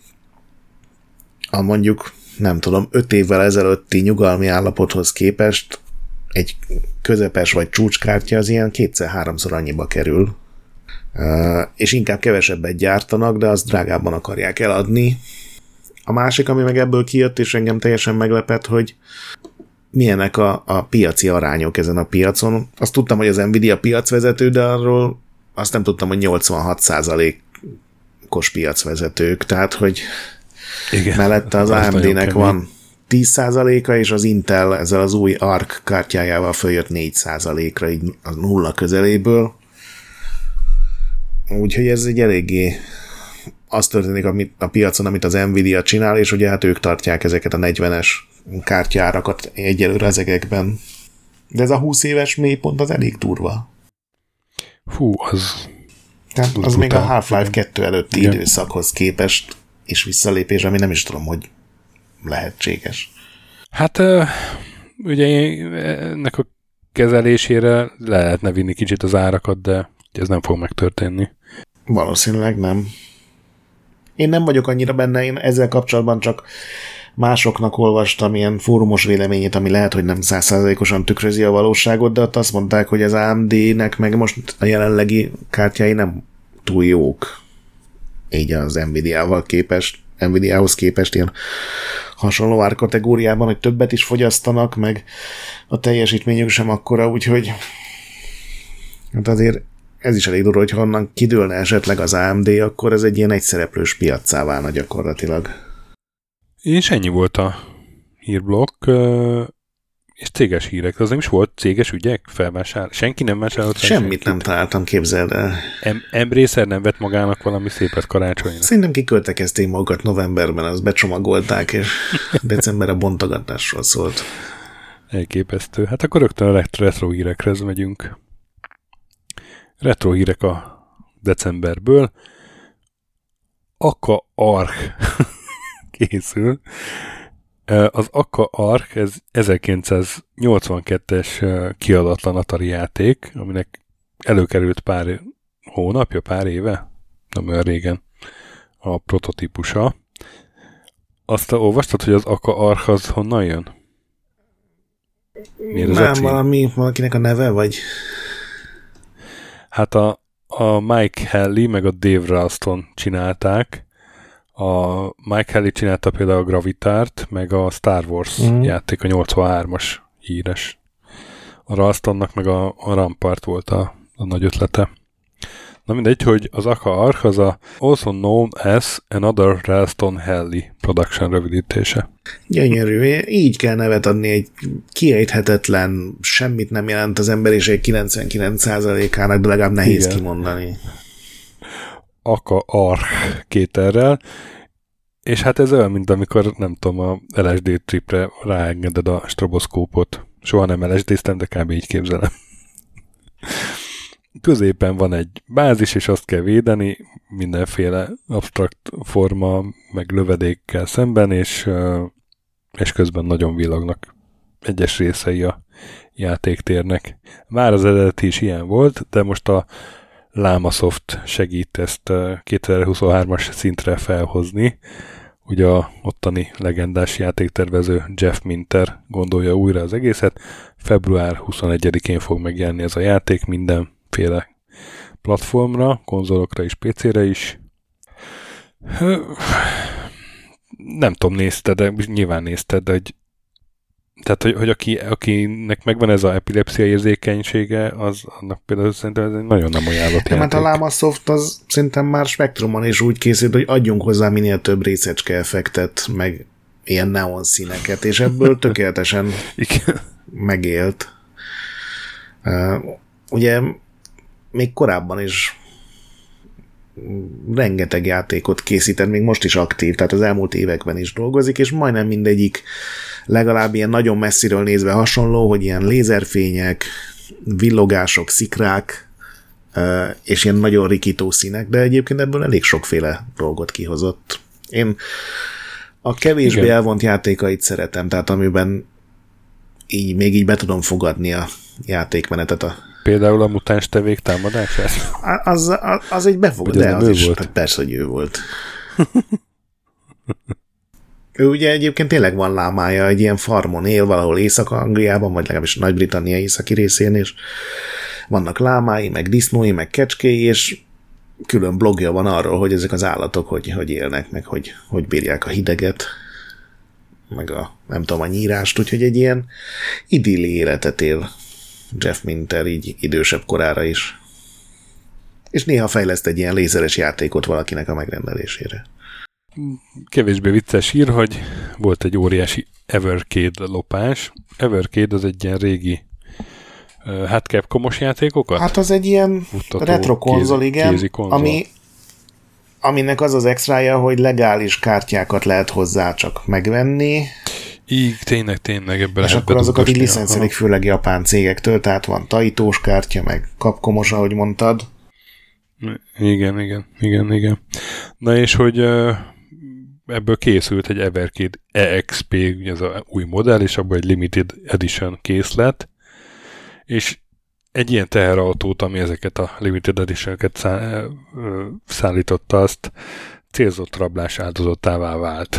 a 1.50 1.62
mondjuk, 1.62 2.12
nem 2.40 2.60
tudom, 2.60 2.88
5 2.90 3.12
évvel 3.12 3.42
ezelőtti 3.42 4.00
nyugalmi 4.00 4.46
állapothoz 4.46 5.12
képest 5.12 5.80
egy 6.28 6.56
közepes 7.02 7.52
vagy 7.52 7.68
csúcskártya 7.68 8.36
az 8.36 8.48
ilyen 8.48 8.70
kétszer-háromszor 8.70 9.52
annyiba 9.52 9.86
kerül, 9.86 10.36
és 11.74 11.92
inkább 11.92 12.18
kevesebbet 12.18 12.76
gyártanak, 12.76 13.36
de 13.36 13.48
azt 13.48 13.66
drágábban 13.66 14.12
akarják 14.12 14.58
eladni. 14.58 15.18
A 16.04 16.12
másik, 16.12 16.48
ami 16.48 16.62
meg 16.62 16.78
ebből 16.78 17.04
kijött, 17.04 17.38
és 17.38 17.54
engem 17.54 17.78
teljesen 17.78 18.14
meglepett, 18.14 18.66
hogy 18.66 18.94
milyenek 19.90 20.36
a, 20.36 20.62
a 20.66 20.82
piaci 20.82 21.28
arányok 21.28 21.76
ezen 21.76 21.96
a 21.96 22.04
piacon. 22.04 22.68
Azt 22.78 22.92
tudtam, 22.92 23.18
hogy 23.18 23.28
az 23.28 23.36
Nvidia 23.36 23.78
piacvezető, 23.78 24.48
de 24.48 24.62
arról 24.62 25.20
azt 25.54 25.72
nem 25.72 25.82
tudtam, 25.82 26.08
hogy 26.08 26.18
86%-os 26.20 28.50
piacvezetők, 28.50 29.44
tehát 29.44 29.74
hogy 29.74 30.00
Igen, 30.90 31.16
mellette 31.16 31.58
az 31.58 31.70
AMD-nek 31.70 32.32
van 32.32 32.68
10%-a, 33.08 33.92
és 33.92 34.10
az 34.10 34.24
Intel 34.24 34.76
ezzel 34.76 35.00
az 35.00 35.14
új 35.14 35.34
ARC 35.34 35.82
kártyájával 35.84 36.52
följött 36.52 36.86
4%-ra, 36.90 37.90
így 37.90 38.14
a 38.22 38.34
nulla 38.34 38.72
közeléből. 38.72 39.54
Úgyhogy 41.48 41.88
ez 41.88 42.04
egy 42.04 42.20
eléggé 42.20 42.76
az 43.72 43.88
történik 43.88 44.24
amit 44.24 44.52
a 44.58 44.66
piacon, 44.66 45.06
amit 45.06 45.24
az 45.24 45.32
Nvidia 45.32 45.82
csinál, 45.82 46.18
és 46.18 46.32
ugye 46.32 46.48
hát 46.48 46.64
ők 46.64 46.80
tartják 46.80 47.24
ezeket 47.24 47.54
a 47.54 47.58
40-es 47.58 48.06
kártyárakat 48.64 49.50
egyelőre 49.54 50.06
ezekben. 50.06 50.78
De 51.48 51.62
ez 51.62 51.70
a 51.70 51.78
20 51.78 52.02
éves 52.02 52.36
mélypont 52.36 52.80
az 52.80 52.90
elég 52.90 53.18
durva. 53.18 53.68
Fú, 54.86 55.14
az... 55.16 55.68
Tehát 56.32 56.56
az, 56.56 56.64
az 56.64 56.74
még 56.74 56.94
a 56.94 56.98
Half-Life 56.98 57.50
2 57.50 57.84
előtti 57.84 58.18
Igen. 58.18 58.32
időszakhoz 58.32 58.90
képest 58.90 59.56
és 59.90 60.04
visszalépés, 60.04 60.64
ami 60.64 60.78
nem 60.78 60.90
is 60.90 61.02
tudom, 61.02 61.24
hogy 61.24 61.50
lehetséges. 62.24 63.12
Hát 63.70 64.02
ugye 64.98 65.26
ennek 65.98 66.38
a 66.38 66.46
kezelésére 66.92 67.90
le 67.98 68.22
lehetne 68.22 68.52
vinni 68.52 68.74
kicsit 68.74 69.02
az 69.02 69.14
árakat, 69.14 69.60
de 69.60 69.90
ez 70.12 70.28
nem 70.28 70.40
fog 70.40 70.58
megtörténni. 70.58 71.28
Valószínűleg 71.86 72.58
nem. 72.58 72.88
Én 74.14 74.28
nem 74.28 74.44
vagyok 74.44 74.66
annyira 74.66 74.92
benne, 74.92 75.24
én 75.24 75.36
ezzel 75.36 75.68
kapcsolatban 75.68 76.20
csak 76.20 76.42
másoknak 77.14 77.78
olvastam 77.78 78.34
ilyen 78.34 78.58
fórumos 78.58 79.04
véleményét, 79.04 79.54
ami 79.54 79.70
lehet, 79.70 79.94
hogy 79.94 80.04
nem 80.04 80.20
százszázalékosan 80.20 81.04
tükrözi 81.04 81.42
a 81.42 81.50
valóságot, 81.50 82.12
de 82.12 82.20
ott 82.20 82.36
azt 82.36 82.52
mondták, 82.52 82.88
hogy 82.88 83.02
az 83.02 83.12
AMD-nek 83.12 83.98
meg 83.98 84.16
most 84.16 84.56
a 84.58 84.64
jelenlegi 84.64 85.30
kártyái 85.50 85.92
nem 85.92 86.22
túl 86.64 86.84
jók. 86.84 87.42
Így 88.30 88.52
az 88.52 88.74
Nvidia-val 88.74 89.42
képest, 89.42 89.98
Nvidia-hoz 90.18 90.74
képest 90.74 91.14
ilyen 91.14 91.32
hasonló 92.16 92.62
árkategóriában, 92.62 93.46
hogy 93.46 93.58
többet 93.58 93.92
is 93.92 94.04
fogyasztanak, 94.04 94.76
meg 94.76 95.04
a 95.68 95.80
teljesítményük 95.80 96.48
sem 96.48 96.70
akkora, 96.70 97.10
úgyhogy 97.10 97.52
hát 99.12 99.28
azért 99.28 99.62
ez 99.98 100.16
is 100.16 100.26
elég 100.26 100.42
durva, 100.42 100.58
hogy 100.58 100.70
honnan 100.70 101.10
kidőlne 101.14 101.54
esetleg 101.54 102.00
az 102.00 102.14
AMD, 102.14 102.48
akkor 102.48 102.92
ez 102.92 103.02
egy 103.02 103.16
ilyen 103.16 103.30
egyszereplős 103.30 103.96
piaccá 103.96 104.44
válna 104.44 104.70
gyakorlatilag. 104.70 105.48
És 106.62 106.90
ennyi 106.90 107.08
volt 107.08 107.36
a 107.36 107.54
hírblokk, 108.18 108.86
és 110.20 110.30
céges 110.30 110.66
hírek. 110.66 111.00
Az 111.00 111.08
nem 111.08 111.18
is 111.18 111.26
volt 111.26 111.50
céges 111.56 111.92
ügyek 111.92 112.24
felvásár? 112.26 112.88
Senki 112.92 113.22
nem 113.22 113.38
vásárolt 113.38 113.78
Semmit 113.78 114.00
senkit? 114.08 114.24
nem 114.24 114.38
találtam, 114.38 114.84
képzeld 114.84 115.32
el. 115.32 115.54
Em- 116.10 116.66
nem 116.66 116.82
vett 116.82 116.98
magának 116.98 117.42
valami 117.42 117.68
szépet 117.68 118.06
karácsonyra? 118.06 118.62
Szerintem 118.62 118.92
kiköltekezték 118.92 119.68
magukat 119.68 120.02
novemberben, 120.02 120.64
az 120.64 120.80
becsomagolták, 120.80 121.72
és 121.72 121.88
decemberre 122.42 122.92
bontogatásról 122.92 123.82
szólt. 123.82 124.22
Elképesztő. 125.08 125.84
Hát 125.84 126.02
akkor 126.02 126.20
rögtön 126.20 126.48
a 126.48 126.62
retro 126.78 127.10
hírekre 127.10 127.52
megyünk 127.64 128.18
retro 129.78 130.12
hírek 130.12 130.42
a 130.42 130.78
decemberből. 131.20 132.12
Aka 133.76 134.26
Ark 134.34 134.94
készül. 135.98 136.60
Az 137.70 138.08
Aka 138.10 138.48
Ark, 138.50 138.94
ez 138.94 139.14
1982-es 139.32 141.74
kiadatlan 141.78 142.36
Atari 142.36 142.66
játék, 142.66 143.32
aminek 143.34 143.80
előkerült 144.18 144.80
pár 144.80 145.20
hónapja, 145.62 146.20
pár 146.20 146.46
éve, 146.46 146.90
nem 147.34 147.48
olyan 147.48 147.62
régen 147.62 148.02
a 148.78 148.98
prototípusa. 148.98 149.94
Azt 151.24 151.52
olvastad, 151.52 152.02
hogy 152.02 152.14
az 152.14 152.24
Aka 152.24 152.56
Ark 152.56 152.88
az 152.88 153.08
honnan 153.08 153.44
jön? 153.44 153.74
Miért 155.56 155.92
nem, 155.92 156.22
valami, 156.22 156.72
valakinek 156.74 157.14
a 157.14 157.18
neve, 157.18 157.50
vagy? 157.50 157.78
Hát 159.68 159.94
a, 159.94 160.22
a 160.46 160.80
Mike 160.80 161.22
Helly 161.26 161.66
meg 161.66 161.84
a 161.84 161.90
Dave 161.90 162.26
Ralston 162.26 162.88
csinálták. 162.94 163.88
A 164.60 165.12
Mike 165.24 165.52
Helly 165.52 165.72
csinálta 165.72 166.10
például 166.10 166.38
a 166.38 166.44
Gravitárt, 166.44 167.26
meg 167.30 167.52
a 167.52 167.70
Star 167.70 168.04
Wars 168.08 168.42
mm. 168.42 168.62
játék, 168.62 169.02
a 169.04 169.08
83-as 169.08 169.84
híres. 170.18 170.78
A 171.64 171.74
Ralstonnak 171.74 172.34
meg 172.34 172.46
a, 172.46 172.74
a 172.76 172.94
Rampart 172.94 173.44
volt 173.44 173.70
a, 173.70 173.94
a 174.16 174.24
nagy 174.24 174.44
ötlete. 174.44 174.90
Na 175.84 175.94
mindegy, 175.94 176.22
hogy 176.22 176.48
az 176.52 176.66
Aka 176.66 176.98
Arch 176.98 177.24
az 177.24 177.38
a 177.38 177.58
also 177.78 178.10
known 178.10 178.48
as 178.52 178.98
Another 179.08 179.58
Ralston 179.62 180.18
Helly 180.18 180.64
production 180.80 181.30
rövidítése. 181.30 182.10
Gyönyörű, 182.46 183.18
így 183.26 183.56
kell 183.56 183.74
nevet 183.74 184.06
adni 184.06 184.28
egy 184.28 184.48
kiejthetetlen, 184.92 186.16
semmit 186.20 186.70
nem 186.70 186.88
jelent 186.88 187.18
az 187.18 187.28
emberiség 187.28 187.80
99%-ának, 187.82 189.40
de 189.40 189.48
legalább 189.48 189.72
nehéz 189.72 190.04
Igen. 190.04 190.16
kimondani. 190.16 190.76
Aka 192.22 192.62
Arch 192.66 193.04
kéterrel, 193.48 194.18
és 195.22 195.42
hát 195.42 195.58
ez 195.58 195.72
olyan, 195.72 195.90
mint 195.90 196.10
amikor, 196.10 196.54
nem 196.56 196.74
tudom, 196.74 196.98
a 196.98 197.20
LSD 197.42 197.82
tripre 197.84 198.30
ráengeded 198.42 199.08
a 199.08 199.22
stroboszkópot. 199.26 200.26
Soha 200.40 200.64
nem 200.64 200.84
LSD-ztem, 200.84 201.38
de 201.38 201.46
kb. 201.46 201.70
így 201.70 201.86
képzelem 201.86 202.30
középen 204.40 204.96
van 204.96 205.12
egy 205.12 205.42
bázis, 205.46 205.94
és 205.94 206.08
azt 206.08 206.24
kell 206.24 206.40
védeni 206.40 206.96
mindenféle 207.28 208.08
abstrakt 208.26 208.90
forma, 209.02 209.64
meg 209.92 210.10
lövedékkel 210.10 210.86
szemben, 210.86 211.32
és, 211.32 211.70
és 212.78 212.92
közben 212.92 213.24
nagyon 213.24 213.56
villognak 213.56 214.14
egyes 214.60 214.98
részei 214.98 215.42
a 215.42 215.62
játéktérnek. 216.14 217.18
Már 217.48 217.72
az 217.72 217.84
eredeti 217.84 218.26
is 218.26 218.40
ilyen 218.40 218.66
volt, 218.66 219.06
de 219.10 219.22
most 219.22 219.48
a 219.48 219.66
Lamasoft 220.32 221.20
segít 221.24 221.78
ezt 221.78 222.00
2023-as 222.04 223.52
szintre 223.52 223.96
felhozni. 223.96 224.78
Ugye 225.44 225.66
a 225.66 225.90
ottani 226.02 226.50
legendás 226.58 227.18
játéktervező 227.18 228.04
Jeff 228.14 228.40
Minter 228.40 229.02
gondolja 229.08 229.54
újra 229.54 229.80
az 229.80 229.92
egészet. 229.92 230.40
Február 230.76 231.40
21-én 231.46 232.18
fog 232.18 232.38
megjelenni 232.40 232.82
ez 232.82 232.96
a 232.96 233.00
játék 233.00 233.44
minden 233.44 233.88
féle 234.10 234.48
platformra, 235.22 236.00
konzolokra 236.04 236.64
és 236.64 236.74
PC-re 236.74 237.24
is. 237.24 237.60
Nem 240.76 241.12
tudom, 241.12 241.36
nézted, 241.36 241.76
de 241.76 241.92
nyilván 242.06 242.42
nézted, 242.42 242.82
de 242.82 242.92
hogy 242.92 243.14
tehát, 244.22 244.42
hogy, 244.42 244.54
hogy 244.54 244.68
aki, 244.68 244.96
akinek 244.96 245.84
megvan 245.84 246.10
ez 246.10 246.24
a 246.24 246.34
epilepsia 246.34 246.86
érzékenysége, 246.86 247.88
az 247.88 248.22
annak 248.40 248.60
például 248.66 248.92
szerintem 248.92 249.24
ez 249.24 249.38
egy 249.38 249.46
nagyon 249.46 249.70
nem 249.70 249.86
ajánlott 249.86 250.28
játék. 250.28 250.38
Mert 250.38 250.54
a 250.54 250.60
Lama 250.60 250.90
Soft 250.90 251.28
az 251.28 251.60
szerintem 251.68 252.06
már 252.06 252.26
Spectrumon 252.26 252.84
is 252.84 253.00
úgy 253.00 253.18
készült, 253.18 253.52
hogy 253.52 253.64
adjunk 253.66 254.02
hozzá 254.02 254.28
minél 254.28 254.60
több 254.60 254.84
részecske 254.84 255.36
effektet, 255.36 256.08
meg 256.14 256.46
ilyen 256.84 257.08
neon 257.08 257.44
színeket, 257.44 258.04
és 258.04 258.20
ebből 258.20 258.58
tökéletesen 258.58 259.30
Igen. 259.54 260.00
megélt. 260.32 261.12
Uh, 262.44 262.84
ugye 263.30 263.60
még 264.50 264.72
korábban 264.72 265.20
is 265.20 265.60
rengeteg 267.54 268.06
játékot 268.06 268.62
készített, 268.62 269.08
még 269.08 269.22
most 269.22 269.44
is 269.44 269.56
aktív, 269.56 269.94
tehát 269.94 270.12
az 270.12 270.20
elmúlt 270.20 270.54
években 270.54 270.98
is 270.98 271.12
dolgozik, 271.12 271.58
és 271.58 271.70
majdnem 271.70 272.06
mindegyik 272.06 272.62
legalább 273.24 273.74
ilyen 273.74 273.88
nagyon 273.88 274.18
messziről 274.18 274.62
nézve 274.62 274.92
hasonló, 274.92 275.48
hogy 275.48 275.62
ilyen 275.62 275.84
lézerfények, 275.84 276.84
villogások, 277.44 278.30
szikrák, 278.30 279.08
és 280.22 280.44
ilyen 280.44 280.56
nagyon 280.56 280.88
rikító 280.88 281.30
színek, 281.30 281.68
de 281.68 281.78
egyébként 281.78 282.20
ebből 282.20 282.42
elég 282.42 282.62
sokféle 282.62 283.26
dolgot 283.36 283.70
kihozott. 283.70 284.40
Én 284.68 284.96
a 286.00 286.14
kevésbé 286.14 286.60
Igen. 286.60 286.74
elvont 286.74 287.02
játékait 287.02 287.60
szeretem, 287.60 288.08
tehát 288.08 288.30
amiben 288.30 288.86
így 289.86 290.16
még 290.16 290.34
így 290.34 290.44
be 290.44 290.56
tudom 290.56 290.80
fogadni 290.80 291.32
a 291.32 291.46
játékmenetet. 291.84 292.62
A... 292.62 292.76
Például 293.02 293.42
a 293.42 293.46
mutáns 293.46 293.88
tevék 293.88 294.18
támadását? 294.18 294.90
Az, 295.44 295.68
az, 295.68 296.04
az 296.10 296.26
egy 296.26 296.38
befogad, 296.38 296.76
de 296.76 296.94
az 296.96 297.08
is, 297.08 297.24
volt? 297.24 297.38
Hát 297.38 297.50
persze, 297.50 297.82
hogy 297.82 297.92
ő 297.92 298.06
volt. 298.06 298.38
ő 301.40 301.46
ugye 301.48 301.70
egyébként 301.70 302.08
tényleg 302.08 302.34
van 302.34 302.54
lámája, 302.54 303.06
egy 303.06 303.20
ilyen 303.20 303.36
farmon 303.36 303.86
él 303.86 304.04
valahol 304.04 304.38
Észak-Angliában, 304.38 305.32
vagy 305.32 305.42
legalábbis 305.42 305.76
Nagy-Britannia 305.76 306.38
északi 306.38 306.74
részén, 306.74 307.14
és 307.14 307.34
vannak 308.28 308.58
lámái, 308.58 309.08
meg 309.08 309.28
disznói, 309.28 309.70
meg 309.70 309.90
kecskéi, 309.90 310.42
és 310.42 310.78
külön 311.46 311.78
blogja 311.78 312.12
van 312.12 312.26
arról, 312.26 312.58
hogy 312.58 312.72
ezek 312.72 312.92
az 312.92 313.04
állatok 313.04 313.48
hogy, 313.48 313.70
hogy 313.70 313.90
élnek, 313.90 314.30
meg 314.30 314.44
hogy, 314.44 314.72
hogy 314.88 315.06
bírják 315.06 315.46
a 315.46 315.50
hideget, 315.50 316.04
meg 317.28 317.50
a, 317.50 317.76
nem 317.86 318.02
tudom, 318.02 318.22
a 318.22 318.26
nyírást, 318.26 318.78
úgyhogy 318.78 319.02
egy 319.02 319.16
ilyen 319.16 319.46
idilli 320.08 320.54
életet 320.54 321.00
él 321.00 321.30
Jeff 321.98 322.22
Minter 322.22 322.66
így 322.66 322.96
idősebb 323.00 323.42
korára 323.46 323.82
is. 323.84 324.18
És 325.50 325.64
néha 325.64 325.88
fejleszt 325.88 326.26
egy 326.26 326.38
ilyen 326.38 326.54
lézeres 326.54 326.96
játékot 326.96 327.46
valakinek 327.46 327.88
a 327.88 327.94
megrendelésére. 327.94 328.84
Kevésbé 330.06 330.50
vicces 330.50 330.90
hír, 330.90 331.08
hogy 331.08 331.40
volt 331.78 332.04
egy 332.04 332.16
óriási 332.16 332.66
Evercade 332.86 333.64
lopás. 333.66 334.32
Evercade 334.56 335.16
az 335.16 335.24
egy 335.24 335.44
ilyen 335.44 335.56
régi 335.56 336.02
hát 337.26 337.46
Capcomos 337.46 338.00
játékokat? 338.00 338.58
Hát 338.58 338.76
az 338.76 338.90
egy 338.90 339.06
ilyen 339.06 339.46
Mutató 339.52 339.84
retro 339.84 340.18
konzol, 340.18 340.58
kézi, 340.58 340.70
igen, 340.70 340.90
kézi 340.90 341.08
konzol. 341.08 341.38
ami 341.38 341.66
aminek 342.80 343.20
az 343.20 343.34
az 343.34 343.44
extrája, 343.44 343.98
hogy 343.98 344.18
legális 344.18 344.78
kártyákat 344.78 345.44
lehet 345.44 345.70
hozzá 345.70 346.14
csak 346.14 346.46
megvenni. 346.46 347.22
Így, 347.88 348.16
tényleg, 348.24 348.56
tényleg 348.56 349.00
ebben 349.00 349.24
És 349.24 349.34
akkor 349.34 349.56
azokat 349.56 349.88
így 349.88 349.96
licenszelik 349.96 350.52
főleg 350.52 350.84
japán 350.84 351.24
cégektől, 351.24 351.80
tehát 351.80 352.04
van 352.04 352.28
tajtós 352.28 352.80
kártya, 352.80 353.22
meg 353.22 353.48
kapkomos, 353.58 354.12
ahogy 354.12 354.34
mondtad. 354.34 354.86
Igen, 356.18 356.60
igen, 356.60 356.86
igen, 357.00 357.32
igen. 357.32 357.58
Na 358.18 358.36
és 358.36 358.54
hogy 358.54 358.76
ebből 360.10 360.36
készült 360.36 360.88
egy 360.88 360.98
Evercade 360.98 361.58
EXP, 361.72 362.32
ugye 362.32 362.70
ez 362.70 362.80
a 362.80 363.04
új 363.06 363.24
modell, 363.24 363.60
és 363.60 363.76
abban 363.76 363.96
egy 363.96 364.04
limited 364.04 364.52
edition 364.64 365.18
készlet, 365.22 365.88
és 366.84 367.18
egy 367.72 367.90
ilyen 367.90 368.08
teherautót, 368.08 368.82
ami 368.82 368.98
ezeket 368.98 369.38
a 369.38 369.50
limited 369.58 369.98
edition-eket 369.98 370.56
szá- 370.56 371.06
szállította, 371.84 372.62
azt 372.62 372.92
célzott 373.50 373.96
rablás 373.96 374.38
áldozattává 374.38 375.16
vált. 375.16 375.50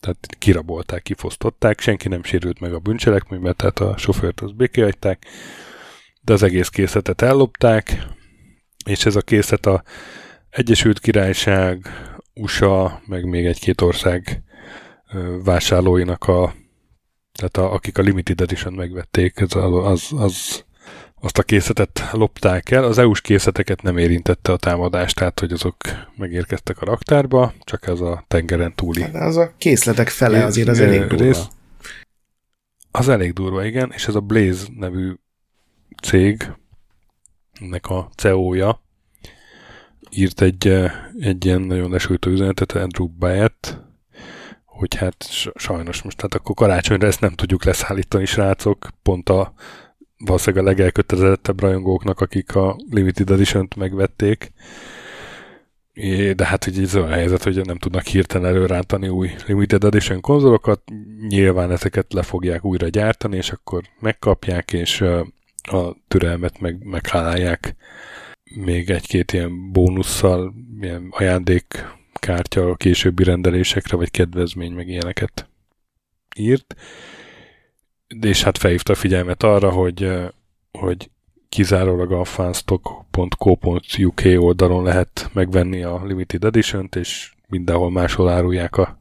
Tehát 0.00 0.26
kirabolták, 0.38 1.02
kifosztották, 1.02 1.80
senki 1.80 2.08
nem 2.08 2.22
sérült 2.22 2.60
meg 2.60 2.74
a 2.74 2.78
bűncselekményben, 2.78 3.56
tehát 3.56 3.78
a 3.78 3.96
sofőrt 3.96 4.40
az 4.40 4.52
békéhagyták, 4.52 5.26
de 6.20 6.32
az 6.32 6.42
egész 6.42 6.68
készletet 6.68 7.22
ellopták, 7.22 8.06
és 8.84 9.06
ez 9.06 9.16
a 9.16 9.22
készlet 9.22 9.66
a 9.66 9.82
Egyesült 10.50 10.98
Királyság, 10.98 11.86
USA, 12.38 13.02
meg 13.06 13.24
még 13.24 13.46
egy-két 13.46 13.80
ország 13.80 14.42
vásárlóinak 15.44 16.24
a 16.24 16.54
tehát 17.32 17.56
a, 17.56 17.74
akik 17.74 17.98
a 17.98 18.02
Limited 18.02 18.40
Edition 18.40 18.72
megvették, 18.72 19.40
ez 19.40 19.54
az, 19.54 19.72
az, 19.84 20.08
az 20.16 20.64
azt 21.20 21.38
a 21.38 21.42
készletet 21.42 22.08
lopták 22.12 22.70
el. 22.70 22.84
Az 22.84 22.98
EU-s 22.98 23.20
készleteket 23.20 23.82
nem 23.82 23.96
érintette 23.96 24.52
a 24.52 24.56
támadás, 24.56 25.12
tehát 25.14 25.40
hogy 25.40 25.52
azok 25.52 25.76
megérkeztek 26.16 26.80
a 26.80 26.84
raktárba, 26.84 27.52
csak 27.60 27.86
ez 27.86 28.00
a 28.00 28.24
tengeren 28.28 28.74
túli. 28.74 29.04
De 29.12 29.24
az 29.24 29.36
a 29.36 29.52
készletek 29.58 30.08
fele 30.08 30.44
azért 30.44 30.68
az 30.68 30.80
elég 30.80 31.00
durva. 31.00 31.24
Rész. 31.24 31.46
Az 32.90 33.08
elég 33.08 33.32
durva, 33.32 33.64
igen, 33.64 33.92
és 33.94 34.06
ez 34.06 34.14
a 34.14 34.20
Blaze 34.20 34.66
nevű 34.76 35.14
cég, 36.02 36.52
nek 37.60 37.86
a 37.86 38.10
CEO-ja 38.16 38.82
írt 40.10 40.40
egy, 40.40 40.66
egy 41.20 41.44
ilyen 41.44 41.60
nagyon 41.60 41.90
lesújtó 41.90 42.30
üzenetet 42.30 42.72
Andrew 42.72 43.06
Byatt, 43.06 43.78
hogy 44.64 44.94
hát 44.94 45.24
sajnos 45.54 46.02
most, 46.02 46.16
tehát 46.16 46.34
akkor 46.34 46.54
karácsonyra 46.54 47.06
ezt 47.06 47.20
nem 47.20 47.34
tudjuk 47.34 47.64
leszállítani, 47.64 48.24
srácok, 48.24 48.88
pont 49.02 49.28
a 49.28 49.52
valószínűleg 50.18 50.64
a 50.64 50.68
legelkötelezettebb 50.68 51.60
rajongóknak, 51.60 52.20
akik 52.20 52.54
a 52.54 52.76
Limited 52.90 53.30
Edition-t 53.30 53.76
megvették. 53.76 54.52
De 56.34 56.46
hát 56.46 56.66
ugye 56.66 56.82
ez 56.82 56.96
olyan 56.96 57.08
helyzet, 57.08 57.42
hogy 57.42 57.66
nem 57.66 57.78
tudnak 57.78 58.04
hirtelen 58.04 58.54
előrántani 58.54 59.08
új 59.08 59.30
Limited 59.46 59.84
Edition 59.84 60.20
konzolokat, 60.20 60.82
nyilván 61.28 61.70
ezeket 61.70 62.12
le 62.12 62.22
fogják 62.22 62.64
újra 62.64 62.88
gyártani, 62.88 63.36
és 63.36 63.50
akkor 63.50 63.82
megkapják, 64.00 64.72
és 64.72 65.00
a 65.62 65.96
türelmet 66.08 66.60
meg, 66.60 66.84
meghálálják 66.84 67.76
még 68.54 68.90
egy-két 68.90 69.32
ilyen 69.32 69.72
bónusszal, 69.72 70.54
ilyen 70.80 71.06
ajándékkártya 71.10 72.70
a 72.70 72.76
későbbi 72.76 73.24
rendelésekre, 73.24 73.96
vagy 73.96 74.10
kedvezmény, 74.10 74.72
meg 74.72 74.88
ilyeneket 74.88 75.48
írt 76.36 76.76
és 78.08 78.42
hát 78.42 78.58
felhívta 78.58 78.92
a 78.92 78.96
figyelmet 78.96 79.42
arra, 79.42 79.70
hogy, 79.70 80.10
hogy 80.72 81.10
kizárólag 81.48 82.12
a 82.12 82.24
fanstock.co.uk 82.24 84.22
oldalon 84.36 84.82
lehet 84.82 85.30
megvenni 85.32 85.82
a 85.82 86.04
Limited 86.04 86.44
Edition-t, 86.44 86.96
és 86.96 87.32
mindenhol 87.48 87.90
máshol 87.90 88.28
árulják 88.28 88.76
a, 88.76 88.98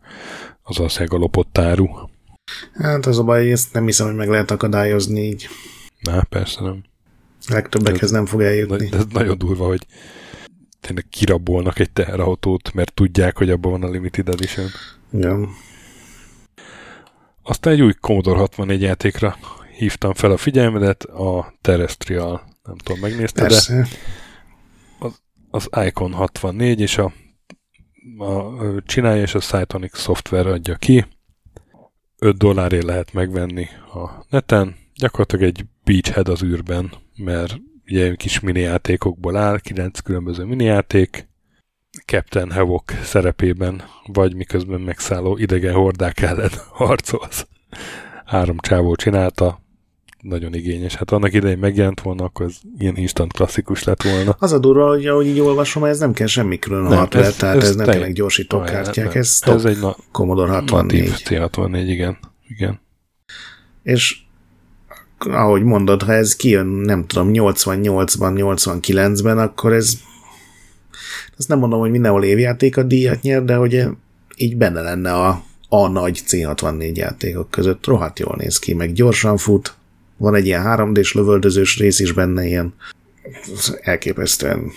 az 0.62 0.80
ország 0.80 1.14
a 1.14 1.18
lopott 1.18 1.58
áru. 1.58 1.88
Hát 2.74 3.06
az 3.06 3.20
a 3.20 3.24
baj, 3.24 3.52
ezt 3.52 3.74
nem 3.74 3.86
hiszem, 3.86 4.06
hogy 4.06 4.16
meg 4.16 4.30
lehet 4.30 4.52
akadályozni 4.52 5.22
így. 5.22 5.48
Na, 6.00 6.24
persze 6.30 6.62
nem. 6.62 6.84
Legtöbbekhez 7.50 8.12
nem 8.12 8.26
fog 8.26 8.42
eljutni. 8.42 8.90
Ez 8.92 9.06
nagyon 9.12 9.38
durva, 9.38 9.66
hogy 9.66 9.86
tényleg 10.82 11.06
kirabolnak 11.10 11.80
egy 11.80 11.92
teherautót, 11.92 12.74
mert 12.74 12.94
tudják, 12.94 13.38
hogy 13.38 13.50
abban 13.50 13.72
van 13.72 13.84
a 13.84 13.90
Limited 13.90 14.28
Edition. 14.28 14.68
Ja. 15.12 15.50
Aztán 17.44 17.74
egy 17.74 17.82
új 17.82 17.94
Commodore 17.94 18.38
64 18.40 18.82
játékra 18.82 19.38
hívtam 19.78 20.14
fel 20.14 20.32
a 20.32 20.38
figyelmedet, 20.38 21.04
a 21.04 21.54
Terrestrial, 21.62 22.42
nem 22.64 22.78
tudom, 22.78 23.02
megnézted 23.02 23.50
de 23.50 23.56
az, 25.00 25.20
az 25.50 25.70
Icon 25.86 26.14
64, 26.14 26.80
és 26.80 26.98
a, 26.98 27.14
a, 28.18 28.54
csinálja, 28.86 29.22
és 29.22 29.36
a 29.36 29.40
Cytonic 29.40 29.98
Software 29.98 30.50
adja 30.50 30.76
ki. 30.76 31.06
5 32.20 32.38
dollárért 32.38 32.86
lehet 32.86 33.14
megvenni 33.14 33.68
a 33.94 34.26
neten, 34.30 34.76
gyakorlatilag 34.96 35.44
egy 35.44 35.66
Beachhead 35.84 36.28
az 36.28 36.44
űrben, 36.44 36.92
mert 37.18 37.56
ugye 37.86 38.16
kis 38.16 38.40
mini 38.40 38.60
játékokból 38.60 39.38
áll, 39.38 39.60
9 39.60 40.00
különböző 40.00 40.44
mini 40.44 40.64
játék, 40.64 41.28
Captain 42.06 42.52
Havok 42.52 42.84
szerepében, 43.04 43.84
vagy 44.06 44.36
miközben 44.36 44.82
megszálló 44.82 45.38
idegen 45.38 45.74
hordák 45.74 46.22
ellen 46.22 46.52
harcolsz. 46.80 47.48
Három 48.26 48.58
csávó 48.60 48.96
csinálta, 48.96 49.62
nagyon 50.22 50.54
igényes. 50.54 50.96
Hát 50.96 51.12
annak 51.12 51.34
idején 51.34 51.58
megjelent 51.58 52.02
volna, 52.02 52.24
akkor 52.24 52.46
ez 52.46 52.56
ilyen 52.78 52.96
instant 52.96 53.34
klasszikus 53.34 53.84
lett 53.84 54.02
volna. 54.02 54.36
Az 54.40 54.52
a 54.52 54.60
durva, 54.60 54.88
hogy 54.88 55.08
ahogy 55.08 55.28
így 55.28 55.40
olvasom, 55.40 55.84
ez 55.84 56.00
nem 56.00 56.14
kell 56.14 56.28
semmi 56.28 56.60
külön 56.60 56.82
nem, 56.82 56.98
hardware, 56.98 57.26
ez, 57.26 57.36
tehát 57.36 57.56
ez, 57.56 57.70
ez 57.70 57.76
nem 57.76 57.86
kell 57.86 58.10
gyorsító 58.10 58.62
kártyák, 58.62 59.16
ez, 59.16 59.42
ez 59.46 59.66
egy 59.66 59.80
na, 59.80 59.96
Commodore 60.12 60.52
64. 60.52 61.12
T64, 61.26 61.84
igen. 61.88 62.18
igen. 62.48 62.80
És 63.84 64.20
ahogy 65.20 65.64
mondod, 65.64 66.02
ha 66.02 66.14
ez 66.14 66.36
kijön, 66.36 66.66
nem 66.66 67.06
tudom, 67.06 67.30
88-ban, 67.34 68.58
89-ben, 68.60 69.38
akkor 69.38 69.74
ez 69.74 69.94
azt 71.38 71.48
nem 71.48 71.60
mondom, 71.60 71.80
hogy 71.80 71.92
mindenhol 71.92 72.24
évjáték 72.24 72.78
a 72.78 72.84
díjat 72.84 73.22
nyer, 73.22 73.44
de 73.44 73.56
hogy 73.56 73.86
így 74.36 74.58
benne 74.58 74.82
lenne 74.82 75.14
a, 75.14 75.44
a 75.70 75.88
nagy 75.88 76.22
C64 76.28 76.96
játékok 76.96 77.52
között. 77.52 77.86
Rohadt 77.86 78.20
jól 78.20 78.36
néz 78.38 78.60
ki, 78.60 78.74
meg 78.74 78.94
gyorsan 78.94 79.38
fut. 79.38 79.74
Van 80.18 80.36
egy 80.36 80.46
ilyen 80.46 80.64
3D-s 80.66 81.14
lövöldözős 81.14 81.78
rész 81.78 82.00
is 82.00 82.12
benne, 82.12 82.46
ilyen 82.46 82.74
elképesztően 83.82 84.72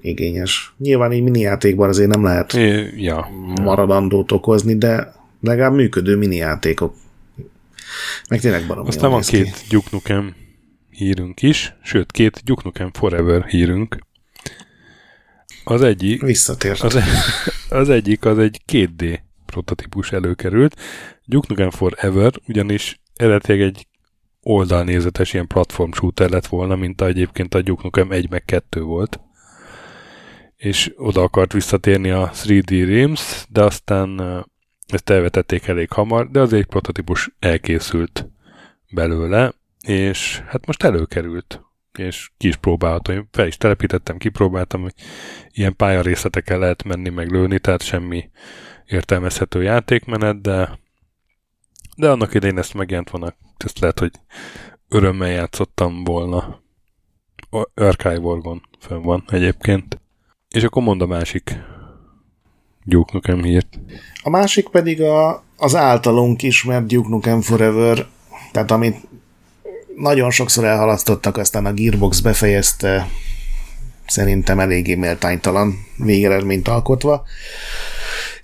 igényes. 0.00 0.74
Nyilván 0.78 1.10
egy 1.10 1.22
mini 1.22 1.40
játékban 1.40 1.88
azért 1.88 2.08
nem 2.10 2.24
lehet 2.24 2.52
ja, 2.96 3.28
maradandót 3.62 4.32
okozni, 4.32 4.76
de 4.76 5.14
legalább 5.40 5.74
működő 5.74 6.16
mini 6.16 6.36
játékok. 6.36 6.94
Meg 8.28 8.40
tényleg 8.40 8.66
barom 8.66 8.86
Aztán 8.86 9.10
van 9.10 9.20
két 9.20 9.44
ki. 9.44 9.66
Duke 9.68 9.88
Nukem 9.90 10.34
hírünk 10.90 11.42
is, 11.42 11.74
sőt, 11.82 12.12
két 12.12 12.40
Duke 12.44 12.62
Nukem 12.64 12.92
Forever 12.92 13.44
hírünk. 13.44 13.98
Az 15.64 15.82
egyik... 15.82 16.22
Visszatért. 16.22 16.80
Az, 16.80 16.98
az 17.68 17.88
egyik 17.88 18.24
az 18.24 18.38
egy 18.38 18.60
2D 18.72 19.18
prototípus 19.46 20.12
előkerült. 20.12 20.80
Duke 21.24 21.46
Nukem 21.48 21.70
Forever 21.70 22.32
ugyanis 22.46 23.00
eredetileg 23.14 23.60
egy 23.60 23.86
oldalnézetes 24.42 25.32
ilyen 25.32 25.46
platform 25.46 25.92
shooter 25.92 26.30
lett 26.30 26.46
volna, 26.46 26.76
mint 26.76 27.00
a 27.00 27.06
egyébként 27.06 27.54
a 27.54 27.62
Duke 27.62 27.82
Nukem 27.82 28.12
1 28.12 28.30
meg 28.30 28.44
2 28.44 28.80
volt. 28.80 29.20
És 30.56 30.92
oda 30.96 31.22
akart 31.22 31.52
visszatérni 31.52 32.10
a 32.10 32.30
3D 32.34 32.84
Realms, 32.86 33.46
de 33.48 33.62
aztán 33.62 34.20
ezt 34.92 35.10
elvetették 35.10 35.66
elég 35.66 35.90
hamar, 35.90 36.30
de 36.30 36.40
az 36.40 36.52
egy 36.52 36.66
prototípus 36.66 37.30
elkészült 37.38 38.28
belőle, 38.90 39.52
és 39.80 40.42
hát 40.46 40.66
most 40.66 40.82
előkerült, 40.82 41.62
és 41.98 42.30
ki 42.36 42.48
is 42.48 42.56
próbálhatom, 42.56 43.28
fel 43.30 43.46
is 43.46 43.56
telepítettem, 43.56 44.18
kipróbáltam, 44.18 44.80
hogy 44.80 44.94
ilyen 45.50 45.76
pályarészletekkel 45.76 46.58
lehet 46.58 46.82
menni, 46.82 47.08
meg 47.08 47.30
lőni, 47.30 47.58
tehát 47.58 47.82
semmi 47.82 48.30
értelmezhető 48.86 49.62
játékmenet, 49.62 50.40
de 50.40 50.78
de 52.00 52.10
annak 52.10 52.34
idején 52.34 52.58
ezt 52.58 52.74
megjelent 52.74 53.10
volna, 53.10 53.34
ezt 53.56 53.78
lehet, 53.78 53.98
hogy 53.98 54.10
örömmel 54.88 55.30
játszottam 55.30 56.04
volna. 56.04 56.62
Archive-orgon 57.74 58.62
fönn 58.78 59.02
van 59.02 59.24
egyébként. 59.28 60.00
És 60.48 60.62
akkor 60.62 60.82
mond 60.82 61.02
a 61.02 61.06
másik 61.06 61.58
Duke 62.84 63.10
Nukem 63.12 63.42
hírt. 63.42 63.78
A 64.22 64.30
másik 64.30 64.68
pedig 64.68 65.02
a, 65.02 65.42
az 65.56 65.74
általunk 65.74 66.42
ismert 66.42 66.86
Duke 66.86 67.08
Nukem 67.08 67.40
Forever, 67.40 68.06
tehát 68.52 68.70
amit 68.70 68.96
nagyon 69.96 70.30
sokszor 70.30 70.64
elhalasztottak, 70.64 71.36
aztán 71.36 71.66
a 71.66 71.72
Gearbox 71.72 72.20
befejezte, 72.20 73.08
szerintem 74.06 74.60
eléggé 74.60 74.94
méltánytalan 74.94 75.86
végeredményt 75.96 76.68
alkotva. 76.68 77.24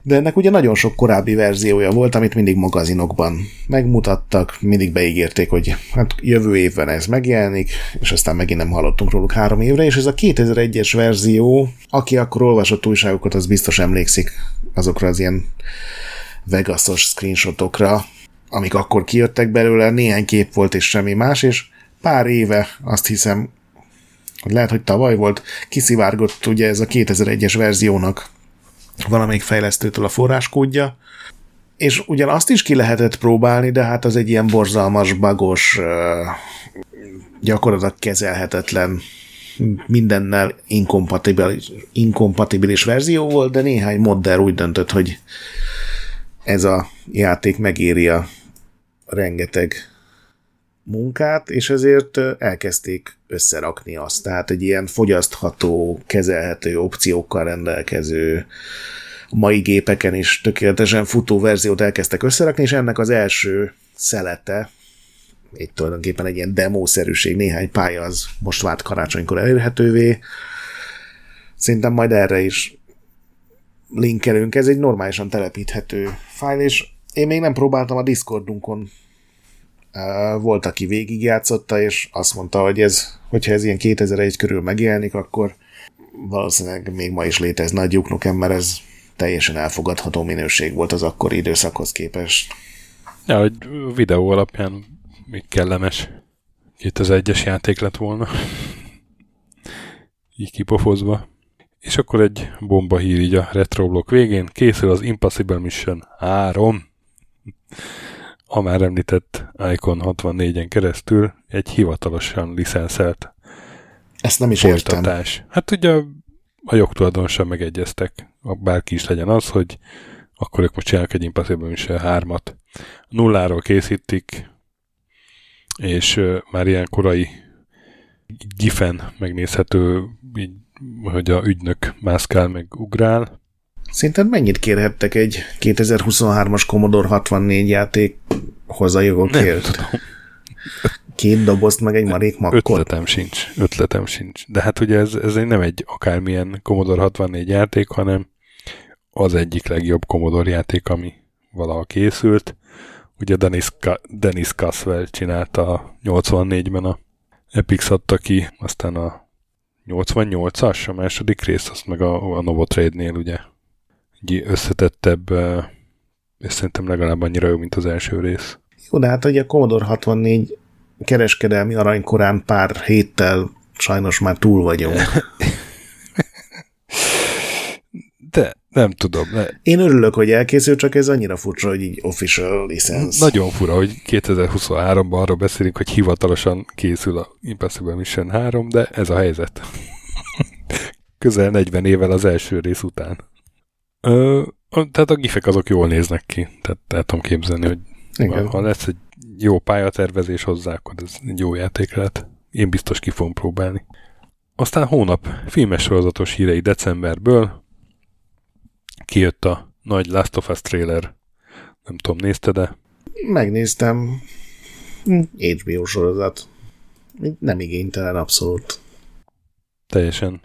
De 0.06 0.14
ennek 0.14 0.36
ugye 0.36 0.50
nagyon 0.50 0.74
sok 0.74 0.96
korábbi 0.96 1.34
verziója 1.34 1.90
volt, 1.90 2.14
amit 2.14 2.34
mindig 2.34 2.56
magazinokban 2.56 3.38
megmutattak, 3.66 4.56
mindig 4.60 4.92
beígérték, 4.92 5.50
hogy 5.50 5.74
hát 5.92 6.14
jövő 6.20 6.56
évben 6.56 6.88
ez 6.88 7.06
megjelenik, 7.06 7.70
és 8.00 8.12
aztán 8.12 8.36
megint 8.36 8.58
nem 8.58 8.70
hallottunk 8.70 9.10
róluk 9.10 9.32
három 9.32 9.60
évre, 9.60 9.84
és 9.84 9.96
ez 9.96 10.06
a 10.06 10.14
2001-es 10.14 10.92
verzió, 10.92 11.68
aki 11.88 12.16
akkor 12.16 12.42
olvasott 12.42 12.86
újságokat, 12.86 13.34
az 13.34 13.46
biztos 13.46 13.78
emlékszik 13.78 14.30
azokra 14.74 15.08
az 15.08 15.18
ilyen 15.18 15.44
Vegasos 16.44 17.00
screenshotokra, 17.00 18.04
amik 18.48 18.74
akkor 18.74 19.04
kijöttek 19.04 19.50
belőle, 19.50 19.90
néhány 19.90 20.24
kép 20.24 20.54
volt 20.54 20.74
és 20.74 20.88
semmi 20.88 21.12
más, 21.12 21.42
és 21.42 21.64
pár 22.00 22.26
éve 22.26 22.68
azt 22.84 23.06
hiszem, 23.06 23.48
hogy 24.40 24.52
lehet, 24.52 24.70
hogy 24.70 24.82
tavaly 24.82 25.16
volt, 25.16 25.42
kiszivárgott 25.68 26.46
ugye 26.46 26.68
ez 26.68 26.80
a 26.80 26.86
2001-es 26.86 27.54
verziónak 27.56 28.34
valamelyik 29.08 29.42
fejlesztőtől 29.42 30.04
a 30.04 30.08
forráskódja, 30.08 30.96
és 31.76 32.02
ugyan 32.06 32.28
azt 32.28 32.50
is 32.50 32.62
ki 32.62 32.74
lehetett 32.74 33.16
próbálni, 33.16 33.70
de 33.70 33.82
hát 33.82 34.04
az 34.04 34.16
egy 34.16 34.28
ilyen 34.28 34.46
borzalmas, 34.46 35.12
bagos, 35.12 35.80
gyakorlatilag 37.40 37.94
kezelhetetlen, 37.98 39.00
mindennel 39.86 40.54
inkompatibilis, 40.66 41.72
inkompatibilis 41.92 42.84
verzió 42.84 43.28
volt, 43.28 43.52
de 43.52 43.60
néhány 43.60 43.98
modder 43.98 44.38
úgy 44.38 44.54
döntött, 44.54 44.90
hogy 44.90 45.18
ez 46.44 46.64
a 46.64 46.86
játék 47.12 47.58
megéri 47.58 48.08
a 48.08 48.26
rengeteg 49.06 49.74
munkát, 50.86 51.50
és 51.50 51.70
ezért 51.70 52.18
elkezdték 52.38 53.16
összerakni 53.26 53.96
azt. 53.96 54.22
Tehát 54.22 54.50
egy 54.50 54.62
ilyen 54.62 54.86
fogyasztható, 54.86 56.00
kezelhető 56.06 56.78
opciókkal 56.78 57.44
rendelkező 57.44 58.46
mai 59.30 59.58
gépeken 59.58 60.14
is 60.14 60.40
tökéletesen 60.40 61.04
futó 61.04 61.40
verziót 61.40 61.80
elkezdtek 61.80 62.22
összerakni, 62.22 62.62
és 62.62 62.72
ennek 62.72 62.98
az 62.98 63.10
első 63.10 63.72
szelete, 63.94 64.70
egy 65.52 65.70
tulajdonképpen 65.72 66.26
egy 66.26 66.36
ilyen 66.36 66.54
demószerűség, 66.54 67.36
néhány 67.36 67.70
pálya 67.70 68.02
az 68.02 68.26
most 68.40 68.62
vált 68.62 68.82
karácsonykor 68.82 69.38
elérhetővé. 69.38 70.18
Szerintem 71.56 71.92
majd 71.92 72.12
erre 72.12 72.40
is 72.40 72.78
linkelünk. 73.94 74.54
Ez 74.54 74.66
egy 74.66 74.78
normálisan 74.78 75.28
telepíthető 75.28 76.08
fájl, 76.28 76.60
és 76.60 76.84
én 77.12 77.26
még 77.26 77.40
nem 77.40 77.52
próbáltam 77.52 77.96
a 77.96 78.02
Discordunkon 78.02 78.90
volt, 80.40 80.66
aki 80.66 80.86
végigjátszotta, 80.86 81.80
és 81.80 82.08
azt 82.12 82.34
mondta, 82.34 82.60
hogy 82.60 82.80
ez, 82.80 83.18
hogyha 83.28 83.52
ez 83.52 83.64
ilyen 83.64 83.78
2001 83.78 84.36
körül 84.36 84.60
megjelenik, 84.60 85.14
akkor 85.14 85.54
valószínűleg 86.28 86.94
még 86.94 87.10
ma 87.12 87.24
is 87.24 87.38
létezne 87.38 87.80
a 87.80 87.86
Duke 87.86 88.08
Nukem, 88.08 88.36
mert 88.36 88.52
ez 88.52 88.76
teljesen 89.16 89.56
elfogadható 89.56 90.22
minőség 90.22 90.74
volt 90.74 90.92
az 90.92 91.02
akkori 91.02 91.36
időszakhoz 91.36 91.92
képest. 91.92 92.52
Ja, 93.26 93.38
hogy 93.38 93.52
videó 93.94 94.28
alapján 94.28 94.84
még 95.24 95.44
kellemes 95.48 96.08
2001-es 96.78 97.44
játék 97.44 97.80
lett 97.80 97.96
volna. 97.96 98.28
így 100.36 100.50
kipofozva. 100.50 101.28
És 101.80 101.96
akkor 101.96 102.20
egy 102.20 102.50
bomba 102.60 102.98
hír 102.98 103.20
így 103.20 103.34
a 103.34 103.48
retroblok 103.52 104.10
végén. 104.10 104.48
Készül 104.52 104.90
az 104.90 105.02
Impossible 105.02 105.58
Mission 105.58 106.04
3 106.18 106.86
a 108.46 108.60
már 108.60 108.82
említett 108.82 109.44
Icon 109.72 110.00
64-en 110.04 110.66
keresztül 110.68 111.32
egy 111.48 111.68
hivatalosan 111.68 112.54
licenszelt 112.54 113.34
Ezt 114.20 114.38
nem 114.38 114.50
is 114.50 114.60
folytatás. 114.60 115.34
értem. 115.34 115.48
Hát 115.50 115.70
ugye 115.70 116.02
a 116.64 116.74
jogtulajdonosan 116.74 117.46
megegyeztek, 117.46 118.28
bárki 118.42 118.94
is 118.94 119.06
legyen 119.06 119.28
az, 119.28 119.48
hogy 119.48 119.78
akkor 120.34 120.64
ők 120.64 120.74
most 120.74 120.86
csinálnak 120.86 121.12
egy 121.12 121.22
Impossible 121.22 121.68
Mission 121.68 121.98
3-at. 122.02 122.54
Nulláról 123.08 123.60
készítik, 123.60 124.50
és 125.78 126.20
már 126.50 126.66
ilyen 126.66 126.86
korai 126.90 127.28
gifen 128.56 129.12
megnézhető, 129.18 130.04
így, 130.38 130.52
hogy 131.02 131.30
a 131.30 131.42
ügynök 131.44 131.94
mászkál 132.00 132.48
meg 132.48 132.74
ugrál, 132.74 133.40
Szerinted 133.92 134.28
mennyit 134.28 134.58
kérhettek 134.58 135.14
egy 135.14 135.38
2023-as 135.60 136.62
Commodore 136.66 137.08
64 137.08 137.68
játékhoz 137.68 138.94
a 138.94 139.00
jogokért? 139.00 139.78
Két 141.14 141.44
dobozt, 141.44 141.80
meg 141.80 141.96
egy 141.96 142.04
marék 142.04 142.38
makkot? 142.38 142.58
Ötletem 142.58 143.06
sincs, 143.06 143.46
ötletem 143.56 144.06
sincs. 144.06 144.46
De 144.46 144.62
hát 144.62 144.80
ugye 144.80 144.98
ez, 144.98 145.14
ez 145.14 145.34
nem 145.34 145.60
egy 145.60 145.84
akármilyen 145.86 146.60
Commodore 146.62 147.00
64 147.00 147.48
játék, 147.48 147.88
hanem 147.88 148.26
az 149.10 149.34
egyik 149.34 149.66
legjobb 149.66 150.06
Commodore 150.06 150.50
játék, 150.50 150.88
ami 150.88 151.12
valaha 151.52 151.84
készült. 151.84 152.56
Ugye 153.20 153.36
Dennis, 153.36 153.68
Ka- 153.80 154.00
Dennis 154.10 154.52
Caswell 154.52 155.06
csinálta 155.06 155.72
a 155.72 155.96
84-ben 156.04 156.84
a 156.84 156.98
Epix 157.50 157.90
adta 157.90 158.16
ki, 158.16 158.48
aztán 158.58 158.96
a 158.96 159.28
88-as, 159.86 160.88
a 160.88 160.92
második 160.92 161.44
rész, 161.44 161.68
azt 161.68 161.86
meg 161.86 162.00
a, 162.00 162.36
a 162.36 162.42
Novotrade-nél 162.42 163.12
ugye 163.12 163.38
egy 164.22 164.42
összetettebb, 164.46 165.30
és 166.38 166.52
szerintem 166.52 166.88
legalább 166.88 167.22
annyira 167.22 167.48
jó, 167.48 167.56
mint 167.56 167.74
az 167.74 167.86
első 167.86 168.20
rész. 168.20 168.58
Jó, 168.90 168.98
de 168.98 169.06
hát 169.06 169.24
ugye 169.24 169.40
a 169.40 169.46
Commodore 169.46 169.84
64 169.84 170.58
kereskedelmi 171.04 171.74
aranykorán 171.74 172.42
pár 172.46 172.76
héttel 172.76 173.50
sajnos 173.78 174.18
már 174.18 174.36
túl 174.36 174.62
vagyunk. 174.62 175.00
De 178.30 178.52
nem 178.68 178.90
tudom. 178.90 179.28
Ne. 179.32 179.46
Én 179.62 179.78
örülök, 179.78 180.14
hogy 180.14 180.30
elkészül, 180.30 180.76
csak 180.76 180.94
ez 180.94 181.08
annyira 181.08 181.36
furcsa, 181.36 181.68
hogy 181.68 181.82
így 181.82 181.98
official 182.02 182.66
license. 182.66 183.24
Nagyon 183.24 183.50
fura, 183.50 183.74
hogy 183.74 184.02
2023-ban 184.06 185.20
arról 185.20 185.36
beszélünk, 185.36 185.76
hogy 185.76 185.88
hivatalosan 185.88 186.66
készül 186.74 187.18
a 187.18 187.28
Impossible 187.40 187.94
Mission 187.94 188.30
3, 188.30 188.68
de 188.68 188.84
ez 188.84 189.10
a 189.10 189.16
helyzet. 189.16 189.60
Közel 191.18 191.50
40 191.50 191.84
évvel 191.84 192.10
az 192.10 192.24
első 192.24 192.60
rész 192.60 192.82
után. 192.82 193.18
Ö, 194.06 194.42
tehát 194.68 195.10
a 195.10 195.14
gifek 195.14 195.46
azok 195.46 195.68
jól 195.68 195.86
néznek 195.86 196.24
ki. 196.26 196.48
Tehát 196.62 196.78
el 196.88 197.02
tudom 197.02 197.24
képzelni, 197.24 197.66
hogy 197.66 197.78
Igen. 198.16 198.46
ha 198.46 198.60
lesz 198.60 198.86
egy 198.86 198.96
jó 199.38 199.58
pályatervezés 199.58 200.42
hozzá, 200.42 200.74
akkor 200.74 200.94
ez 200.96 201.16
egy 201.26 201.38
jó 201.38 201.54
játék 201.54 201.94
lehet. 201.94 202.26
Én 202.50 202.70
biztos 202.70 202.98
ki 202.98 203.10
fogom 203.10 203.32
próbálni. 203.32 203.84
Aztán 204.54 204.86
hónap 204.86 205.26
filmes 205.46 205.82
sorozatos 205.82 206.32
hírei 206.32 206.60
decemberből 206.60 207.64
kijött 209.04 209.44
a 209.44 209.74
nagy 209.82 210.06
Last 210.06 210.36
of 210.36 210.48
Us 210.48 210.60
trailer. 210.60 211.16
Nem 211.84 211.96
tudom, 211.96 212.16
nézte, 212.20 212.50
de... 212.50 212.76
Megnéztem. 213.26 214.22
HBO 215.38 215.84
sorozat. 215.84 216.48
Nem 217.38 217.60
igénytelen, 217.60 218.16
abszolút. 218.16 218.80
Teljesen 219.86 220.40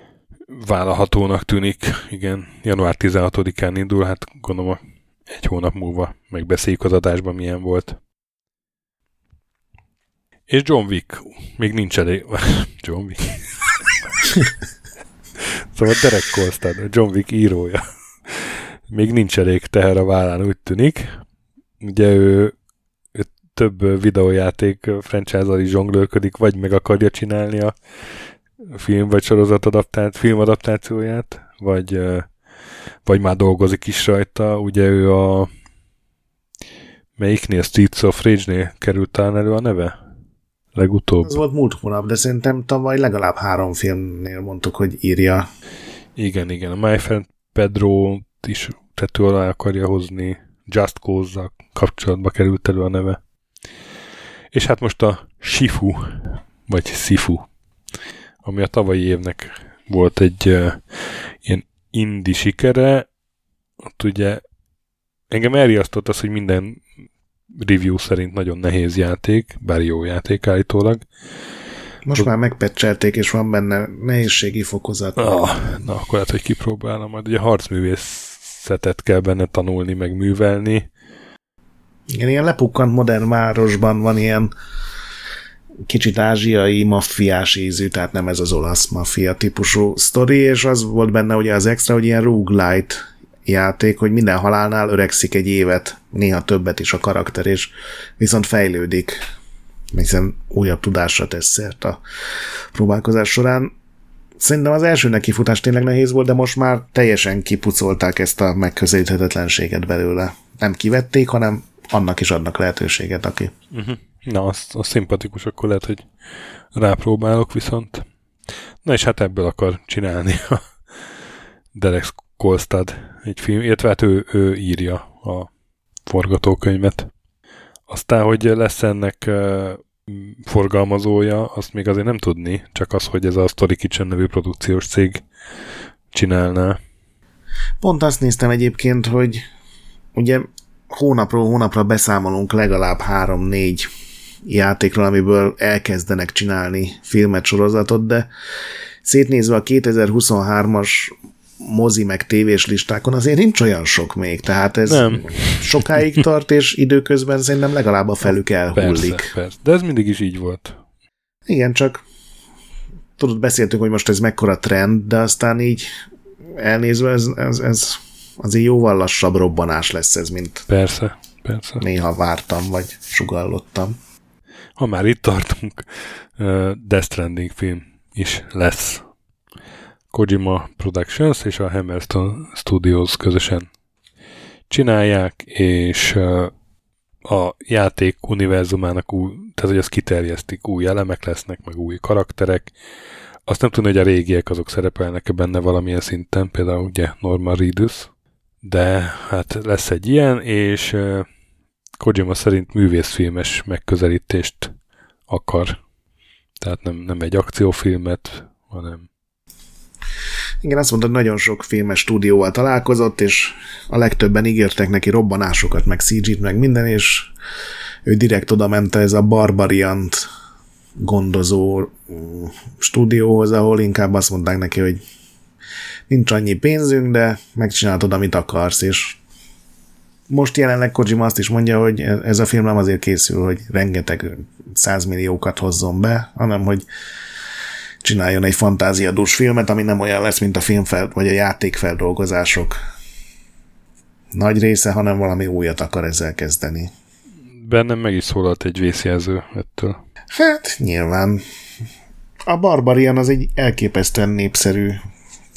vállalhatónak 0.65 1.43
tűnik. 1.43 1.85
Igen, 2.09 2.47
január 2.63 2.95
16-án 2.99 3.71
indul, 3.75 4.03
hát 4.03 4.25
gondolom 4.41 4.79
egy 5.23 5.45
hónap 5.45 5.73
múlva 5.73 6.15
megbeszéljük 6.29 6.83
az 6.83 6.93
adásban 6.93 7.35
milyen 7.35 7.61
volt. 7.61 8.01
És 10.45 10.61
John 10.65 10.85
Wick, 10.85 11.21
még 11.57 11.73
nincs 11.73 11.99
elég... 11.99 12.25
John 12.87 13.05
Wick. 13.05 13.19
szóval 15.75 15.93
Derek 16.01 16.23
Kolstad, 16.31 16.95
John 16.95 17.15
Wick 17.15 17.31
írója. 17.31 17.83
még 18.89 19.11
nincs 19.11 19.39
elég 19.39 19.65
teher 19.65 19.97
a 19.97 20.05
vállán, 20.05 20.45
úgy 20.45 20.57
tűnik. 20.57 21.09
Ugye 21.79 22.13
ő, 22.13 22.57
ő 23.11 23.23
több 23.53 24.01
videójáték 24.01 24.91
franchise 25.01 25.61
is 25.61 25.69
zsonglőrködik, 25.69 26.37
vagy 26.37 26.55
meg 26.55 26.73
akarja 26.73 27.09
csinálni 27.09 27.59
a 27.59 27.73
film 28.75 29.09
vagy 29.09 29.23
sorozat 29.23 29.65
adaptált, 29.65 30.17
filmadaptációját, 30.17 31.41
vagy, 31.57 31.99
vagy 33.03 33.21
már 33.21 33.35
dolgozik 33.35 33.87
is 33.87 34.07
rajta. 34.07 34.59
Ugye 34.59 34.87
ő 34.87 35.13
a 35.13 35.49
melyiknél, 37.15 37.61
Streets 37.61 38.03
of 38.03 38.23
Rage-nél 38.23 38.73
került 38.77 39.09
talán 39.09 39.37
elő 39.37 39.53
a 39.53 39.59
neve? 39.59 39.99
Legutóbb. 40.73 41.25
Az 41.25 41.35
volt 41.35 41.53
múlt 41.53 41.73
hónap, 41.73 42.05
de 42.05 42.15
szerintem 42.15 42.65
tavaly 42.65 42.97
legalább 42.97 43.35
három 43.35 43.73
filmnél 43.73 44.41
mondtuk, 44.41 44.75
hogy 44.75 45.03
írja. 45.03 45.47
Igen, 46.13 46.49
igen. 46.49 46.71
A 46.71 46.87
My 46.87 46.97
Friend 46.97 47.25
Pedro 47.53 48.19
is 48.47 48.67
tető 48.93 49.23
alá 49.23 49.49
akarja 49.49 49.87
hozni. 49.87 50.37
Just 50.65 50.99
cause 50.99 51.51
kapcsolatba 51.73 52.29
került 52.29 52.67
elő 52.67 52.81
a 52.81 52.89
neve. 52.89 53.23
És 54.49 54.65
hát 54.65 54.79
most 54.79 55.01
a 55.01 55.27
Shifu, 55.39 55.91
vagy 56.67 56.85
Sifu, 56.85 57.39
ami 58.41 58.61
a 58.61 58.67
tavalyi 58.67 59.01
évnek 59.03 59.51
volt 59.87 60.19
egy 60.19 60.47
uh, 60.47 60.73
ilyen 61.41 61.65
indi 61.89 62.33
sikere, 62.33 63.09
ott 63.75 64.03
ugye 64.03 64.39
engem 65.27 65.53
elriasztott 65.53 66.07
az, 66.07 66.19
hogy 66.19 66.29
minden 66.29 66.81
review 67.59 67.97
szerint 67.97 68.33
nagyon 68.33 68.57
nehéz 68.57 68.97
játék, 68.97 69.55
bár 69.59 69.81
jó 69.81 70.03
játék 70.03 70.47
állítólag. 70.47 71.01
Most 72.05 72.25
már 72.25 72.37
megpecselték, 72.37 73.15
és 73.15 73.29
van 73.29 73.51
benne 73.51 73.87
nehézségi 74.01 74.63
fokozat. 74.63 75.17
Ah, 75.17 75.49
na, 75.85 75.93
akkor 75.93 76.13
lehet, 76.13 76.29
hogy 76.29 76.41
kipróbálom. 76.41 77.09
Majd 77.09 77.27
ugye 77.27 77.39
harcművészetet 77.39 79.01
kell 79.03 79.19
benne 79.19 79.45
tanulni, 79.45 79.93
meg 79.93 80.15
művelni. 80.15 80.91
Igen, 82.07 82.29
ilyen 82.29 82.43
lepukkant 82.43 82.93
modern 82.93 83.29
városban 83.29 84.01
van 84.01 84.17
ilyen 84.17 84.53
kicsit 85.85 86.17
ázsiai 86.17 86.83
maffiás 86.83 87.55
ízű, 87.55 87.87
tehát 87.87 88.11
nem 88.11 88.27
ez 88.27 88.39
az 88.39 88.51
olasz 88.51 88.87
maffia 88.87 89.35
típusú 89.35 89.95
sztori, 89.97 90.37
és 90.37 90.65
az 90.65 90.83
volt 90.83 91.11
benne 91.11 91.35
ugye 91.35 91.53
az 91.53 91.65
extra, 91.65 91.93
hogy 91.93 92.05
ilyen 92.05 92.21
roguelite 92.21 92.95
játék, 93.43 93.97
hogy 93.97 94.11
minden 94.11 94.37
halálnál 94.37 94.89
öregszik 94.89 95.35
egy 95.35 95.47
évet, 95.47 95.97
néha 96.09 96.43
többet 96.43 96.79
is 96.79 96.93
a 96.93 96.99
karakter, 96.99 97.45
és 97.45 97.69
viszont 98.17 98.45
fejlődik, 98.45 99.17
hiszen 99.95 100.35
újabb 100.47 100.79
tudásra 100.79 101.27
tesz 101.27 101.47
szert 101.47 101.83
a 101.83 102.01
próbálkozás 102.71 103.29
során. 103.29 103.71
Szerintem 104.37 104.71
az 104.71 104.83
első 104.83 105.09
nekifutás 105.09 105.59
tényleg 105.59 105.83
nehéz 105.83 106.11
volt, 106.11 106.27
de 106.27 106.33
most 106.33 106.55
már 106.55 106.81
teljesen 106.91 107.41
kipucolták 107.41 108.19
ezt 108.19 108.41
a 108.41 108.53
megközelíthetetlenséget 108.53 109.87
belőle. 109.87 110.35
Nem 110.59 110.73
kivették, 110.73 111.27
hanem 111.27 111.63
annak 111.89 112.19
is 112.19 112.31
adnak 112.31 112.57
lehetőséget, 112.57 113.25
aki. 113.25 113.49
Uh-huh. 113.71 113.97
Na, 114.23 114.45
az, 114.45 114.67
az 114.73 114.87
szimpatikus, 114.87 115.45
akkor 115.45 115.67
lehet, 115.67 115.85
hogy 115.85 116.05
rápróbálok 116.71 117.53
viszont. 117.53 118.05
Na 118.81 118.93
és 118.93 119.03
hát 119.03 119.19
ebből 119.19 119.45
akar 119.45 119.81
csinálni 119.85 120.33
a 120.49 120.61
Derek 121.71 122.05
Kolstad 122.37 122.95
egy 123.23 123.39
film, 123.39 123.61
illetve 123.61 123.87
hát 123.87 124.01
ő, 124.01 124.25
ő 124.31 124.55
írja 124.55 124.95
a 125.23 125.51
forgatókönyvet. 126.03 127.13
Aztán, 127.85 128.23
hogy 128.23 128.43
lesz 128.43 128.83
ennek 128.83 129.29
forgalmazója, 130.45 131.45
azt 131.45 131.73
még 131.73 131.87
azért 131.87 132.05
nem 132.05 132.17
tudni, 132.17 132.63
csak 132.71 132.93
az, 132.93 133.05
hogy 133.05 133.25
ez 133.25 133.35
a 133.35 133.47
Story 133.47 133.75
Kitchen 133.75 134.07
nevű 134.07 134.25
produkciós 134.25 134.87
cég 134.87 135.23
csinálná. 136.09 136.79
Pont 137.79 138.03
azt 138.03 138.19
néztem 138.21 138.49
egyébként, 138.49 139.05
hogy 139.05 139.39
ugye 140.13 140.39
hónapról 140.87 141.45
hónapra 141.45 141.83
beszámolunk 141.83 142.51
legalább 142.51 142.99
három-négy 142.99 143.87
játékról, 144.45 145.05
amiből 145.05 145.53
elkezdenek 145.57 146.31
csinálni 146.31 146.89
filmet, 147.01 147.45
sorozatot, 147.45 148.05
de 148.05 148.27
szétnézve 149.01 149.55
a 149.55 149.63
2023-as 149.63 150.89
mozi 151.57 152.03
meg 152.03 152.25
tévés 152.25 152.65
listákon 152.65 153.13
azért 153.13 153.37
nincs 153.37 153.61
olyan 153.61 153.85
sok 153.85 154.15
még, 154.15 154.39
tehát 154.39 154.77
ez 154.77 154.89
nem. 154.89 155.25
sokáig 155.61 156.21
tart, 156.23 156.51
és 156.51 156.75
időközben 156.75 157.41
szerintem 157.41 157.73
legalább 157.73 158.09
a 158.09 158.15
felük 158.15 158.49
elhullik. 158.49 159.15
Persze, 159.15 159.31
persze. 159.33 159.57
De 159.63 159.71
ez 159.71 159.81
mindig 159.81 160.07
is 160.07 160.19
így 160.19 160.37
volt. 160.37 160.75
Igen, 161.45 161.73
csak 161.73 162.03
tudod, 163.17 163.39
beszéltünk, 163.39 163.81
hogy 163.81 163.91
most 163.91 164.09
ez 164.09 164.19
mekkora 164.19 164.59
trend, 164.59 165.07
de 165.07 165.17
aztán 165.17 165.59
így 165.59 165.83
elnézve 166.55 167.11
ez, 167.11 167.25
ez, 167.35 167.59
ez 167.59 167.93
azért 168.35 168.65
jóval 168.65 168.97
lassabb 168.97 169.35
robbanás 169.35 169.91
lesz 169.91 170.15
ez, 170.15 170.29
mint 170.29 170.63
persze, 170.67 171.19
persze. 171.41 171.75
néha 171.79 172.15
vártam, 172.15 172.69
vagy 172.69 172.97
sugallottam. 172.99 173.99
Ha 174.81 174.87
már 174.87 175.05
itt 175.05 175.21
tartunk, 175.21 175.83
Death 176.87 177.05
Stranding 177.05 177.51
film 177.51 177.83
is 178.13 178.43
lesz 178.51 179.03
Kojima 180.09 180.69
Productions 180.77 181.45
és 181.45 181.59
a 181.59 181.69
Hammerstone 181.69 182.47
Studios 182.53 183.17
közösen 183.17 183.69
csinálják, 184.67 185.41
és 185.45 186.15
a 187.21 187.55
játék 187.57 188.27
univerzumának 188.27 189.13
új, 189.13 189.31
tehát 189.53 189.71
hogy 189.71 189.77
azt 189.77 189.89
kiterjesztik, 189.89 190.67
új 190.67 190.85
elemek 190.85 191.25
lesznek, 191.25 191.59
meg 191.65 191.77
új 191.77 191.97
karakterek. 192.01 192.71
Azt 193.43 193.61
nem 193.61 193.69
tudom, 193.69 193.91
hogy 193.91 194.01
a 194.01 194.05
régiek 194.05 194.49
azok 194.49 194.69
szerepelnek-e 194.69 195.31
benne 195.31 195.59
valamilyen 195.59 195.99
szinten, 195.99 196.51
például 196.51 196.83
ugye 196.83 197.09
Norman 197.19 197.55
Reedus, 197.55 198.11
de 198.59 198.99
hát 199.29 199.57
lesz 199.63 199.91
egy 199.91 200.07
ilyen, 200.07 200.41
és 200.41 200.97
Kojima 202.01 202.33
szerint 202.33 202.73
művészfilmes 202.73 203.63
megközelítést 203.65 204.75
akar. 205.25 205.77
Tehát 206.59 206.83
nem, 206.83 206.95
nem 206.95 207.21
egy 207.21 207.35
akciófilmet, 207.35 208.49
hanem 208.67 209.09
igen, 210.61 210.77
azt 210.77 210.91
mondta, 210.91 211.07
nagyon 211.09 211.37
sok 211.37 211.63
filmes 211.63 211.99
stúdióval 211.99 212.51
találkozott, 212.51 213.21
és 213.21 213.49
a 213.87 213.97
legtöbben 213.97 214.45
ígértek 214.45 214.89
neki 214.89 215.09
robbanásokat, 215.09 215.85
meg 215.85 215.99
CG-t, 215.99 216.39
meg 216.39 216.57
minden, 216.57 216.87
és 216.87 217.21
ő 218.03 218.13
direkt 218.13 218.51
oda 218.51 218.67
ment 218.67 218.95
ez 218.95 219.13
a 219.13 219.21
Barbariant 219.21 220.15
gondozó 220.93 221.79
mm, 222.11 222.45
stúdióhoz, 222.77 223.51
ahol 223.51 223.79
inkább 223.79 224.13
azt 224.13 224.29
mondták 224.29 224.57
neki, 224.57 224.79
hogy 224.79 225.01
nincs 226.07 226.31
annyi 226.31 226.53
pénzünk, 226.53 227.11
de 227.11 227.39
megcsináltad, 227.53 228.13
amit 228.13 228.35
akarsz, 228.35 228.81
és 228.81 229.15
most 230.31 230.57
jelenleg 230.57 230.91
Kojima 230.91 231.25
azt 231.25 231.39
is 231.39 231.49
mondja, 231.49 231.79
hogy 231.79 232.01
ez 232.01 232.39
a 232.39 232.45
film 232.45 232.65
nem 232.65 232.77
azért 232.77 232.99
készül, 232.99 233.43
hogy 233.43 233.59
rengeteg 233.71 234.37
százmilliókat 234.73 235.59
hozzon 235.59 236.01
be, 236.01 236.31
hanem 236.35 236.63
hogy 236.63 236.85
csináljon 238.01 238.43
egy 238.43 238.55
fantáziadús 238.55 239.35
filmet, 239.35 239.69
ami 239.69 239.81
nem 239.81 239.99
olyan 239.99 240.21
lesz, 240.21 240.39
mint 240.39 240.57
a 240.57 240.59
filmfel, 240.59 241.09
vagy 241.13 241.27
a 241.27 241.31
játékfeldolgozások 241.31 242.75
nagy 244.29 244.59
része, 244.59 244.91
hanem 244.91 245.17
valami 245.17 245.47
újat 245.47 245.81
akar 245.81 246.03
ezzel 246.03 246.33
kezdeni. 246.33 246.89
Bennem 247.69 247.99
meg 247.99 248.13
is 248.13 248.23
szólalt 248.23 248.65
egy 248.65 248.79
vészjelző 248.79 249.43
ettől. 249.55 250.05
Hát, 250.27 250.75
nyilván. 250.77 251.41
A 252.45 252.57
Barbarian 252.57 253.17
az 253.17 253.29
egy 253.29 253.49
elképesztően 253.55 254.29
népszerű 254.29 254.89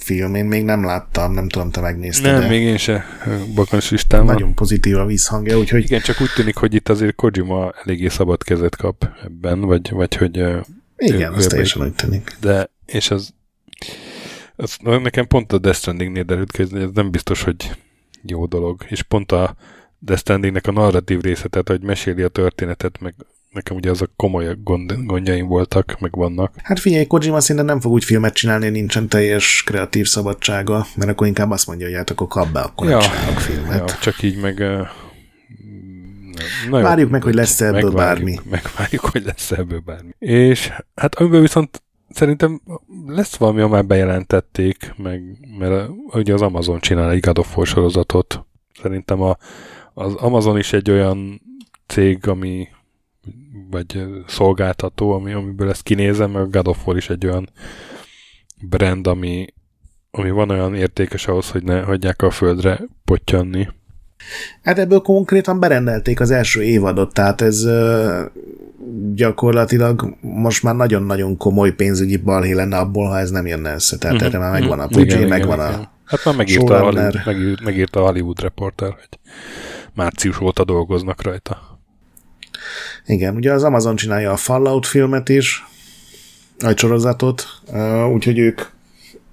film, 0.05 0.35
én 0.35 0.44
még 0.44 0.64
nem 0.64 0.85
láttam, 0.85 1.32
nem 1.32 1.48
tudom, 1.48 1.70
te 1.70 1.81
megnézted 1.81 2.32
Nem, 2.32 2.40
de 2.40 2.48
még 2.48 2.62
én 2.62 2.76
se 2.76 3.05
bakancs 3.55 3.90
listán 3.90 4.24
Nagyon 4.24 4.55
pozitív 4.55 4.97
a 4.97 5.06
vízhangja, 5.06 5.59
úgyhogy... 5.59 5.82
Igen, 5.82 6.01
csak 6.01 6.20
úgy 6.20 6.31
tűnik, 6.35 6.56
hogy 6.56 6.74
itt 6.74 6.89
azért 6.89 7.14
Kojima 7.14 7.72
eléggé 7.85 8.09
szabad 8.09 8.43
kezet 8.43 8.76
kap 8.76 9.09
ebben, 9.24 9.60
vagy, 9.60 9.90
vagy 9.90 10.14
hogy 10.16 10.36
igen, 10.97 11.32
az 11.32 11.47
teljesen 11.47 11.82
úgy 11.82 11.94
tűnik. 11.94 12.36
De, 12.40 12.70
és 12.86 13.10
az, 13.10 13.35
az 14.56 14.76
nekem 14.82 15.26
pont 15.26 15.52
a 15.52 15.59
Death 15.59 15.78
Stranding-nél 15.78 16.22
derült 16.22 16.51
ki, 16.51 16.62
ez 16.62 16.70
nem 16.94 17.10
biztos, 17.10 17.43
hogy 17.43 17.70
jó 18.22 18.47
dolog. 18.47 18.85
És 18.89 19.02
pont 19.02 19.32
a 19.32 19.56
Death 19.98 20.20
Stranding-nek 20.20 20.66
a 20.66 20.72
narratív 20.72 21.20
része, 21.20 21.48
tehát 21.48 21.68
hogy 21.68 21.82
meséli 21.82 22.22
a 22.22 22.28
történetet, 22.28 23.01
meg 23.01 23.14
nekem 23.55 23.76
ugye 23.76 23.90
azok 23.90 24.10
komoly 24.16 24.56
gond, 24.62 24.94
gondjaim 25.05 25.47
voltak, 25.47 25.97
meg 26.01 26.16
vannak. 26.16 26.55
Hát 26.62 26.78
figyelj, 26.78 27.06
Kojima 27.06 27.40
szerintem 27.40 27.66
nem 27.66 27.81
fog 27.81 27.93
úgy 27.93 28.05
filmet 28.05 28.35
csinálni, 28.35 28.68
nincsen 28.68 29.09
teljes 29.09 29.62
kreatív 29.66 30.06
szabadsága, 30.06 30.86
mert 30.97 31.10
akkor 31.10 31.26
inkább 31.26 31.51
azt 31.51 31.66
mondja, 31.66 31.86
hogy 31.86 31.97
hát 31.97 32.10
akkor 32.10 32.26
kap 32.26 32.48
be, 32.48 32.60
akkor 32.60 32.89
ja, 32.89 33.01
csinálok 33.01 33.39
filmet. 33.39 33.90
Ja, 33.90 33.97
csak 34.01 34.22
így 34.22 34.40
meg 34.40 34.59
Na 36.70 36.78
jó, 36.78 36.85
Várjuk 36.85 37.10
meg, 37.10 37.22
hogy 37.22 37.35
lesz 37.35 37.60
ebből 37.60 37.90
bármi. 37.90 38.39
Megvárjuk, 38.51 39.05
hogy 39.05 39.24
lesz 39.24 39.51
ebből 39.51 39.81
bármi. 39.81 40.10
És 40.18 40.72
hát 40.94 41.14
amiből 41.14 41.40
viszont 41.40 41.82
szerintem 42.10 42.60
lesz 43.06 43.36
valami, 43.36 43.60
ha 43.60 43.68
már 43.68 43.86
bejelentették, 43.86 44.94
meg, 44.97 45.22
mert 45.59 45.90
ugye 46.06 46.32
az 46.32 46.43
Amazon 46.43 46.81
csinál 46.81 47.10
egy 47.10 47.20
God 47.20 47.39
of 47.39 47.56
War 47.56 47.66
sorozatot. 47.66 48.47
Szerintem 48.82 49.22
a, 49.22 49.36
az 49.94 50.14
Amazon 50.14 50.59
is 50.59 50.72
egy 50.72 50.90
olyan 50.90 51.40
cég, 51.86 52.28
ami 52.28 52.68
vagy 53.71 54.05
szolgáltató, 54.27 55.13
ami, 55.13 55.33
amiből 55.33 55.69
ezt 55.69 55.83
kinézem, 55.83 56.31
meg 56.31 56.43
a 56.43 56.47
God 56.47 56.69
of 56.69 56.87
War 56.87 56.97
is 56.97 57.11
egy 57.11 57.27
olyan 57.27 57.49
brand, 58.69 59.07
ami, 59.07 59.47
ami 60.11 60.31
van 60.31 60.51
olyan 60.51 60.75
értékes 60.75 61.27
ahhoz, 61.27 61.51
hogy 61.51 61.63
ne 61.63 61.81
hagyják 61.81 62.23
a 62.23 62.31
földre 62.31 62.81
pottyanni. 63.05 63.69
Hát 64.63 64.79
ebből 64.79 65.01
konkrétan 65.01 65.61
berendelték 65.61 66.21
az 66.21 66.31
első 66.31 66.63
évadot, 66.63 67.15
tehát 67.15 67.41
ez 67.41 67.67
gyakorlatilag 69.15 70.17
most 70.21 70.63
már 70.63 70.75
nagyon-nagyon 70.75 71.37
komoly 71.37 71.75
pénzügyi 71.75 72.17
balhé 72.17 72.53
lenne 72.53 72.77
abból, 72.77 73.09
ha 73.09 73.19
ez 73.19 73.31
nem 73.31 73.47
jönne 73.47 73.75
össze. 73.75 73.99
Tehát 73.99 74.17
uh-huh. 74.17 74.35
erre 74.35 74.39
már 74.39 74.61
megvan 74.61 74.81
a 74.81 74.87
Pucci, 74.87 75.25
megvan 75.25 75.59
igen, 75.59 75.67
a 75.67 75.69
igen. 75.69 75.89
Hát 76.05 76.25
már 76.25 76.37
megírta 76.37 76.75
a, 76.75 76.83
Hollywood, 76.83 77.21
megírt, 77.25 77.65
megírta 77.65 78.01
a 78.01 78.07
Hollywood 78.07 78.41
Reporter, 78.41 78.89
hogy 78.89 79.19
március 79.95 80.41
óta 80.41 80.65
dolgoznak 80.65 81.23
rajta. 81.23 81.74
Igen, 83.07 83.36
ugye 83.36 83.53
az 83.53 83.62
Amazon 83.62 83.97
csinálja 83.97 84.32
a 84.32 84.36
Fallout 84.36 84.86
filmet 84.86 85.28
is, 85.28 85.65
a 86.59 86.77
sorozatot, 86.77 87.47
úgyhogy 88.12 88.39
ők 88.39 88.61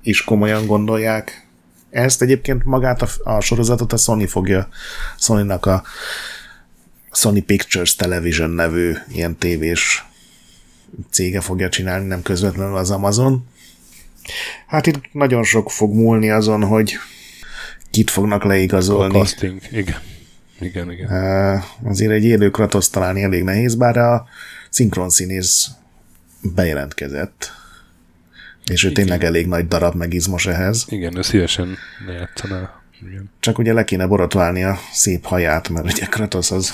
is 0.03 0.24
komolyan 0.24 0.66
gondolják 0.66 1.48
ezt. 1.90 2.22
Egyébként 2.22 2.64
magát 2.64 3.02
a, 3.02 3.08
a 3.24 3.41
sorozatot 3.41 3.94
a 3.94 3.98
Sony 3.98 4.28
fogja, 4.28 4.68
Sony-nak 5.18 5.66
a 5.66 5.84
Sony 7.12 7.45
Pictures 7.45 7.95
Television 7.95 8.49
nevű 8.49 8.94
ilyen 9.14 9.38
tévés 9.38 10.06
cége 11.10 11.41
fogja 11.41 11.70
csinálni, 11.70 12.08
nem 12.08 12.22
közvetlenül 12.22 12.76
az 12.76 12.91
Amazon. 12.91 13.48
Hát 14.68 14.88
itt 14.88 15.14
nagyon 15.14 15.44
sok 15.44 15.72
fog 15.72 15.94
múlni 15.94 16.30
azon, 16.30 16.64
hogy 16.64 16.94
kit 17.91 18.10
fognak 18.10 18.44
leigazolni. 18.44 19.20
A 19.20 19.20
casting, 19.20 19.62
igen. 19.72 19.99
Igen, 20.62 20.92
igen. 20.92 21.64
Azért 21.84 22.12
egy 22.12 22.24
élő 22.24 22.50
Kratos 22.50 22.90
találni 22.90 23.24
elég 23.24 23.44
nehéz, 23.44 23.76
bár 23.76 23.98
a 23.98 24.26
színész 25.08 25.70
bejelentkezett. 26.42 27.52
És 28.72 28.84
ő 28.84 28.90
igen. 28.90 29.04
tényleg 29.04 29.24
elég 29.24 29.48
nagy 29.48 29.68
darab, 29.68 29.96
meg 29.96 30.14
izmos 30.14 30.46
ehhez. 30.46 30.86
Igen, 30.88 31.18
ő 31.18 31.22
szívesen 31.22 31.78
játszaná. 32.08 32.82
Igen. 33.08 33.30
Csak 33.40 33.58
ugye 33.58 33.74
le 33.74 33.84
kéne 33.84 34.08
borotválni 34.08 34.64
a 34.64 34.78
szép 34.92 35.26
haját, 35.26 35.70
mert 35.70 35.92
ugye 35.92 36.06
Kratos 36.06 36.52
az 36.52 36.72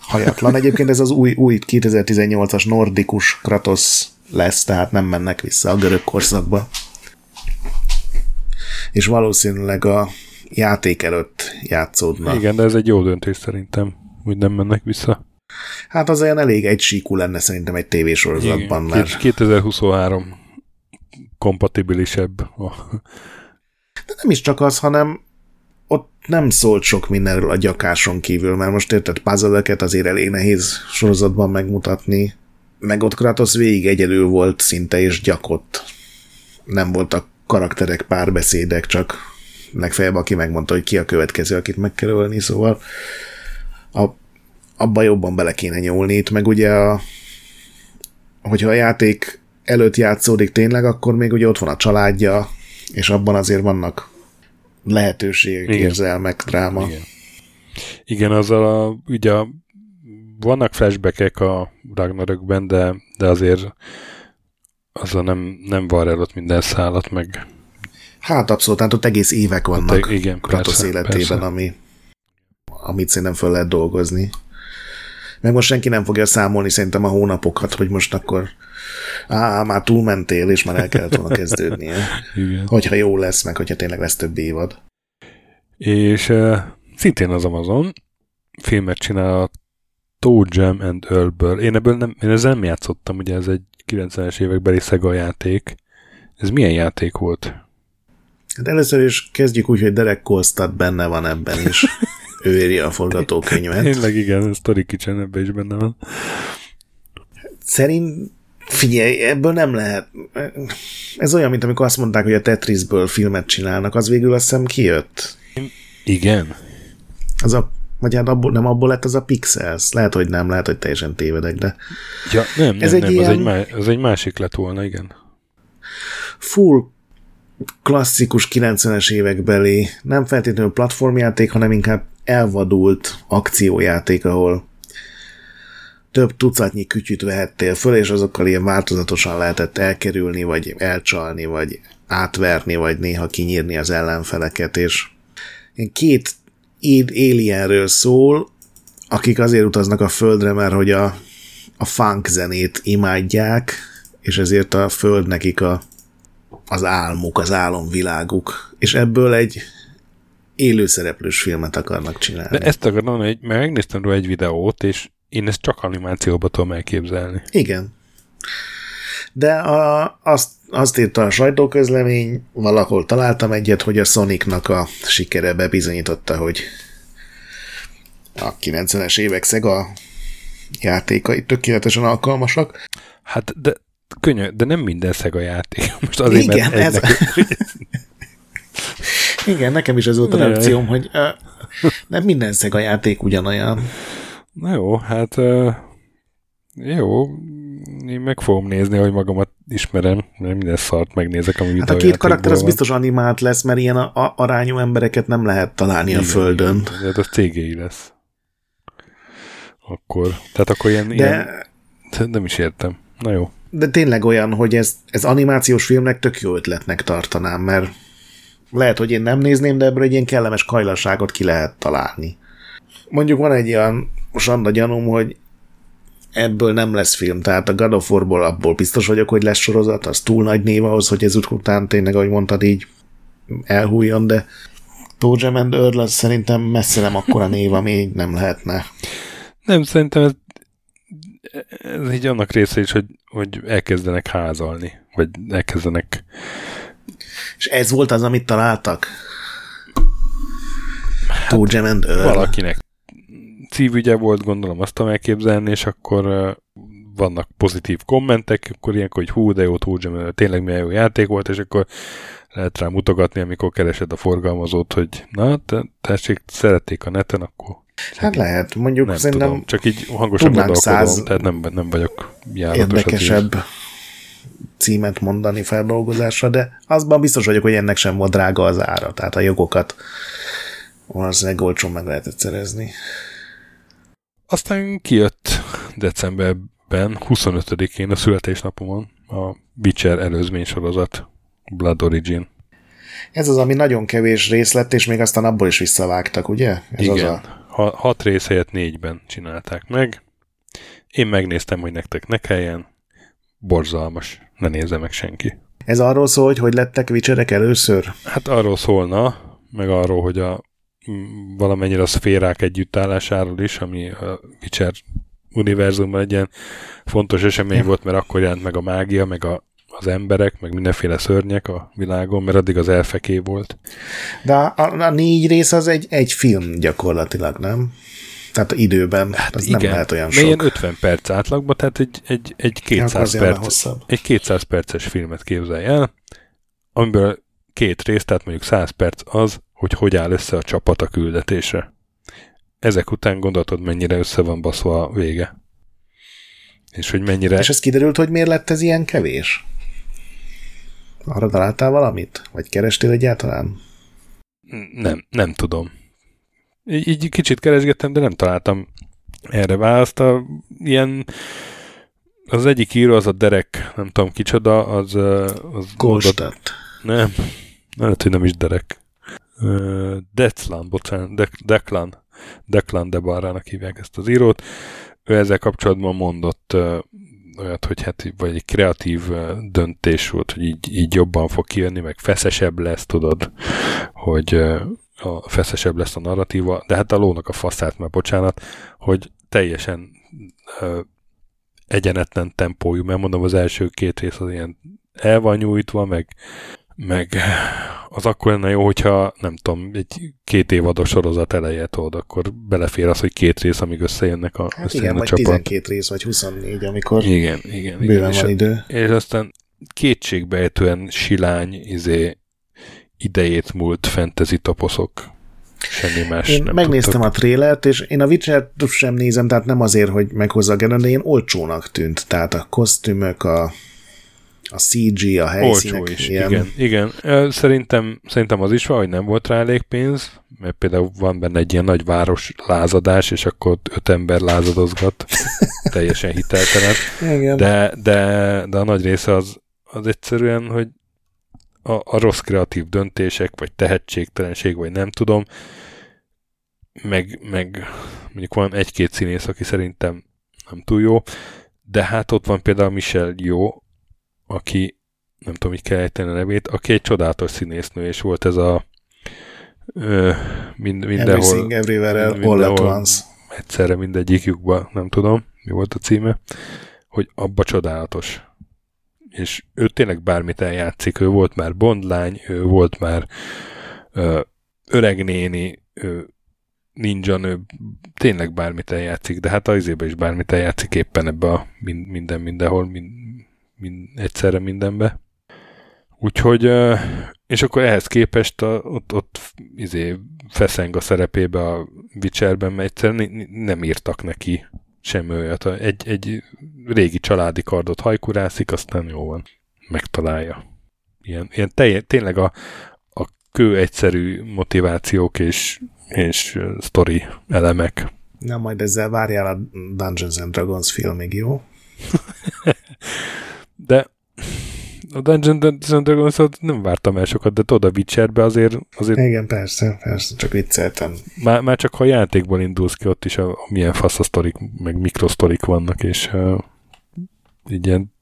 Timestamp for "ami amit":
71.34-73.08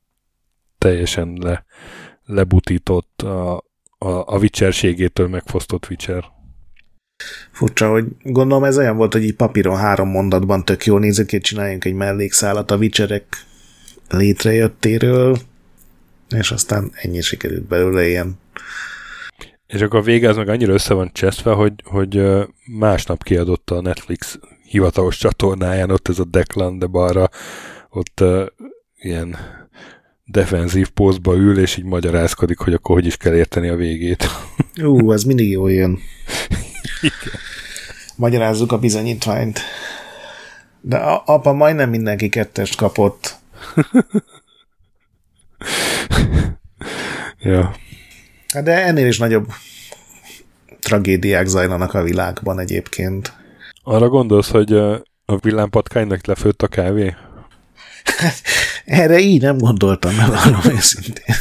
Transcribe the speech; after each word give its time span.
teljesen 0.78 1.38
le, 1.40 1.64
lebutított 2.24 3.22
a, 3.22 3.56
a, 3.98 4.08
a 4.08 4.38
Witcherségétől 4.38 5.28
megfosztott 5.28 5.90
Witcher. 5.90 6.24
Furcsa, 7.52 7.90
hogy 7.90 8.04
gondolom 8.22 8.64
ez 8.64 8.78
olyan 8.78 8.96
volt, 8.96 9.12
hogy 9.12 9.24
így 9.24 9.36
papíron 9.36 9.76
három 9.76 10.08
mondatban 10.08 10.64
tök 10.64 10.84
jól 10.84 11.00
nézek, 11.00 11.30
hogy 11.30 11.40
csináljunk 11.40 11.84
egy 11.84 11.94
mellékszálat 11.94 12.70
a 12.70 12.76
Witcherek 12.76 13.26
létrejöttéről, 14.08 15.38
és 16.36 16.50
aztán 16.50 16.92
ennyi 16.94 17.20
sikerült 17.20 17.66
belőle 17.66 18.08
ilyen. 18.08 18.38
És 19.66 19.80
akkor 19.80 19.98
a 19.98 20.02
vége 20.02 20.28
az 20.28 20.36
meg 20.36 20.48
annyira 20.48 20.72
össze 20.72 20.94
van 20.94 21.10
cseszve, 21.12 21.52
hogy, 21.52 21.72
hogy 21.84 22.22
másnap 22.66 23.22
kiadotta 23.22 23.76
a 23.76 23.80
Netflix 23.80 24.38
hivatalos 24.62 25.16
csatornáján, 25.16 25.90
ott 25.90 26.08
ez 26.08 26.18
a 26.18 26.24
Declan 26.24 26.78
de 26.78 26.86
balra, 26.86 27.28
ott 27.90 28.20
uh, 28.20 28.46
ilyen 29.00 29.36
defenzív 30.24 30.88
pózba 30.88 31.34
ül, 31.34 31.58
és 31.58 31.76
így 31.76 31.84
magyarázkodik, 31.84 32.58
hogy 32.58 32.72
akkor 32.72 32.94
hogy 32.94 33.06
is 33.06 33.16
kell 33.16 33.34
érteni 33.34 33.68
a 33.68 33.76
végét. 33.76 34.26
Ú, 34.82 35.12
ez 35.12 35.22
mindig 35.22 35.50
jól 35.50 35.72
jön. 35.72 35.98
Magyarázzuk 38.16 38.72
a 38.72 38.78
bizonyítványt. 38.78 39.60
De 40.80 40.96
apa 41.24 41.52
majdnem 41.52 41.90
mindenki 41.90 42.28
kettest 42.28 42.76
kapott. 42.76 43.42
ja. 47.38 47.74
De 48.62 48.84
ennél 48.84 49.06
is 49.06 49.18
nagyobb 49.18 49.46
tragédiák 50.80 51.46
zajlanak 51.46 51.94
a 51.94 52.02
világban 52.02 52.58
egyébként. 52.58 53.32
Arra 53.82 54.08
gondolsz, 54.08 54.50
hogy 54.50 54.72
a 55.24 55.36
villámpatkánynak 55.40 56.26
lefőtt 56.26 56.62
a 56.62 56.68
kávé? 56.68 57.14
Erre 58.84 59.18
így 59.18 59.42
nem 59.42 59.58
gondoltam, 59.58 60.14
nem 60.14 60.30
arról 60.30 60.72
őszintén. 60.72 61.34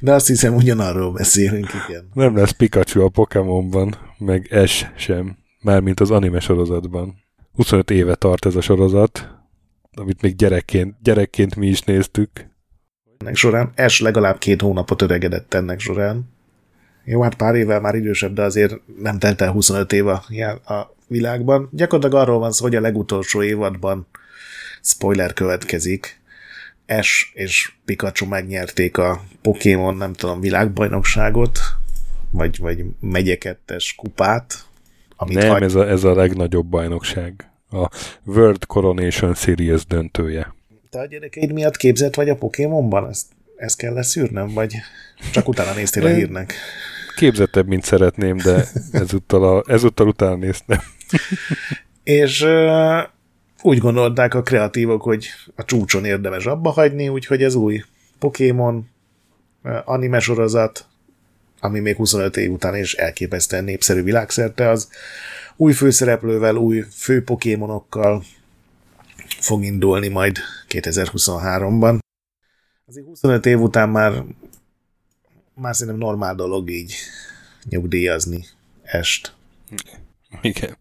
De 0.00 0.12
azt 0.12 0.26
hiszem, 0.26 0.54
ugyanarról 0.54 1.12
beszélünk, 1.12 1.70
igen. 1.88 2.08
Nem 2.12 2.36
lesz 2.36 2.50
Pikachu 2.50 3.00
a 3.00 3.08
Pokémonban, 3.08 3.96
meg 4.18 4.46
Es 4.50 4.86
sem, 4.96 5.36
mármint 5.60 6.00
az 6.00 6.10
anime 6.10 6.40
sorozatban. 6.40 7.22
25 7.54 7.90
éve 7.90 8.14
tart 8.14 8.46
ez 8.46 8.56
a 8.56 8.60
sorozat, 8.60 9.28
amit 9.94 10.22
még 10.22 10.36
gyerekként, 10.36 10.94
gyerekként 11.02 11.56
mi 11.56 11.66
is 11.66 11.82
néztük. 11.82 12.30
Ennek 13.18 13.36
során 13.36 13.72
Es 13.74 14.00
legalább 14.00 14.38
két 14.38 14.60
hónapot 14.60 15.02
öregedett 15.02 15.54
ennek 15.54 15.80
során. 15.80 16.32
Jó, 17.04 17.22
hát 17.22 17.34
pár 17.34 17.54
évvel 17.54 17.80
már 17.80 17.94
idősebb, 17.94 18.34
de 18.34 18.42
azért 18.42 18.80
nem 18.98 19.18
telt 19.18 19.40
el 19.40 19.50
25 19.50 19.92
év 19.92 20.06
a, 20.06 20.24
a 20.72 20.94
világban. 21.06 21.68
Gyakorlatilag 21.72 22.22
arról 22.22 22.38
van 22.38 22.52
szó, 22.52 22.64
hogy 22.64 22.74
a 22.74 22.80
legutolsó 22.80 23.42
évadban 23.42 24.06
spoiler 24.80 25.32
következik, 25.32 26.20
Ash 26.86 27.30
és 27.32 27.72
Pikachu 27.84 28.26
megnyerték 28.26 28.98
a 28.98 29.24
Pokémon, 29.42 29.96
nem 29.96 30.12
tudom, 30.12 30.40
világbajnokságot, 30.40 31.58
vagy, 32.30 32.58
vagy 32.58 32.84
megyekettes 33.00 33.94
kupát. 33.94 34.66
Amit 35.16 35.38
nem, 35.38 35.48
hagy... 35.48 35.62
ez, 35.62 35.74
a, 35.74 35.88
ez 35.88 36.04
a 36.04 36.14
legnagyobb 36.14 36.66
bajnokság. 36.66 37.53
A 37.74 37.90
World 38.24 38.66
Coronation 38.66 39.34
Series 39.34 39.86
döntője. 39.86 40.54
Te 40.90 40.98
a 41.00 41.06
gyerekeid 41.06 41.52
miatt 41.52 41.76
képzett 41.76 42.14
vagy 42.14 42.28
a 42.28 42.36
Pokémonban? 42.36 43.08
Ezt, 43.08 43.26
ezt 43.56 43.76
kell 43.76 43.92
leszűrnem, 43.92 44.48
vagy 44.48 44.74
csak 45.32 45.48
utána 45.48 45.74
néztél 45.74 46.04
a 46.04 46.08
hírnek? 46.08 46.54
Képzettebb, 47.16 47.66
mint 47.66 47.84
szeretném, 47.84 48.36
de 48.36 48.64
ezúttal, 48.92 49.56
a, 49.56 49.64
ezúttal 49.66 50.08
utána 50.08 50.34
néztem. 50.34 50.78
és 52.02 52.46
úgy 53.62 53.78
gondolták 53.78 54.34
a 54.34 54.42
kreatívok, 54.42 55.02
hogy 55.02 55.28
a 55.54 55.64
csúcson 55.64 56.04
érdemes 56.04 56.46
abba 56.46 56.70
hagyni, 56.70 57.08
úgyhogy 57.08 57.42
ez 57.42 57.54
új 57.54 57.82
Pokémon 58.18 58.88
anime 59.84 60.18
sorozat, 60.18 60.86
ami 61.60 61.80
még 61.80 61.96
25 61.96 62.36
év 62.36 62.50
után 62.50 62.76
is 62.76 62.94
elképesztően 62.94 63.64
népszerű 63.64 64.02
világszerte, 64.02 64.68
az 64.68 64.88
új 65.56 65.72
főszereplővel, 65.72 66.56
új 66.56 66.80
fő 66.90 67.24
pokémonokkal 67.24 68.24
fog 69.40 69.64
indulni 69.64 70.08
majd 70.08 70.38
2023-ban. 70.68 71.98
Azért 72.86 73.06
25 73.06 73.46
év 73.46 73.60
után 73.60 73.88
már 73.88 74.24
már 75.54 75.74
szerintem 75.74 76.02
normál 76.02 76.34
dolog 76.34 76.70
így 76.70 76.94
nyugdíjazni 77.68 78.44
est. 78.82 79.34
Igen. 80.42 80.76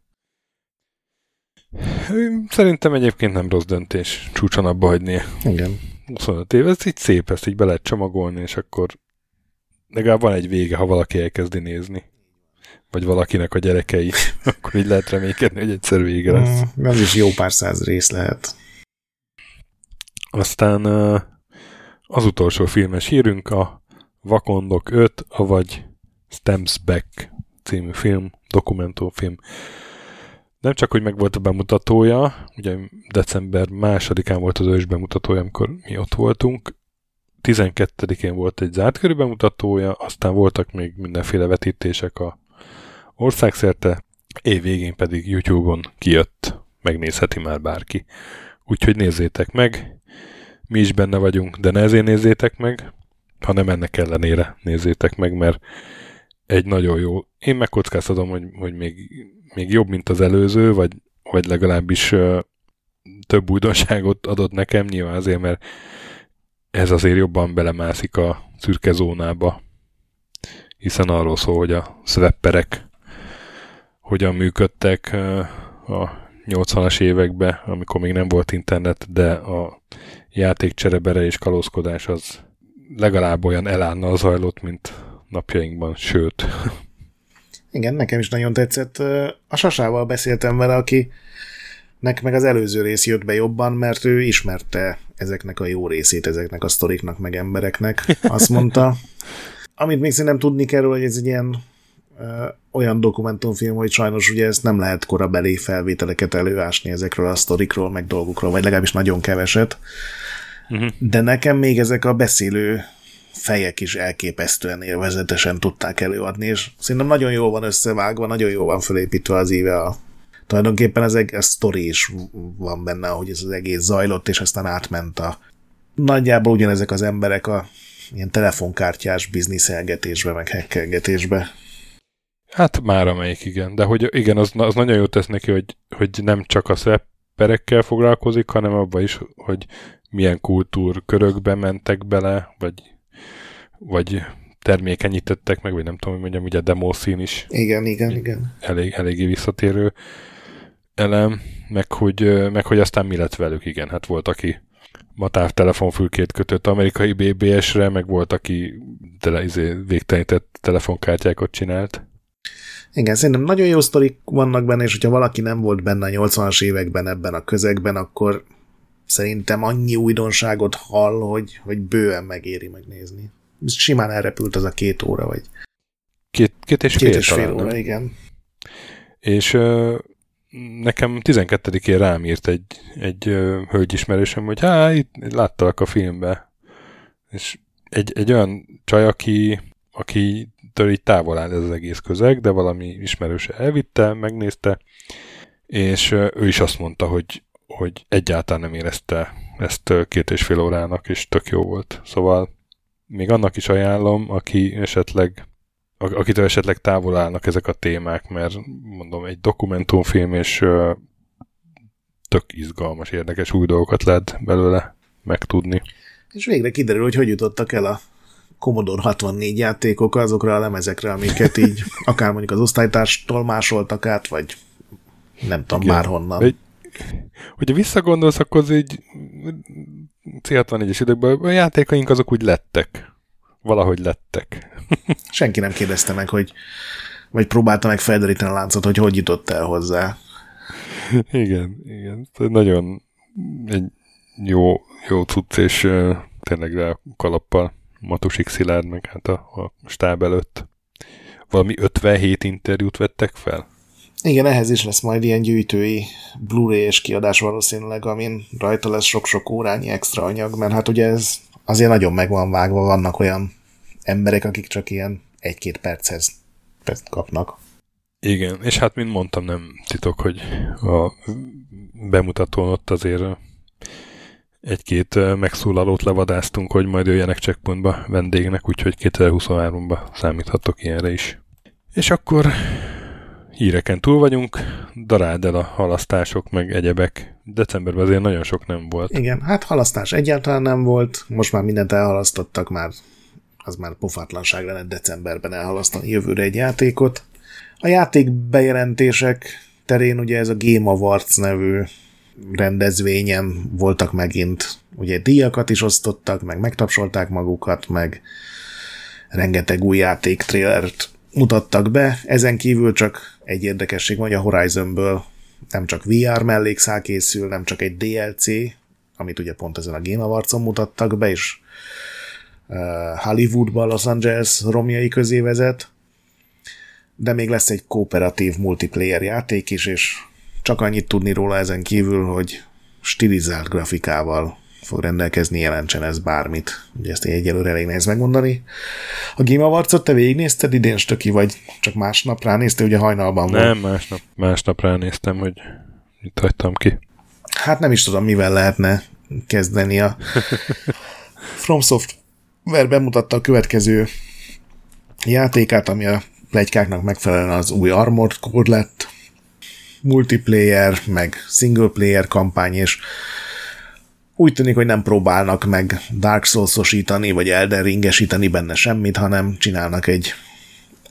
Szerintem 2.49 2.93
egyébként 2.93 3.33
nem 3.33 3.49
rossz 3.49 3.65
döntés 3.65 4.29
csúcson 4.33 4.65
abba 4.65 4.87
hagyni. 4.87 5.21
Igen. 5.43 5.79
25 6.05 6.53
év, 6.53 6.67
ez 6.67 6.85
így 6.85 6.97
szép, 6.97 7.29
ezt 7.29 7.47
így 7.47 7.55
be 7.55 7.65
lehet 7.65 7.83
csomagolni, 7.83 8.41
és 8.41 8.57
akkor 8.57 8.99
legalább 9.87 10.21
van 10.21 10.33
egy 10.33 10.47
vége, 10.47 10.75
ha 10.75 10.85
valaki 10.85 11.19
elkezdi 11.19 11.59
nézni. 11.59 12.03
Vagy 12.93 13.05
valakinek 13.05 13.53
a 13.53 13.59
gyerekei, 13.59 14.11
akkor 14.43 14.75
így 14.75 14.85
lehet 14.85 15.09
reménykedni, 15.09 15.59
hogy 15.59 15.69
egyszer 15.69 16.03
vége 16.03 16.31
lesz. 16.31 16.61
Mm, 16.79 16.85
az 16.85 16.99
is 16.99 17.15
jó 17.15 17.29
pár 17.35 17.51
száz 17.51 17.83
rész 17.83 18.09
lehet. 18.09 18.55
Aztán 20.29 20.85
az 22.01 22.25
utolsó 22.25 22.65
filmes 22.65 23.05
hírünk 23.05 23.49
a 23.49 23.83
Vakondok 24.21 24.91
5, 24.91 25.25
avagy 25.29 25.85
Stems 26.29 26.77
Back 26.85 27.31
című 27.63 27.91
film, 27.93 28.31
dokumentumfilm 28.49 29.37
nem 30.63 30.73
csak, 30.73 30.91
hogy 30.91 31.01
meg 31.01 31.17
volt 31.17 31.35
a 31.35 31.39
bemutatója, 31.39 32.45
ugye 32.57 32.77
december 33.11 33.69
másodikán 33.69 34.39
volt 34.39 34.57
az 34.57 34.65
ős 34.65 34.85
bemutatója, 34.85 35.39
amikor 35.39 35.69
mi 35.69 35.97
ott 35.97 36.13
voltunk, 36.13 36.75
12-én 37.41 38.35
volt 38.35 38.61
egy 38.61 38.73
zárt 38.73 38.97
körű 38.97 39.13
bemutatója, 39.13 39.91
aztán 39.91 40.33
voltak 40.33 40.71
még 40.71 40.93
mindenféle 40.97 41.45
vetítések 41.45 42.19
a 42.19 42.39
országszerte, 43.23 44.03
év 44.41 44.61
végén 44.61 44.95
pedig 44.95 45.29
YouTube-on 45.29 45.81
kijött, 45.97 46.59
megnézheti 46.81 47.39
már 47.39 47.61
bárki. 47.61 48.05
Úgyhogy 48.65 48.95
nézzétek 48.95 49.51
meg, 49.51 49.97
mi 50.67 50.79
is 50.79 50.93
benne 50.93 51.17
vagyunk, 51.17 51.57
de 51.57 51.71
ne 51.71 51.81
ezért 51.81 52.05
nézzétek 52.05 52.57
meg, 52.57 52.93
hanem 53.39 53.69
ennek 53.69 53.97
ellenére 53.97 54.57
nézzétek 54.61 55.15
meg, 55.15 55.33
mert 55.33 55.59
egy 56.45 56.65
nagyon 56.65 56.99
jó, 56.99 57.19
én 57.39 57.55
megkockáztatom, 57.55 58.29
hogy, 58.29 58.43
hogy 58.53 58.73
még 58.73 58.95
még 59.53 59.71
jobb, 59.71 59.87
mint 59.87 60.09
az 60.09 60.21
előző, 60.21 60.73
vagy, 60.73 60.91
vagy 61.23 61.45
legalábbis 61.45 62.11
uh, 62.11 62.39
több 63.27 63.49
újdonságot 63.49 64.27
adott 64.27 64.51
nekem, 64.51 64.85
nyilván 64.85 65.15
azért, 65.15 65.39
mert 65.39 65.65
ez 66.71 66.91
azért 66.91 67.17
jobban 67.17 67.53
belemászik 67.53 68.17
a 68.17 68.43
szürke 68.57 68.91
zónába, 68.91 69.61
hiszen 70.77 71.09
arról 71.09 71.37
szól, 71.37 71.57
hogy 71.57 71.71
a 71.71 72.01
swapperek 72.05 72.89
hogyan 74.03 74.35
működtek 74.35 75.13
a 75.87 76.21
80-as 76.45 77.01
években, 77.01 77.59
amikor 77.65 78.01
még 78.01 78.13
nem 78.13 78.27
volt 78.27 78.51
internet, 78.51 79.11
de 79.11 79.31
a 79.31 79.81
játékcserebere 80.29 81.25
és 81.25 81.37
kalózkodás 81.37 82.07
az 82.07 82.39
legalább 82.95 83.45
olyan 83.45 83.67
elánnal 83.67 84.17
zajlott, 84.17 84.61
mint 84.61 84.93
napjainkban, 85.29 85.95
sőt, 85.95 86.45
Igen, 87.71 87.93
nekem 87.93 88.19
is 88.19 88.29
nagyon 88.29 88.53
tetszett. 88.53 88.97
A 89.47 89.55
Sasával 89.55 90.05
beszéltem 90.05 90.57
vele, 90.57 90.75
aki 90.75 91.11
nek 91.99 92.21
meg 92.21 92.33
az 92.33 92.43
előző 92.43 92.81
rész 92.81 93.05
jött 93.05 93.25
be 93.25 93.33
jobban, 93.33 93.73
mert 93.73 94.05
ő 94.05 94.21
ismerte 94.21 94.99
ezeknek 95.15 95.59
a 95.59 95.65
jó 95.65 95.87
részét, 95.87 96.27
ezeknek 96.27 96.63
a 96.63 96.67
sztoriknak, 96.67 97.19
meg 97.19 97.35
embereknek. 97.35 98.05
Azt 98.21 98.49
mondta. 98.49 98.95
Amit 99.75 99.99
még 99.99 100.11
szerintem 100.11 100.39
tudni 100.39 100.65
kell, 100.65 100.83
hogy 100.83 101.03
ez 101.03 101.15
egy 101.15 101.25
ilyen 101.25 101.55
olyan 102.71 102.99
dokumentumfilm, 102.99 103.75
hogy 103.75 103.91
sajnos 103.91 104.29
ugye 104.29 104.45
ezt 104.45 104.63
nem 104.63 104.79
lehet 104.79 105.05
korabeli 105.05 105.57
felvételeket 105.57 106.33
előásni 106.33 106.91
ezekről 106.91 107.27
a 107.27 107.35
sztorikról, 107.35 107.89
meg 107.89 108.07
dolgokról, 108.07 108.51
vagy 108.51 108.63
legalábbis 108.63 108.91
nagyon 108.91 109.21
keveset. 109.21 109.77
Uh-huh. 110.69 110.89
De 110.99 111.21
nekem 111.21 111.57
még 111.57 111.79
ezek 111.79 112.05
a 112.05 112.13
beszélő 112.13 112.81
fejek 113.31 113.79
is 113.79 113.95
elképesztően 113.95 114.81
élvezetesen 114.81 115.59
tudták 115.59 116.01
előadni, 116.01 116.45
és 116.45 116.69
szerintem 116.79 117.09
nagyon 117.09 117.31
jól 117.31 117.51
van 117.51 117.63
összevágva, 117.63 118.27
nagyon 118.27 118.49
jól 118.49 118.65
van 118.65 118.79
felépítve 118.79 119.35
az 119.35 119.51
íve 119.51 119.79
a 119.81 119.95
tulajdonképpen 120.47 121.03
az 121.03 121.15
egész 121.15 121.45
sztori 121.45 121.87
is 121.87 122.11
van 122.57 122.83
benne, 122.83 123.07
hogy 123.07 123.29
ez 123.29 123.41
az 123.45 123.51
egész 123.51 123.81
zajlott, 123.81 124.27
és 124.27 124.39
aztán 124.39 124.65
átment 124.65 125.19
a 125.19 125.37
nagyjából 125.95 126.53
ugyanezek 126.53 126.91
az 126.91 127.01
emberek 127.01 127.47
a 127.47 127.67
ilyen 128.13 128.31
telefonkártyás 128.31 129.27
bizniszelgetésbe, 129.27 130.31
meg 130.31 130.47
hekkelgetésbe. 130.47 131.51
Hát 132.53 132.81
már 132.81 133.07
amelyik 133.07 133.45
igen, 133.45 133.75
de 133.75 133.83
hogy 133.83 134.15
igen, 134.15 134.37
az, 134.37 134.51
az 134.55 134.75
nagyon 134.75 134.97
jó 134.97 135.05
tesz 135.05 135.27
neki, 135.27 135.51
hogy, 135.51 135.77
hogy 135.95 136.09
nem 136.23 136.43
csak 136.43 136.69
a 136.69 136.75
szepperekkel 136.75 137.81
foglalkozik, 137.81 138.49
hanem 138.49 138.73
abban 138.73 139.01
is, 139.01 139.19
hogy 139.35 139.65
milyen 140.09 140.41
kultúrkörökbe 140.41 141.55
mentek 141.55 142.05
bele, 142.05 142.55
vagy 142.57 142.73
vagy 143.85 144.21
termékenyítettek 144.61 145.61
meg, 145.61 145.73
vagy 145.73 145.83
nem 145.83 145.97
tudom, 145.97 146.13
hogy 146.13 146.21
mondjam, 146.21 146.43
ugye 146.43 146.57
a 146.57 146.61
demószín 146.61 147.19
is. 147.19 147.45
Igen, 147.49 147.85
igen, 147.85 148.11
igen. 148.11 148.55
Elég, 148.59 148.91
eléggé 148.91 149.25
visszatérő 149.25 149.93
elem, 150.93 151.41
meg 151.69 151.91
hogy, 151.91 152.51
meg 152.51 152.65
hogy 152.65 152.79
aztán 152.79 153.05
mi 153.05 153.17
lett 153.17 153.35
velük, 153.35 153.65
igen, 153.65 153.89
hát 153.89 154.05
volt, 154.05 154.27
aki 154.27 154.61
matáv 155.15 155.51
telefonfülkét 155.51 156.31
kötött 156.31 156.67
amerikai 156.67 157.13
BBS-re, 157.13 157.89
meg 157.89 158.07
volt, 158.07 158.33
aki 158.33 158.73
tele, 159.19 159.43
izé, 159.43 159.73
végtelenített 159.87 160.57
telefonkártyákat 160.61 161.51
csinált. 161.51 162.05
Igen, 162.93 163.15
szerintem 163.15 163.43
nagyon 163.43 163.67
jó 163.67 163.81
sztorik 163.81 164.17
vannak 164.23 164.65
benne, 164.65 164.83
és 164.83 164.91
hogyha 164.91 165.09
valaki 165.09 165.41
nem 165.41 165.61
volt 165.61 165.83
benne 165.83 166.05
a 166.05 166.27
80-as 166.27 166.63
években 166.63 167.07
ebben 167.07 167.33
a 167.33 167.43
közegben, 167.43 167.95
akkor 167.95 168.43
szerintem 169.05 169.63
annyi 169.63 169.95
újdonságot 169.95 170.75
hall, 170.75 171.19
hogy, 171.19 171.59
hogy 171.63 171.79
bőven 171.79 172.23
megéri 172.23 172.67
megnézni. 172.67 173.31
Simán 173.65 174.11
elrepült 174.11 174.55
az 174.55 174.63
a 174.63 174.69
két 174.69 175.03
óra, 175.03 175.25
vagy 175.25 175.41
Két, 176.31 176.53
két 176.61 176.83
és 176.83 176.95
két 176.95 177.09
fél, 177.09 177.17
és 177.17 177.27
fél 177.27 177.37
talán, 177.37 177.53
óra, 177.53 177.63
nem? 177.63 177.75
igen. 177.75 178.15
És 179.19 179.53
ö, 179.53 179.97
nekem 180.81 181.19
12-én 181.23 181.97
rám 181.97 182.25
írt 182.25 182.47
egy, 182.47 182.65
egy 182.95 183.27
ö, 183.27 183.61
hölgyismerősöm, 183.69 184.45
hogy 184.45 184.59
hát 184.59 184.95
itt 184.95 185.09
láttalak 185.33 185.79
a 185.79 185.85
filmbe. 185.85 186.53
És 187.29 187.57
egy, 187.83 188.11
egy 188.15 188.31
olyan 188.31 188.81
csaj, 188.83 189.05
aki, 189.05 189.59
aki 189.91 190.52
től 190.73 190.91
így 190.91 191.03
távol 191.03 191.37
áll 191.37 191.51
ez 191.51 191.63
az 191.63 191.71
egész 191.71 191.99
közeg, 191.99 192.41
de 192.41 192.49
valami 192.49 192.85
ismerőse 192.85 193.53
elvitte, 193.53 194.13
megnézte, 194.13 194.79
és 195.65 196.11
ő 196.11 196.47
is 196.47 196.59
azt 196.59 196.79
mondta, 196.79 197.07
hogy, 197.07 197.43
hogy 197.67 198.05
egyáltalán 198.09 198.61
nem 198.61 198.73
érezte 198.73 199.33
ezt 199.57 199.93
két 200.07 200.31
és 200.31 200.43
fél 200.43 200.59
órának, 200.59 201.09
és 201.09 201.27
tök 201.27 201.47
jó 201.47 201.63
volt. 201.63 202.01
Szóval 202.05 202.49
még 203.05 203.31
annak 203.31 203.55
is 203.57 203.69
ajánlom, 203.69 204.31
aki 204.31 204.75
esetleg 204.75 205.47
ak- 205.97 206.15
akitől 206.15 206.45
esetleg 206.45 206.77
távol 206.77 207.17
állnak 207.17 207.45
ezek 207.45 207.67
a 207.67 207.73
témák, 207.73 208.29
mert 208.29 208.55
mondom, 208.81 209.25
egy 209.25 209.39
dokumentumfilm, 209.39 210.33
és 210.33 210.65
tök 212.27 212.43
izgalmas, 212.47 213.09
érdekes 213.09 213.53
új 213.53 213.65
dolgokat 213.65 214.03
lehet 214.03 214.37
belőle 214.39 214.95
megtudni. 215.23 215.81
És 216.31 216.45
végre 216.45 216.71
kiderül, 216.71 217.01
hogy 217.01 217.15
hogy 217.15 217.27
jutottak 217.27 217.71
el 217.71 217.85
a 217.85 217.99
Commodore 218.63 219.01
64 219.01 219.57
játékok 219.57 220.15
azokra 220.15 220.55
a 220.55 220.59
lemezekre, 220.59 221.11
amiket 221.11 221.57
így 221.57 221.83
akár 222.05 222.29
mondjuk 222.31 222.51
az 222.51 222.59
osztálytárstól 222.59 223.43
másoltak 223.43 224.05
át, 224.05 224.27
vagy 224.27 224.55
nem 225.47 225.65
tudom, 225.65 225.81
Igen. 225.81 225.95
már 225.95 226.05
honnan. 226.05 226.43
Egy- 226.43 226.55
Hogyha 227.55 227.75
visszagondolsz, 227.75 228.39
akkor 228.39 228.61
az 228.61 228.71
így 228.71 228.99
C64-es 230.41 230.97
időkben 230.99 231.35
a 231.35 231.49
játékaink 231.49 232.09
azok 232.09 232.31
úgy 232.31 232.41
lettek. 232.41 233.11
Valahogy 233.61 233.99
lettek. 233.99 234.71
Senki 235.31 235.59
nem 235.59 235.71
kérdezte 235.71 236.13
meg, 236.13 236.29
hogy 236.29 236.53
vagy 237.31 237.47
próbálta 237.47 237.87
meg 237.87 237.99
felderíteni 237.99 238.51
a 238.51 238.53
láncot, 238.53 238.85
hogy 238.85 238.97
hogy 238.97 239.15
jutott 239.15 239.49
el 239.49 239.63
hozzá. 239.65 240.17
igen, 241.31 241.77
igen. 241.85 242.27
Nagyon 242.37 243.01
egy 243.65 243.83
jó, 244.43 244.81
jó 245.09 245.23
cucc, 245.23 245.57
és 245.57 245.89
tényleg 246.39 246.73
rá 246.73 246.99
kalappal 247.15 247.73
Matusik 248.07 248.47
Szilárd, 248.47 248.85
meg 248.85 249.05
hát 249.05 249.27
a, 249.27 249.33
a 249.33 249.73
stáb 249.85 250.23
előtt. 250.23 250.67
Valami 251.49 251.73
57 251.77 252.43
interjút 252.43 252.97
vettek 252.97 253.35
fel? 253.35 253.67
Igen, 254.21 254.45
ehhez 254.45 254.69
is 254.69 254.85
lesz 254.85 255.01
majd 255.01 255.23
ilyen 255.23 255.41
gyűjtői 255.41 256.05
Blu-ray 256.39 256.79
és 256.79 257.01
kiadás 257.01 257.39
valószínűleg, 257.39 258.05
amin 258.05 258.45
rajta 258.57 258.89
lesz 258.89 259.03
sok-sok 259.03 259.49
órányi 259.49 259.89
extra 259.89 260.23
anyag, 260.23 260.57
mert 260.57 260.73
hát 260.73 260.87
ugye 260.87 261.05
ez 261.05 261.35
azért 261.65 261.89
nagyon 261.89 262.13
meg 262.13 262.29
van 262.29 262.51
vágva, 262.51 262.81
vannak 262.81 263.19
olyan 263.19 263.53
emberek, 264.01 264.45
akik 264.45 264.67
csak 264.67 264.89
ilyen 264.89 265.21
egy-két 265.39 265.77
perchez 265.77 266.31
kapnak. 267.09 267.57
Igen, 268.19 268.59
és 268.63 268.77
hát 268.77 268.95
mint 268.95 269.09
mondtam, 269.11 269.45
nem 269.45 269.61
titok, 269.87 270.21
hogy 270.21 270.41
a 270.81 271.13
bemutatón 272.09 272.67
ott 272.67 272.89
azért 272.89 273.23
egy-két 274.67 275.35
megszólalót 275.39 276.03
levadáztunk, 276.03 276.71
hogy 276.71 276.85
majd 276.85 277.05
jöjjenek 277.05 277.37
checkpointba 277.37 278.05
vendégnek, 278.07 278.69
úgyhogy 278.69 278.95
2023-ban 278.99 279.97
számíthatok 280.13 280.83
ilyenre 280.83 281.11
is. 281.11 281.41
És 281.93 282.09
akkor 282.09 282.47
híreken 283.51 283.99
túl 283.99 284.19
vagyunk, 284.19 284.57
daráld 285.05 285.45
el 285.45 285.55
a 285.55 285.63
halasztások, 285.63 286.49
meg 286.49 286.71
egyebek. 286.71 287.35
Decemberben 287.43 288.03
azért 288.03 288.21
nagyon 288.21 288.43
sok 288.43 288.65
nem 288.65 288.89
volt. 288.89 289.11
Igen, 289.11 289.41
hát 289.41 289.63
halasztás 289.63 290.11
egyáltalán 290.11 290.61
nem 290.61 290.83
volt, 290.83 291.25
most 291.27 291.51
már 291.51 291.63
mindent 291.63 291.91
elhalasztottak, 291.91 292.69
már 292.69 292.89
az 293.57 293.75
már 293.75 293.93
pofátlanság 293.93 294.65
lenne 294.65 294.83
decemberben 294.83 295.53
elhalasztani 295.53 296.09
jövőre 296.09 296.43
egy 296.43 296.55
játékot. 296.55 297.23
A 297.77 297.87
játék 297.87 298.31
bejelentések 298.31 299.45
terén 299.85 300.19
ugye 300.19 300.37
ez 300.37 300.49
a 300.49 300.55
Game 300.57 300.89
Awards 300.89 301.35
nevű 301.35 301.81
rendezvényen 302.51 303.77
voltak 303.77 304.11
megint 304.11 304.77
ugye 304.95 305.17
díjakat 305.17 305.69
is 305.69 305.81
osztottak, 305.81 306.41
meg 306.41 306.59
megtapsolták 306.59 307.29
magukat, 307.29 307.87
meg 307.87 308.21
rengeteg 309.29 309.83
új 309.83 309.97
játék 309.97 310.41
trailert 310.41 311.09
mutattak 311.33 311.91
be. 311.91 312.19
Ezen 312.25 312.57
kívül 312.57 312.93
csak 312.93 313.37
egy 313.43 313.63
érdekesség 313.63 314.17
hogy 314.17 314.33
a 314.33 314.39
Horizonből 314.39 315.23
nem 315.69 315.85
csak 315.85 316.03
VR 316.03 316.41
mellékszál 316.41 317.01
készül, 317.01 317.47
nem 317.47 317.63
csak 317.63 317.81
egy 317.81 317.97
DLC, 317.97 318.45
amit 319.17 319.39
ugye 319.39 319.53
pont 319.53 319.77
ezen 319.77 319.93
a 319.93 320.01
Game 320.01 320.23
Awards-on 320.23 320.61
mutattak 320.61 321.17
be, 321.17 321.29
és 321.29 321.57
Hollywoodban 323.15 323.87
Los 323.87 324.05
Angeles 324.05 324.61
romjai 324.61 325.07
közé 325.07 325.39
vezet, 325.39 325.87
de 327.15 327.33
még 327.33 327.49
lesz 327.49 327.69
egy 327.69 327.83
kooperatív 327.87 328.57
multiplayer 328.57 329.21
játék 329.21 329.69
is, 329.69 329.85
és 329.85 330.15
csak 330.63 330.81
annyit 330.81 331.07
tudni 331.07 331.31
róla 331.31 331.57
ezen 331.57 331.83
kívül, 331.83 332.25
hogy 332.25 332.63
stilizált 333.01 333.69
grafikával 333.69 334.57
fog 334.81 334.99
rendelkezni, 334.99 335.59
jelentsen 335.59 336.03
ez 336.03 336.19
bármit. 336.19 336.71
Ugye 336.99 337.11
ezt 337.11 337.25
egyelőre 337.25 337.69
elég 337.69 337.85
nehéz 337.85 338.05
megmondani. 338.05 338.63
A 339.35 339.43
Game 339.43 339.63
Awards-ot 339.63 340.03
te 340.03 340.13
végignézted 340.13 340.73
idén 340.73 340.97
stöki, 340.97 341.29
vagy 341.29 341.61
csak 341.79 341.93
másnap 341.93 342.43
ránéztél, 342.43 342.85
ugye 342.85 342.97
hajnalban 342.97 343.47
volt? 343.47 343.63
Nem, 343.63 343.77
másnap, 343.77 344.19
másnap 344.35 344.81
ránéztem, 344.81 345.37
hogy 345.37 345.53
mit 346.21 346.39
hagytam 346.39 346.73
ki. 346.73 346.99
Hát 347.59 347.79
nem 347.79 347.91
is 347.91 348.03
tudom, 348.03 348.23
mivel 348.23 348.51
lehetne 348.51 349.03
kezdeni 349.47 349.99
a 349.99 350.17
From 351.63 351.79
Software 351.79 352.87
bemutatta 352.87 353.35
a 353.35 353.41
következő 353.41 354.07
játékát, 355.25 355.89
ami 355.89 356.05
a 356.05 356.21
plegykáknak 356.49 357.03
megfelelően 357.03 357.57
az 357.57 357.71
új 357.71 357.89
Armored 357.89 358.39
Core 358.39 358.69
lett, 358.69 359.07
multiplayer, 360.03 360.99
meg 361.05 361.35
single 361.49 361.87
player 361.87 362.27
kampány, 362.27 362.73
és 362.73 362.97
úgy 364.35 364.53
tűnik, 364.53 364.75
hogy 364.75 364.85
nem 364.85 365.03
próbálnak 365.03 365.65
meg 365.65 366.01
Dark 366.17 366.45
Souls-osítani, 366.45 367.31
vagy 367.31 367.49
Elden 367.49 367.83
Ringesíteni 367.83 368.47
benne 368.47 368.75
semmit, 368.75 369.17
hanem 369.17 369.55
csinálnak 369.59 370.07
egy 370.07 370.33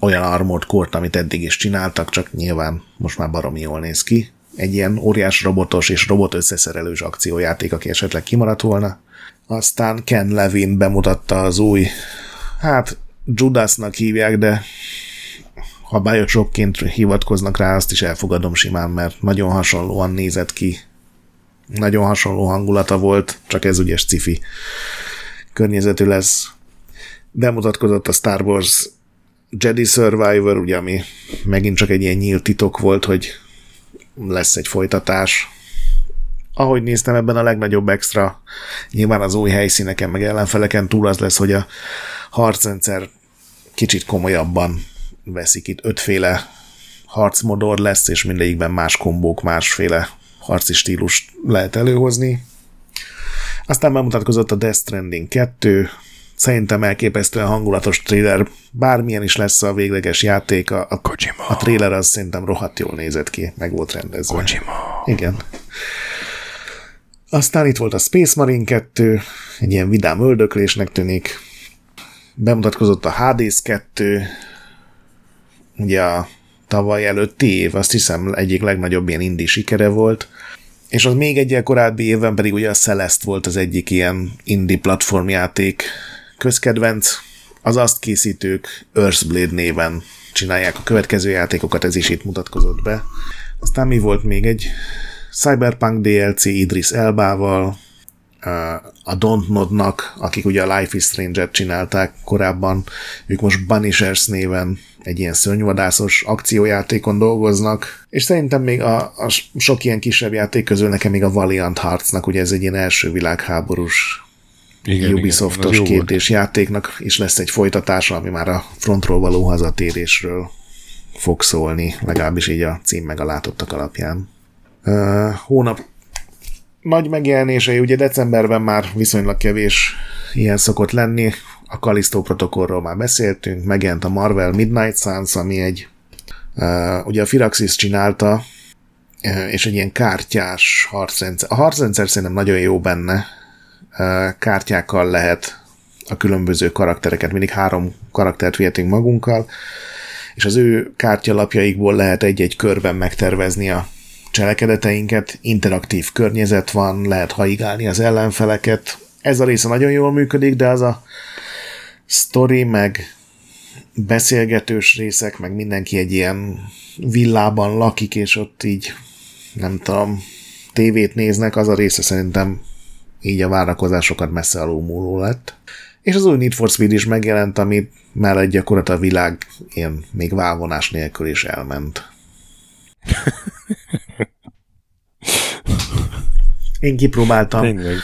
olyan 0.01 0.23
Armored 0.23 0.65
Core-t, 0.65 0.95
amit 0.95 1.17
eddig 1.17 1.43
is 1.43 1.57
csináltak, 1.57 2.11
csak 2.11 2.33
nyilván 2.33 2.83
most 2.97 3.19
már 3.19 3.31
baromi 3.31 3.61
jól 3.61 3.81
néz 3.81 4.03
ki. 4.03 4.31
Egy 4.57 4.75
ilyen 4.75 4.99
óriás 4.99 5.43
robotos 5.43 5.89
és 5.89 6.07
robot 6.09 6.35
összeszerelős 6.35 7.01
akciójáték, 7.01 7.73
aki 7.73 7.89
esetleg 7.89 8.23
kimaradt 8.23 8.61
volna. 8.61 9.01
Aztán 9.47 10.05
Ken 10.05 10.29
Levin 10.29 10.79
bemutatta 10.79 11.43
az 11.43 11.59
új, 11.59 11.87
hát 12.61 12.97
Judasnak 13.25 13.95
hívják, 13.95 14.39
de 14.39 14.63
ha 15.93 16.01
Bioshockként 16.01 16.79
hivatkoznak 16.79 17.57
rá, 17.57 17.77
azt 17.77 17.93
is 17.93 18.03
elfogadom 18.03 18.55
simán, 18.55 18.91
mert 18.91 19.23
nagyon 19.23 19.51
hasonlóan 19.51 20.11
nézett 20.11 20.53
ki. 20.53 20.79
Nagyon 21.67 22.07
hasonló 22.07 22.47
hangulata 22.47 22.99
volt, 22.99 23.39
csak 23.47 23.65
ez 23.65 23.79
ugye 23.79 23.97
sci-fi 23.97 24.41
környezetű 25.53 26.05
lesz. 26.05 26.51
Bemutatkozott 27.31 28.09
a 28.09 28.13
Star 28.13 28.43
Wars 28.43 28.89
Jedi 29.51 29.85
Survivor, 29.85 30.57
ugye, 30.57 30.77
ami 30.77 31.01
megint 31.45 31.77
csak 31.77 31.91
egy 31.91 32.03
ilyen 32.03 32.17
nyílt 32.17 32.43
titok 32.43 32.79
volt, 32.79 33.05
hogy 33.05 33.29
lesz 34.15 34.57
egy 34.57 34.69
folytatás. 34.69 35.49
Ahogy 36.55 36.83
néztem 36.83 37.15
ebben 37.15 37.37
a 37.37 37.43
legnagyobb 37.43 37.89
extra, 37.89 38.43
nyilván 38.91 39.21
az 39.21 39.35
új 39.35 39.51
helyszíneken, 39.51 40.11
meg 40.11 40.23
ellenfeleken 40.23 40.89
túl 40.89 41.07
az 41.07 41.19
lesz, 41.19 41.37
hogy 41.37 41.53
a 41.53 41.67
harcrendszer 42.31 43.09
kicsit 43.75 44.05
komolyabban 44.05 44.91
veszik 45.25 45.69
itt. 45.69 45.85
Ötféle 45.85 46.51
harcmodor 47.07 47.79
lesz, 47.79 48.09
és 48.09 48.25
mindegyikben 48.25 48.71
más 48.71 48.97
kombók, 48.97 49.43
másféle 49.43 50.09
harci 50.39 50.73
stílust 50.73 51.31
lehet 51.47 51.77
előhozni. 51.77 52.45
Aztán 53.67 53.93
bemutatkozott 53.93 54.51
a 54.51 54.55
Death 54.55 54.79
Stranding 54.79 55.29
2, 55.29 55.89
szerintem 56.35 56.83
elképesztően 56.83 57.47
hangulatos 57.47 58.03
trailer, 58.03 58.49
bármilyen 58.71 59.23
is 59.23 59.37
lesz 59.37 59.63
a 59.63 59.75
végleges 59.75 60.23
játék, 60.23 60.71
a, 60.71 60.87
a, 60.91 61.01
Kojima. 61.01 61.47
a 61.49 61.57
trailer 61.57 61.93
az 61.93 62.07
szerintem 62.07 62.45
rohadt 62.45 62.79
jól 62.79 62.95
nézett 62.95 63.31
ki, 63.31 63.53
meg 63.57 63.73
volt 63.73 63.93
rendezve. 63.93 64.35
Kojima. 64.35 65.03
Igen. 65.05 65.37
Aztán 67.31 67.67
itt 67.67 67.77
volt 67.77 67.95
a 67.95 67.99
Space 67.99 68.33
Marine 68.37 68.65
2, 68.65 69.21
egy 69.59 69.73
ilyen 69.73 69.89
vidám 69.89 70.21
öldöklésnek 70.21 70.93
tűnik. 70.93 71.39
Bemutatkozott 72.35 73.05
a 73.05 73.11
Hades 73.11 73.63
2, 73.63 74.23
ugye 75.77 76.03
a 76.03 76.29
tavaly 76.69 77.07
előtti 77.07 77.59
év, 77.59 77.75
azt 77.75 77.93
hiszem 77.93 78.33
egyik 78.35 78.63
legnagyobb 78.63 79.09
ilyen 79.09 79.21
indie 79.21 79.47
sikere 79.47 79.89
volt, 79.89 80.29
És 80.89 81.05
az 81.05 81.15
még 81.15 81.39
egy 81.39 81.63
korábbi 81.63 82.05
évben 82.05 82.35
pedig 82.35 82.53
ugye 82.53 82.69
a 82.69 82.75
Celeste 82.75 83.25
volt 83.27 83.47
az 83.47 83.57
egyik 83.57 83.91
ilyen 83.91 84.33
indie 84.45 84.79
platformjáték 84.79 85.83
közkedvenc, 86.39 87.09
az 87.63 87.77
azt 87.77 87.99
készítők 87.99 88.87
Earthblade 88.95 89.53
néven 89.53 90.03
csinálják 90.33 90.79
a 90.79 90.83
következő 90.83 91.31
játékokat, 91.31 91.85
ez 91.85 91.97
is 91.97 92.09
itt 92.09 92.25
mutatkozott 92.25 92.83
be. 92.83 93.05
Aztán 93.59 93.87
mi 93.87 93.99
volt 93.99 94.23
még 94.23 94.47
egy? 94.47 94.67
Cyberpunk 95.33 96.01
DLC 96.01 96.45
Idris 96.45 96.91
Elbával, 96.91 97.79
a 99.05 99.15
Dontnodnak, 99.15 100.15
akik 100.17 100.45
ugye 100.45 100.63
a 100.63 100.79
Life 100.79 100.97
is 100.97 101.05
Stranger-t 101.05 101.53
csinálták 101.53 102.15
korábban, 102.25 102.85
ők 103.27 103.41
most 103.41 103.67
Banishers 103.67 104.27
néven 104.27 104.79
egy 105.03 105.19
ilyen 105.19 105.33
szörnyvadászos 105.33 106.23
akciójátékon 106.23 107.19
dolgoznak, 107.19 108.07
és 108.11 108.23
szerintem 108.23 108.63
még 108.63 108.81
a, 108.81 109.01
a 109.01 109.29
sok 109.57 109.85
ilyen 109.85 110.01
kisebb 110.01 110.33
játék 110.33 110.65
közül 110.65 110.89
nekem 110.89 111.11
még 111.11 111.25
a 111.25 111.33
Valiant 111.33 111.79
Heartsnak, 111.79 112.27
ugye 112.27 112.41
ez 112.41 112.53
egy 112.53 112.61
ilyen 112.61 112.75
első 112.75 113.13
világháborús 113.13 114.23
igen, 114.85 115.15
Ubisoftos 115.15 115.77
igen, 115.77 115.85
kérdés 115.85 116.31
játéknak 116.31 116.97
is 116.99 117.19
lesz 117.19 117.39
egy 117.39 117.51
folytatása, 117.51 118.17
ami 118.17 118.31
már 118.31 118.49
a 118.49 118.65
frontról 118.79 119.21
való 119.21 119.49
hazatérésről 119.49 120.51
fog 121.15 121.43
szólni, 121.43 121.95
legalábbis 122.01 122.49
így 122.49 122.63
a 122.63 122.81
cím 122.85 123.05
meg 123.05 123.21
a 123.21 123.25
látottak 123.25 123.73
alapján. 123.73 124.29
Hónap 125.47 125.81
nagy 126.83 127.09
megjelenései, 127.09 127.79
ugye 127.79 127.97
decemberben 127.97 128.63
már 128.63 128.87
viszonylag 128.95 129.37
kevés 129.37 129.95
ilyen 130.33 130.57
szokott 130.57 130.91
lenni, 130.91 131.33
a 131.67 131.77
Callisto 131.77 132.23
protokollról 132.23 132.83
már 132.83 132.97
beszéltünk, 132.97 133.65
megjelent 133.65 134.05
a 134.05 134.09
Marvel 134.09 134.51
Midnight 134.51 134.99
Suns, 134.99 135.37
ami 135.37 135.61
egy, 135.61 135.89
uh, 136.55 137.07
ugye 137.07 137.23
a 137.23 137.27
Firaxis 137.27 137.77
csinálta, 137.77 138.43
uh, 139.23 139.53
és 139.53 139.67
egy 139.67 139.75
ilyen 139.75 139.93
kártyás 139.93 140.87
harcrendszer. 140.91 141.53
A 141.53 141.55
harcrendszer 141.55 142.09
szerintem 142.09 142.33
nagyon 142.33 142.59
jó 142.59 142.81
benne, 142.81 143.27
uh, 143.99 144.39
kártyákkal 144.39 145.11
lehet 145.11 145.61
a 146.09 146.17
különböző 146.17 146.73
karaktereket, 146.73 147.33
mindig 147.33 147.51
három 147.51 147.95
karaktert 148.13 148.57
vihetünk 148.57 148.89
magunkkal, 148.89 149.47
és 150.35 150.45
az 150.45 150.57
ő 150.57 150.93
kártyalapjaikból 150.97 151.95
lehet 151.95 152.23
egy-egy 152.23 152.57
körben 152.57 152.97
megtervezni 152.97 153.71
a 153.71 153.87
cselekedeteinket, 154.33 155.39
interaktív 155.41 156.13
környezet 156.13 156.71
van, 156.71 157.09
lehet 157.09 157.33
haigálni 157.33 157.87
az 157.87 158.01
ellenfeleket. 158.01 158.99
Ez 159.21 159.41
a 159.41 159.45
része 159.45 159.69
nagyon 159.69 159.91
jól 159.91 160.13
működik, 160.13 160.55
de 160.55 160.69
az 160.69 160.81
a 160.81 161.03
story, 162.07 162.65
meg 162.65 163.17
beszélgetős 163.95 164.97
részek, 164.97 165.39
meg 165.39 165.55
mindenki 165.55 165.99
egy 165.99 166.13
ilyen 166.13 166.59
villában 166.97 167.77
lakik, 167.77 168.15
és 168.15 168.37
ott 168.37 168.63
így 168.63 168.93
nem 169.53 169.79
tudom, 169.79 170.23
tévét 170.73 171.15
néznek, 171.15 171.57
az 171.57 171.69
a 171.69 171.75
része 171.75 172.03
szerintem 172.03 172.61
így 173.21 173.43
a 173.43 173.49
várakozásokat 173.49 174.31
messze 174.31 174.61
alulmúló 174.61 175.19
lett. 175.19 175.55
És 176.03 176.15
az 176.15 176.25
új 176.25 176.37
Need 176.37 176.53
for 176.53 176.69
Speed 176.71 176.93
is 176.93 177.07
megjelent, 177.07 177.59
ami 177.59 177.89
már 178.13 178.49
gyakorlatilag 178.49 178.99
a 178.99 179.03
világ 179.03 179.39
ilyen 179.75 180.05
még 180.11 180.35
válvonás 180.35 180.91
nélkül 180.91 181.27
is 181.27 181.45
elment. 181.45 182.11
Én 186.83 186.97
kipróbáltam. 186.97 187.61
Tényleg. 187.61 187.97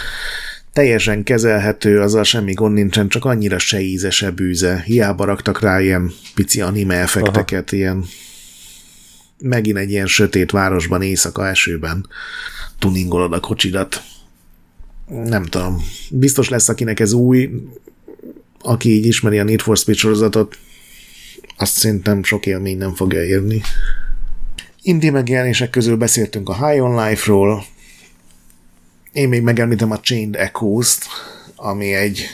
Teljesen 0.73 1.23
kezelhető, 1.23 2.01
azzal 2.01 2.25
semmi 2.25 2.53
gond 2.53 2.75
nincsen, 2.75 3.09
csak 3.09 3.25
annyira 3.25 3.59
se 3.59 3.81
íze, 3.81 4.11
se 4.11 4.31
bűze. 4.31 4.83
Hiába 4.85 5.25
raktak 5.25 5.61
rá 5.61 5.81
ilyen 5.81 6.13
pici 6.35 6.61
anime 6.61 6.95
effekteket, 6.95 7.69
Aha. 7.69 7.77
ilyen 7.77 8.05
megint 9.39 9.77
egy 9.77 9.91
ilyen 9.91 10.07
sötét 10.07 10.51
városban, 10.51 11.03
éjszaka 11.03 11.49
esőben 11.49 12.07
tuningolod 12.79 13.33
a 13.33 13.41
kocsidat. 13.41 14.03
Nem 15.07 15.45
tudom. 15.45 15.83
Biztos 16.11 16.49
lesz, 16.49 16.69
akinek 16.69 17.01
ez 17.01 17.13
új, 17.13 17.51
aki 18.61 18.91
így 18.91 19.07
ismeri 19.07 19.39
a 19.39 19.45
Need 19.45 19.61
for 19.61 19.77
Speed 19.77 19.99
sorozatot, 19.99 20.59
azt 21.57 21.73
szerintem 21.73 22.23
sok 22.23 22.47
élmény 22.47 22.79
nem 22.79 22.95
fogja 22.95 23.25
érni. 23.25 23.61
Indie 24.83 25.11
megjelenések 25.11 25.71
közül 25.71 25.97
beszéltünk 25.97 26.49
a 26.49 26.67
High 26.67 26.83
on 26.83 27.07
Life-ról, 27.07 27.65
én 29.13 29.29
még 29.29 29.43
megemlítem 29.43 29.91
a 29.91 30.01
Chained 30.01 30.35
Echoes-t, 30.35 31.07
ami 31.57 31.93
egy 31.93 32.27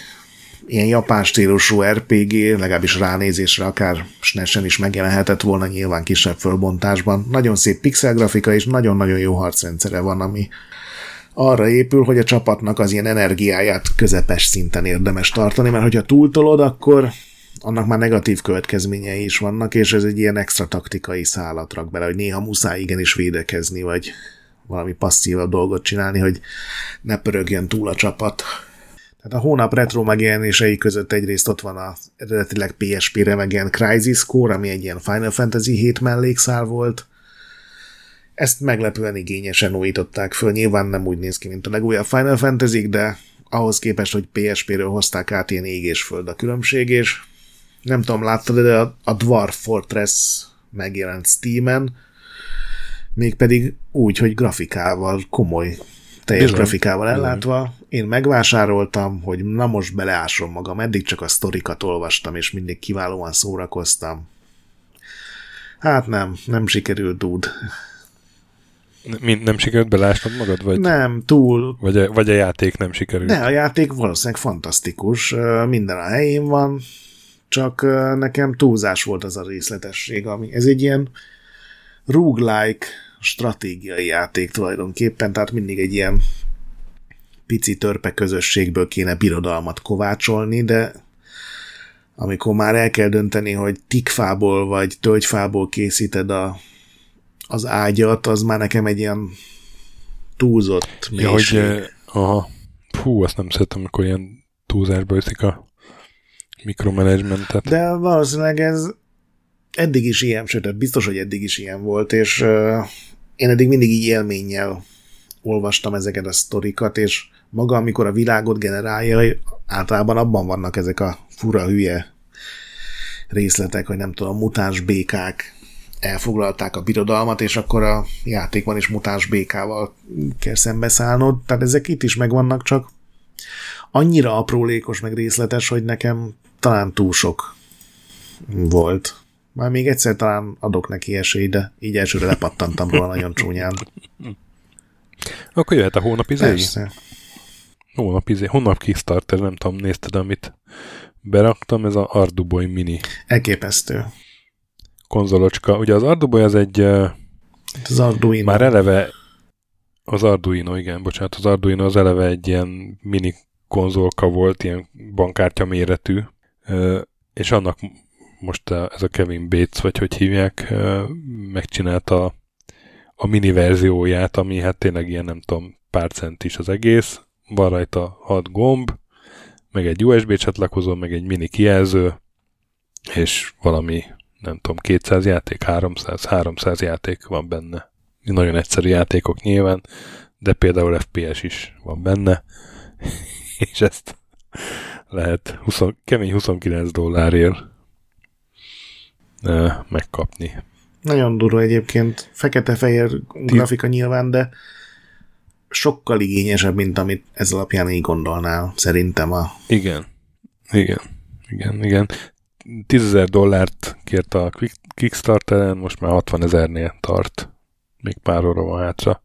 ilyen 0.67 0.87
japán 0.87 1.25
stílusú 1.25 1.83
RPG, 1.83 2.33
legalábbis 2.33 2.99
ránézésre 2.99 3.65
akár 3.65 4.07
SNES-en 4.21 4.65
is 4.65 4.79
megjelenhetett 4.79 5.41
volna 5.41 5.67
nyilván 5.67 6.03
kisebb 6.03 6.37
fölbontásban. 6.37 7.27
Nagyon 7.31 7.57
szép 7.57 7.81
pixel 7.81 8.15
grafika 8.15 8.55
és 8.55 8.65
nagyon-nagyon 8.65 9.19
jó 9.19 9.35
harcrendszere 9.35 10.01
van, 10.01 10.21
ami 10.21 10.49
arra 11.35 11.69
épül, 11.69 12.05
hogy 12.05 12.19
a 12.19 12.25
csapatnak 12.25 12.79
az 12.79 12.93
ilyen 12.93 13.07
energiáját 13.07 13.95
közepes 13.97 14.45
szinten 14.45 14.85
érdemes 14.85 15.31
tartani, 15.31 15.71
mert 15.71 15.83
hogyha 15.83 16.03
túltolod, 16.03 16.61
akkor 16.61 17.09
annak 17.61 17.87
már 17.87 17.99
negatív 17.99 18.43
következményei 18.43 19.25
is 19.25 19.39
vannak, 19.39 19.75
és 19.75 19.93
ez 19.93 20.05
egy 20.05 20.19
ilyen 20.19 20.37
extra 20.37 20.67
taktikai 20.67 21.25
szállat 21.25 21.75
rak 21.75 21.91
bele, 21.91 22.05
hogy 22.05 22.15
néha 22.15 22.41
muszáj 22.41 22.81
igenis 22.81 23.15
védekezni, 23.15 23.83
vagy 23.83 24.11
valami 24.67 24.93
passzívabb 24.93 25.51
dolgot 25.51 25.83
csinálni, 25.83 26.19
hogy 26.19 26.41
ne 27.03 27.19
pörögjön 27.19 27.69
túl 27.69 27.89
a 27.89 27.95
csapat. 27.95 28.43
Tehát 29.23 29.39
a 29.39 29.49
hónap 29.49 29.75
retro 29.75 30.03
megjelenései 30.03 30.77
között 30.77 31.13
egyrészt 31.13 31.49
ott 31.49 31.61
van 31.61 31.77
a 31.77 31.95
eredetileg 32.17 32.73
PSP-re 32.73 33.35
megjelent 33.35 33.77
Crisis 33.77 34.25
Core, 34.25 34.55
ami 34.55 34.69
egy 34.69 34.83
ilyen 34.83 34.99
Final 34.99 35.31
Fantasy 35.31 35.77
7 35.77 36.01
mellékszál 36.01 36.65
volt. 36.65 37.07
Ezt 38.35 38.61
meglepően 38.61 39.17
igényesen 39.17 39.75
újították 39.75 40.33
föl. 40.33 40.53
Nyilván 40.53 40.87
nem 40.87 41.07
úgy 41.07 41.19
néz 41.19 41.39
ki, 41.39 41.49
mint 41.49 41.67
a 41.67 41.71
legújabb 41.71 42.05
Final 42.05 42.37
fantasy 42.37 42.89
de 42.89 43.19
ahhoz 43.49 43.79
képest, 43.79 44.13
hogy 44.13 44.29
PSP-ről 44.33 44.89
hozták 44.89 45.33
át 45.33 45.51
ilyen 45.51 45.65
ég 45.65 45.85
és 45.85 46.03
föld 46.03 46.29
a 46.29 46.35
különbség, 46.35 46.89
és 46.89 47.21
nem 47.83 48.03
tudom, 48.03 48.23
láttad, 48.23 48.61
de 48.61 48.77
a, 49.05 49.13
Dwarf 49.13 49.57
Fortress 49.57 50.43
megjelent 50.71 51.27
Steam-en, 51.27 51.97
mégpedig 53.15 53.75
úgy, 53.91 54.19
hogy 54.19 54.35
grafikával, 54.35 55.23
komoly, 55.31 55.77
teljes 56.25 56.45
Bizony. 56.45 56.61
grafikával 56.61 57.09
ellátva. 57.09 57.75
Én 57.89 58.05
megvásároltam, 58.05 59.23
hogy 59.23 59.45
na 59.45 59.67
most 59.67 59.95
beleásom 59.95 60.51
magam, 60.51 60.81
eddig 60.81 61.07
csak 61.07 61.21
a 61.21 61.29
sztorikat 61.29 61.83
olvastam, 61.83 62.35
és 62.35 62.51
mindig 62.51 62.79
kiválóan 62.79 63.33
szórakoztam. 63.33 64.29
Hát 65.79 66.07
nem, 66.07 66.35
nem 66.47 66.67
sikerült 66.67 67.19
dúd. 67.19 67.47
Mind 69.21 69.43
nem 69.43 69.59
sikerült 69.59 69.89
belásnod 69.89 70.37
magad? 70.37 70.63
Vagy, 70.63 70.81
nem, 70.81 71.23
túl. 71.27 71.77
Vagy 71.81 71.97
a, 71.97 72.13
vagy 72.13 72.31
a 72.31 72.33
játék 72.33 72.77
nem 72.77 72.93
sikerült? 72.93 73.31
Ne, 73.31 73.45
a 73.45 73.51
játék 73.51 73.93
valószínűleg 73.93 74.41
fantasztikus, 74.41 75.35
minden 75.69 75.97
a 75.97 76.09
helyén 76.09 76.45
van, 76.45 76.81
csak 77.49 77.83
nekem 78.19 78.55
túlzás 78.55 79.05
volt 79.05 79.25
az 79.25 79.37
a 79.37 79.47
részletesség, 79.47 80.27
ami 80.27 80.55
ez 80.55 80.65
egy 80.65 80.83
ilyen 80.83 81.09
roguelike 82.07 82.87
stratégiai 83.25 84.07
játék 84.07 84.51
tulajdonképpen, 84.51 85.33
tehát 85.33 85.53
mindig 85.53 85.79
egy 85.79 85.93
ilyen 85.93 86.21
pici 87.47 87.77
törpe 87.77 88.15
közösségből 88.15 88.89
kéne 88.89 89.15
birodalmat 89.15 89.83
kovácsolni, 89.83 90.65
de 90.65 90.93
amikor 92.17 92.55
már 92.55 92.75
el 92.75 92.91
kell 92.91 93.09
dönteni, 93.09 93.53
hogy 93.53 93.81
tikfából 93.87 94.67
vagy 94.67 94.97
tölgyfából 95.01 95.69
készíted 95.69 96.31
a, 96.31 96.57
az 97.49 97.67
ágyat, 97.67 98.27
az 98.27 98.43
már 98.43 98.59
nekem 98.59 98.87
egy 98.87 98.99
ilyen 98.99 99.31
túlzott 100.37 101.09
mélység. 101.11 101.59
Ja, 101.59 101.73
hogy, 101.73 101.91
aha. 102.07 102.49
Fú, 102.91 103.23
azt 103.23 103.37
nem 103.37 103.49
szeretem, 103.49 103.81
amikor 103.81 104.05
ilyen 104.05 104.45
túlzásba 104.67 105.15
viszik 105.15 105.43
a 105.43 105.67
mikromanagementet. 106.65 107.69
De 107.69 107.97
valószínűleg 107.97 108.61
ez 108.61 108.91
eddig 109.73 110.05
is 110.05 110.23
ilyen, 110.23 110.47
sőt, 110.47 110.77
biztos, 110.77 111.07
hogy 111.07 111.19
eddig 111.19 111.43
is 111.43 111.59
ilyen 111.59 111.83
volt, 111.83 112.13
és 112.13 112.41
uh, 112.41 112.87
én 113.37 113.51
eddig 113.51 113.69
mindig 113.69 113.91
így 113.91 114.05
élménnyel 114.05 114.85
olvastam 115.43 115.95
ezeket 115.95 116.27
a 116.27 116.33
sztorikat, 116.33 116.99
és 116.99 117.25
maga, 117.49 117.77
amikor 117.77 118.07
a 118.07 118.13
világot 118.13 118.59
generálja, 118.59 119.37
általában 119.67 120.17
abban 120.17 120.47
vannak 120.47 120.77
ezek 120.77 121.01
a 121.01 121.19
fura 121.29 121.67
hülye 121.67 122.13
részletek, 123.29 123.87
hogy 123.87 123.97
nem 123.97 124.13
tudom, 124.13 124.39
mutáns 124.39 124.81
békák 124.81 125.55
elfoglalták 126.01 126.77
a 126.77 126.83
birodalmat, 126.83 127.41
és 127.41 127.57
akkor 127.57 127.83
a 127.83 128.05
játékban 128.25 128.77
is 128.77 128.89
mutáns 128.89 129.27
békával 129.27 129.95
kell 130.39 130.55
szembeszállnod. 130.55 131.37
Tehát 131.47 131.63
ezek 131.63 131.89
itt 131.89 132.03
is 132.03 132.17
megvannak, 132.17 132.63
csak 132.63 132.89
annyira 133.91 134.39
aprólékos, 134.39 135.01
meg 135.01 135.15
részletes, 135.15 135.69
hogy 135.69 135.85
nekem 135.85 136.35
talán 136.61 136.93
túl 136.93 137.13
sok 137.13 137.55
volt. 138.49 139.24
Már 139.55 139.71
még 139.71 139.89
egyszer 139.89 140.17
talán 140.17 140.57
adok 140.61 140.89
neki 140.89 141.17
esélyt, 141.17 141.51
de 141.51 141.73
így 141.79 141.97
elsőre 141.97 142.27
lepattantam 142.27 142.91
róla 142.91 143.07
nagyon 143.07 143.35
csúnyán. 143.35 143.75
Akkor 145.53 145.77
jöhet 145.77 145.97
a 145.97 146.01
hónap 146.01 146.31
izé? 146.31 146.45
Persze. 146.45 146.93
Hónap 147.95 148.29
izé, 148.29 148.47
hónap 148.47 148.79
Kickstarter, 148.79 149.39
nem 149.39 149.57
tudom, 149.57 149.77
nézted, 149.77 150.17
amit 150.17 150.55
beraktam, 151.21 151.85
ez 151.87 151.95
a 151.95 152.09
Arduboy 152.11 152.67
Mini. 152.67 153.01
Elképesztő. 153.27 154.05
Konzolocska. 155.09 155.79
Ugye 155.79 155.95
az 155.95 156.03
Arduboy 156.03 156.43
az 156.43 156.55
egy 156.55 156.81
az 157.89 158.01
Arduino. 158.01 158.45
már 158.45 158.63
eleve 158.63 159.09
Az 160.05 160.23
Arduino, 160.23 160.77
igen, 160.77 161.03
bocsánat, 161.03 161.35
az 161.35 161.47
Arduino 161.47 161.85
az 161.85 161.97
eleve 161.97 162.27
egy 162.27 162.49
ilyen 162.49 162.99
mini 163.01 163.35
konzolka 163.69 164.29
volt, 164.29 164.65
ilyen 164.65 164.89
bankkártya 165.15 165.65
méretű, 165.65 166.21
és 167.33 167.51
annak 167.51 167.79
most 168.45 168.71
ez 168.71 169.03
a 169.03 169.09
Kevin 169.09 169.49
Bates, 169.49 169.81
vagy 169.81 169.99
hogy 169.99 170.15
hívják, 170.15 170.75
megcsinálta 171.53 172.35
a 173.15 173.27
mini 173.27 173.53
verzióját, 173.53 174.37
ami 174.37 174.59
hát 174.59 174.79
tényleg 174.79 175.09
ilyen 175.09 175.25
nem 175.25 175.41
tudom, 175.41 175.79
pár 175.91 176.11
centis 176.13 176.57
az 176.57 176.69
egész, 176.69 177.21
van 177.49 177.69
rajta 177.71 178.19
6 178.21 178.51
gomb, 178.53 178.91
meg 179.71 179.87
egy 179.87 180.05
USB 180.05 180.37
csatlakozó, 180.37 180.95
meg 180.95 181.13
egy 181.13 181.25
mini 181.25 181.49
kijelző, 181.49 182.21
és 183.15 183.53
valami, 183.63 184.05
nem 184.39 184.59
tudom, 184.59 184.77
200 184.77 185.27
játék, 185.27 185.63
300, 185.63 186.25
300 186.25 186.81
játék 186.81 187.27
van 187.27 187.49
benne. 187.49 187.93
Nagyon 188.21 188.57
egyszerű 188.57 188.89
játékok 188.89 189.43
nyilván, 189.43 189.83
de 190.39 190.53
például 190.53 190.99
FPS 190.99 191.43
is 191.43 191.75
van 191.83 192.03
benne, 192.03 192.45
és 193.73 193.81
ezt 193.81 194.17
lehet 195.09 195.59
20, 195.63 195.83
kemény 196.05 196.33
29 196.33 196.91
dollárért 196.91 197.73
megkapni. 199.89 200.63
Nagyon 201.01 201.39
durva 201.39 201.61
egyébként, 201.61 202.31
fekete-fehér 202.33 203.21
grafika 203.33 203.87
nyilván, 203.87 204.31
de 204.31 204.49
sokkal 205.69 206.21
igényesebb, 206.21 206.75
mint 206.75 206.99
amit 206.99 207.25
ez 207.33 207.53
alapján 207.53 207.91
így 207.91 208.01
gondolnál, 208.01 208.73
szerintem 208.77 209.33
a... 209.33 209.51
Igen, 209.69 210.07
igen, 210.71 211.01
igen, 211.49 211.85
igen. 211.85 212.09
10 212.87 213.25
dollárt 213.25 213.97
kért 214.05 214.35
a 214.35 214.51
Kickstarteren, 214.95 215.77
most 215.77 216.01
már 216.01 216.11
60 216.11 216.43
ezernél 216.43 216.95
tart. 217.01 217.49
Még 218.03 218.19
pár 218.19 218.45
óra 218.45 218.63
van 218.63 218.83
hátra 218.83 219.23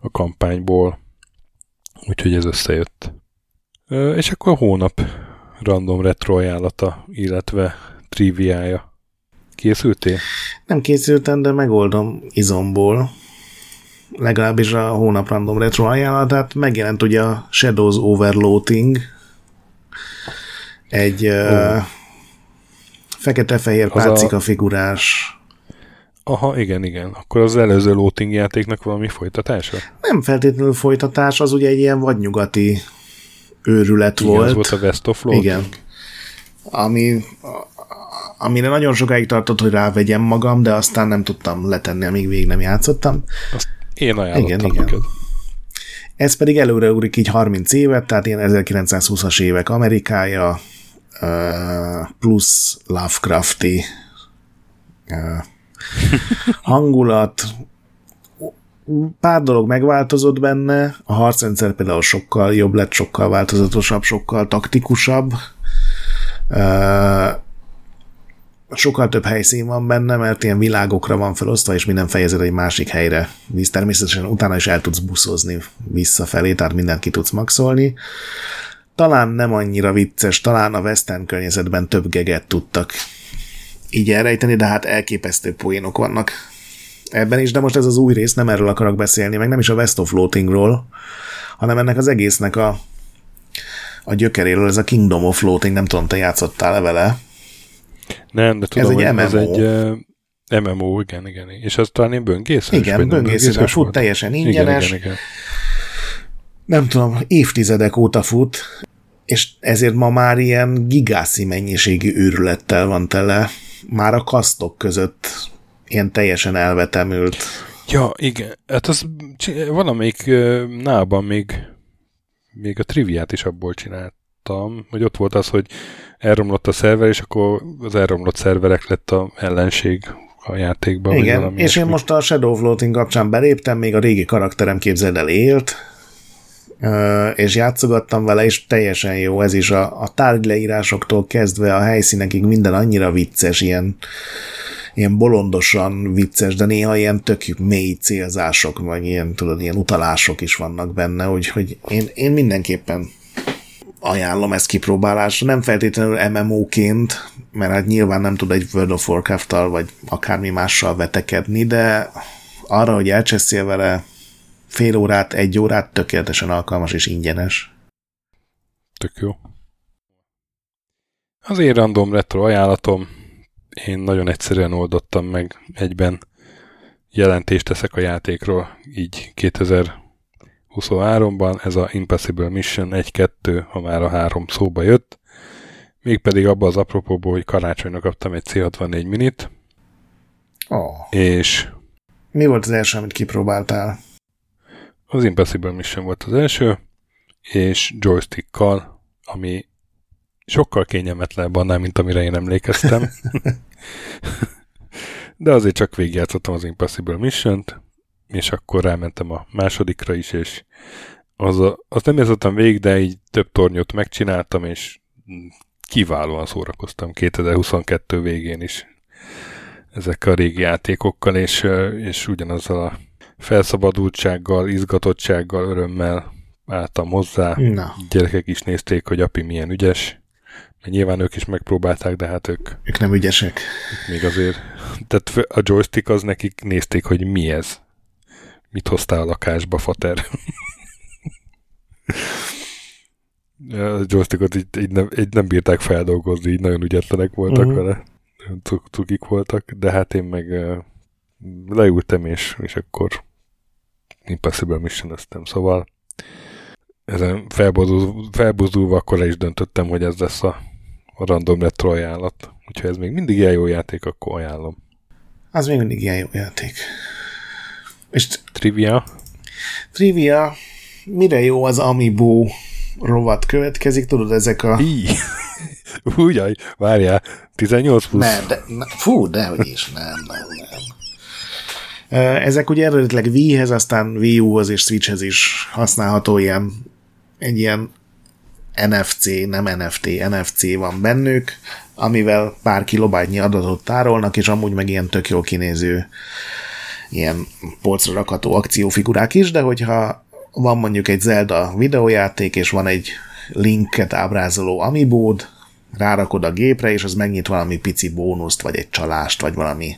a 0.00 0.10
kampányból, 0.10 0.98
úgyhogy 2.06 2.34
ez 2.34 2.44
összejött. 2.44 3.12
És 4.16 4.30
akkor 4.30 4.52
a 4.52 4.56
hónap 4.56 5.00
random 5.60 6.00
retro 6.00 6.36
ajánlata, 6.36 7.04
illetve 7.08 7.74
triviája. 8.08 8.93
Készültél? 9.54 10.18
Nem 10.66 10.80
készültem, 10.80 11.42
de 11.42 11.52
megoldom 11.52 12.22
izomból. 12.30 13.10
Legalábbis 14.16 14.72
a 14.72 14.88
hónap 14.88 15.28
random 15.28 15.58
retro 15.58 15.84
ajánlatát. 15.84 16.54
Megjelent 16.54 17.02
ugye 17.02 17.22
a 17.22 17.46
Shadows 17.50 17.96
Overloading, 17.96 18.98
egy 20.88 21.26
oh. 21.26 21.50
uh, 21.50 21.82
fekete-fehér 23.18 23.90
pálcika 23.90 24.36
a... 24.36 24.40
figurás 24.40 25.34
Aha, 26.26 26.60
igen, 26.60 26.84
igen. 26.84 27.10
Akkor 27.12 27.40
az 27.40 27.56
előző 27.56 27.92
loading 27.92 28.32
játéknak 28.32 28.82
valami 28.82 29.08
folytatása? 29.08 29.76
Nem 30.00 30.22
feltétlenül 30.22 30.72
folytatás, 30.72 31.40
az 31.40 31.52
ugye 31.52 31.68
egy 31.68 31.78
ilyen 31.78 32.00
vadnyugati 32.00 32.78
őrület 33.62 34.20
igen, 34.20 34.32
volt. 34.32 34.46
Az 34.46 34.54
volt 34.54 34.68
a 34.68 34.76
West 34.76 35.06
of 35.06 35.22
Loading. 35.22 35.44
Igen. 35.44 35.64
Ami, 36.62 37.24
amire 38.44 38.68
nagyon 38.68 38.94
sokáig 38.94 39.26
tartott, 39.26 39.60
hogy 39.60 39.70
rávegyem 39.70 40.20
magam, 40.20 40.62
de 40.62 40.72
aztán 40.74 41.08
nem 41.08 41.24
tudtam 41.24 41.68
letenni, 41.68 42.04
amíg 42.04 42.28
végig 42.28 42.46
nem 42.46 42.60
játszottam. 42.60 43.24
Azt 43.54 43.68
én 43.94 44.16
ajánlottam 44.16 44.44
igen, 44.44 44.60
igen. 44.60 44.84
Neked. 44.84 45.00
Ez 46.16 46.36
pedig 46.36 46.58
előre 46.58 46.92
úrik 46.92 47.16
így 47.16 47.28
30 47.28 47.72
évet, 47.72 48.06
tehát 48.06 48.26
ilyen 48.26 48.40
1920-as 48.42 49.40
évek 49.40 49.68
Amerikája, 49.68 50.58
plusz 52.18 52.78
Lovecrafti 52.86 53.84
hangulat, 56.62 57.42
pár 59.20 59.42
dolog 59.42 59.68
megváltozott 59.68 60.40
benne, 60.40 60.96
a 61.04 61.12
harcrendszer 61.12 61.72
például 61.72 62.02
sokkal 62.02 62.54
jobb 62.54 62.74
lett, 62.74 62.92
sokkal 62.92 63.28
változatosabb, 63.28 64.02
sokkal 64.02 64.48
taktikusabb, 64.48 65.32
sokkal 68.76 69.08
több 69.08 69.24
helyszín 69.24 69.66
van 69.66 69.86
benne, 69.86 70.16
mert 70.16 70.44
ilyen 70.44 70.58
világokra 70.58 71.16
van 71.16 71.34
felosztva, 71.34 71.74
és 71.74 71.84
minden 71.84 72.08
fejezet 72.08 72.40
egy 72.40 72.50
másik 72.50 72.88
helyre 72.88 73.28
víz. 73.46 73.70
Természetesen 73.70 74.24
utána 74.24 74.56
is 74.56 74.66
el 74.66 74.80
tudsz 74.80 74.98
buszozni 74.98 75.58
visszafelé, 75.84 76.54
tehát 76.54 76.74
mindent 76.74 77.00
ki 77.00 77.10
tudsz 77.10 77.30
maxolni. 77.30 77.94
Talán 78.94 79.28
nem 79.28 79.52
annyira 79.52 79.92
vicces, 79.92 80.40
talán 80.40 80.74
a 80.74 80.80
western 80.80 81.26
környezetben 81.26 81.88
több 81.88 82.08
geget 82.08 82.46
tudtak 82.46 82.92
így 83.90 84.10
elrejteni, 84.10 84.56
de 84.56 84.66
hát 84.66 84.84
elképesztő 84.84 85.54
poénok 85.54 85.98
vannak 85.98 86.32
ebben 87.10 87.38
is, 87.38 87.52
de 87.52 87.60
most 87.60 87.76
ez 87.76 87.84
az 87.84 87.96
új 87.96 88.14
rész, 88.14 88.34
nem 88.34 88.48
erről 88.48 88.68
akarok 88.68 88.96
beszélni, 88.96 89.36
meg 89.36 89.48
nem 89.48 89.58
is 89.58 89.68
a 89.68 89.74
West 89.74 89.98
of 89.98 90.08
Floatingról, 90.08 90.86
hanem 91.56 91.78
ennek 91.78 91.96
az 91.96 92.08
egésznek 92.08 92.56
a, 92.56 92.78
a 94.04 94.14
gyökeréről, 94.14 94.68
ez 94.68 94.76
a 94.76 94.84
Kingdom 94.84 95.24
of 95.24 95.38
Floating, 95.38 95.74
nem 95.74 95.84
tudom, 95.84 96.06
te 96.06 96.16
játszottál-e 96.16 96.80
vele? 96.80 97.18
Nem, 98.30 98.58
de 98.58 98.66
tudom, 98.66 98.90
ez 98.90 98.96
egy 98.98 99.12
MMO. 99.12 99.20
Ez 99.20 99.34
egy 99.34 99.60
uh, 99.60 100.74
MMO, 100.74 101.00
igen, 101.00 101.26
igen. 101.26 101.50
És 101.50 101.78
az 101.78 101.90
talán 101.92 102.12
én 102.12 102.24
böngészes? 102.24 102.78
Igen, 102.78 103.08
böngészes, 103.08 103.72
fut 103.72 103.92
teljesen 103.92 104.34
ingyenes. 104.34 104.86
Igen, 104.86 104.98
igen, 104.98 105.12
igen. 105.12 105.16
Nem 106.64 106.88
tudom, 106.88 107.18
évtizedek 107.26 107.96
óta 107.96 108.22
fut, 108.22 108.58
és 109.24 109.48
ezért 109.60 109.94
ma 109.94 110.10
már 110.10 110.38
ilyen 110.38 110.88
gigászi 110.88 111.44
mennyiségű 111.44 112.12
őrülettel 112.14 112.86
van 112.86 113.08
tele, 113.08 113.48
már 113.88 114.14
a 114.14 114.24
kasztok 114.24 114.78
között 114.78 115.28
ilyen 115.88 116.12
teljesen 116.12 116.56
elvetemült. 116.56 117.36
Ja, 117.88 118.12
igen. 118.16 118.58
Hát 118.66 118.86
az 118.86 119.06
valamelyik 119.68 120.30
nában 120.82 121.24
még, 121.24 121.52
még 122.52 122.78
a 122.78 122.82
triviát 122.82 123.32
is 123.32 123.44
abból 123.44 123.74
csináltam, 123.74 124.86
hogy 124.90 125.02
ott 125.02 125.16
volt 125.16 125.34
az, 125.34 125.48
hogy 125.48 125.66
elromlott 126.24 126.66
a 126.66 126.72
szerver, 126.72 127.08
és 127.08 127.20
akkor 127.20 127.62
az 127.80 127.94
elromlott 127.94 128.36
szerverek 128.36 128.88
lett 128.88 129.10
a 129.10 129.32
ellenség 129.36 130.04
a 130.46 130.56
játékban. 130.56 131.16
Igen, 131.16 131.56
és 131.56 131.76
én 131.76 131.86
most 131.86 132.10
a 132.10 132.20
Shadow 132.20 132.54
Floating 132.54 132.94
kapcsán 132.94 133.30
beléptem, 133.30 133.78
még 133.78 133.94
a 133.94 133.98
régi 133.98 134.24
karakterem 134.24 134.78
képzeld 134.78 135.16
el 135.16 135.28
élt, 135.28 135.74
és 137.34 137.54
játszogattam 137.54 138.24
vele, 138.24 138.44
és 138.44 138.66
teljesen 138.66 139.18
jó 139.18 139.40
ez 139.40 139.54
is. 139.54 139.70
A, 139.70 140.00
a 140.02 140.08
tárgyleírásoktól 140.08 141.26
kezdve 141.26 141.74
a 141.74 141.80
helyszínekig 141.80 142.44
minden 142.44 142.74
annyira 142.74 143.10
vicces, 143.10 143.60
ilyen, 143.60 143.96
ilyen 144.94 145.18
bolondosan 145.18 146.14
vicces, 146.14 146.54
de 146.54 146.64
néha 146.64 146.96
ilyen 146.96 147.22
tök 147.22 147.44
mély 147.58 147.92
célzások, 147.92 148.78
vagy 148.78 149.06
ilyen, 149.06 149.34
tudod, 149.34 149.60
ilyen 149.60 149.76
utalások 149.76 150.40
is 150.40 150.54
vannak 150.54 150.94
benne, 150.94 151.28
úgyhogy 151.28 151.78
én, 151.88 152.08
én 152.14 152.32
mindenképpen 152.32 153.08
ajánlom 154.04 154.52
ezt 154.52 154.66
kipróbálásra, 154.66 155.46
nem 155.46 155.62
feltétlenül 155.62 156.28
MMO-ként, 156.28 157.32
mert 157.50 157.72
hát 157.72 157.86
nyilván 157.86 158.20
nem 158.20 158.36
tud 158.36 158.50
egy 158.50 158.68
World 158.72 158.90
of 158.90 159.08
Warcraft-tal, 159.08 159.68
vagy 159.68 159.90
akármi 160.08 160.50
mással 160.50 160.96
vetekedni, 160.96 161.64
de 161.64 162.10
arra, 162.66 162.94
hogy 162.94 163.10
elcseszél 163.10 163.64
vele 163.64 164.04
fél 164.66 164.96
órát, 164.96 165.32
egy 165.32 165.58
órát 165.58 165.92
tökéletesen 165.92 166.50
alkalmas 166.50 166.92
és 166.92 167.06
ingyenes. 167.06 167.74
Tök 168.98 169.12
jó. 169.14 169.36
Az 171.40 171.58
én 171.58 171.72
random 171.72 172.12
retro 172.12 172.44
ajánlatom, 172.44 173.08
én 173.86 173.98
nagyon 173.98 174.28
egyszerűen 174.28 174.72
oldottam 174.72 175.26
meg 175.26 175.58
egyben 175.74 176.20
jelentést 177.10 177.64
teszek 177.64 177.94
a 177.94 178.00
játékról, 178.00 178.78
így 178.94 179.32
2023-ban 180.74 181.64
ez 181.64 181.76
a 181.76 181.88
Impossible 181.92 182.48
Mission 182.48 182.88
1-2, 182.92 183.64
ha 183.68 183.80
már 183.80 184.02
a 184.02 184.08
három 184.08 184.46
szóba 184.46 184.82
jött, 184.82 185.18
mégpedig 186.02 186.46
abban 186.46 186.68
az 186.68 186.76
apropóból, 186.76 187.32
hogy 187.32 187.44
karácsonyra 187.44 188.00
kaptam 188.00 188.32
egy 188.32 188.42
C64 188.50 189.08
minit, 189.08 189.50
oh. 190.68 190.96
és 191.10 191.68
mi 192.30 192.46
volt 192.46 192.64
az 192.64 192.70
első, 192.70 192.98
amit 192.98 193.12
kipróbáltál? 193.12 193.98
Az 195.06 195.24
Impossible 195.24 195.72
Mission 195.72 196.04
volt 196.04 196.22
az 196.22 196.32
első, 196.32 196.78
és 197.40 197.94
joystickkal, 198.00 199.02
ami 199.24 199.66
sokkal 200.46 200.84
kényelmetlenebb 200.84 201.56
annál, 201.56 201.78
mint 201.78 201.98
amire 201.98 202.22
én 202.22 202.34
emlékeztem. 202.34 203.10
De 205.36 205.52
azért 205.52 205.74
csak 205.74 205.96
végigjátszottam 205.96 206.54
az 206.54 206.64
Impossible 206.64 207.16
Mission-t, 207.16 207.80
és 208.26 208.50
akkor 208.50 208.82
rámentem 208.82 209.30
a 209.30 209.46
másodikra 209.52 210.14
is, 210.14 210.32
és 210.32 210.64
az, 211.36 211.60
a, 211.60 211.78
azt 211.88 212.06
nem 212.06 212.16
játszottam 212.16 212.54
végig, 212.54 212.80
de 212.80 212.98
így 212.98 213.18
több 213.30 213.52
tornyot 213.52 213.92
megcsináltam, 213.92 214.64
és 214.64 215.00
kiválóan 215.88 216.46
szórakoztam 216.46 217.12
2022 217.12 218.20
végén 218.20 218.60
is 218.60 218.86
ezekkel 219.94 220.32
a 220.32 220.34
régi 220.34 220.60
játékokkal, 220.60 221.36
és, 221.36 221.66
és 221.98 222.28
ugyanazzal 222.28 222.86
a 222.86 222.98
felszabadultsággal, 223.38 224.68
izgatottsággal, 224.68 225.64
örömmel 225.64 226.32
álltam 226.66 227.08
hozzá. 227.08 227.54
Na. 227.56 227.94
Gyerekek 228.10 228.46
is 228.46 228.60
nézték, 228.60 229.06
hogy 229.06 229.20
api 229.20 229.42
milyen 229.42 229.70
ügyes. 229.70 230.22
Mert 230.80 230.96
nyilván 230.96 231.20
ők 231.20 231.36
is 231.36 231.44
megpróbálták, 231.44 232.16
de 232.16 232.26
hát 232.26 232.48
ők... 232.48 232.70
Ők 232.82 232.98
nem 232.98 233.14
ügyesek. 233.14 233.60
Még 234.08 234.24
azért... 234.24 234.56
Tehát 235.06 235.48
a 235.48 235.60
joystick 235.62 236.08
az 236.08 236.22
nekik 236.22 236.60
nézték, 236.62 237.04
hogy 237.04 237.26
mi 237.26 237.50
ez. 237.50 237.80
Mit 238.74 238.88
hoztál 238.88 239.20
a 239.20 239.24
lakásba, 239.24 239.78
fater? 239.78 240.26
a 243.70 244.04
joystickot 244.06 244.54
így, 244.54 244.66
így, 244.78 244.90
nem, 244.90 245.08
így 245.18 245.32
nem 245.32 245.46
bírták 245.46 245.80
feldolgozni, 245.80 246.50
így 246.50 246.60
nagyon 246.60 246.82
ügyetlenek 246.82 247.34
voltak 247.34 247.66
uh-huh. 247.66 247.82
vele. 247.82 248.02
Cukik 248.90 249.24
voltak, 249.24 249.70
de 249.70 249.90
hát 249.90 250.14
én 250.14 250.24
meg 250.24 250.46
uh, 250.48 250.76
leültem, 251.66 252.26
és, 252.26 252.56
és 252.62 252.76
akkor 252.76 253.24
Impossible 254.24 254.78
mission 254.78 255.16
szóval 255.44 255.86
ezen 257.04 257.46
felbuzulva 258.30 258.96
akkor 258.96 259.18
le 259.18 259.26
is 259.26 259.36
döntöttem, 259.36 259.88
hogy 259.88 260.02
ez 260.02 260.18
lesz 260.18 260.42
a, 260.42 260.56
a 261.14 261.26
random 261.26 261.60
retro 261.60 261.90
ajánlat. 261.90 262.52
Úgyhogy 262.68 262.90
ez 262.90 262.96
még 262.96 263.10
mindig 263.10 263.36
ilyen 263.36 263.52
jó 263.52 263.66
játék, 263.66 264.04
akkor 264.04 264.40
ajánlom. 264.40 264.76
Az 265.50 265.66
még 265.66 265.78
mindig 265.78 266.00
ilyen 266.00 266.16
jó 266.16 266.26
játék. 266.32 266.72
És 268.14 268.28
Trivia? 268.52 269.04
Trivia, 269.92 270.54
mire 271.04 271.40
jó 271.40 271.64
az 271.64 271.78
Amiibo 271.78 272.46
rovat 273.00 273.46
következik, 273.46 274.06
tudod, 274.06 274.32
ezek 274.32 274.62
a... 274.62 274.78
Í. 274.80 275.04
Úgyaj, 276.16 276.54
várjál, 276.76 277.22
18 277.54 278.06
plusz. 278.06 278.24
Nem, 278.24 278.46
de, 278.46 278.62
ne, 278.66 278.86
fú, 278.86 279.30
de 279.30 279.46
hogy 279.46 279.66
is, 279.66 279.90
nem, 279.90 280.04
nem, 280.04 280.46
nem. 282.08 282.38
Ezek 282.42 282.70
ugye 282.70 282.84
eredetileg 282.84 283.24
Wii-hez, 283.24 283.70
aztán 283.70 284.16
Wii 284.16 284.40
U-hoz 284.40 284.68
és 284.68 284.80
Switch-hez 284.80 285.22
is 285.22 285.68
használható 285.72 286.38
ilyen, 286.38 286.72
egy 287.38 287.58
ilyen 287.58 287.92
NFC, 288.86 289.26
nem 289.46 289.64
NFT, 289.64 290.06
NFC 290.28 290.74
van 290.76 291.00
bennük, 291.00 291.52
amivel 291.94 292.56
pár 292.62 292.84
kilobájtnyi 292.84 293.38
adatot 293.38 293.84
tárolnak, 293.84 294.36
és 294.36 294.48
amúgy 294.48 294.72
meg 294.72 294.88
ilyen 294.88 295.08
tök 295.08 295.28
jól 295.28 295.42
kinéző 295.42 296.08
ilyen 297.14 297.46
polcra 297.82 298.12
rakható 298.12 298.54
akciófigurák 298.54 299.34
is, 299.34 299.50
de 299.50 299.60
hogyha 299.60 300.24
van 300.52 300.78
mondjuk 300.78 301.08
egy 301.08 301.20
Zelda 301.20 301.74
videójáték, 301.76 302.56
és 302.56 302.70
van 302.70 302.86
egy 302.86 303.08
linket 303.48 304.12
ábrázoló 304.12 304.80
amibód, 304.80 305.48
rárakod 305.96 306.44
a 306.44 306.52
gépre, 306.52 306.92
és 306.92 307.04
az 307.04 307.14
megnyit 307.14 307.46
valami 307.46 307.76
pici 307.76 308.08
bónuszt, 308.08 308.62
vagy 308.62 308.76
egy 308.76 308.90
csalást, 308.90 309.40
vagy 309.40 309.54
valami 309.54 309.96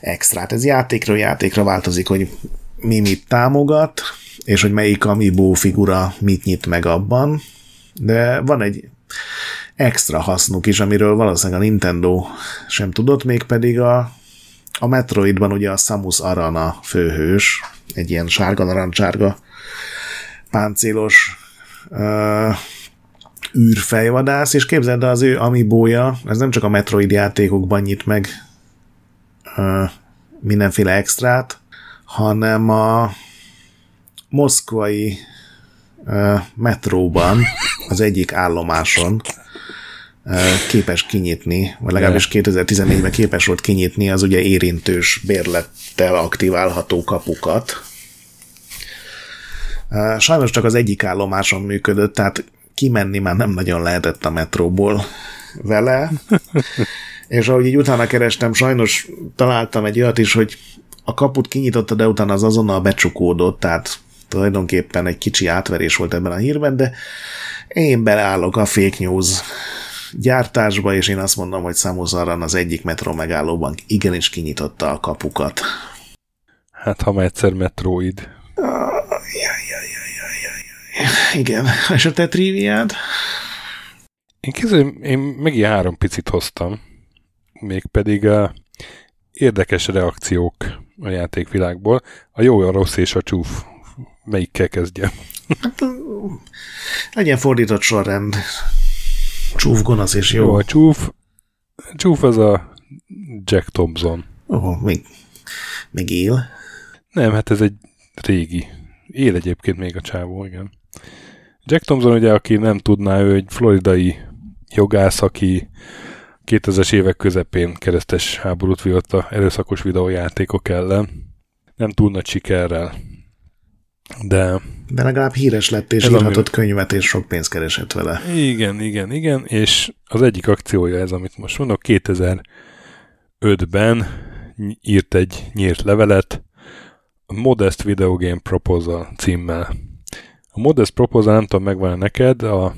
extrát. 0.00 0.52
Ez 0.52 0.64
játékról 0.64 1.18
játékra 1.18 1.64
változik, 1.64 2.08
hogy 2.08 2.30
mi 2.76 3.00
mit 3.00 3.24
támogat, 3.28 4.00
és 4.44 4.62
hogy 4.62 4.72
melyik 4.72 5.04
amiibo 5.04 5.52
figura 5.52 6.14
mit 6.18 6.44
nyit 6.44 6.66
meg 6.66 6.86
abban, 6.86 7.40
de 7.94 8.40
van 8.40 8.62
egy 8.62 8.88
extra 9.76 10.20
hasznuk 10.20 10.66
is, 10.66 10.80
amiről 10.80 11.14
valószínűleg 11.14 11.60
a 11.60 11.64
Nintendo 11.64 12.26
sem 12.68 12.90
tudott, 12.90 13.24
még 13.24 13.42
pedig 13.42 13.80
a, 13.80 14.12
a 14.78 14.86
Metroidban 14.86 15.52
ugye 15.52 15.70
a 15.70 15.76
Samus 15.76 16.20
Aran 16.20 16.56
a 16.56 16.78
főhős, 16.82 17.60
egy 17.94 18.10
ilyen 18.10 18.28
sárga-narancsárga 18.28 19.36
páncélos 20.50 21.36
uh, 21.88 22.56
űrfejvadász, 23.58 24.54
és 24.54 24.66
képzeld 24.66 25.02
az 25.02 25.22
ő 25.22 25.38
amibója, 25.38 26.18
ez 26.26 26.38
nem 26.38 26.50
csak 26.50 26.62
a 26.62 26.68
Metroid 26.68 27.10
játékokban 27.10 27.82
nyit 27.82 28.06
meg 28.06 28.28
uh, 29.56 29.90
mindenféle 30.40 30.92
extrát, 30.92 31.58
hanem 32.04 32.68
a 32.70 33.10
moszkvai 34.28 35.18
uh, 35.96 36.40
metróban, 36.54 37.42
az 37.88 38.00
egyik 38.00 38.32
állomáson 38.32 39.20
képes 40.68 41.02
kinyitni, 41.02 41.76
vagy 41.80 41.92
legalábbis 41.92 42.28
2014-ben 42.32 43.10
képes 43.10 43.46
volt 43.46 43.60
kinyitni 43.60 44.10
az 44.10 44.22
ugye 44.22 44.40
érintős 44.40 45.20
bérlettel 45.26 46.14
aktiválható 46.14 47.04
kapukat. 47.04 47.82
Sajnos 50.18 50.50
csak 50.50 50.64
az 50.64 50.74
egyik 50.74 51.04
állomáson 51.04 51.62
működött, 51.62 52.14
tehát 52.14 52.44
kimenni 52.74 53.18
már 53.18 53.36
nem 53.36 53.50
nagyon 53.50 53.82
lehetett 53.82 54.24
a 54.24 54.30
metróból 54.30 55.04
vele, 55.62 56.10
és 57.28 57.48
ahogy 57.48 57.66
így 57.66 57.76
utána 57.76 58.06
kerestem, 58.06 58.52
sajnos 58.52 59.08
találtam 59.36 59.84
egy 59.84 60.00
olyat 60.00 60.18
is, 60.18 60.32
hogy 60.32 60.58
a 61.04 61.14
kaput 61.14 61.48
kinyitotta, 61.48 61.94
de 61.94 62.08
utána 62.08 62.32
az 62.32 62.42
azonnal 62.42 62.80
becsukódott, 62.80 63.60
tehát 63.60 63.98
tulajdonképpen 64.28 65.06
egy 65.06 65.18
kicsi 65.18 65.46
átverés 65.46 65.96
volt 65.96 66.14
ebben 66.14 66.32
a 66.32 66.36
hírben, 66.36 66.76
de 66.76 66.92
én 67.68 68.02
beleállok 68.02 68.56
a 68.56 68.64
fake 68.64 68.96
news 68.98 69.40
gyártásba, 70.18 70.94
és 70.94 71.08
én 71.08 71.18
azt 71.18 71.36
mondom, 71.36 71.62
hogy 71.62 71.76
Samus 71.76 72.12
Aran 72.12 72.42
az 72.42 72.54
egyik 72.54 72.82
metró 72.82 73.12
megállóban 73.12 73.74
igenis 73.86 74.28
kinyitotta 74.28 74.90
a 74.90 75.00
kapukat. 75.00 75.60
Hát, 76.70 77.02
ha 77.02 77.12
már 77.12 77.24
egyszer 77.24 77.52
metroid. 77.52 78.28
Jaj, 78.56 78.66
jaj, 79.40 79.86
jaj, 79.92 80.12
jaj, 80.20 80.36
jaj. 80.42 81.40
Igen, 81.40 81.66
és 81.94 82.04
a 82.04 82.12
te 82.12 82.28
triviád? 82.28 82.92
Én 84.40 84.52
kézzel, 84.52 84.86
én 84.86 85.18
megint 85.18 85.66
három 85.66 85.98
picit 85.98 86.28
hoztam, 86.28 86.80
mégpedig 87.52 88.26
a 88.26 88.54
érdekes 89.32 89.86
reakciók 89.86 90.54
a 91.00 91.08
játékvilágból. 91.08 92.00
A 92.32 92.42
jó, 92.42 92.60
a 92.60 92.70
rossz 92.70 92.96
és 92.96 93.14
a 93.14 93.22
csúf. 93.22 93.62
Melyikkel 94.24 94.68
kezdjem? 94.68 95.10
Hát, 95.60 95.80
legyen 97.12 97.36
fordított 97.36 97.80
sorrend. 97.80 98.36
Csúf, 99.56 99.82
gonosz 99.82 100.14
és 100.14 100.32
jó. 100.32 100.44
jó 100.44 100.54
a 100.54 100.64
csúf, 100.64 101.10
csúf 101.96 102.22
az 102.22 102.38
a 102.38 102.72
Jack 103.44 103.68
Thompson. 103.68 104.24
Ó, 104.48 104.56
oh, 104.56 104.80
még, 104.82 105.06
még 105.90 106.10
él? 106.10 106.44
Nem, 107.10 107.32
hát 107.32 107.50
ez 107.50 107.60
egy 107.60 107.74
régi. 108.22 108.66
Él 109.06 109.34
egyébként 109.34 109.78
még 109.78 109.96
a 109.96 110.00
csávó, 110.00 110.44
igen. 110.44 110.70
Jack 111.64 111.84
Thompson, 111.84 112.12
ugye, 112.12 112.32
aki 112.32 112.56
nem 112.56 112.78
tudná, 112.78 113.20
ő 113.20 113.34
egy 113.34 113.46
floridai 113.48 114.16
jogász, 114.74 115.22
aki 115.22 115.68
2000-es 116.46 116.92
évek 116.92 117.16
közepén 117.16 117.74
keresztes 117.74 118.38
háborút 118.38 118.82
vívott 118.82 119.12
a 119.12 119.26
erőszakos 119.30 119.82
videójátékok 119.82 120.68
ellen. 120.68 121.08
Nem 121.76 121.90
túl 121.90 122.10
nagy 122.10 122.26
sikerrel. 122.26 122.94
De... 124.26 124.60
De 124.88 125.02
legalább 125.02 125.34
híres 125.34 125.70
lett, 125.70 125.92
és 125.92 126.04
írhatott 126.04 126.36
ami... 126.36 126.50
könyvet, 126.50 126.92
és 126.92 127.06
sok 127.06 127.28
pénzt 127.28 127.50
keresett 127.50 127.92
vele. 127.92 128.20
Igen, 128.34 128.80
igen, 128.80 129.12
igen, 129.12 129.44
és 129.44 129.92
az 130.04 130.22
egyik 130.22 130.48
akciója 130.48 130.98
ez, 130.98 131.12
amit 131.12 131.36
most 131.36 131.58
mondok, 131.58 131.80
2005-ben 131.84 134.06
írt 134.80 135.14
egy 135.14 135.44
nyírt 135.52 135.82
levelet, 135.82 136.42
a 137.26 137.34
Modest 137.34 137.82
Video 137.82 138.16
Game 138.16 138.40
Proposal 138.42 139.12
címmel. 139.16 139.74
A 140.48 140.60
Modest 140.60 140.92
Proposal, 140.92 141.34
nem 141.34 141.46
tudom, 141.46 141.64
megvan 141.64 141.98
neked, 141.98 142.42
a 142.42 142.74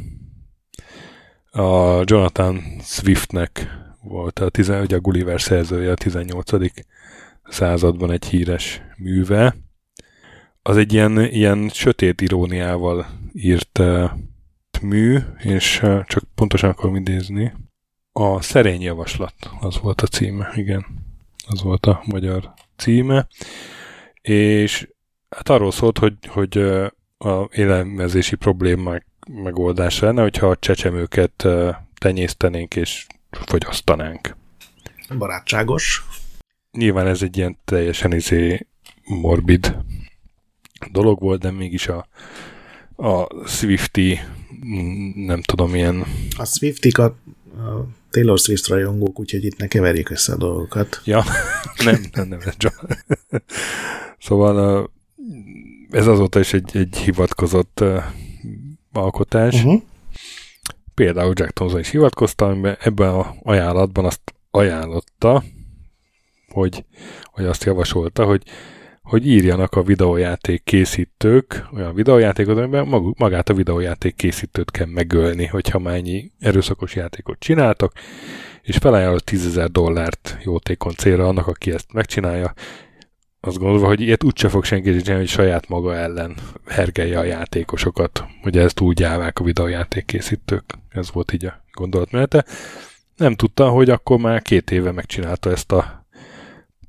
a 1.56 2.02
Jonathan 2.04 2.62
Swiftnek 2.82 3.68
volt 4.02 4.38
a, 4.38 4.48
tizen, 4.48 4.82
ugye 4.82 4.96
a 4.96 5.00
Gulliver 5.00 5.40
szerzője 5.40 5.90
a 5.90 5.94
18. 5.94 6.50
században 7.48 8.10
egy 8.10 8.24
híres 8.24 8.82
műve. 8.96 9.56
Az 10.66 10.76
egy 10.76 10.92
ilyen, 10.92 11.20
ilyen 11.20 11.68
sötét 11.68 12.20
iróniával 12.20 13.06
írt 13.32 13.78
uh, 13.78 14.10
mű, 14.80 15.18
és 15.38 15.80
uh, 15.82 16.04
csak 16.04 16.24
pontosan 16.34 16.70
akarom 16.70 16.96
idézni. 16.96 17.52
A 18.12 18.40
Szerény 18.42 18.82
Javaslat, 18.82 19.34
az 19.60 19.80
volt 19.80 20.00
a 20.00 20.06
címe, 20.06 20.52
igen. 20.54 20.86
Az 21.46 21.62
volt 21.62 21.86
a 21.86 22.02
magyar 22.04 22.52
címe. 22.76 23.26
És 24.20 24.88
hát 25.28 25.48
arról 25.48 25.70
szólt, 25.70 25.98
hogy, 25.98 26.14
hogy 26.26 26.58
uh, 26.58 26.86
a 27.18 27.48
élelmezési 27.52 28.36
problémák 28.36 29.06
megoldása 29.30 30.06
lenne, 30.06 30.22
hogyha 30.22 30.48
a 30.48 30.56
csecsemőket 30.56 31.46
tenyésztenénk 31.98 32.76
és 32.76 33.06
fogyasztanánk. 33.30 34.36
Barátságos. 35.18 36.04
Nyilván 36.70 37.06
ez 37.06 37.22
egy 37.22 37.36
ilyen 37.36 37.58
teljesen 37.64 38.12
izé 38.12 38.66
morbid 39.04 39.76
dolog 40.92 41.20
volt, 41.20 41.40
de 41.40 41.50
mégis 41.50 41.88
a, 41.88 42.08
a 42.96 43.46
Swifty 43.46 44.18
nem 45.14 45.42
tudom, 45.42 45.74
ilyen... 45.74 46.04
A 46.36 46.44
swifty 46.44 46.90
a, 46.90 47.02
a 47.02 47.86
Taylor 48.10 48.38
Swift 48.38 48.66
rajongók, 48.66 49.20
úgyhogy 49.20 49.44
itt 49.44 49.56
ne 49.56 49.66
keverjék 49.66 50.10
össze 50.10 50.32
a 50.32 50.36
dolgokat. 50.36 51.00
Ja, 51.04 51.24
nem, 51.84 52.04
nem, 52.12 52.28
nem, 52.28 52.40
csak. 52.56 52.86
Szóval 54.18 54.90
ez 55.90 56.06
azóta 56.06 56.38
is 56.38 56.52
egy, 56.52 56.76
egy 56.76 56.96
hivatkozott 56.96 57.84
alkotás. 58.92 59.54
Uh-huh. 59.54 59.82
Például 60.94 61.32
Jack 61.34 61.52
Thompson 61.52 61.80
is 61.80 61.90
hivatkozta, 61.90 62.46
amiben 62.46 62.76
ebben 62.80 63.08
a 63.08 63.34
ajánlatban 63.42 64.04
azt 64.04 64.34
ajánlotta, 64.50 65.42
hogy, 66.48 66.84
hogy 67.24 67.44
azt 67.44 67.64
javasolta, 67.64 68.24
hogy, 68.24 68.42
hogy 69.06 69.26
írjanak 69.26 69.74
a 69.74 69.82
videójáték 69.82 70.64
készítők 70.64 71.66
olyan 71.74 71.94
videójátékot, 71.94 72.58
amiben 72.58 72.86
mag, 72.86 73.14
magát 73.18 73.48
a 73.48 73.54
videójáték 73.54 74.14
készítőt 74.14 74.70
kell 74.70 74.86
megölni, 74.86 75.46
hogyha 75.46 75.78
már 75.78 75.94
ennyi 75.94 76.30
erőszakos 76.38 76.94
játékot 76.94 77.38
csináltak, 77.38 77.92
és 78.62 78.76
felajánlott 78.76 79.24
10 79.24 79.60
dollárt 79.72 80.38
jótékony 80.42 80.92
célra 80.92 81.26
annak, 81.26 81.46
aki 81.46 81.72
ezt 81.72 81.92
megcsinálja, 81.92 82.54
azt 83.40 83.58
gondolva, 83.58 83.86
hogy 83.86 84.00
ilyet 84.00 84.24
úgyse 84.24 84.48
fog 84.48 84.64
senki 84.64 84.96
csinálni, 84.96 85.22
hogy 85.22 85.28
saját 85.28 85.68
maga 85.68 85.94
ellen 85.94 86.36
hergelje 86.66 87.18
a 87.18 87.24
játékosokat. 87.24 88.24
Ugye 88.44 88.62
ezt 88.62 88.80
úgy 88.80 89.02
állják 89.02 89.38
a 89.38 89.44
videójáték 89.44 90.04
készítők. 90.04 90.64
Ez 90.88 91.12
volt 91.12 91.32
így 91.32 91.44
a 91.44 91.64
gondolatmenete. 91.72 92.44
Nem 93.16 93.34
tudta, 93.34 93.68
hogy 93.68 93.90
akkor 93.90 94.18
már 94.18 94.42
két 94.42 94.70
éve 94.70 94.92
megcsinálta 94.92 95.50
ezt 95.50 95.72
a 95.72 96.05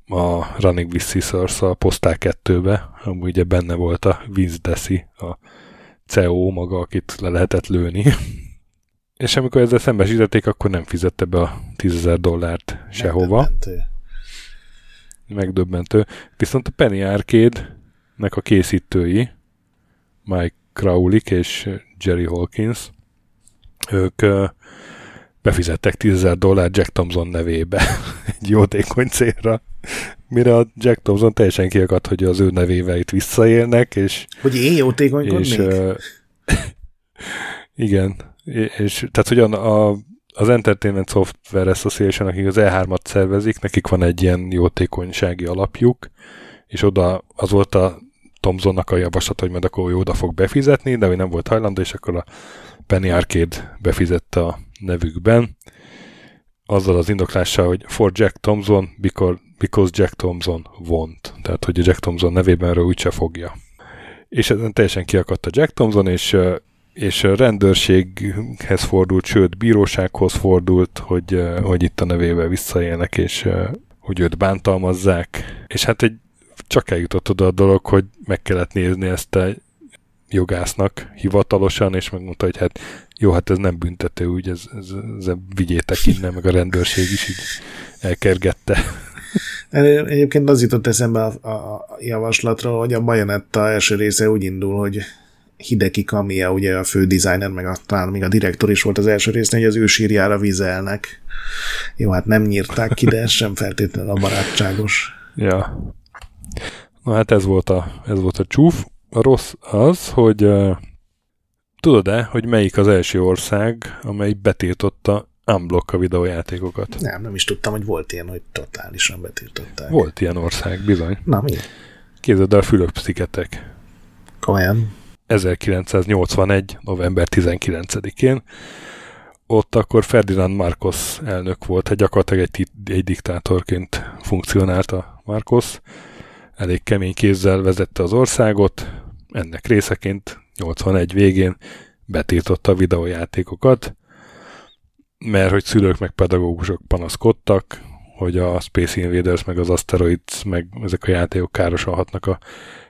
a 0.08 0.56
Running 0.60 0.92
with 0.92 1.04
Scissors 1.04 1.62
a 1.62 1.74
Postal 1.74 2.16
2-be, 2.18 2.90
amúgy 3.04 3.28
ugye 3.28 3.44
benne 3.44 3.74
volt 3.74 4.04
a 4.04 4.20
Vince 4.28 4.56
Desi, 4.62 5.04
a 5.16 5.38
CEO 6.06 6.50
maga, 6.50 6.78
akit 6.78 7.14
le 7.20 7.28
lehetett 7.28 7.66
lőni. 7.66 8.04
És 9.16 9.36
amikor 9.36 9.60
ezzel 9.60 9.78
szembesítették, 9.78 10.46
akkor 10.46 10.70
nem 10.70 10.84
fizette 10.84 11.24
be 11.24 11.40
a 11.40 11.60
10 11.76 12.08
dollárt 12.20 12.78
sehova. 12.90 13.36
Megdöbbentő. 13.36 13.82
Megdöbbentő. 15.26 16.06
Viszont 16.36 16.68
a 16.68 16.72
Penny 16.76 17.02
Arcade-nek 17.02 18.36
a 18.36 18.40
készítői, 18.40 19.28
Mike 20.24 20.54
Kraulik 20.72 21.30
és 21.30 21.70
Jerry 22.04 22.24
Hawkins, 22.24 22.90
ők 23.90 24.22
befizettek 25.42 25.94
10 25.94 26.26
dollárt 26.38 26.76
Jack 26.76 26.92
Thompson 26.92 27.28
nevébe 27.28 27.82
egy 28.40 28.48
jótékony 28.48 29.06
célra. 29.06 29.62
Mire 30.28 30.56
a 30.56 30.66
Jack 30.74 31.02
Thompson 31.02 31.32
teljesen 31.32 31.68
kiakadt, 31.68 32.06
hogy 32.06 32.24
az 32.24 32.40
ő 32.40 32.50
nevével 32.50 32.96
itt 32.96 33.10
visszaélnek, 33.10 33.96
és... 33.96 34.26
Hogy 34.40 34.56
én 34.56 34.76
jótékonykodnék? 34.76 35.46
És, 35.46 35.58
uh, 35.58 35.94
igen. 37.86 38.16
És, 38.78 39.06
tehát, 39.10 39.28
hogy 39.28 39.38
a, 39.38 39.88
a, 39.90 39.96
az 40.34 40.48
Entertainment 40.48 41.10
Software 41.10 41.70
Association, 41.70 42.28
akik 42.28 42.46
az 42.46 42.56
E3-at 42.58 43.04
szervezik, 43.04 43.60
nekik 43.60 43.86
van 43.86 44.02
egy 44.02 44.22
ilyen 44.22 44.52
jótékonysági 44.52 45.44
alapjuk, 45.44 46.10
és 46.66 46.82
oda 46.82 47.24
az 47.34 47.50
volt 47.50 47.74
a 47.74 47.98
Thomsonnak 48.40 48.90
a 48.90 48.96
javaslat, 48.96 49.40
hogy 49.40 49.50
majd 49.50 49.64
akkor 49.64 49.90
ő 49.90 49.96
oda 49.96 50.14
fog 50.14 50.34
befizetni, 50.34 50.96
de 50.96 51.06
ő 51.06 51.14
nem 51.14 51.30
volt 51.30 51.48
hajlandó, 51.48 51.80
és 51.80 51.92
akkor 51.92 52.16
a 52.16 52.24
Penny 52.86 53.10
Arcade 53.10 53.76
befizette 53.80 54.44
a 54.44 54.58
nevükben, 54.80 55.56
azzal 56.70 56.96
az 56.96 57.08
indoklással, 57.08 57.66
hogy 57.66 57.84
for 57.86 58.10
Jack 58.14 58.36
Thompson, 58.40 58.88
because, 58.96 59.38
because 59.58 59.90
Jack 59.94 60.14
Thompson 60.14 60.66
won't. 60.88 61.42
Tehát, 61.42 61.64
hogy 61.64 61.80
a 61.80 61.82
Jack 61.86 61.98
Thompson 61.98 62.32
nevében 62.32 62.68
erről 62.68 62.84
úgyse 62.84 63.10
fogja. 63.10 63.56
És 64.28 64.50
ezen 64.50 64.72
teljesen 64.72 65.04
kiakadt 65.04 65.46
a 65.46 65.50
Jack 65.52 65.72
Thompson, 65.72 66.06
és, 66.06 66.36
és 66.92 67.24
a 67.24 67.36
rendőrséghez 67.36 68.82
fordult, 68.82 69.24
sőt, 69.24 69.56
bírósághoz 69.56 70.32
fordult, 70.32 70.98
hogy, 70.98 71.42
hogy 71.62 71.82
itt 71.82 72.00
a 72.00 72.04
nevével 72.04 72.48
visszaélnek, 72.48 73.16
és 73.16 73.48
hogy 73.98 74.20
őt 74.20 74.36
bántalmazzák. 74.36 75.44
És 75.66 75.84
hát 75.84 76.02
egy, 76.02 76.14
csak 76.66 76.90
eljutott 76.90 77.30
oda 77.30 77.46
a 77.46 77.50
dolog, 77.50 77.86
hogy 77.86 78.04
meg 78.24 78.42
kellett 78.42 78.72
nézni 78.72 79.06
ezt 79.06 79.34
a 79.34 79.48
jogásznak 80.30 81.06
hivatalosan, 81.14 81.94
és 81.94 82.10
megmondta, 82.10 82.44
hogy 82.44 82.56
hát 82.56 82.78
jó, 83.18 83.32
hát 83.32 83.50
ez 83.50 83.56
nem 83.56 83.78
büntető, 83.78 84.26
úgy 84.26 84.48
ez, 84.48 84.62
ez, 84.78 84.86
ez 85.18 85.32
vigyétek 85.54 86.06
innen, 86.06 86.32
meg 86.32 86.46
a 86.46 86.50
rendőrség 86.50 87.04
is 87.04 87.28
így 87.28 87.36
elkergette. 88.00 88.78
Egyébként 89.70 90.48
az 90.48 90.62
jutott 90.62 90.86
eszembe 90.86 91.24
a, 91.24 91.48
a 91.48 91.96
javaslatról, 91.98 92.78
hogy 92.78 92.92
a 92.92 93.00
Bajonetta 93.00 93.68
első 93.68 93.94
része 93.94 94.30
úgy 94.30 94.44
indul, 94.44 94.78
hogy 94.78 94.98
Hideki 95.56 96.04
Kamiya, 96.04 96.52
ugye 96.52 96.76
a 96.76 96.84
fő 96.84 97.06
designer, 97.06 97.50
meg 97.50 97.66
a, 97.66 97.76
talán 97.86 98.08
még 98.08 98.22
a 98.22 98.28
direktor 98.28 98.70
is 98.70 98.82
volt 98.82 98.98
az 98.98 99.06
első 99.06 99.30
résznél, 99.30 99.60
hogy 99.60 99.68
az 99.68 99.76
ő 99.76 99.86
sírjára 99.86 100.38
vizelnek. 100.38 101.22
Jó, 101.96 102.10
hát 102.10 102.24
nem 102.24 102.42
nyírták 102.42 102.94
ki, 102.94 103.06
de 103.06 103.20
ez 103.20 103.30
sem 103.30 103.54
feltétlenül 103.54 104.10
a 104.10 104.20
barátságos. 104.20 105.12
Ja. 105.34 105.82
Na 107.04 107.14
hát 107.14 107.30
ez 107.30 107.44
volt 107.44 107.70
a, 107.70 108.02
ez 108.06 108.20
volt 108.20 108.38
a 108.38 108.44
csúf. 108.44 108.84
A 109.10 109.22
rossz 109.22 109.52
az, 109.60 110.10
hogy 110.10 110.44
uh, 110.44 110.76
tudod-e, 111.80 112.22
hogy 112.22 112.46
melyik 112.46 112.76
az 112.76 112.88
első 112.88 113.22
ország, 113.22 113.98
amely 114.02 114.32
betiltotta 114.32 115.28
unblock 115.46 115.92
a 115.92 115.98
videójátékokat? 115.98 116.96
Nem, 117.00 117.22
nem 117.22 117.34
is 117.34 117.44
tudtam, 117.44 117.72
hogy 117.72 117.84
volt 117.84 118.12
ilyen, 118.12 118.28
hogy 118.28 118.42
totálisan 118.52 119.20
betiltották. 119.20 119.90
Volt 119.90 120.20
ilyen 120.20 120.36
ország, 120.36 120.84
bizony. 120.84 121.18
Na, 121.24 121.40
mi? 121.40 121.52
Képzeld 122.20 122.52
el 122.52 122.58
a 122.58 122.62
Fülöp-szigetek. 122.62 123.74
Komolyan? 124.40 124.96
1981. 125.26 126.78
november 126.80 127.28
19-én. 127.30 128.42
Ott 129.46 129.74
akkor 129.74 130.04
Ferdinand 130.04 130.54
Marcos 130.54 131.18
elnök 131.24 131.66
volt, 131.66 131.90
egy 131.90 131.96
gyakorlatilag 131.96 132.48
egy, 132.52 132.68
egy 132.84 133.04
diktátorként 133.04 134.02
funkcionált 134.20 134.92
a 134.92 135.20
Marcos. 135.24 135.80
Elég 136.56 136.82
kemény 136.82 137.14
kézzel 137.14 137.62
vezette 137.62 138.02
az 138.02 138.12
országot, 138.12 138.86
ennek 139.28 139.66
részeként 139.66 140.38
81 140.54 141.12
végén 141.12 141.56
betiltotta 142.04 142.72
a 142.72 142.74
videójátékokat, 142.74 143.96
mert 145.18 145.50
hogy 145.50 145.64
szülők 145.64 145.98
meg 145.98 146.10
pedagógusok 146.10 146.80
panaszkodtak, 146.86 147.80
hogy 148.16 148.38
a 148.38 148.60
Space 148.60 149.00
Invaders 149.00 149.44
meg 149.44 149.58
az 149.58 149.70
Asteroids 149.70 150.44
meg 150.44 150.68
ezek 150.82 151.04
a 151.04 151.10
játékok 151.10 151.52
károsan 151.52 151.94
hatnak 151.94 152.26
a 152.26 152.38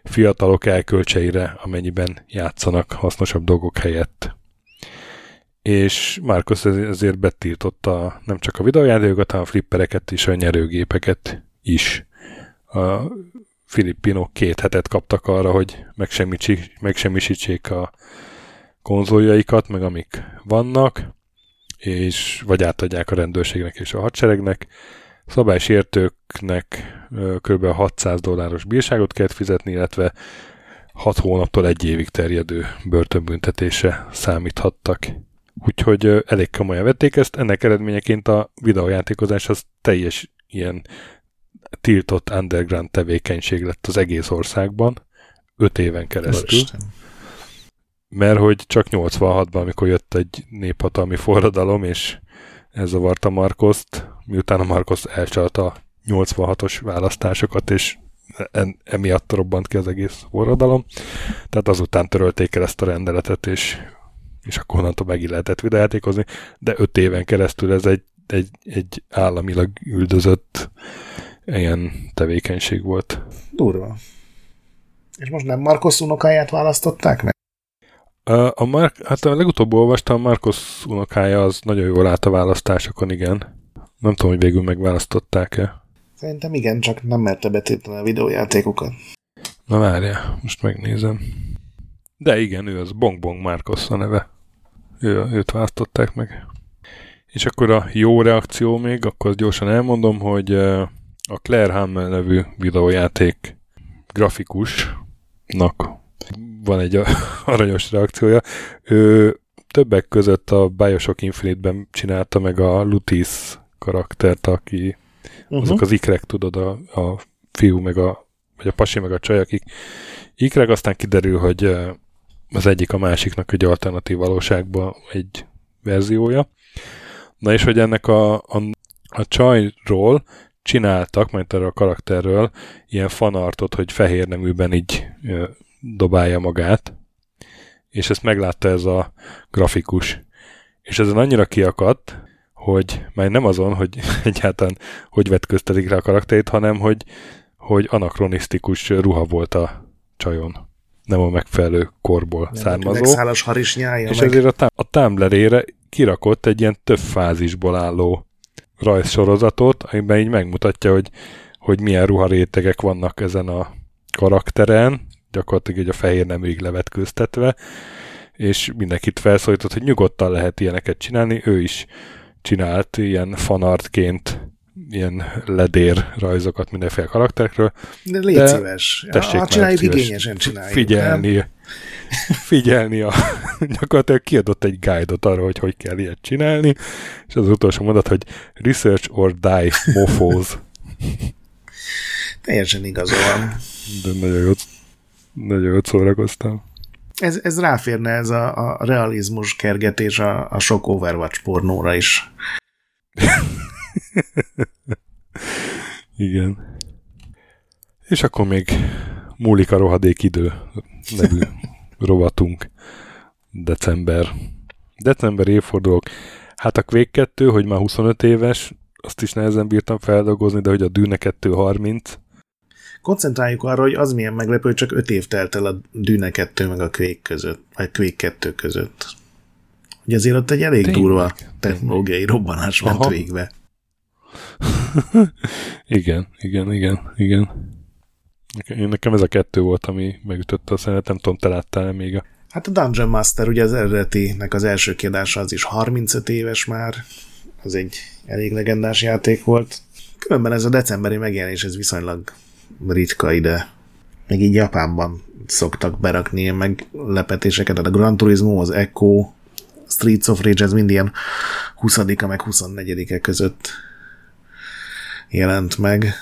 fiatalok 0.04 0.66
elkölcseire, 0.66 1.58
amennyiben 1.62 2.24
játszanak 2.26 2.92
hasznosabb 2.92 3.44
dolgok 3.44 3.78
helyett. 3.78 4.36
És 5.62 6.18
Marcos 6.22 6.64
ezért 6.64 7.18
betiltotta 7.18 8.20
nem 8.24 8.38
csak 8.38 8.58
a 8.58 8.62
videójátékokat, 8.62 9.30
hanem 9.30 9.46
a 9.46 9.48
flippereket 9.50 10.12
és 10.12 10.26
a 10.26 10.34
nyerőgépeket 10.34 11.42
is. 11.62 12.06
A 12.66 13.00
filippinok 13.68 14.32
két 14.32 14.60
hetet 14.60 14.88
kaptak 14.88 15.26
arra, 15.26 15.50
hogy 15.50 15.84
megsemmisítsék 16.80 17.70
a 17.70 17.92
konzoljaikat, 18.82 19.68
meg 19.68 19.82
amik 19.82 20.22
vannak, 20.44 21.02
és 21.78 22.42
vagy 22.46 22.62
átadják 22.62 23.10
a 23.10 23.14
rendőrségnek 23.14 23.76
és 23.76 23.94
a 23.94 24.00
hadseregnek. 24.00 24.66
Szabálysértőknek 25.26 26.96
kb. 27.40 27.66
600 27.66 28.20
dolláros 28.20 28.64
bírságot 28.64 29.12
kellett 29.12 29.32
fizetni, 29.32 29.72
illetve 29.72 30.12
6 30.92 31.18
hónaptól 31.18 31.66
egy 31.66 31.84
évig 31.84 32.08
terjedő 32.08 32.66
börtönbüntetése 32.84 34.06
számíthattak. 34.12 35.06
Úgyhogy 35.66 36.22
elég 36.26 36.50
komolyan 36.50 36.84
vették 36.84 37.16
ezt, 37.16 37.36
ennek 37.36 37.62
eredményeként 37.62 38.28
a 38.28 38.50
videójátékozás 38.62 39.48
az 39.48 39.62
teljes 39.80 40.32
ilyen 40.46 40.86
tiltott 41.80 42.30
underground 42.30 42.90
tevékenység 42.90 43.64
lett 43.64 43.86
az 43.86 43.96
egész 43.96 44.30
országban, 44.30 45.06
öt 45.56 45.78
éven 45.78 46.06
keresztül. 46.06 46.58
Isten. 46.58 46.80
Mert 48.08 48.38
hogy 48.38 48.64
csak 48.66 48.86
86-ban, 48.90 49.60
amikor 49.60 49.88
jött 49.88 50.14
egy 50.14 50.44
néphatalmi 50.50 51.16
forradalom, 51.16 51.84
és 51.84 52.18
ez 52.70 52.88
zavarta 52.88 53.30
Markoszt, 53.30 54.06
miután 54.26 54.60
a 54.60 54.64
Markos 54.64 55.04
elcsalta 55.04 55.66
a 55.66 55.76
86-os 56.06 56.78
választásokat, 56.82 57.70
és 57.70 57.98
en, 58.50 58.76
emiatt 58.84 59.32
robbant 59.32 59.68
ki 59.68 59.76
az 59.76 59.88
egész 59.88 60.24
forradalom. 60.30 60.84
Tehát 61.48 61.68
azután 61.68 62.08
törölték 62.08 62.54
el 62.54 62.62
ezt 62.62 62.82
a 62.82 62.86
rendeletet, 62.86 63.46
és, 63.46 63.78
és 64.42 64.56
akkor 64.56 64.80
onnantól 64.80 65.06
megint 65.06 65.30
lehetett 65.30 65.60
videójátékozni, 65.60 66.24
de 66.58 66.74
öt 66.76 66.98
éven 66.98 67.24
keresztül 67.24 67.72
ez 67.72 67.86
egy, 67.86 68.02
egy, 68.26 68.48
egy 68.62 69.02
államilag 69.10 69.70
üldözött 69.84 70.70
ilyen 71.56 71.92
tevékenység 72.14 72.82
volt. 72.82 73.22
Durva. 73.52 73.96
És 75.18 75.30
most 75.30 75.46
nem 75.46 75.60
Marcos 75.60 76.00
unokáját 76.00 76.50
választották 76.50 77.22
meg? 77.22 77.32
A, 78.24 78.62
a 78.62 78.64
Mar- 78.64 79.06
hát 79.06 79.24
a 79.24 79.34
legutóbb 79.34 79.74
olvastam, 79.74 80.16
a 80.16 80.28
Marcos 80.28 80.84
unokája 80.86 81.44
az 81.44 81.60
nagyon 81.64 81.86
jól 81.86 82.06
állt 82.06 82.24
a 82.24 82.30
választásokon, 82.30 83.10
igen. 83.10 83.56
Nem 83.98 84.14
tudom, 84.14 84.32
hogy 84.32 84.42
végül 84.42 84.62
megválasztották-e. 84.62 85.82
Szerintem 86.14 86.54
igen, 86.54 86.80
csak 86.80 87.02
nem 87.02 87.20
merte 87.20 87.48
betéteni 87.48 87.96
a 87.96 88.02
videójátékokat. 88.02 88.92
Na 89.64 89.78
várja, 89.78 90.38
most 90.42 90.62
megnézem. 90.62 91.20
De 92.16 92.40
igen, 92.40 92.66
ő 92.66 92.80
az 92.80 92.92
Bong 92.92 93.18
Bong 93.18 93.40
Marcos 93.40 93.90
a 93.90 93.96
neve. 93.96 94.30
Ő, 95.00 95.24
őt 95.32 95.50
választották 95.50 96.14
meg. 96.14 96.46
És 97.26 97.46
akkor 97.46 97.70
a 97.70 97.88
jó 97.92 98.22
reakció 98.22 98.76
még, 98.76 99.04
akkor 99.06 99.34
gyorsan 99.34 99.68
elmondom, 99.68 100.18
hogy 100.18 100.50
a 101.30 101.38
Claire 101.38 101.72
Hammel 101.72 102.08
nevű 102.08 102.40
videójáték 102.56 103.56
grafikusnak 104.12 105.88
van 106.64 106.80
egy 106.80 106.96
aranyos 107.44 107.90
reakciója. 107.90 108.40
Ő 108.82 109.36
többek 109.66 110.08
között 110.08 110.50
a 110.50 110.68
Bioshock 110.68 111.22
Infinite-ben 111.22 111.88
csinálta 111.90 112.38
meg 112.38 112.60
a 112.60 112.82
Lutis 112.82 113.58
karaktert, 113.78 114.46
aki 114.46 114.96
uh-huh. 115.42 115.62
azok 115.62 115.80
az 115.80 115.92
ikrek, 115.92 116.24
tudod, 116.24 116.56
a, 116.56 116.70
a 117.00 117.20
fiú, 117.52 117.78
meg 117.78 117.96
a, 117.96 118.28
vagy 118.56 118.68
a 118.68 118.72
pasi, 118.72 118.98
meg 118.98 119.12
a 119.12 119.18
csaj, 119.18 119.38
akik 119.38 119.62
ikrek, 120.34 120.68
aztán 120.68 120.96
kiderül, 120.96 121.38
hogy 121.38 121.76
az 122.50 122.66
egyik 122.66 122.92
a 122.92 122.98
másiknak 122.98 123.52
egy 123.52 123.64
alternatív 123.64 124.16
valóságban 124.16 124.94
egy 125.12 125.46
verziója. 125.82 126.48
Na 127.38 127.52
és 127.52 127.64
hogy 127.64 127.78
ennek 127.78 128.06
a, 128.06 128.34
a, 128.34 128.62
a 129.08 129.26
csajról 129.28 130.24
csináltak, 130.68 131.30
majd 131.30 131.52
erről 131.52 131.66
a 131.66 131.72
karakterről, 131.72 132.50
ilyen 132.88 133.08
fanartot, 133.08 133.74
hogy 133.74 133.92
fehér 133.92 134.28
neműben 134.28 134.72
így 134.72 135.06
dobálja 135.80 136.38
magát, 136.38 136.94
és 137.88 138.10
ezt 138.10 138.22
meglátta 138.22 138.68
ez 138.68 138.84
a 138.84 139.12
grafikus. 139.50 140.20
És 140.82 140.98
ezen 140.98 141.16
annyira 141.16 141.44
kiakadt, 141.44 142.16
hogy 142.52 143.04
már 143.14 143.30
nem 143.30 143.44
azon, 143.44 143.74
hogy 143.74 143.98
egyáltalán 144.24 144.78
hogy 145.10 145.28
vetköztetik 145.28 145.88
rá 145.88 145.96
a 145.96 146.00
karakterét, 146.00 146.48
hanem 146.48 146.78
hogy, 146.78 147.04
hogy 147.56 147.88
anakronisztikus 147.90 148.88
ruha 148.88 149.24
volt 149.24 149.54
a 149.54 149.92
csajon. 150.16 150.68
Nem 151.04 151.20
a 151.20 151.30
megfelelő 151.30 151.90
korból 152.00 152.48
Nem, 152.52 152.62
származó. 152.62 153.00
Megszálas 153.00 153.40
harisnyája, 153.40 154.08
És 154.08 154.18
meg... 154.18 154.28
ezért 154.28 154.44
a, 154.44 154.50
tám- 154.50 154.72
a 154.74 154.82
Tumblr-ére 154.82 155.64
kirakott 155.88 156.46
egy 156.46 156.60
ilyen 156.60 156.76
több 156.84 156.98
fázisból 156.98 157.76
álló 157.76 158.27
rajzsorozatot, 158.78 159.82
amiben 159.82 160.18
így 160.18 160.28
megmutatja, 160.28 160.92
hogy, 160.92 161.10
hogy 161.58 161.80
milyen 161.80 162.06
ruharétegek 162.06 162.80
vannak 162.80 163.20
ezen 163.20 163.48
a 163.48 163.68
karakteren, 164.18 165.06
gyakorlatilag 165.30 165.80
így 165.80 165.88
a 165.88 165.92
fehér 165.92 166.26
neműig 166.26 166.60
levetkőztetve, 166.60 167.56
és 168.32 168.72
mindenkit 168.76 169.18
felszólított, 169.18 169.72
hogy 169.72 169.82
nyugodtan 169.82 170.30
lehet 170.30 170.60
ilyeneket 170.60 170.98
csinálni, 170.98 171.42
ő 171.44 171.60
is 171.60 171.86
csinált 172.42 172.96
ilyen 172.96 173.34
fanartként 173.34 174.40
ilyen 174.90 175.42
ledér 175.46 176.04
rajzokat 176.18 176.70
mindenféle 176.70 177.06
karakterekről, 177.06 177.72
De 178.04 178.18
légy 178.18 178.36
de 178.36 178.46
szíves. 178.46 179.06
tessék 179.10 179.40
ha 179.40 179.46
csináljuk, 179.46 179.82
igényesen 179.82 180.36
csináljuk. 180.36 180.72
figyelni, 180.72 181.44
figyelni 182.46 183.00
a, 183.00 183.12
gyakorlatilag 183.80 184.22
kiadott 184.22 184.64
egy 184.64 184.78
guide-ot 184.78 185.24
arra, 185.24 185.42
hogy 185.42 185.58
hogy 185.58 185.76
kell 185.76 185.98
ilyet 185.98 186.18
csinálni, 186.20 186.74
és 187.26 187.36
az 187.36 187.48
utolsó 187.48 187.84
mondat, 187.84 188.08
hogy 188.08 188.24
research 188.54 189.18
or 189.18 189.34
die, 189.34 189.72
mofos. 189.94 190.48
Nem? 190.98 191.36
Teljesen 192.42 192.84
igaza 192.84 193.16
van. 193.16 193.56
De 194.02 194.26
nagyon 194.26 194.42
jót, 194.42 194.60
nagyon 195.32 195.72
jót 195.72 195.86
szórakoztam. 195.86 196.62
Ez, 197.16 197.40
ez 197.42 197.60
ráférne 197.60 198.10
ez 198.10 198.30
a, 198.30 198.56
a 198.56 198.84
realizmus 198.84 199.56
kergetés 199.56 200.18
a, 200.18 200.50
a 200.50 200.58
sok 200.58 200.86
Overwatch 200.86 201.42
pornóra 201.42 201.94
is. 201.94 202.32
Igen. 206.16 206.76
És 208.08 208.22
akkor 208.22 208.46
még 208.46 208.70
múlik 209.36 209.72
a 209.72 209.76
rohadék 209.76 210.22
idő 210.22 210.52
nevű 211.16 211.40
rovatunk. 211.98 212.70
December. 213.50 214.28
December 215.02 215.48
évfordulók. 215.48 216.02
Hát 216.56 216.76
a 216.76 216.82
Quake 216.82 217.10
2, 217.10 217.48
hogy 217.48 217.66
már 217.66 217.78
25 217.78 218.22
éves, 218.22 218.74
azt 218.94 219.22
is 219.22 219.32
nehezen 219.32 219.68
bírtam 219.68 219.98
feldolgozni, 219.98 220.60
de 220.60 220.70
hogy 220.70 220.82
a 220.82 220.88
Dűne 220.88 221.16
2 221.16 221.50
30. 221.50 222.18
Koncentráljuk 223.02 223.62
arra, 223.62 223.82
hogy 223.82 223.94
az 223.94 224.12
milyen 224.12 224.32
meglepő, 224.32 224.68
hogy 224.68 224.74
csak 224.74 224.92
5 224.92 225.10
év 225.10 225.26
telt 225.26 225.54
el 225.54 225.66
a 225.66 225.80
Dűne 225.92 226.30
2 226.30 226.68
meg 226.68 226.80
a 226.80 226.90
Quake 226.90 227.20
között, 227.22 227.62
vagy 227.74 227.90
Quake 227.90 228.16
2 228.16 228.54
között. 228.54 229.06
Hogy 230.04 230.14
azért 230.14 230.36
ott 230.36 230.50
egy 230.50 230.62
elég 230.62 230.84
Tényleg, 230.84 231.02
durva 231.02 231.34
technológiai 231.60 232.24
robbanás 232.24 232.82
ment 232.82 233.00
Aha. 233.00 233.08
végbe. 233.08 233.50
Igen, 235.86 236.28
igen, 236.38 236.72
igen, 236.72 237.12
igen. 237.16 237.76
Én 238.66 238.88
nekem 238.88 239.14
ez 239.14 239.22
a 239.22 239.26
kettő 239.26 239.60
volt, 239.60 239.86
ami 239.86 240.14
megütötte 240.24 240.74
a 240.74 240.76
szemet, 240.76 241.08
nem 241.08 241.18
tudom, 241.18 241.38
te 241.38 241.48
láttál 241.48 241.92
még 241.92 242.16
a... 242.16 242.24
Hát 242.50 242.66
a 242.66 242.70
Dungeon 242.70 243.08
Master, 243.08 243.48
ugye 243.48 243.62
az 243.62 243.72
eredetinek 243.72 244.54
az 244.54 244.64
első 244.64 244.94
kiadása 244.94 245.40
az 245.40 245.52
is 245.52 245.62
35 245.62 246.28
éves 246.28 246.64
már, 246.64 246.94
az 247.62 247.74
egy 247.74 247.96
elég 248.26 248.52
legendás 248.52 249.02
játék 249.02 249.44
volt. 249.44 249.78
Különben 250.18 250.52
ez 250.52 250.64
a 250.64 250.68
decemberi 250.68 251.16
megjelenés, 251.16 251.64
ez 251.64 251.76
viszonylag 251.76 252.32
ritka 252.88 253.32
ide. 253.32 253.68
Meg 254.28 254.40
így 254.40 254.54
Japánban 254.54 255.22
szoktak 255.46 256.00
berakni 256.00 256.40
ilyen 256.40 256.54
meglepetéseket, 256.54 257.76
tehát 257.76 257.90
a 257.90 257.96
Gran 257.96 258.16
Turismo, 258.16 258.60
az 258.60 258.70
Echo, 258.70 259.30
Streets 259.88 260.28
of 260.28 260.42
Rage, 260.42 260.64
ez 260.64 260.72
mind 260.72 260.90
ilyen 260.90 261.12
20-a 261.80 262.26
meg 262.26 262.42
24-e 262.44 263.18
között 263.18 263.70
jelent 265.28 265.78
meg. 265.78 266.14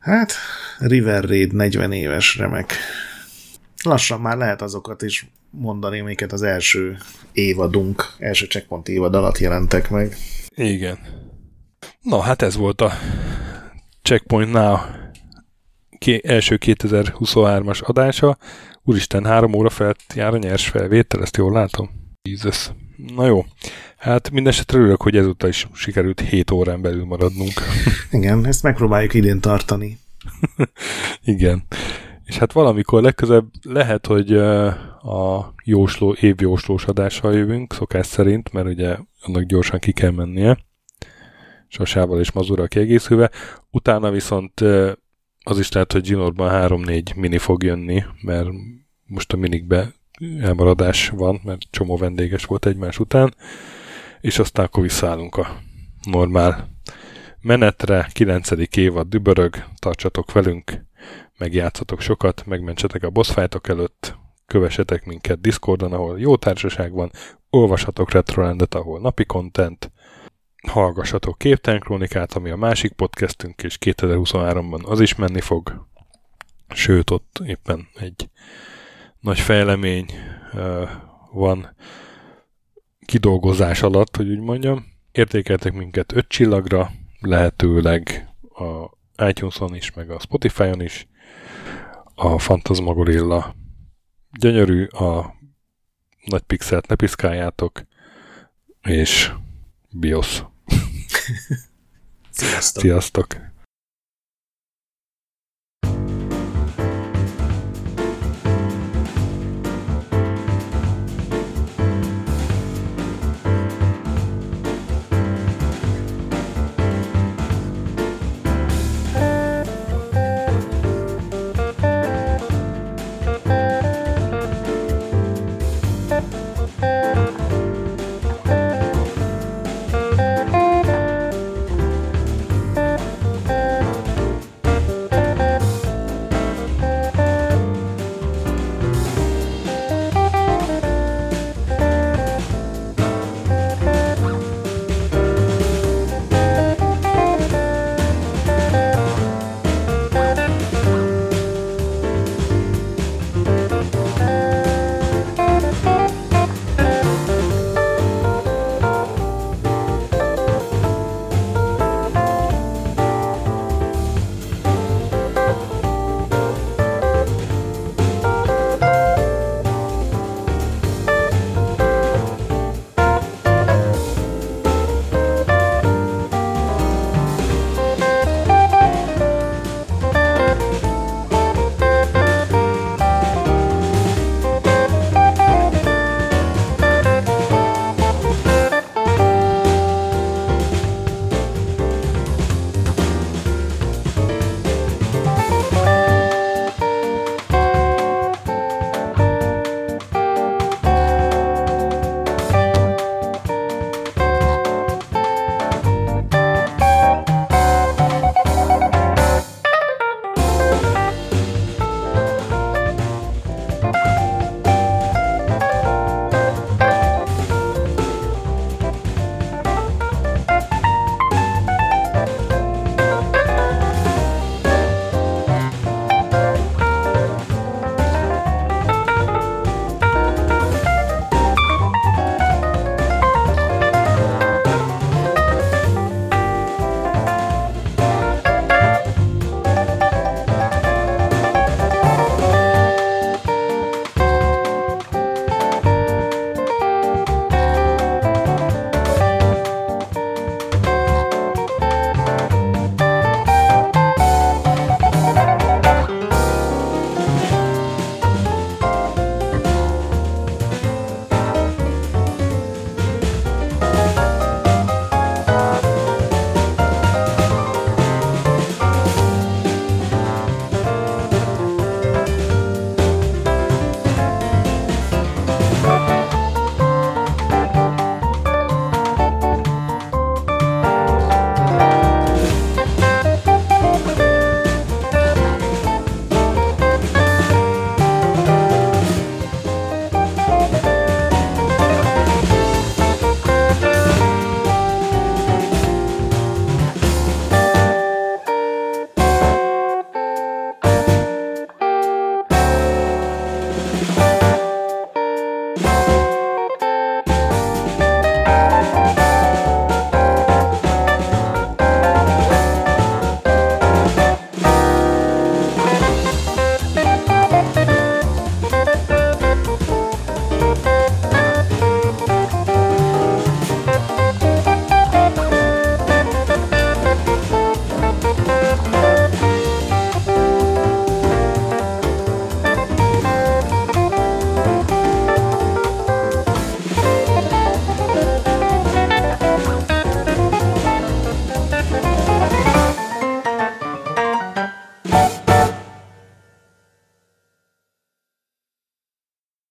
Hát, 0.00 0.32
River 0.78 1.24
Raid 1.24 1.52
40 1.52 1.92
éves 1.92 2.36
remek. 2.36 2.74
Lassan 3.84 4.20
már 4.20 4.36
lehet 4.36 4.62
azokat 4.62 5.02
is 5.02 5.26
mondani, 5.50 6.00
amiket 6.00 6.32
az 6.32 6.42
első 6.42 6.98
évadunk, 7.32 8.04
első 8.18 8.46
checkpoint 8.46 8.88
évad 8.88 9.14
alatt 9.14 9.38
jelentek 9.38 9.90
meg. 9.90 10.16
Igen. 10.54 10.98
Na, 12.00 12.20
hát 12.20 12.42
ez 12.42 12.56
volt 12.56 12.80
a 12.80 12.92
Checkpoint 14.02 14.52
Now 14.52 14.76
ké- 15.98 16.26
első 16.26 16.58
2023-as 16.60 17.82
adása. 17.82 18.36
Úristen, 18.82 19.24
három 19.24 19.54
óra 19.54 19.70
felett 19.70 20.12
jár 20.14 20.34
a 20.34 20.38
nyers 20.38 20.68
felvétel, 20.68 21.22
ezt 21.22 21.36
jól 21.36 21.52
látom? 21.52 21.90
Jesus. 22.22 22.70
Na 23.14 23.26
jó. 23.26 23.44
Hát 24.00 24.30
mindesetre 24.30 24.78
örülök, 24.78 25.02
hogy 25.02 25.16
ezúttal 25.16 25.48
is 25.48 25.68
sikerült 25.72 26.20
7 26.20 26.50
órán 26.50 26.80
belül 26.80 27.04
maradnunk. 27.04 27.52
Igen, 28.10 28.46
ezt 28.46 28.62
megpróbáljuk 28.62 29.14
idén 29.14 29.40
tartani. 29.40 29.98
Igen. 31.24 31.62
És 32.24 32.38
hát 32.38 32.52
valamikor 32.52 33.02
legközebb 33.02 33.44
lehet, 33.62 34.06
hogy 34.06 34.36
a 34.36 35.54
jósló, 35.64 36.16
évjóslós 36.20 36.84
adással 36.84 37.34
jövünk, 37.34 37.72
szokás 37.72 38.06
szerint, 38.06 38.52
mert 38.52 38.66
ugye 38.66 38.96
annak 39.22 39.42
gyorsan 39.42 39.78
ki 39.78 39.92
kell 39.92 40.10
mennie, 40.10 40.58
Sasával 41.68 42.20
és 42.20 42.32
Mazurral 42.32 42.68
kiegészülve. 42.68 43.30
Utána 43.70 44.10
viszont 44.10 44.60
az 45.42 45.58
is 45.58 45.72
lehet, 45.72 45.92
hogy 45.92 46.02
Ginorban 46.02 46.68
3-4 46.68 47.16
mini 47.16 47.38
fog 47.38 47.62
jönni, 47.62 48.04
mert 48.22 48.48
most 49.06 49.32
a 49.32 49.36
minikbe 49.36 49.94
elmaradás 50.40 51.08
van, 51.08 51.40
mert 51.44 51.60
csomó 51.70 51.96
vendéges 51.96 52.44
volt 52.44 52.66
egymás 52.66 52.98
után, 52.98 53.34
és 54.20 54.38
aztán 54.38 54.64
akkor 54.64 54.82
visszaállunk 54.82 55.36
a 55.36 55.56
normál 56.02 56.68
menetre, 57.40 58.08
9. 58.12 58.76
évad 58.76 59.08
dübörög, 59.08 59.64
tartsatok 59.78 60.32
velünk, 60.32 60.84
megjátszatok 61.38 62.00
sokat, 62.00 62.46
megmentsetek 62.46 63.02
a 63.02 63.10
boss 63.10 63.36
előtt, 63.62 64.16
kövessetek 64.46 65.04
minket 65.04 65.40
Discordon, 65.40 65.92
ahol 65.92 66.20
jó 66.20 66.36
társaság 66.36 66.92
van, 66.92 67.10
olvashatok 67.50 68.12
Retrolandet, 68.12 68.74
ahol 68.74 69.00
napi 69.00 69.24
content, 69.24 69.92
hallgassatok 70.68 71.38
Képtelen 71.38 71.80
Krónikát, 71.80 72.32
ami 72.32 72.50
a 72.50 72.56
másik 72.56 72.92
podcastünk, 72.92 73.62
és 73.62 73.78
2023-ban 73.80 74.84
az 74.84 75.00
is 75.00 75.14
menni 75.14 75.40
fog. 75.40 75.86
Sőt, 76.68 77.10
ott 77.10 77.42
éppen 77.46 77.88
egy 77.94 78.28
nagy 79.20 79.40
fejlemény 79.40 80.12
uh, 80.52 80.88
van 81.32 81.74
kidolgozás 83.10 83.82
alatt, 83.82 84.16
hogy 84.16 84.28
úgy 84.28 84.38
mondjam. 84.38 84.86
Értékeltek 85.12 85.72
minket 85.72 86.12
5 86.12 86.28
csillagra, 86.28 86.90
lehetőleg 87.20 88.28
a 88.54 89.26
iTunes-on 89.28 89.74
is, 89.74 89.92
meg 89.92 90.10
a 90.10 90.18
Spotify-on 90.18 90.80
is. 90.82 91.06
A 92.14 92.38
Fantasmagorilla 92.38 93.54
gyönyörű, 94.38 94.84
a 94.84 95.34
nagy 96.24 96.42
pixelt 96.42 96.86
ne 96.86 96.94
piszkáljátok, 96.94 97.82
és 98.82 99.32
BIOS. 99.88 100.44
Sziasztok! 102.30 102.82
Sziasztok! 102.82 103.49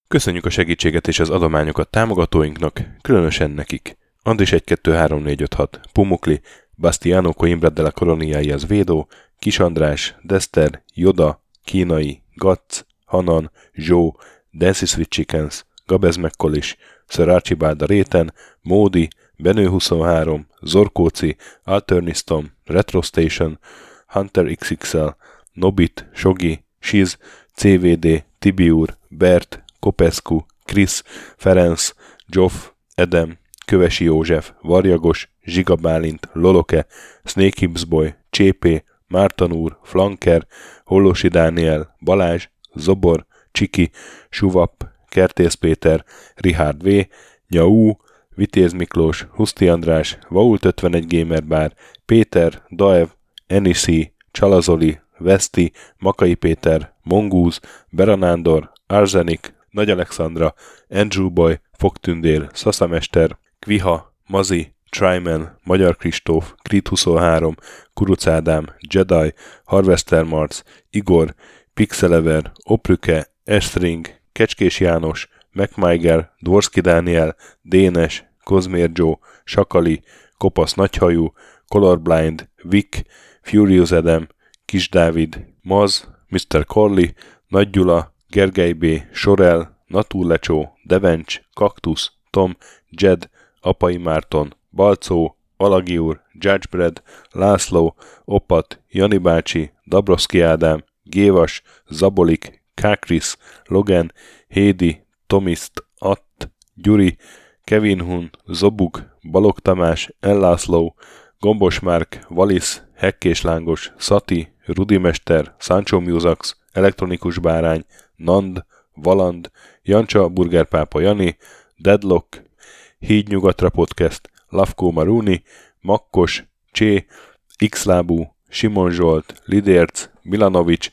Köszönjük 0.10 0.46
a 0.46 0.50
segítséget 0.50 1.08
és 1.08 1.20
az 1.20 1.30
adományokat 1.30 1.90
támogatóinknak, 1.90 2.82
különösen 3.02 3.52
nekik. 3.52 3.98
Andris 4.22 4.52
1 4.52 4.64
2 4.64 4.94
3 4.94 5.22
4 5.22 5.42
5 5.42 5.54
6, 5.54 5.80
Pumukli, 5.94 6.42
Bastiano 6.76 7.34
Coimbra 7.34 7.70
de 7.70 7.82
la 7.82 7.92
Coroniai 7.92 8.52
az 8.52 8.68
Védó, 8.68 9.08
Kis 9.40 9.60
András, 9.60 10.16
Dester, 10.22 10.84
Joda, 10.94 11.44
Kínai, 11.64 12.22
Gatz, 12.36 12.86
Hanan, 13.06 13.52
Zsó, 13.74 14.20
Dancy 14.52 14.86
Sweet 14.86 15.10
Chickens, 15.10 15.66
Gabez 15.86 16.16
Mekkolis, 16.16 16.78
Sir 17.08 17.30
Archibald 17.30 17.82
a 17.82 17.86
Réten, 17.86 18.34
Módi, 18.62 19.08
Benő 19.38 19.68
23, 19.68 20.48
Zorkóci, 20.62 21.36
Alternistom, 21.64 22.52
Retro 22.66 23.02
Station, 23.02 23.60
Hunter 24.08 24.56
XXL, 24.56 25.08
Nobit, 25.54 26.10
Sogi, 26.14 26.64
Shiz, 26.80 27.18
CVD, 27.56 28.24
Tibiur, 28.40 28.98
Bert, 29.08 29.64
Kopescu, 29.80 30.46
Krisz, 30.66 31.04
Ferenc, 31.38 31.94
Joff, 32.28 32.70
Edem, 32.96 33.38
Kövesi 33.66 34.04
József, 34.04 34.52
Varjagos, 34.62 35.30
Zsiga 35.44 35.76
Bálint, 35.76 36.30
Loloke, 36.34 36.86
Snake 37.24 37.60
Hips 37.60 37.84
Boy, 37.84 38.16
Csépé, 38.30 38.84
Márton 39.08 39.52
úr, 39.52 39.80
Flanker, 39.84 40.48
Hollosi 40.86 41.28
Dániel, 41.28 41.96
Balázs, 42.00 42.50
Zobor, 42.74 43.26
Csiki, 43.52 43.92
Suvap, 44.30 44.88
Kertész 45.08 45.54
Péter, 45.54 46.06
Richard 46.36 46.84
V, 46.84 47.08
Nyau, 47.48 47.94
Vitéz 48.30 48.74
Miklós, 48.74 49.28
Huszti 49.32 49.68
András, 49.68 50.18
Vault 50.28 50.66
51 50.66 51.08
Gamer 51.08 51.46
Bar, 51.46 51.74
Péter, 52.06 52.64
Daev, 52.70 53.08
Enisi, 53.48 54.14
Csalazoli, 54.32 55.00
Veszti, 55.18 55.72
Makai 55.98 56.36
Péter, 56.36 56.94
Mongúz, 57.04 57.60
Beranándor, 57.90 58.72
Arzenik, 58.88 59.54
Nagy 59.72 59.90
Alexandra, 59.90 60.54
Andrew 60.90 61.30
Boy, 61.30 61.60
Fogtündér, 61.72 62.50
Szaszamester, 62.54 63.38
Kviha, 63.60 64.14
Mazi, 64.28 64.74
Tryman, 64.90 65.60
Magyar 65.64 65.96
Kristóf, 65.96 66.54
Krit 66.62 66.88
23, 66.88 67.56
Kuruc 67.94 68.28
Ádám, 68.28 68.76
Jedi, 68.94 69.34
Harvester 69.66 70.24
Marc, 70.24 70.62
Igor, 70.90 71.36
Pixelever, 71.74 72.52
Oprüke, 72.64 73.28
Estring, 73.44 74.08
Kecskés 74.32 74.80
János, 74.80 75.30
MacMiger, 75.52 76.32
Dvorski 76.40 76.82
Dániel, 76.82 77.36
Dénes, 77.62 78.26
Kozmér 78.44 78.90
Joe, 78.94 79.18
Sakali, 79.44 80.02
Kopasz 80.38 80.74
Nagyhajú, 80.74 81.32
Colorblind, 81.68 82.50
Vic, 82.64 83.02
Furious 83.42 83.92
Adam, 83.92 84.28
Kis 84.66 84.90
Dávid, 84.90 85.46
Maz, 85.62 86.08
Mr. 86.28 86.66
Corley, 86.66 87.08
Nagy 87.48 87.70
Gyula, 87.70 88.14
Gergely 88.30 88.74
B., 88.74 88.86
Sorel, 89.14 89.78
Naturlecsó, 89.88 90.78
Devencs, 90.84 91.42
Kaktusz, 91.54 92.12
Tom, 92.30 92.58
Jed, 92.90 93.30
Apai 93.62 93.98
Márton, 93.98 94.56
Balcó, 94.70 95.38
Alagi 95.58 95.98
úr, 95.98 96.22
Judgebred, 96.34 97.02
László, 97.32 97.96
Opat, 98.26 98.82
Jani 98.90 99.18
bácsi, 99.18 99.72
Dabroszki 99.88 100.42
Ádám, 100.42 100.84
Gévas, 101.04 101.62
Zabolik, 101.90 102.64
Kákris, 102.74 103.36
Logan, 103.66 104.14
Hédi, 104.48 105.06
Tomiszt, 105.28 105.84
Att, 105.98 106.52
Gyuri, 106.74 107.18
Kevin 107.64 108.02
Hun, 108.02 108.30
Zobug, 108.46 109.04
Balog 109.32 109.60
Tamás, 109.60 110.12
Ellászló, 110.20 110.96
Gombos 111.40 111.80
Márk, 111.80 112.26
Valisz, 112.28 112.82
Hekkés 112.96 113.42
Lángos, 113.42 113.94
Szati, 113.98 114.54
Rudimester, 114.66 115.56
Sancho 115.58 116.00
Musax, 116.00 116.58
Elektronikus 116.72 117.40
Bárány, 117.40 117.86
Nand, 118.20 118.66
Valand, 118.94 119.52
Jancsa, 119.82 120.28
Burgerpápa 120.28 121.00
Jani, 121.00 121.38
Deadlock, 121.78 122.44
Híd 123.00 123.28
Nyugatra 123.28 123.70
Podcast, 123.70 124.30
Lavkó 124.50 124.92
Maruni, 124.92 125.44
Makkos, 125.82 126.44
Csé, 126.72 127.06
Xlábú, 127.70 128.36
Simon 128.50 128.92
Zsolt, 128.92 129.42
Lidérc, 129.46 130.10
Milanovic, 130.22 130.90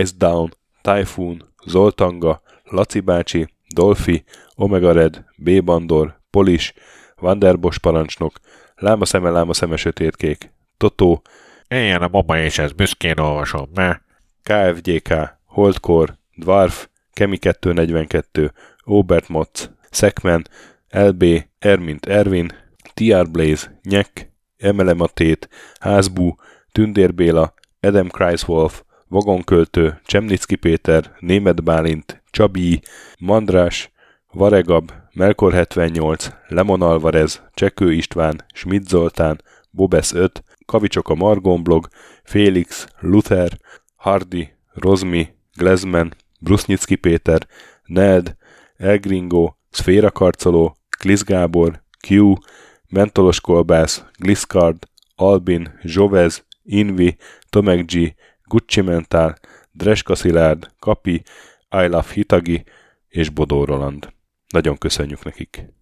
Ice 0.00 0.12
Down, 0.16 0.56
Typhoon, 0.82 1.42
Zoltanga, 1.66 2.42
Laci 2.64 3.00
bácsi, 3.00 3.48
Dolfi, 3.74 4.24
Omega 4.54 4.92
Red, 4.92 5.24
B. 5.36 5.64
Bandor, 5.64 6.20
Polis, 6.30 6.74
Vanderbos 7.16 7.78
parancsnok, 7.78 8.38
Láma 8.74 9.04
szeme, 9.04 9.30
láma 9.30 9.54
szeme 9.54 9.76
sötétkék, 9.76 10.52
Totó, 10.76 11.22
Éljen 11.68 12.02
a 12.02 12.08
baba, 12.08 12.38
és 12.38 12.58
ezt 12.58 12.74
büszkén 12.74 13.18
olvasom, 13.18 13.68
ne? 13.74 14.00
KFGK, 14.42 15.38
Holdkor, 15.44 16.16
Dwarf, 16.36 16.88
Kemi 17.12 17.38
242, 17.38 18.52
Obert 18.84 19.28
Motz, 19.28 19.70
Szekmen, 19.90 20.46
LB, 20.90 21.24
Ermint 21.58 22.06
Ervin, 22.06 22.52
TR 22.94 23.30
Blaze, 23.30 23.78
Nyek, 23.82 24.32
Emelematét, 24.56 25.48
Házbú, 25.80 26.34
Tündér 26.72 27.14
Béla, 27.14 27.54
Adam 27.80 28.08
Kreiswolf, 28.08 28.82
Vagonköltő, 29.08 30.00
Csemnicki 30.04 30.56
Péter, 30.56 31.16
Német 31.20 31.62
Bálint, 31.62 32.22
Csabi, 32.30 32.82
Mandrás, 33.18 33.90
Varegab, 34.32 34.92
Melkor 35.12 35.52
78, 35.52 36.30
Lemon 36.48 36.82
Alvarez, 36.82 37.42
Csekő 37.54 37.92
István, 37.92 38.44
Schmidt 38.54 38.88
Zoltán, 38.88 39.42
Bobesz 39.70 40.12
5, 40.12 40.42
Kavicsok 40.66 41.08
a 41.08 41.14
Margon 41.14 41.62
Félix, 42.24 42.86
Luther, 43.00 43.58
Hardy, 43.96 44.48
Rozmi, 44.72 45.28
Glezman, 45.54 46.14
Brusnicki 46.40 46.96
Péter, 46.96 47.46
Ned, 47.84 48.36
Elgringo, 48.76 49.54
Szféra 49.70 50.10
Karcoló, 50.10 50.76
Glisz 50.98 51.22
Gábor, 51.22 51.82
Q, 52.08 52.34
Mentolos 52.88 53.40
Kolbász, 53.40 54.04
Gliscard, 54.18 54.88
Albin, 55.14 55.78
Zsovez, 55.82 56.46
Invi, 56.62 57.16
Tomek 57.48 57.84
G, 57.84 58.14
Gucci 58.44 58.80
Mentál, 58.80 59.38
Dreska 59.72 60.14
Szilárd, 60.14 60.70
Kapi, 60.78 61.14
I 61.70 61.86
Love 61.86 62.12
Hitagi 62.12 62.64
és 63.08 63.28
Bodó 63.28 63.64
Roland. 63.64 64.12
Nagyon 64.48 64.78
köszönjük 64.78 65.24
nekik! 65.24 65.74